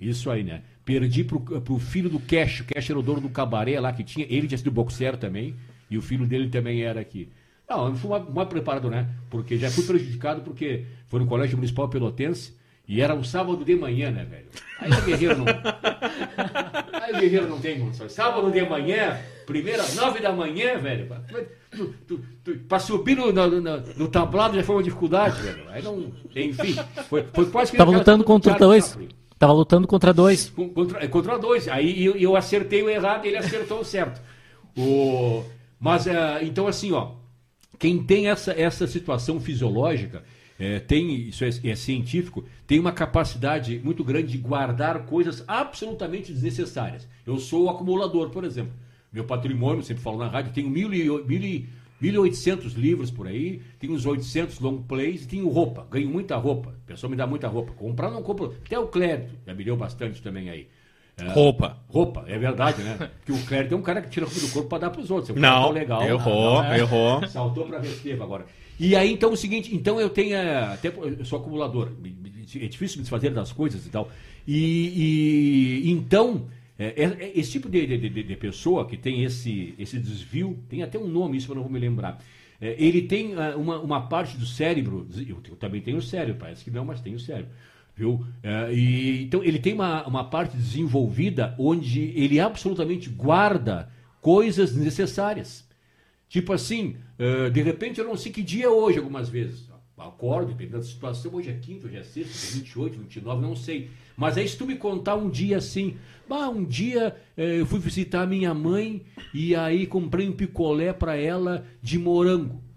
Isso 0.00 0.30
aí, 0.30 0.42
né? 0.44 0.62
Perdi 0.84 1.24
pro, 1.24 1.40
pro 1.40 1.78
filho 1.78 2.08
do 2.08 2.20
Cash. 2.20 2.60
O 2.60 2.64
Cash 2.64 2.90
era 2.90 2.98
o 2.98 3.02
dono 3.02 3.20
do 3.20 3.28
cabaré 3.28 3.78
lá 3.80 3.92
que 3.92 4.04
tinha. 4.04 4.26
Ele 4.28 4.46
tinha 4.46 4.58
sido 4.58 4.70
boxer 4.70 5.16
também. 5.16 5.54
E 5.90 5.96
o 5.96 6.02
filho 6.02 6.26
dele 6.26 6.48
também 6.48 6.82
era 6.82 7.00
aqui. 7.00 7.30
Não, 7.68 7.88
eu 7.88 7.94
fui 7.94 8.10
mais, 8.10 8.28
mais 8.28 8.48
preparado, 8.48 8.90
né? 8.90 9.08
Porque 9.28 9.56
já 9.58 9.70
fui 9.70 9.84
prejudicado 9.84 10.42
porque 10.42 10.84
foi 11.06 11.20
no 11.20 11.26
Colégio 11.26 11.56
Municipal 11.56 11.88
Pelotense. 11.88 12.56
E 12.86 13.02
era 13.02 13.14
um 13.14 13.22
sábado 13.22 13.62
de 13.62 13.76
manhã, 13.76 14.10
né, 14.10 14.24
velho? 14.24 14.46
Aí 14.80 14.90
o 14.90 15.04
Guerreiro 15.04 15.36
não. 15.36 15.44
Aí 17.02 17.12
o 17.12 17.20
Guerreiro 17.20 17.46
não 17.46 17.60
tem 17.60 17.78
condições. 17.78 18.12
Sábado 18.12 18.50
de 18.50 18.62
manhã, 18.62 19.18
primeira, 19.46 19.86
nove 19.94 20.20
da 20.20 20.32
manhã, 20.32 20.78
velho. 20.78 21.06
Tu- 21.70 21.94
tu- 22.06 22.20
tu- 22.44 22.58
Pra 22.68 22.78
subir 22.78 23.16
no, 23.16 23.32
no, 23.32 23.60
no- 23.60 23.80
no 23.96 24.08
tablado 24.08 24.56
já 24.56 24.62
foi 24.62 24.76
uma 24.76 24.82
dificuldade, 24.82 25.40
velho. 25.42 25.68
Aí 25.68 25.82
não. 25.82 26.12
Enfim, 26.34 26.74
foi, 27.08 27.24
foi 27.32 27.46
quase 27.50 27.70
que. 27.72 27.76
Tava 27.76 27.90
lutando 27.90 28.18
do 28.18 28.26
contra 28.26 28.54
dois. 28.58 28.98
Tava 29.38 29.52
lutando 29.52 29.86
contra 29.86 30.12
dois. 30.12 30.50
Contra, 30.50 31.04
é, 31.04 31.08
contra 31.08 31.38
dois. 31.38 31.68
Aí 31.68 32.04
eu, 32.04 32.16
eu 32.16 32.34
acertei 32.36 32.82
o 32.82 32.88
errado 32.88 33.24
e 33.24 33.28
ele 33.28 33.36
acertou 33.36 33.80
o 33.80 33.84
certo. 33.84 34.20
O, 34.76 35.44
mas, 35.78 36.06
eh, 36.06 36.40
então, 36.42 36.66
assim, 36.66 36.92
ó. 36.92 37.12
Quem 37.78 38.02
tem 38.02 38.28
essa, 38.28 38.50
essa 38.52 38.88
situação 38.88 39.38
fisiológica, 39.38 40.24
eh, 40.58 40.80
tem, 40.80 41.28
isso 41.28 41.44
é, 41.44 41.50
é 41.70 41.74
científico, 41.76 42.44
tem 42.66 42.80
uma 42.80 42.90
capacidade 42.90 43.80
muito 43.84 44.02
grande 44.02 44.32
de 44.32 44.38
guardar 44.38 45.04
coisas 45.06 45.44
absolutamente 45.46 46.32
desnecessárias. 46.32 47.06
Eu 47.24 47.38
sou 47.38 47.66
o 47.66 47.70
acumulador, 47.70 48.30
por 48.30 48.42
exemplo. 48.42 48.72
Meu 49.12 49.24
patrimônio, 49.24 49.82
sempre 49.82 50.02
falo 50.02 50.18
na 50.18 50.28
rádio, 50.28 50.52
tenho 50.52 50.68
mil 50.68 50.92
e, 50.92 51.04
mil 51.26 51.42
e, 51.42 51.66
1.800 52.00 52.74
livros 52.76 53.10
por 53.10 53.26
aí, 53.26 53.60
tenho 53.80 53.92
uns 53.92 54.06
800 54.06 54.60
long 54.60 54.82
plays 54.82 55.24
e 55.24 55.28
tenho 55.28 55.48
roupa. 55.48 55.86
Ganho 55.90 56.08
muita 56.08 56.36
roupa. 56.36 56.70
A 56.70 56.86
pessoa 56.86 57.10
me 57.10 57.16
dá 57.16 57.26
muita 57.26 57.48
roupa. 57.48 57.72
Comprar 57.72 58.10
não 58.10 58.22
compro. 58.22 58.54
Até 58.64 58.78
o 58.78 58.86
Clédio 58.86 59.30
já 59.46 59.52
me 59.52 59.64
deu 59.64 59.76
bastante 59.76 60.22
também 60.22 60.48
aí. 60.48 60.68
É, 61.16 61.32
Roupa. 61.32 61.78
Roupa, 61.88 62.24
é 62.28 62.38
verdade, 62.38 62.80
né? 62.82 63.10
Porque 63.18 63.32
o 63.32 63.44
Clério 63.44 63.74
é 63.74 63.76
um 63.76 63.82
cara 63.82 64.00
que 64.00 64.08
tira 64.08 64.24
roupa 64.24 64.40
do 64.40 64.48
corpo 64.52 64.68
para 64.68 64.78
dar 64.78 64.90
para 64.90 65.00
os 65.00 65.10
outros. 65.10 65.30
É 65.30 65.32
um 65.32 65.42
Não, 65.42 65.72
legal. 65.72 66.00
errou, 66.04 66.58
Ah, 66.58 66.62
não, 66.62 66.72
é. 66.72 66.78
errou. 66.78 67.26
Saltou 67.26 67.66
para 67.66 67.80
Resteva 67.80 68.22
agora. 68.22 68.46
E 68.78 68.94
aí, 68.94 69.12
então, 69.12 69.30
é 69.30 69.32
o 69.32 69.36
seguinte, 69.36 69.74
então 69.74 70.00
eu 70.00 70.08
tenho, 70.08 70.36
eh, 70.36 70.62
até 70.74 70.92
eu 70.96 71.24
sou 71.24 71.40
acumulador, 71.40 71.90
é 72.54 72.68
difícil 72.68 72.98
me 72.98 73.02
desfazer 73.02 73.30
das 73.30 73.50
coisas 73.50 73.84
e 73.84 73.90
tal. 73.90 74.08
E, 74.46 75.82
e, 75.84 75.90
então, 75.90 76.46
é, 76.78 77.02
é- 77.04 77.16
é 77.24 77.38
esse 77.38 77.52
tipo 77.52 77.68
de, 77.68 77.86
de- 77.86 78.08
de- 78.24 78.36
pessoa 78.36 78.86
que 78.86 78.96
tem 78.96 79.24
esse, 79.24 79.74
esse 79.78 79.98
desvio, 79.98 80.58
tem 80.68 80.82
até 80.82 80.98
um 80.98 81.08
nome, 81.08 81.36
isso 81.38 81.50
eu 81.50 81.56
não 81.56 81.62
vou 81.62 81.72
me 81.72 81.78
lembrar. 81.78 82.22
É, 82.60 82.74
ele 82.78 83.02
tem 83.02 83.34
ah, 83.36 83.56
uma, 83.56 83.78
uma 83.80 84.08
parte 84.08 84.36
do 84.36 84.46
cérebro, 84.46 85.06
eu, 85.16 85.38
eu 85.48 85.56
também 85.56 85.80
tenho 85.80 86.00
cérebro, 86.02 86.40
parece 86.40 86.64
que 86.64 86.70
não, 86.70 86.84
mas 86.84 87.00
tenho 87.00 87.18
cérebro. 87.18 87.50
Viu? 87.96 88.24
É, 88.42 88.72
e, 88.72 89.24
então 89.24 89.42
ele 89.42 89.58
tem 89.58 89.72
uma, 89.74 90.06
uma 90.06 90.24
parte 90.24 90.56
desenvolvida 90.56 91.54
onde 91.58 92.00
ele 92.14 92.38
absolutamente 92.38 93.08
guarda 93.10 93.90
coisas 94.20 94.74
necessárias. 94.74 95.66
Tipo 96.28 96.52
assim, 96.52 96.96
eh, 97.18 97.50
de 97.50 97.62
repente 97.62 97.98
eu 98.00 98.06
não 98.06 98.16
sei 98.16 98.30
que 98.32 98.42
dia 98.42 98.66
é 98.66 98.68
hoje 98.68 98.98
algumas 98.98 99.28
vezes. 99.28 99.67
Acordo, 99.98 100.52
dependendo 100.52 100.78
da 100.78 100.82
situação, 100.84 101.34
hoje 101.34 101.50
é 101.50 101.54
quinta, 101.54 101.86
hoje 101.86 101.96
é 101.96 102.02
sexta, 102.02 102.32
hoje 102.32 102.58
é 102.58 102.60
28, 102.60 102.98
29, 102.98 103.42
não 103.42 103.56
sei. 103.56 103.90
Mas 104.16 104.38
aí 104.38 104.48
se 104.48 104.56
tu 104.56 104.66
me 104.66 104.76
contar 104.76 105.16
um 105.16 105.28
dia 105.28 105.58
assim, 105.58 105.96
bah, 106.28 106.48
um 106.48 106.64
dia 106.64 107.16
eh, 107.36 107.60
eu 107.60 107.66
fui 107.66 107.78
visitar 107.78 108.26
minha 108.26 108.54
mãe 108.54 109.04
e 109.34 109.54
aí 109.54 109.86
comprei 109.86 110.28
um 110.28 110.32
picolé 110.32 110.92
para 110.92 111.16
ela 111.16 111.66
de 111.82 111.98
morango. 111.98 112.67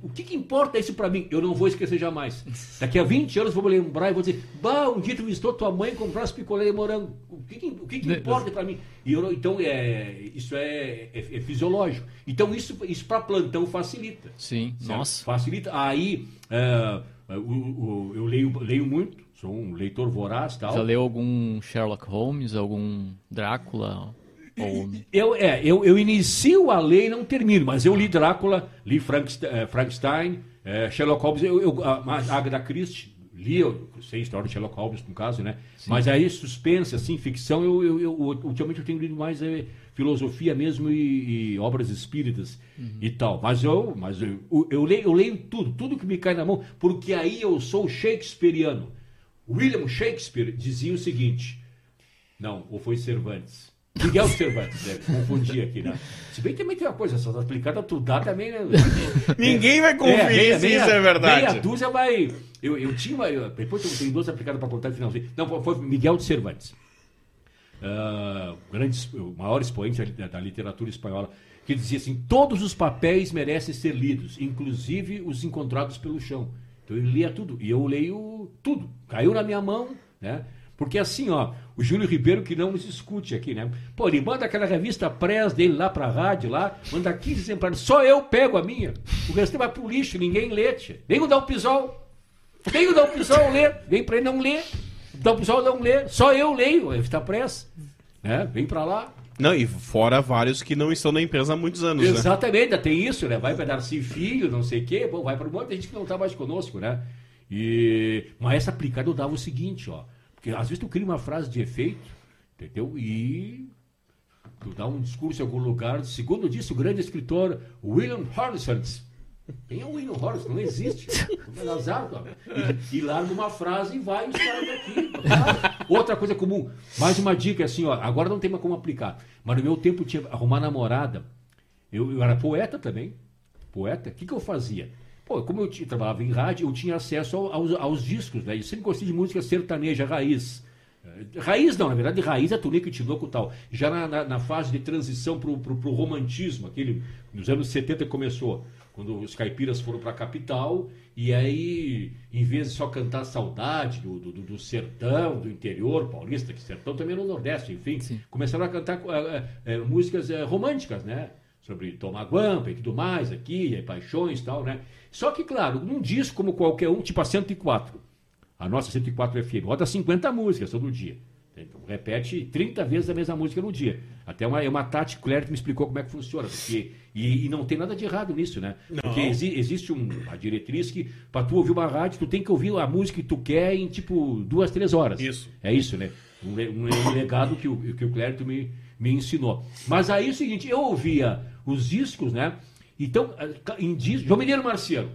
O 0.00 0.08
que, 0.08 0.22
que 0.22 0.36
importa 0.36 0.78
isso 0.78 0.94
pra 0.94 1.10
mim? 1.10 1.26
Eu 1.28 1.40
não 1.42 1.54
vou 1.54 1.66
esquecer 1.66 1.98
jamais. 1.98 2.44
Daqui 2.78 3.00
a 3.00 3.02
20 3.02 3.36
anos 3.40 3.52
eu 3.54 3.60
vou 3.60 3.68
me 3.68 3.76
lembrar 3.76 4.10
e 4.10 4.12
vou 4.12 4.22
dizer: 4.22 4.40
Bah, 4.62 4.88
um 4.88 5.00
dia 5.00 5.16
tu 5.16 5.24
visitou 5.24 5.52
tua 5.52 5.72
mãe 5.72 5.90
e 5.92 5.96
comprasse 5.96 6.32
picolé 6.32 6.64
de 6.66 6.72
morango. 6.72 7.16
O 7.28 7.42
que, 7.42 7.56
que, 7.56 7.66
o 7.66 7.86
que, 7.88 7.98
que 7.98 8.12
importa 8.12 8.48
pra 8.52 8.62
mim? 8.62 8.78
E 9.04 9.12
eu 9.12 9.32
então, 9.32 9.56
é, 9.58 10.20
isso 10.36 10.54
é, 10.54 11.08
é- 11.12 11.28
é 11.32 11.40
fisiológico. 11.40 12.06
Então, 12.26 12.54
isso, 12.54 12.78
isso 12.84 13.04
para 13.06 13.22
plantão 13.22 13.66
facilita. 13.66 14.30
Sim, 14.36 14.74
Certo? 14.78 14.98
nossa. 14.98 15.24
Facilita. 15.24 15.70
Aí, 15.76 16.28
é, 16.48 17.02
o- 17.34 17.40
o- 17.40 18.12
eu 18.14 18.24
leio, 18.24 18.56
leio 18.60 18.86
muito, 18.86 19.16
sou 19.34 19.52
um 19.52 19.72
leitor 19.74 20.08
voraz 20.08 20.56
tal. 20.56 20.74
Já 20.74 20.82
leu 20.82 21.00
algum 21.02 21.60
Sherlock 21.60 22.04
Holmes, 22.06 22.54
algum 22.54 23.10
Drácula? 23.28 24.14
Ou... 24.58 24.90
Eu, 25.12 25.34
é, 25.34 25.60
eu, 25.64 25.84
eu 25.84 25.98
inicio 25.98 26.70
a 26.70 26.78
ler 26.78 27.06
e 27.06 27.08
não 27.08 27.24
termino, 27.24 27.64
mas 27.66 27.84
eu 27.86 27.94
li 27.96 28.06
Drácula, 28.08 28.70
li 28.84 28.98
Frankenstein, 29.00 29.50
eh, 29.50 29.66
Frankenstein 29.66 30.40
eh, 30.64 30.90
Sherlock 30.90 31.22
Holmes, 31.22 31.42
eu, 31.42 31.60
eu, 31.60 31.82
a, 31.84 31.94
a 32.04 32.36
Agatha 32.36 32.60
Christie, 32.60 33.12
li, 33.34 33.58
eu 33.58 33.88
sei 34.02 34.20
a 34.20 34.22
história 34.22 34.46
de 34.46 34.52
Sherlock 34.52 34.76
Holmes, 34.76 35.02
no 35.08 35.14
caso, 35.14 35.42
né? 35.42 35.56
Mas 35.86 36.06
aí 36.06 36.28
suspense, 36.28 36.94
assim, 36.94 37.16
ficção, 37.16 37.64
eu, 37.64 37.82
eu, 37.82 38.00
eu- 38.00 38.12
ultimamente 38.44 38.80
eu 38.80 38.84
tenho 38.84 38.98
lido 38.98 39.16
mais 39.16 39.40
eh, 39.42 39.64
filosofia 39.94 40.54
mesmo 40.54 40.90
e, 40.90 41.54
e 41.54 41.58
obras 41.58 41.88
espíritas 41.88 42.58
e 43.00 43.10
tal. 43.10 43.40
Mas 43.42 43.64
eu, 43.64 43.94
mas 43.96 44.20
eu, 44.20 44.38
eu, 44.70 44.84
leio, 44.84 45.02
eu 45.02 45.12
leio 45.12 45.36
tudo, 45.36 45.72
tudo 45.72 45.96
que 45.98 46.06
me 46.06 46.18
cai 46.18 46.34
na 46.34 46.44
mão, 46.44 46.62
porque 46.78 47.12
aí 47.14 47.40
eu 47.40 47.58
sou 47.60 47.88
shakespeariano. 47.88 48.92
William 49.48 49.88
Shakespeare 49.88 50.52
dizia 50.52 50.92
o 50.94 50.98
seguinte, 50.98 51.58
não, 52.38 52.66
ou 52.70 52.78
foi 52.78 52.96
Cervantes. 52.96 53.71
Miguel 53.94 54.26
Cervantes, 54.28 54.84
deve 54.84 55.00
confundir 55.04 55.62
aqui, 55.64 55.82
né? 55.82 55.98
Se 56.32 56.40
bem 56.40 56.54
que 56.54 56.62
também 56.62 56.76
tem 56.76 56.86
uma 56.86 56.94
coisa, 56.94 57.16
essa 57.16 57.38
aplicada 57.38 57.82
tu 57.82 58.00
dá 58.00 58.20
também, 58.20 58.50
né? 58.50 58.58
Ninguém 59.38 59.80
vai 59.80 59.96
conferir 59.96 60.26
meia- 60.26 60.58
se 60.58 60.66
meia- 60.66 60.80
isso 60.80 60.90
é 60.90 61.00
verdade. 61.00 61.46
Meia 61.52 61.60
dúzia 61.60 61.90
vai. 61.90 62.30
Eu, 62.62 62.78
eu 62.78 62.94
tinha 62.96 63.14
uma. 63.14 63.28
eu- 63.28 63.50
depois 63.50 63.84
eu 63.84 63.98
tenho 63.98 64.10
duas 64.12 64.28
aplicadas 64.28 64.58
para 64.58 64.68
contar 64.68 64.88
no 64.88 64.94
finalzinho. 64.94 65.28
Não, 65.36 65.62
foi- 65.62 65.78
Miguel 65.78 66.16
de 66.16 66.24
Cervantes. 66.24 66.74
O 67.82 68.72
grande, 68.72 69.08
o 69.14 69.34
maior 69.36 69.60
expoente 69.60 70.04
da, 70.04 70.28
da 70.28 70.40
literatura 70.40 70.88
espanhola, 70.88 71.30
que 71.66 71.74
dizia 71.74 71.98
assim: 71.98 72.24
todos 72.28 72.62
os 72.62 72.74
papéis 72.74 73.32
merecem 73.32 73.74
ser 73.74 73.94
lidos, 73.94 74.40
inclusive 74.40 75.20
os 75.20 75.42
encontrados 75.44 75.98
pelo 75.98 76.20
chão. 76.20 76.50
Então 76.84 76.96
ele 76.96 77.10
lia 77.10 77.30
tudo, 77.30 77.58
e 77.60 77.70
eu 77.70 77.84
leio 77.86 78.50
tudo. 78.62 78.88
Caiu 79.08 79.34
na 79.34 79.42
minha 79.42 79.60
mão, 79.60 79.90
né? 80.20 80.44
Porque 80.76 80.98
assim, 80.98 81.28
ó, 81.30 81.52
o 81.76 81.82
Júlio 81.82 82.06
Ribeiro 82.06 82.42
que 82.42 82.54
não 82.54 82.72
nos 82.72 82.84
escute 82.84 83.34
aqui, 83.34 83.54
né? 83.54 83.70
Pô, 83.96 84.08
ele 84.08 84.20
manda 84.20 84.44
aquela 84.44 84.66
revista 84.66 85.08
press 85.08 85.52
dele 85.52 85.74
lá 85.74 85.88
pra 85.88 86.08
rádio, 86.08 86.50
lá, 86.50 86.78
manda 86.90 87.12
15 87.12 87.40
exemplares, 87.40 87.78
só 87.78 88.04
eu 88.04 88.22
pego 88.22 88.56
a 88.56 88.62
minha. 88.62 88.94
O 89.28 89.32
resto 89.32 89.56
vai 89.56 89.68
pro 89.68 89.88
lixo, 89.88 90.18
ninguém 90.18 90.50
lê. 90.50 90.72
tia. 90.72 91.00
Nem 91.08 91.20
o 91.20 91.26
Dal 91.26 91.42
Pisol. 91.42 92.06
Nem 92.72 92.88
o 92.88 92.94
Dal 92.94 93.08
Pisol 93.08 93.50
lê. 93.50 93.70
Vem 93.88 94.04
pra 94.04 94.16
ele 94.16 94.24
não 94.24 94.40
ler. 94.40 94.62
O 95.14 95.18
Dal 95.18 95.36
Pisol 95.36 95.62
não 95.62 95.80
lê. 95.80 96.08
Só 96.08 96.32
eu 96.32 96.52
leio 96.52 96.90
a 96.90 96.94
revista 96.94 97.20
press. 97.20 97.70
Né? 98.22 98.48
Vem 98.52 98.66
pra 98.66 98.84
lá. 98.84 99.12
Não, 99.38 99.54
e 99.54 99.66
fora 99.66 100.20
vários 100.20 100.62
que 100.62 100.76
não 100.76 100.92
estão 100.92 101.10
na 101.10 101.20
empresa 101.20 101.54
há 101.54 101.56
muitos 101.56 101.82
anos, 101.82 102.04
né? 102.04 102.10
Exatamente, 102.10 102.64
ainda 102.64 102.78
tem 102.78 103.06
isso, 103.06 103.26
né? 103.26 103.38
Vai 103.38 103.54
para 103.54 103.64
Darcy 103.64 104.00
Filho, 104.02 104.50
não 104.50 104.62
sei 104.62 104.82
o 104.82 104.84
quê, 104.84 105.08
bom, 105.10 105.22
vai 105.22 105.36
para 105.36 105.48
um 105.48 105.50
monte 105.50 105.68
de 105.68 105.74
gente 105.76 105.88
que 105.88 105.94
não 105.94 106.02
está 106.02 106.16
mais 106.18 106.34
conosco, 106.34 106.78
né? 106.78 107.00
E... 107.50 108.26
Mas 108.38 108.54
essa 108.54 108.70
aplicada 108.70 109.08
eu 109.08 109.14
dava 109.14 109.32
o 109.32 109.38
seguinte, 109.38 109.90
ó. 109.90 110.04
Porque 110.42 110.50
às 110.50 110.68
vezes 110.68 110.80
tu 110.80 110.88
cria 110.88 111.04
uma 111.04 111.20
frase 111.20 111.48
de 111.48 111.60
efeito, 111.60 112.10
entendeu? 112.56 112.98
E 112.98 113.70
tu 114.58 114.70
dá 114.70 114.88
um 114.88 115.00
discurso 115.00 115.40
em 115.40 115.44
algum 115.44 115.60
lugar. 115.60 116.04
Segundo 116.04 116.50
disse 116.50 116.72
o 116.72 116.74
grande 116.74 117.00
escritor 117.00 117.60
William 117.82 118.26
Horace. 118.36 119.04
Quem 119.68 119.82
é 119.82 119.84
o 119.84 119.92
William 119.92 120.20
Horace? 120.20 120.48
Não 120.48 120.58
existe. 120.58 121.06
É 121.56 121.68
azar. 121.68 122.10
E, 122.90 122.96
e 122.96 123.00
larga 123.00 123.32
uma 123.32 123.50
frase 123.50 123.94
e 123.94 124.00
vai 124.00 124.28
os 124.28 124.34
caras 124.36 124.66
daqui. 124.66 125.12
Outra 125.88 126.16
coisa 126.16 126.34
comum. 126.34 126.68
Mais 126.98 127.20
uma 127.20 127.36
dica 127.36 127.64
assim, 127.64 127.84
ó. 127.84 127.92
Agora 127.92 128.28
não 128.28 128.40
tem 128.40 128.50
mais 128.50 128.60
como 128.60 128.74
aplicar. 128.74 129.18
Mas 129.44 129.58
no 129.58 129.62
meu 129.62 129.76
tempo 129.76 130.04
tinha 130.04 130.26
arrumar 130.26 130.58
namorada. 130.58 131.24
Eu, 131.92 132.10
eu 132.10 132.20
era 132.20 132.34
poeta 132.34 132.80
também. 132.80 133.14
Poeta. 133.70 134.10
O 134.10 134.12
que, 134.12 134.26
que 134.26 134.34
eu 134.34 134.40
fazia? 134.40 134.90
Pô, 135.24 135.42
como 135.42 135.60
eu 135.62 135.68
trabalhava 135.86 136.22
em 136.22 136.30
rádio, 136.30 136.68
eu 136.68 136.72
tinha 136.72 136.96
acesso 136.96 137.36
ao- 137.36 137.52
aos, 137.52 137.72
aos 137.74 138.02
discos, 138.04 138.44
né? 138.44 138.56
Eu 138.56 138.62
sempre 138.62 138.84
gostei 138.84 139.06
de 139.06 139.12
música 139.14 139.40
sertaneja, 139.40 140.04
raiz. 140.04 140.64
Eh, 141.04 141.38
Raiz 141.38 141.76
não, 141.76 141.88
na 141.88 141.94
verdade, 141.94 142.20
raiz 142.20 142.52
é 142.52 142.58
Tunico 142.58 142.88
e 142.88 142.90
Tinoco 142.90 143.26
tal. 143.28 143.52
Já 143.70 143.90
na, 143.90 144.06
na, 144.08 144.24
na 144.24 144.38
fase 144.38 144.70
de 144.72 144.78
transição 144.80 145.38
pro, 145.38 145.56
pro 145.58 145.90
romantismo, 145.90 146.66
aquele 146.68 147.02
nos 147.32 147.48
anos 147.48 147.68
70 147.68 148.04
que 148.04 148.10
começou, 148.10 148.64
quando 148.92 149.18
os 149.18 149.34
caipiras 149.34 149.80
foram 149.80 149.98
pra 149.98 150.12
capital, 150.12 150.90
e 151.16 151.32
aí, 151.32 152.12
em 152.32 152.44
vez 152.44 152.68
de 152.70 152.74
só 152.76 152.86
cantar 152.88 153.24
saudade 153.24 154.00
do, 154.00 154.18
do, 154.18 154.32
do- 154.32 154.58
sertão, 154.58 155.40
do 155.40 155.48
interior 155.48 156.08
paulista, 156.08 156.52
que 156.52 156.60
sertão 156.60 156.94
também 156.94 157.14
é 157.14 157.18
no 157.18 157.26
Nordeste, 157.26 157.72
enfim, 157.72 157.98
começaram 158.30 158.64
a 158.64 158.68
cantar 158.68 159.00
eh, 159.08 159.44
eh, 159.64 159.78
músicas 159.78 160.30
eh, 160.30 160.42
românticas, 160.44 161.02
né? 161.04 161.30
Sobre 161.62 161.92
tomar 161.92 162.24
guampa 162.24 162.70
e 162.70 162.74
tudo 162.74 162.92
mais 162.92 163.30
aqui, 163.32 163.74
e 163.74 163.82
paixões 163.82 164.40
e 164.40 164.44
tal, 164.44 164.64
né? 164.64 164.80
Só 165.10 165.30
que, 165.30 165.44
claro, 165.44 165.78
num 165.80 166.00
disco 166.00 166.34
como 166.36 166.52
qualquer 166.54 166.88
um, 166.88 167.00
tipo 167.00 167.20
a 167.20 167.24
104, 167.24 168.00
a 168.58 168.68
nossa 168.68 168.90
104 168.90 169.42
FM, 169.44 169.64
roda 169.64 169.86
50 169.86 170.30
músicas 170.32 170.70
todo 170.70 170.90
dia. 170.90 171.16
Então, 171.54 171.80
repete 171.86 172.46
30 172.50 172.82
vezes 172.84 173.10
a 173.10 173.14
mesma 173.14 173.36
música 173.36 173.60
no 173.60 173.70
dia. 173.70 174.00
Até 174.26 174.46
uma, 174.46 174.62
uma 174.62 174.82
tática, 174.84 175.20
o 175.20 175.24
Clérito 175.24 175.50
me 175.52 175.54
explicou 175.54 175.86
como 175.86 175.98
é 175.98 176.02
que 176.02 176.10
funciona. 176.10 176.48
Porque, 176.48 176.92
e, 177.14 177.44
e 177.44 177.48
não 177.50 177.64
tem 177.66 177.76
nada 177.76 177.94
de 177.94 178.04
errado 178.06 178.34
nisso, 178.34 178.58
né? 178.58 178.74
Porque 179.02 179.20
exi- 179.20 179.58
existe 179.58 179.92
um, 179.92 180.08
uma 180.22 180.36
diretriz 180.36 180.90
que, 180.90 181.10
para 181.30 181.44
tu 181.44 181.56
ouvir 181.56 181.70
uma 181.72 181.86
rádio, 181.86 182.18
tu 182.18 182.26
tem 182.26 182.42
que 182.42 182.50
ouvir 182.50 182.74
a 182.78 182.86
música 182.86 183.20
que 183.20 183.28
tu 183.28 183.36
quer 183.36 183.74
em, 183.74 183.86
tipo, 183.86 184.42
duas, 184.46 184.70
três 184.70 184.94
horas. 184.94 185.20
Isso. 185.20 185.50
É 185.62 185.72
isso, 185.72 185.96
né? 185.98 186.10
Um, 186.42 186.52
um, 186.54 186.88
um 187.08 187.10
legado 187.12 187.54
que 187.54 187.68
o, 187.68 187.76
que 187.94 188.04
o 188.06 188.10
Clérito 188.10 188.46
me, 188.46 188.70
me 188.98 189.12
ensinou. 189.12 189.62
Mas 189.86 190.08
aí 190.08 190.28
é 190.28 190.30
o 190.30 190.34
seguinte, 190.34 190.66
eu 190.68 190.80
ouvia 190.80 191.38
os 191.64 191.88
discos, 191.88 192.32
né? 192.32 192.58
Então, 192.98 193.34
eh, 193.38 193.54
em 193.78 193.94
disco, 193.94 194.26
João 194.28 194.38
Mineiro 194.38 194.62
Marciano, 194.62 195.10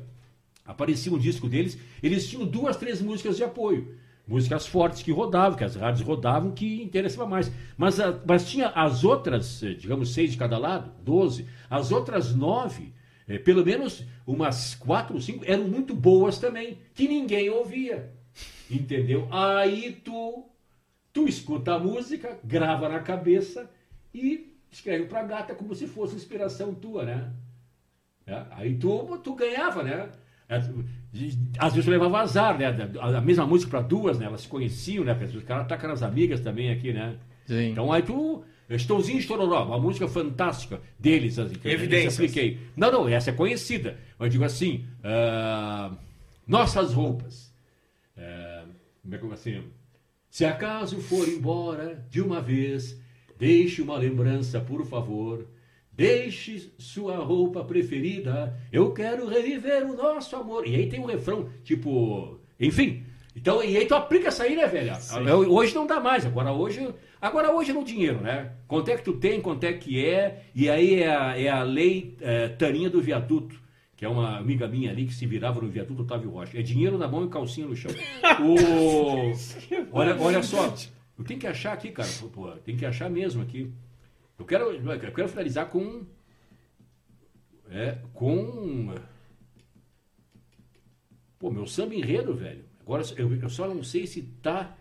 aparecia 0.65 1.13
um 1.13 1.17
disco 1.17 1.47
deles, 1.47 1.77
eles 2.03 2.27
tinham 2.27 2.45
duas, 2.45 2.77
três 2.77 3.01
músicas 3.01 3.37
de 3.37 3.43
apoio. 3.43 3.95
Músicas 4.27 4.67
fortes 4.67 5.01
que 5.01 5.11
rodavam, 5.11 5.57
que 5.57 5.63
as 5.63 5.77
rádios 5.77 6.05
rodavam, 6.05 6.51
que 6.51 6.83
interessava 6.83 7.25
mais. 7.25 7.49
Mas, 7.77 7.95
mas 8.25 8.49
tinha 8.49 8.67
as 8.67 9.05
outras, 9.05 9.63
eh, 9.63 9.73
digamos, 9.73 10.13
seis 10.13 10.31
de 10.31 10.37
cada 10.37 10.57
lado, 10.57 10.91
doze. 11.01 11.47
As 11.69 11.91
outras 11.93 12.35
nove, 12.35 12.93
eh, 13.25 13.37
pelo 13.37 13.63
menos 13.63 14.03
umas 14.25 14.75
quatro 14.75 15.15
ou 15.15 15.21
cinco, 15.21 15.45
eram 15.47 15.65
muito 15.69 15.95
boas 15.95 16.37
também, 16.39 16.77
que 16.93 17.07
ninguém 17.07 17.49
ouvia. 17.49 18.11
Entendeu? 18.69 19.29
Aí 19.31 19.93
tu, 20.03 20.45
tu 21.13 21.25
escuta 21.25 21.75
a 21.75 21.79
música, 21.79 22.37
grava 22.43 22.89
na 22.89 22.99
cabeça 22.99 23.71
e 24.13 24.56
escreve 24.71 25.05
pra 25.05 25.23
gata 25.23 25.55
como 25.55 25.73
se 25.75 25.87
fosse 25.87 26.15
inspiração 26.15 26.73
tua, 26.73 27.03
né? 27.05 27.31
É, 28.25 28.43
Aí 28.51 28.75
tu, 28.75 29.17
tu 29.23 29.35
ganhava, 29.35 29.83
né? 29.83 30.09
É, 30.49 30.57
Às 31.59 31.73
vezes 31.73 31.85
tu 31.85 31.91
levava 31.91 32.19
azar, 32.19 32.57
né? 32.57 32.65
A 32.99 33.17
a 33.17 33.21
mesma 33.21 33.45
música 33.45 33.69
para 33.71 33.81
duas, 33.81 34.17
né? 34.19 34.25
Elas 34.25 34.41
se 34.41 34.47
conheciam, 34.47 35.03
né? 35.03 35.13
Os 35.13 35.43
caras 35.43 35.63
atacam 35.65 35.91
as 35.91 36.03
amigas 36.03 36.39
também 36.41 36.71
aqui, 36.71 36.93
né? 36.93 37.17
Sim. 37.45 37.71
Então 37.71 37.91
aí 37.91 38.01
tu. 38.01 38.43
Estouzinho 38.69 39.21
Chororó, 39.21 39.63
uma 39.65 39.79
música 39.79 40.09
fantástica 40.09 40.81
deles. 40.99 41.39
assim, 41.39 41.55
que 41.55 41.65
eu 41.67 41.71
Evidências. 41.71 42.13
expliquei. 42.13 42.59
Não, 42.75 42.91
não, 42.91 43.07
essa 43.07 43.29
é 43.29 43.33
conhecida. 43.33 43.97
Eu 44.19 44.27
digo 44.27 44.43
assim: 44.43 44.85
ah, 45.03 45.95
Nossas 46.45 46.93
roupas. 46.93 47.53
É, 48.17 48.63
como 49.01 49.15
é 49.15 49.17
que 49.17 49.23
eu 49.23 49.31
assim? 49.31 49.63
Se 50.29 50.43
acaso 50.43 50.99
for 50.99 51.27
embora 51.29 52.05
de 52.09 52.21
uma 52.21 52.41
vez, 52.41 52.99
deixe 53.37 53.81
uma 53.81 53.97
lembrança, 53.97 54.59
por 54.59 54.85
favor. 54.85 55.45
Deixe 55.91 56.71
sua 56.77 57.15
roupa 57.17 57.63
preferida. 57.63 58.55
Eu 58.71 58.91
quero 58.93 59.27
reviver 59.27 59.83
o 59.83 59.95
nosso 59.95 60.35
amor. 60.35 60.67
E 60.67 60.75
aí 60.75 60.87
tem 60.87 60.99
um 60.99 61.05
refrão, 61.05 61.49
tipo. 61.63 62.39
Enfim. 62.59 63.03
Então, 63.35 63.63
e 63.63 63.75
aí 63.77 63.85
tu 63.85 63.95
aplica 63.95 64.27
essa 64.27 64.43
aí, 64.43 64.55
né, 64.55 64.67
velha? 64.67 64.97
Eu- 65.27 65.51
Hoje 65.51 65.73
não 65.73 65.87
dá 65.87 65.99
mais. 65.99 66.25
Agora 66.25 66.51
hoje. 66.51 66.87
Agora 67.19 67.51
hoje 67.51 67.71
é 67.71 67.73
no 67.73 67.83
dinheiro, 67.83 68.21
né? 68.21 68.51
Quanto 68.67 68.89
é 68.89 68.95
que 68.97 69.03
tu 69.03 69.13
tem, 69.13 69.41
quanto 69.41 69.63
é 69.63 69.73
que 69.73 70.03
é. 70.05 70.43
E 70.53 70.69
aí 70.69 71.01
é 71.01 71.15
a, 71.15 71.39
é 71.39 71.49
a 71.49 71.63
lei 71.63 72.15
é, 72.21 72.47
Taninha 72.49 72.89
do 72.89 73.01
Viaduto 73.01 73.67
que 73.95 74.05
é 74.05 74.07
uma 74.07 74.37
amiga 74.37 74.67
minha 74.67 74.91
ali 74.91 75.07
que 75.07 75.13
se 75.15 75.25
virava 75.25 75.59
no 75.59 75.67
viaduto 75.67 76.03
Otávio 76.03 76.29
Rocha. 76.29 76.59
É 76.59 76.61
dinheiro 76.61 76.99
na 76.99 77.07
mão 77.07 77.25
e 77.25 77.29
calcinha 77.29 77.65
no 77.65 77.75
chão. 77.75 77.89
O... 78.39 79.33
olha, 79.91 80.15
olha 80.21 80.43
só, 80.43 80.71
eu 81.17 81.25
tenho 81.25 81.39
que 81.39 81.47
achar 81.47 81.73
aqui, 81.73 81.91
cara, 81.91 82.09
pô, 82.33 82.51
tem 82.57 82.77
que 82.77 82.85
achar 82.85 83.09
mesmo 83.09 83.41
aqui. 83.41 83.71
Eu 84.37 84.45
quero, 84.45 84.71
eu 84.71 85.13
quero 85.13 85.29
finalizar 85.29 85.69
com 85.69 86.05
é, 87.69 87.97
com 88.13 88.93
pô, 91.39 91.51
meu 91.51 91.65
samba 91.65 91.95
enredo, 91.95 92.35
velho. 92.35 92.65
Agora 92.81 93.03
eu, 93.17 93.33
eu 93.35 93.49
só 93.49 93.67
não 93.67 93.83
sei 93.83 94.05
se 94.05 94.21
tá 94.41 94.77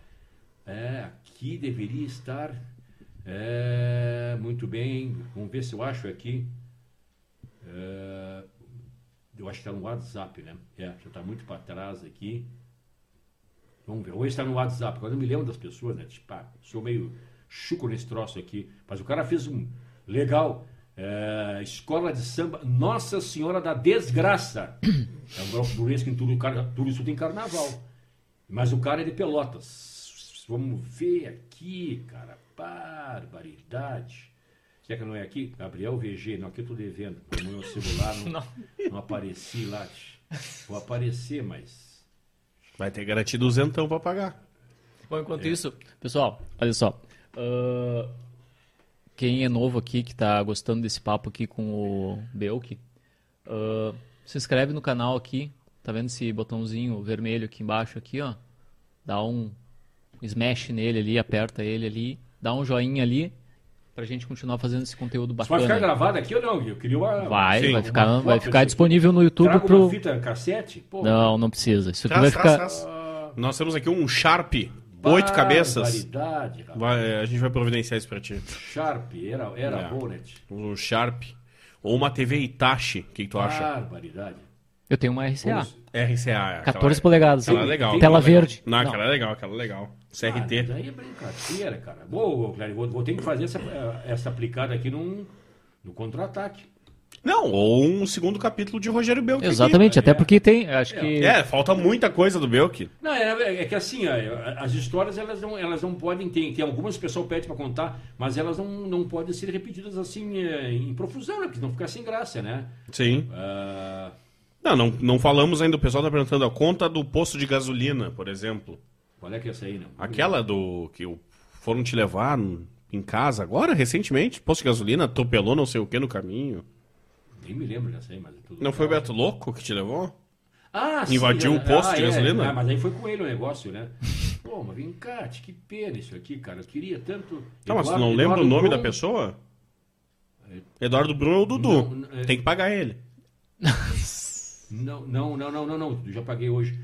é, 0.65 1.09
aqui 1.25 1.57
deveria 1.57 2.05
estar 2.05 2.55
é, 3.25 4.37
muito 4.39 4.67
bem. 4.67 5.13
Vamos 5.33 5.51
ver 5.51 5.63
se 5.63 5.73
eu 5.73 5.81
acho 5.81 6.07
aqui. 6.07 6.47
É, 7.65 8.43
eu 9.37 9.49
acho 9.49 9.61
que 9.61 9.67
está 9.67 9.71
no 9.71 9.85
WhatsApp, 9.85 10.41
né? 10.41 10.55
É, 10.77 10.85
já 10.85 11.07
está 11.07 11.21
muito 11.21 11.43
para 11.45 11.59
trás 11.59 12.03
aqui. 12.03 12.45
Vamos 13.87 14.05
ver. 14.05 14.11
Hoje 14.11 14.27
está 14.27 14.43
no 14.43 14.53
WhatsApp. 14.53 14.97
Agora 14.97 15.13
eu 15.13 15.17
me 15.17 15.25
lembro 15.25 15.45
das 15.45 15.55
pessoas, 15.57 15.95
né? 15.95 16.03
Tipo, 16.03 16.33
ah, 16.33 16.45
sou 16.61 16.81
meio 16.81 17.15
chuco 17.47 17.87
nesse 17.87 18.05
troço 18.05 18.37
aqui. 18.37 18.69
Mas 18.87 18.99
o 18.99 19.05
cara 19.05 19.23
fez 19.23 19.47
um 19.47 19.65
legal. 20.05 20.67
é, 20.97 21.59
escola 21.63 22.11
de 22.11 22.21
samba 22.21 22.59
Nossa 22.65 23.21
Senhora 23.21 23.61
da 23.61 23.73
Desgraça. 23.73 24.77
É 24.83 25.41
um 25.43 25.51
grupo 25.51 25.69
burlesco 25.75 26.09
em 26.09 26.15
tudo, 26.15 26.37
tudo 26.75 26.89
isso 26.89 27.03
tem 27.03 27.15
carnaval. 27.15 27.81
Mas 28.49 28.73
o 28.73 28.79
cara 28.79 29.01
é 29.01 29.05
de 29.05 29.11
Pelotas. 29.11 30.43
Vamos 30.47 30.81
ver 30.87 31.27
aqui, 31.27 32.03
cara. 32.07 32.37
Barbaridade. 32.55 34.31
Será 34.81 34.97
que 34.99 35.05
não 35.05 35.15
é 35.15 35.21
aqui? 35.21 35.53
Gabriel 35.57 35.97
VG. 35.97 36.37
Não, 36.37 36.47
aqui 36.47 36.61
eu 36.61 36.65
tô 36.65 36.73
devendo. 36.73 37.21
No 37.43 37.51
meu 37.51 37.63
celular 37.63 38.15
não, 38.25 38.43
não 38.89 38.97
apareci 38.97 39.65
lá. 39.65 39.87
Vou 40.67 40.77
aparecer, 40.77 41.43
mas. 41.43 41.86
Vai 42.77 42.91
ter 42.91 43.03
garantido 43.05 43.45
duzentão 43.45 43.87
pra 43.87 43.99
pagar. 43.99 44.43
Bom, 45.09 45.19
enquanto 45.19 45.47
isso, 45.47 45.73
pessoal, 45.99 46.41
olha 46.59 46.73
só. 46.73 46.99
ah, 47.35 48.09
quem 49.15 49.43
é 49.43 49.49
novo 49.49 49.79
aqui, 49.79 50.03
que 50.03 50.15
tá 50.15 50.41
gostando 50.43 50.81
desse 50.81 51.01
papo 51.01 51.29
aqui 51.29 51.47
com 51.47 51.73
o 51.73 52.23
Belk, 52.33 52.77
ah, 53.47 53.93
se 54.25 54.37
inscreve 54.37 54.73
no 54.73 54.81
canal 54.81 55.15
aqui. 55.15 55.51
Tá 55.81 55.91
vendo 55.91 56.07
esse 56.07 56.31
botãozinho 56.33 57.01
vermelho 57.01 57.45
aqui 57.45 57.63
embaixo 57.63 57.97
aqui, 57.97 58.21
ó? 58.21 58.35
Dá 59.05 59.23
um 59.23 59.49
smash 60.21 60.69
nele 60.69 60.99
ali, 60.99 61.17
aperta 61.17 61.63
ele 61.63 61.85
ali, 61.85 62.19
dá 62.41 62.53
um 62.53 62.65
joinha 62.65 63.03
ali 63.03 63.31
pra 63.97 64.05
gente 64.05 64.27
continuar 64.27 64.59
fazendo 64.59 64.83
esse 64.83 64.95
conteúdo 64.95 65.31
Isso 65.39 65.49
vai 65.49 65.59
ficar 65.59 65.73
bacana. 65.73 65.79
gravado 65.95 66.19
aqui 66.19 66.35
ou 66.35 66.39
não? 66.41 66.61
Eu 66.61 66.75
queria 66.75 66.99
uma. 66.99 67.27
Vai, 67.27 67.57
Sim, 67.61 67.65
vai 67.71 67.81
uma 67.81 67.83
ficar, 67.83 68.05
foto 68.05 68.23
vai 68.25 68.39
ficar 68.39 68.59
aqui. 68.59 68.65
disponível 68.67 69.11
no 69.11 69.23
YouTube 69.23 69.45
Traga 69.49 69.65
pro 69.65 69.81
uma 69.81 69.89
fita 69.89 70.19
cassete? 70.19 70.81
Pô, 70.87 71.01
Não, 71.01 71.35
não 71.35 71.49
precisa. 71.49 71.89
Isso 71.89 72.05
aqui 72.05 72.13
Traz, 72.15 72.31
vai 72.33 72.43
traz, 72.43 72.73
ficar 72.75 72.85
traz. 72.85 73.33
Nós 73.35 73.57
temos 73.57 73.73
aqui 73.73 73.89
um 73.89 74.07
Sharp, 74.07 74.53
oito 75.03 75.33
cabeças. 75.33 76.03
Barbaridade, 76.05 76.61
rapaz. 76.61 76.79
Vai- 76.79 77.15
a 77.21 77.25
gente 77.25 77.39
vai 77.39 77.49
providenciar 77.49 77.97
isso 77.97 78.07
pra 78.07 78.19
ti. 78.21 78.39
Sharp, 78.71 79.11
era, 79.15 79.51
era 79.55 79.77
É. 79.79 79.89
Bonnet. 79.89 80.35
Um 80.51 80.75
Sharp. 80.75 81.23
Ou 81.81 81.95
uma 81.95 82.11
TV 82.11 82.37
Itachi, 82.37 82.99
o 82.99 83.03
que, 83.13 83.23
que 83.23 83.27
tu 83.29 83.39
acha? 83.39 83.59
Barbaridade. 83.63 84.35
Eu 84.89 84.97
tenho 84.97 85.11
uma 85.13 85.25
RCA. 85.27 85.49
Vamos- 85.55 85.77
RCA. 85.93 86.31
é, 86.31 86.61
14 86.61 86.69
aquela- 86.69 87.01
polegadas. 87.01 87.47
Aquela 87.49 87.63
é 87.63 87.67
legal. 87.67 87.89
Tela 87.91 87.97
aquela 87.97 88.17
é 88.17 88.21
legal. 88.21 88.41
verde. 88.41 88.63
Não, 88.65 88.77
Não. 88.81 88.87
aquela 88.87 89.03
é 89.03 89.07
legal, 89.07 89.31
aquela 89.33 89.53
é 89.53 89.57
legal. 89.57 89.89
Ah, 89.99 90.05
CRT. 90.11 90.61
mas 90.61 90.71
aí 90.71 90.87
é 90.87 90.91
brincadeira, 90.91 91.77
cara. 91.77 92.05
Boa, 92.09 92.53
Clério, 92.53 92.75
vou, 92.75 92.87
vou 92.89 93.03
ter 93.03 93.13
que 93.15 93.21
fazer 93.23 93.43
essa, 93.45 93.59
eh, 93.59 94.11
essa 94.11 94.29
aplicada 94.29 94.73
aqui 94.73 94.89
num, 94.89 95.25
no 95.83 95.91
contra-ataque. 95.93 96.63
Não, 97.23 97.51
ou 97.51 97.83
um 97.83 98.05
segundo 98.05 98.37
capítulo 98.39 98.79
de 98.79 98.89
Rogério 98.89 99.21
Belk. 99.21 99.41
aqui. 99.43 99.51
Exatamente, 99.51 99.99
até 99.99 100.13
porque 100.13 100.39
tem, 100.39 100.69
acho 100.69 100.95
É. 100.95 100.99
que... 100.99 101.25
É, 101.25 101.43
falta 101.43 101.73
muita 101.75 102.09
coisa 102.09 102.39
do 102.39 102.47
Belk. 102.47 102.89
Não, 103.01 103.11
é, 103.13 103.61
é 103.61 103.65
que 103.65 103.75
assim, 103.75 104.07
ó, 104.07 104.11
as 104.63 104.73
histórias 104.73 105.17
elas 105.17 105.41
não, 105.41 105.57
elas 105.57 105.81
não 105.81 105.93
podem 105.93 106.29
ter. 106.29 106.53
Tem 106.53 106.63
algumas 106.63 106.95
que 106.95 106.99
o 106.99 107.01
pessoal 107.01 107.25
pede 107.25 107.47
para 107.47 107.55
contar, 107.55 107.99
mas 108.17 108.37
elas 108.37 108.57
não, 108.57 108.65
não 108.65 109.07
podem 109.07 109.33
ser 109.33 109.49
repetidas 109.49 109.97
assim 109.97 110.37
eh, 110.37 110.71
em 110.71 110.93
profusão, 110.93 111.41
né? 111.41 111.47
Porque 111.47 111.59
não 111.59 111.71
fica 111.71 111.87
sem 111.87 112.03
graça, 112.03 112.41
né? 112.41 112.65
Sim. 112.91 113.27
Ah, 113.33 114.11
Não, 114.67 114.75
não, 114.75 114.89
não 115.01 115.19
falamos 115.19 115.61
ainda, 115.61 115.75
o 115.77 115.79
pessoal 115.79 116.03
tá 116.03 116.11
perguntando 116.11 116.43
a 116.45 116.51
conta 116.51 116.89
do 116.89 117.03
posto 117.05 117.37
de 117.37 117.45
gasolina, 117.45 118.11
por 118.11 118.27
exemplo. 118.27 118.79
Qual 119.19 119.31
é 119.33 119.39
que 119.39 119.47
é 119.47 119.51
essa 119.51 119.65
aí, 119.65 119.77
não? 119.79 119.87
Aquela 119.97 120.41
do 120.43 120.89
que 120.93 121.05
o- 121.05 121.19
foram 121.61 121.83
te 121.83 121.95
levar 121.95 122.37
em 122.91 123.01
casa 123.01 123.43
agora, 123.43 123.73
recentemente, 123.73 124.41
posto 124.41 124.61
de 124.61 124.65
gasolina, 124.65 125.05
atropelou 125.05 125.55
não 125.55 125.65
sei 125.65 125.81
o 125.81 125.87
que 125.87 125.99
no 125.99 126.07
caminho. 126.07 126.63
Nem 127.43 127.53
me 127.55 127.65
lembro 127.65 127.91
dessa 127.91 128.11
aí, 128.13 128.19
mas 128.19 128.33
é 128.33 128.37
tudo. 128.47 128.63
Não 128.63 128.71
foi 128.73 128.85
o 128.85 128.89
Beto 128.89 129.11
Louco 129.13 129.53
que 129.53 129.63
te 129.63 129.73
levou? 129.73 130.13
Ah, 130.73 131.05
Invadiu 131.09 131.51
um 131.53 131.59
posto 131.59 131.95
de 131.95 132.03
é. 132.03 132.05
gasolina? 132.05 132.49
Ah, 132.49 132.53
mas 132.53 132.67
aí 132.69 132.77
foi 132.77 132.91
com 132.91 133.07
ele 133.07 133.23
o 133.23 133.25
negócio, 133.25 133.71
né? 133.71 133.87
Pô, 134.43 134.63
mas 134.63 134.75
vem 134.75 134.91
cá, 134.93 135.27
que 135.27 135.51
pena 135.53 135.97
isso 135.97 136.15
aqui, 136.15 136.37
cara. 136.37 136.59
Eu 136.59 136.63
queria 136.65 136.99
tanto. 136.99 137.41
Tá, 137.65 137.73
mas 137.73 137.87
tu 137.87 137.93
Eduardo- 137.93 137.99
não 137.99 138.09
lembra 138.09 138.39
o 138.39 138.43
Eduardo 138.43 138.47
nome 138.49 138.61
Brum- 138.69 138.77
da 138.77 138.79
pessoa? 138.79 139.37
Eduardo 140.79 141.13
Bruno 141.15 141.39
ou 141.39 141.45
Dudu? 141.45 141.69
Não, 141.69 141.89
não, 141.95 142.19
é- 142.19 142.23
Tem 142.25 142.37
que 142.37 142.43
pagar 142.43 142.71
ele. 142.71 142.97
Não, 144.69 145.01
não, 145.05 145.37
não, 145.37 145.51
não, 145.51 145.65
não, 145.65 145.77
não. 145.77 146.01
Já 146.07 146.21
paguei 146.21 146.49
hoje. 146.49 146.77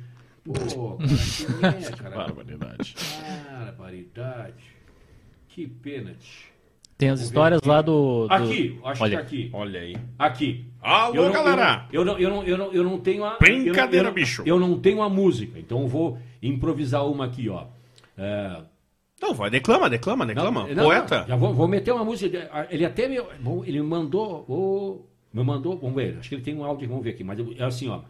Pô, 0.44 0.54
cara, 1.62 1.74
que 1.74 1.86
é, 1.86 1.92
cara. 1.92 2.16
Barbaridade. 2.16 2.96
Barbaridade. 3.50 4.64
Que 5.50 5.68
pena. 5.68 6.14
tch. 6.20 6.52
Tem 6.98 7.10
as 7.10 7.22
histórias 7.22 7.60
aqui. 7.60 7.68
lá 7.68 7.82
do. 7.82 8.28
do- 8.28 8.34
Aqui, 8.34 8.80
acho 8.84 9.04
Olha, 9.04 9.18
que 9.18 9.22
tá 9.24 9.28
aqui. 9.28 9.50
Olha 9.54 9.80
aí. 9.82 9.96
Aqui. 10.18 10.66
Alô, 10.82 11.16
Eu 11.16 11.24
não- 11.26 11.32
galera! 11.34 11.88
Eu 11.92 12.06
não, 12.06 12.18
eu, 12.20 12.30
não, 12.30 12.44
eu, 12.44 12.58
não, 12.58 12.72
eu 12.74 12.84
não 12.84 13.00
tenho 13.00 13.24
a. 13.26 13.38
Brincadeira, 13.38 13.76
eu 13.76 13.88
não- 13.88 13.98
eu 13.98 14.04
não- 14.04 14.14
bicho. 14.14 14.44
Eu 14.46 14.60
não 14.60 14.80
tenho 14.80 15.02
a 15.02 15.10
música, 15.10 15.60
então 15.60 15.82
eu 15.82 15.88
vou 15.88 16.18
improvisar 16.42 17.06
uma 17.08 17.26
aqui, 17.26 17.50
ó. 17.50 17.66
É, 18.18 18.62
Não, 19.22 19.34
vai, 19.34 19.50
declama, 19.50 19.90
declama, 19.90 20.26
declama. 20.26 20.68
Não, 20.68 20.84
Poeta. 20.84 21.22
não, 21.22 21.28
já 21.28 21.36
vou, 21.36 21.54
vou 21.54 21.68
meter 21.68 21.92
uma 21.94 22.04
música. 22.06 22.50
Ele 22.70 22.86
até 22.86 23.08
me, 23.08 23.20
bom, 23.40 23.64
ele 23.66 23.82
me 23.82 23.88
mandou, 23.88 24.46
ô, 24.48 25.06
me 25.34 25.44
mandou, 25.44 25.78
vamos 25.78 25.96
ver, 25.96 26.18
acho 26.20 26.30
que 26.30 26.36
ele 26.36 26.44
tem 26.44 26.56
um 26.56 26.64
áudio, 26.64 26.88
vamos 26.88 27.04
ver 27.04 27.12
aqui, 27.12 27.24
mas 27.24 27.40
é 27.58 27.64
assim, 27.64 27.90
ó. 27.90 28.02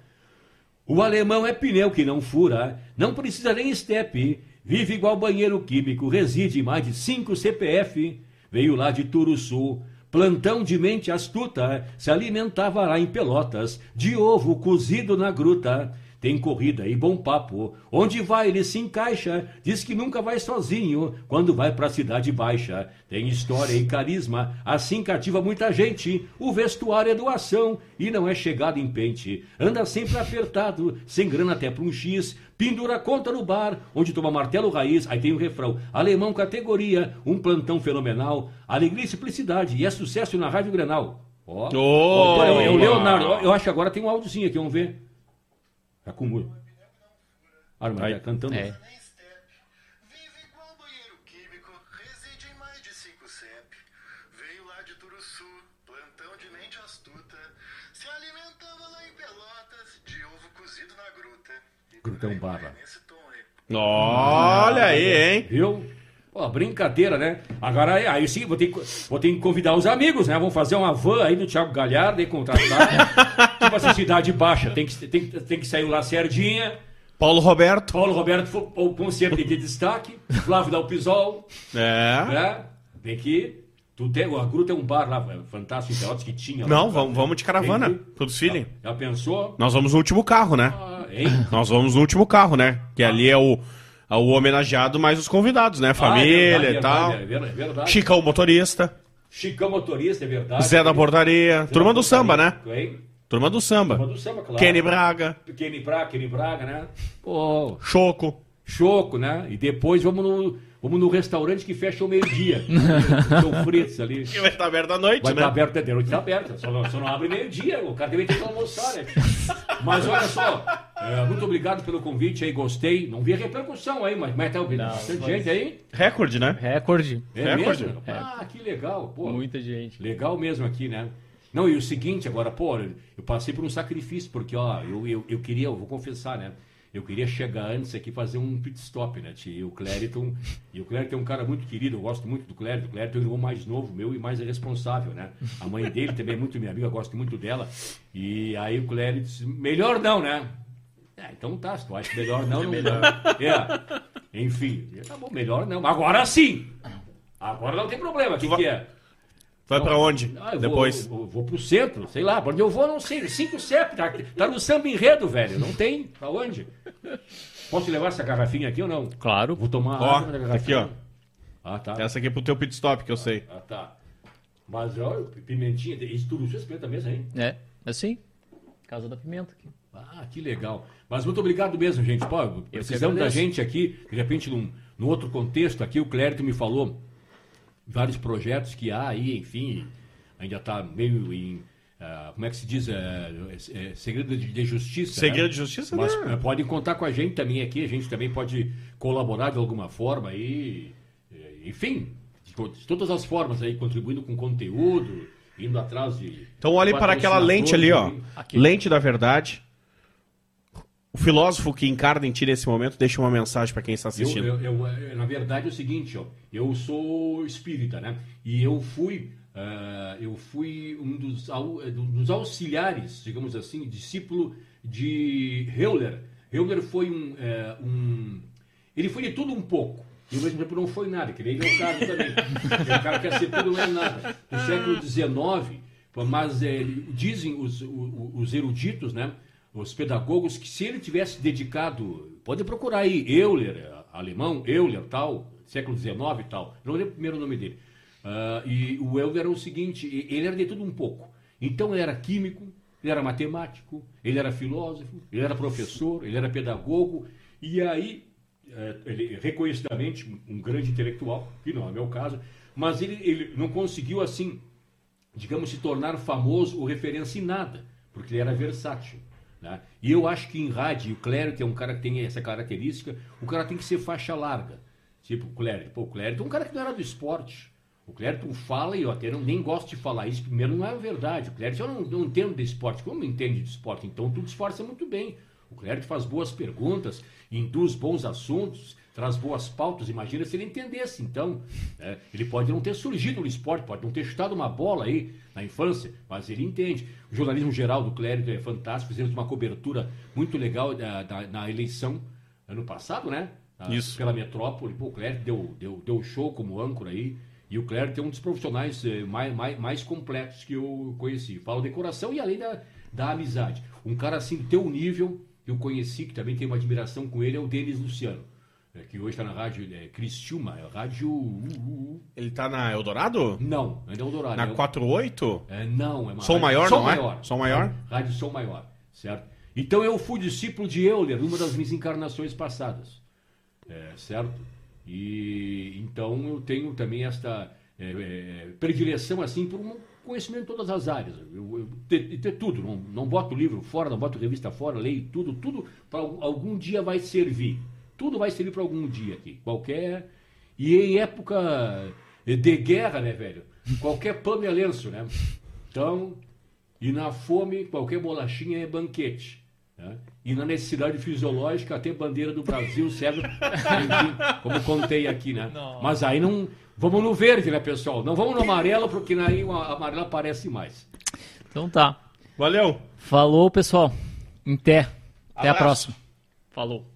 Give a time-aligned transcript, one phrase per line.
[0.86, 6.10] O alemão é pneu que não fura, não precisa nem step, vive igual banheiro químico,
[6.10, 8.20] reside em mais de 5 CPF,
[8.52, 14.58] veio lá de Turuçu, plantão de mente astuta, se alimentava lá em Pelotas, de ovo
[14.58, 15.98] cozido na gruta.
[16.24, 17.74] Tem corrida e bom papo.
[17.92, 19.46] Onde vai ele se encaixa.
[19.62, 22.88] Diz que nunca vai sozinho quando vai pra cidade baixa.
[23.10, 26.26] Tem história e carisma, assim cativa muita gente.
[26.40, 29.44] O vestuário é doação e não é chegado em pente.
[29.60, 32.38] Anda sempre apertado, sem grana até pra um X.
[32.58, 35.06] Pendura conta no bar, onde toma martelo raiz.
[35.10, 35.78] Aí tem o refrão.
[35.92, 38.50] Alemão categoria, um plantão fenomenal.
[38.66, 39.76] Alegria e simplicidade.
[39.76, 41.20] E é sucesso na Rádio Grenal.
[41.46, 42.38] Ó, Ô!
[42.38, 43.26] Ó, é, o- é o Leonardo.
[43.44, 45.02] Eu acho que agora tem um áudiozinho aqui, vamos ver.
[46.04, 46.54] Tá com.
[47.80, 48.14] Ah, mas Aí.
[48.16, 48.54] tá cantando.
[48.54, 48.72] É.
[48.72, 49.42] Nem step.
[50.10, 53.78] Vive igual banheiro químico, reside em mais de 5 CEP.
[54.38, 57.38] Veio lá de Turuçu, plantão de mente astuta.
[57.94, 61.54] Se alimentava lá em Pelotas, de ovo cozido na gruta.
[61.94, 62.70] E Grutão barra.
[62.72, 63.46] Nesse tom aí.
[63.76, 65.48] Olha aí, hein?
[65.50, 66.03] Viu?
[66.34, 67.42] Pô, brincadeira, né?
[67.62, 70.34] Agora aí, sim, vou ter, que, vou ter que convidar os amigos, né?
[70.40, 73.58] Vamos fazer uma van aí do Thiago Galhardo e contratar.
[73.62, 74.72] tipo assim, cidade baixa.
[74.72, 76.74] Tem que, tem, tem que sair lá Serdinha,
[77.20, 77.94] Paulo Roberto.
[77.94, 78.50] Paulo Roberto
[78.96, 82.26] Pon sempre de destaque, Flávio Dalpisol, É.
[82.28, 82.58] né?
[83.04, 83.60] Tem que.
[83.96, 86.64] Tu tem, a Gruta é um bar lá, é, fantástico Pelotas que tinha.
[86.66, 86.68] lá.
[86.70, 87.92] Não, vamos, vamos de caravana.
[87.92, 88.66] Que- Todos filhos.
[88.84, 89.56] Já pensou?
[89.60, 90.74] Nós vamos no último carro, né?
[90.76, 91.06] Ah?
[91.52, 92.80] Nós vamos no último carro, né?
[92.96, 93.60] Que ali é o,
[94.18, 95.94] o homenageado mais os convidados, né?
[95.94, 97.12] Família Ah, é verdade, e tal.
[97.14, 97.92] É verdade, é verdade.
[97.92, 98.94] Chicão motorista.
[99.30, 100.66] Chicão motorista, é verdade.
[100.66, 101.62] Zé da Portaria.
[101.66, 102.54] Zé Turma da do samba, né?
[102.68, 103.00] Hein?
[103.28, 103.98] Turma do Turma samba.
[103.98, 104.60] do samba, claro.
[104.60, 105.36] Kenny Braga.
[105.58, 106.86] Kenny Braga, Kenny Braga, né?
[107.24, 108.42] Pô, Choco.
[108.64, 109.48] choco, né?
[109.50, 112.64] E depois vamos no, vamos no restaurante que fecha ao meio-dia.
[113.42, 114.24] São Fritz ali.
[114.26, 115.40] Que vai estar aberto à noite, Vai né?
[115.40, 116.58] estar aberto, de noite está aberta.
[116.58, 117.84] Só não, só não abre meio-dia.
[117.84, 119.06] O cara deve ter que almoçar, né?
[119.84, 120.64] Mas olha só,
[120.98, 123.08] é, muito obrigado pelo convite aí, gostei.
[123.08, 125.82] Não vi a repercussão aí, mas, mas tá ouvindo bastante mas- gente aí.
[125.92, 126.58] Recorde, né?
[126.60, 127.24] Recorde.
[127.36, 127.84] É Recorde.
[127.86, 128.02] mesmo?
[128.08, 129.12] Ah, que legal.
[129.16, 130.02] Pô, Muita gente.
[130.02, 131.10] Legal mesmo aqui, né?
[131.54, 135.24] Não, e o seguinte, agora, pô, eu passei por um sacrifício, porque, ó, eu, eu,
[135.30, 136.52] eu queria, eu vou confessar, né?
[136.94, 139.34] Eu queria chegar antes aqui e fazer um pit stop, né?
[139.34, 139.52] tio?
[139.52, 140.36] E o Clériton,
[140.72, 142.88] e o Clériton é um cara muito querido, eu gosto muito do Clériton.
[142.88, 145.32] O Clériton é o irmão mais novo meu e mais responsável, né?
[145.60, 147.68] A mãe dele também é muito minha amiga, eu gosto muito dela.
[148.14, 150.48] E aí o Clériton disse, melhor não, né?
[151.18, 153.02] É, então tá, se tu acha melhor não, não melhor.
[153.40, 154.40] É.
[154.40, 155.86] Enfim, tá bom, melhor não.
[155.88, 156.68] Agora sim!
[157.40, 158.88] Agora não tem problema, o que, que é?
[159.80, 160.36] Vai pra onde?
[160.40, 161.08] Ah, eu Depois.
[161.08, 163.28] Vou, vou, vou pro centro, sei lá, pra onde eu vou, não sei.
[163.28, 165.60] Cinco CEP, tá, tá no samba enredo, velho.
[165.60, 166.04] Não tem.
[166.04, 166.68] Pra onde?
[167.70, 169.10] Posso levar essa garrafinha aqui ou não?
[169.20, 169.56] Claro.
[169.56, 170.82] Vou tomar Ó, água da garrafinha.
[170.84, 170.94] aqui,
[171.64, 171.96] Ah, tá.
[172.00, 173.44] Essa aqui é pro teu pit stop, que eu sei.
[173.50, 173.98] Ah, tá.
[174.68, 177.26] Mas, olha, pimentinha, isso tudo isso é pimenta mesmo, hein?
[177.36, 178.18] É, assim.
[178.88, 179.70] Casa da Pimenta aqui.
[179.94, 180.86] Ah, que legal.
[181.10, 182.26] Mas muito obrigado mesmo, gente.
[182.26, 182.38] Pô,
[182.72, 187.02] precisamos da gente aqui, de repente, num, num outro contexto aqui, o Clérito me falou
[187.88, 189.86] vários projetos que há aí, enfim,
[190.40, 191.62] ainda está meio em.
[192.00, 192.88] ah, como é que se diz?
[192.90, 192.94] É,
[193.74, 195.20] é, é, segredo de, justiça.
[195.20, 195.50] Segredo né?
[195.50, 196.34] de justiça, Mas né?
[196.34, 199.90] eh, podem contar com a gente também aqui, a gente também pode colaborar de alguma
[199.90, 200.94] forma aí.
[201.34, 202.10] eh, Enfim,
[202.44, 206.48] de to- de todas as formas aí, contribuindo com conteúdo, indo atrás de.
[206.58, 208.12] Então olhe para aquela lente ali, ó.
[208.36, 208.58] Aqui.
[208.58, 209.62] Lente da verdade.
[211.16, 214.10] O filósofo que encarna em ti nesse momento deixa uma mensagem para quem está Eu,
[214.10, 214.48] assistindo.
[214.48, 218.18] eu- eu, eh, na verdade é o seguinte, ó, eu sou espírita, né?
[218.44, 224.56] E eu fui, ah, eu fui um dos, eh, do- dos auxiliares, digamos assim, discípulo
[224.84, 226.20] de Euler.
[226.52, 227.36] Euler foi um,
[227.84, 228.42] um-
[228.98, 230.04] ele foi de tudo um pouco.
[230.32, 232.28] E ao mesmo tempo não foi nada, que nem ele é o cara também.
[232.28, 234.36] é o cara que quer ser tudo não é nada.
[234.50, 235.80] No século XIX,
[236.28, 236.60] mas
[237.14, 239.32] dizem os, o- o- os eruditos, né?
[239.74, 245.98] Os pedagogos, que se ele tivesse dedicado, pode procurar aí, Euler, alemão, Euler tal, século
[245.98, 246.78] XIX e tal.
[246.86, 247.80] Não lembro o primeiro nome dele.
[248.24, 251.28] Ah, e o Euler era o seguinte, ele era de tudo um pouco.
[251.60, 252.64] Então ele era químico,
[253.04, 257.26] ele era matemático, ele era filósofo, ele era professor, ele era pedagogo,
[257.62, 258.26] e aí,
[258.70, 262.40] eh, ele reconhecidamente um grande intelectual, que não é meu caso,
[262.76, 264.62] mas ele, ele não conseguiu assim
[265.36, 269.20] digamos, se tornar famoso ou referência em nada, porque ele era versátil.
[269.64, 269.80] Né?
[270.02, 272.42] E eu acho que em rádio, o Clério, que é um cara que tem essa
[272.42, 274.82] característica, o cara tem que ser faixa larga.
[275.22, 275.90] Tipo o Clério.
[275.92, 277.72] Pô, o é um cara que não era do esporte.
[278.06, 280.94] O Clériton fala, e eu até não, nem gosto de falar isso, primeiro não é
[280.98, 281.50] verdade.
[281.50, 283.02] O Clériton eu não, não entendo de esporte.
[283.04, 284.06] Como entende de esporte?
[284.06, 285.38] Então tu esforça muito bem.
[285.72, 290.10] O Clériton faz boas perguntas, induz bons assuntos, traz boas pautas.
[290.10, 291.22] Imagina se ele entendesse.
[291.22, 291.62] Então,
[292.00, 295.34] né, ele pode não ter surgido no esporte, pode não ter chutado uma bola aí
[295.56, 297.08] na infância, mas ele entende.
[297.32, 299.14] O jornalismo geral do Clériton é fantástico.
[299.14, 302.22] Fizemos uma cobertura muito legal da, da- na eleição
[302.68, 303.50] ano passado, né?
[303.78, 304.18] Ah, Isso.
[304.18, 304.94] Pela metrópole.
[304.94, 307.36] Pô, o Clériton deu, deu, deu show como âncora aí.
[307.70, 311.58] E o Clériton é um dos profissionais eh, mais, mais, mais completos que eu conheci.
[311.60, 313.82] Falo decoração e além da, da amizade.
[314.06, 317.44] Um cara assim, do teu nível, que eu conheci, que também tenho uma admiração com
[317.44, 318.42] ele, é o Denis Luciano.
[318.96, 321.64] Eh, que hoje está na rádio é, Cristiúma, é rádio.
[322.36, 323.58] Ele tá na Eldorado?
[323.60, 324.16] Não, é.
[324.56, 325.62] Na é o- 48?
[325.68, 327.16] é, não, é uma Som rádio- maior, som não é?
[327.16, 327.40] maior.
[327.44, 327.86] Som maior?
[327.86, 329.52] É, Rádio Som Maior, certo?
[329.76, 333.20] Então eu fui discípulo de Euler, numa das minhas encarnações passadas,
[333.90, 334.54] é, certo?
[335.08, 340.90] E então eu tenho também esta é, é, predileção assim por um conhecimento em todas
[340.92, 341.36] as áreas.
[341.52, 345.86] Eu, eu tudo, não, não boto livro fora, não boto revista fora, leio tudo, tudo
[346.10, 347.80] para algum dia vai servir.
[348.18, 350.30] Tudo vai servir para algum dia aqui, qualquer.
[350.78, 352.12] E em época
[352.46, 353.64] de guerra, né, velho?
[354.00, 355.26] Qualquer pano é lenço, né?
[355.90, 356.34] Então,
[357.00, 359.64] e na fome, qualquer bolachinha é banquete.
[359.98, 360.18] né?
[360.46, 365.72] E na necessidade fisiológica, até bandeira do Brasil serve, enfim, como contei aqui, né?
[366.02, 366.68] Mas aí não.
[366.98, 368.24] Vamos no verde, né, pessoal?
[368.24, 371.08] Não vamos no amarelo, porque aí o amarelo aparece mais.
[371.70, 372.20] Então tá.
[372.58, 373.02] Valeu.
[373.18, 374.14] Falou, pessoal.
[374.66, 375.10] Em Até.
[375.56, 376.08] Até a Abraço.
[376.08, 376.16] próxima.
[376.70, 377.13] Falou.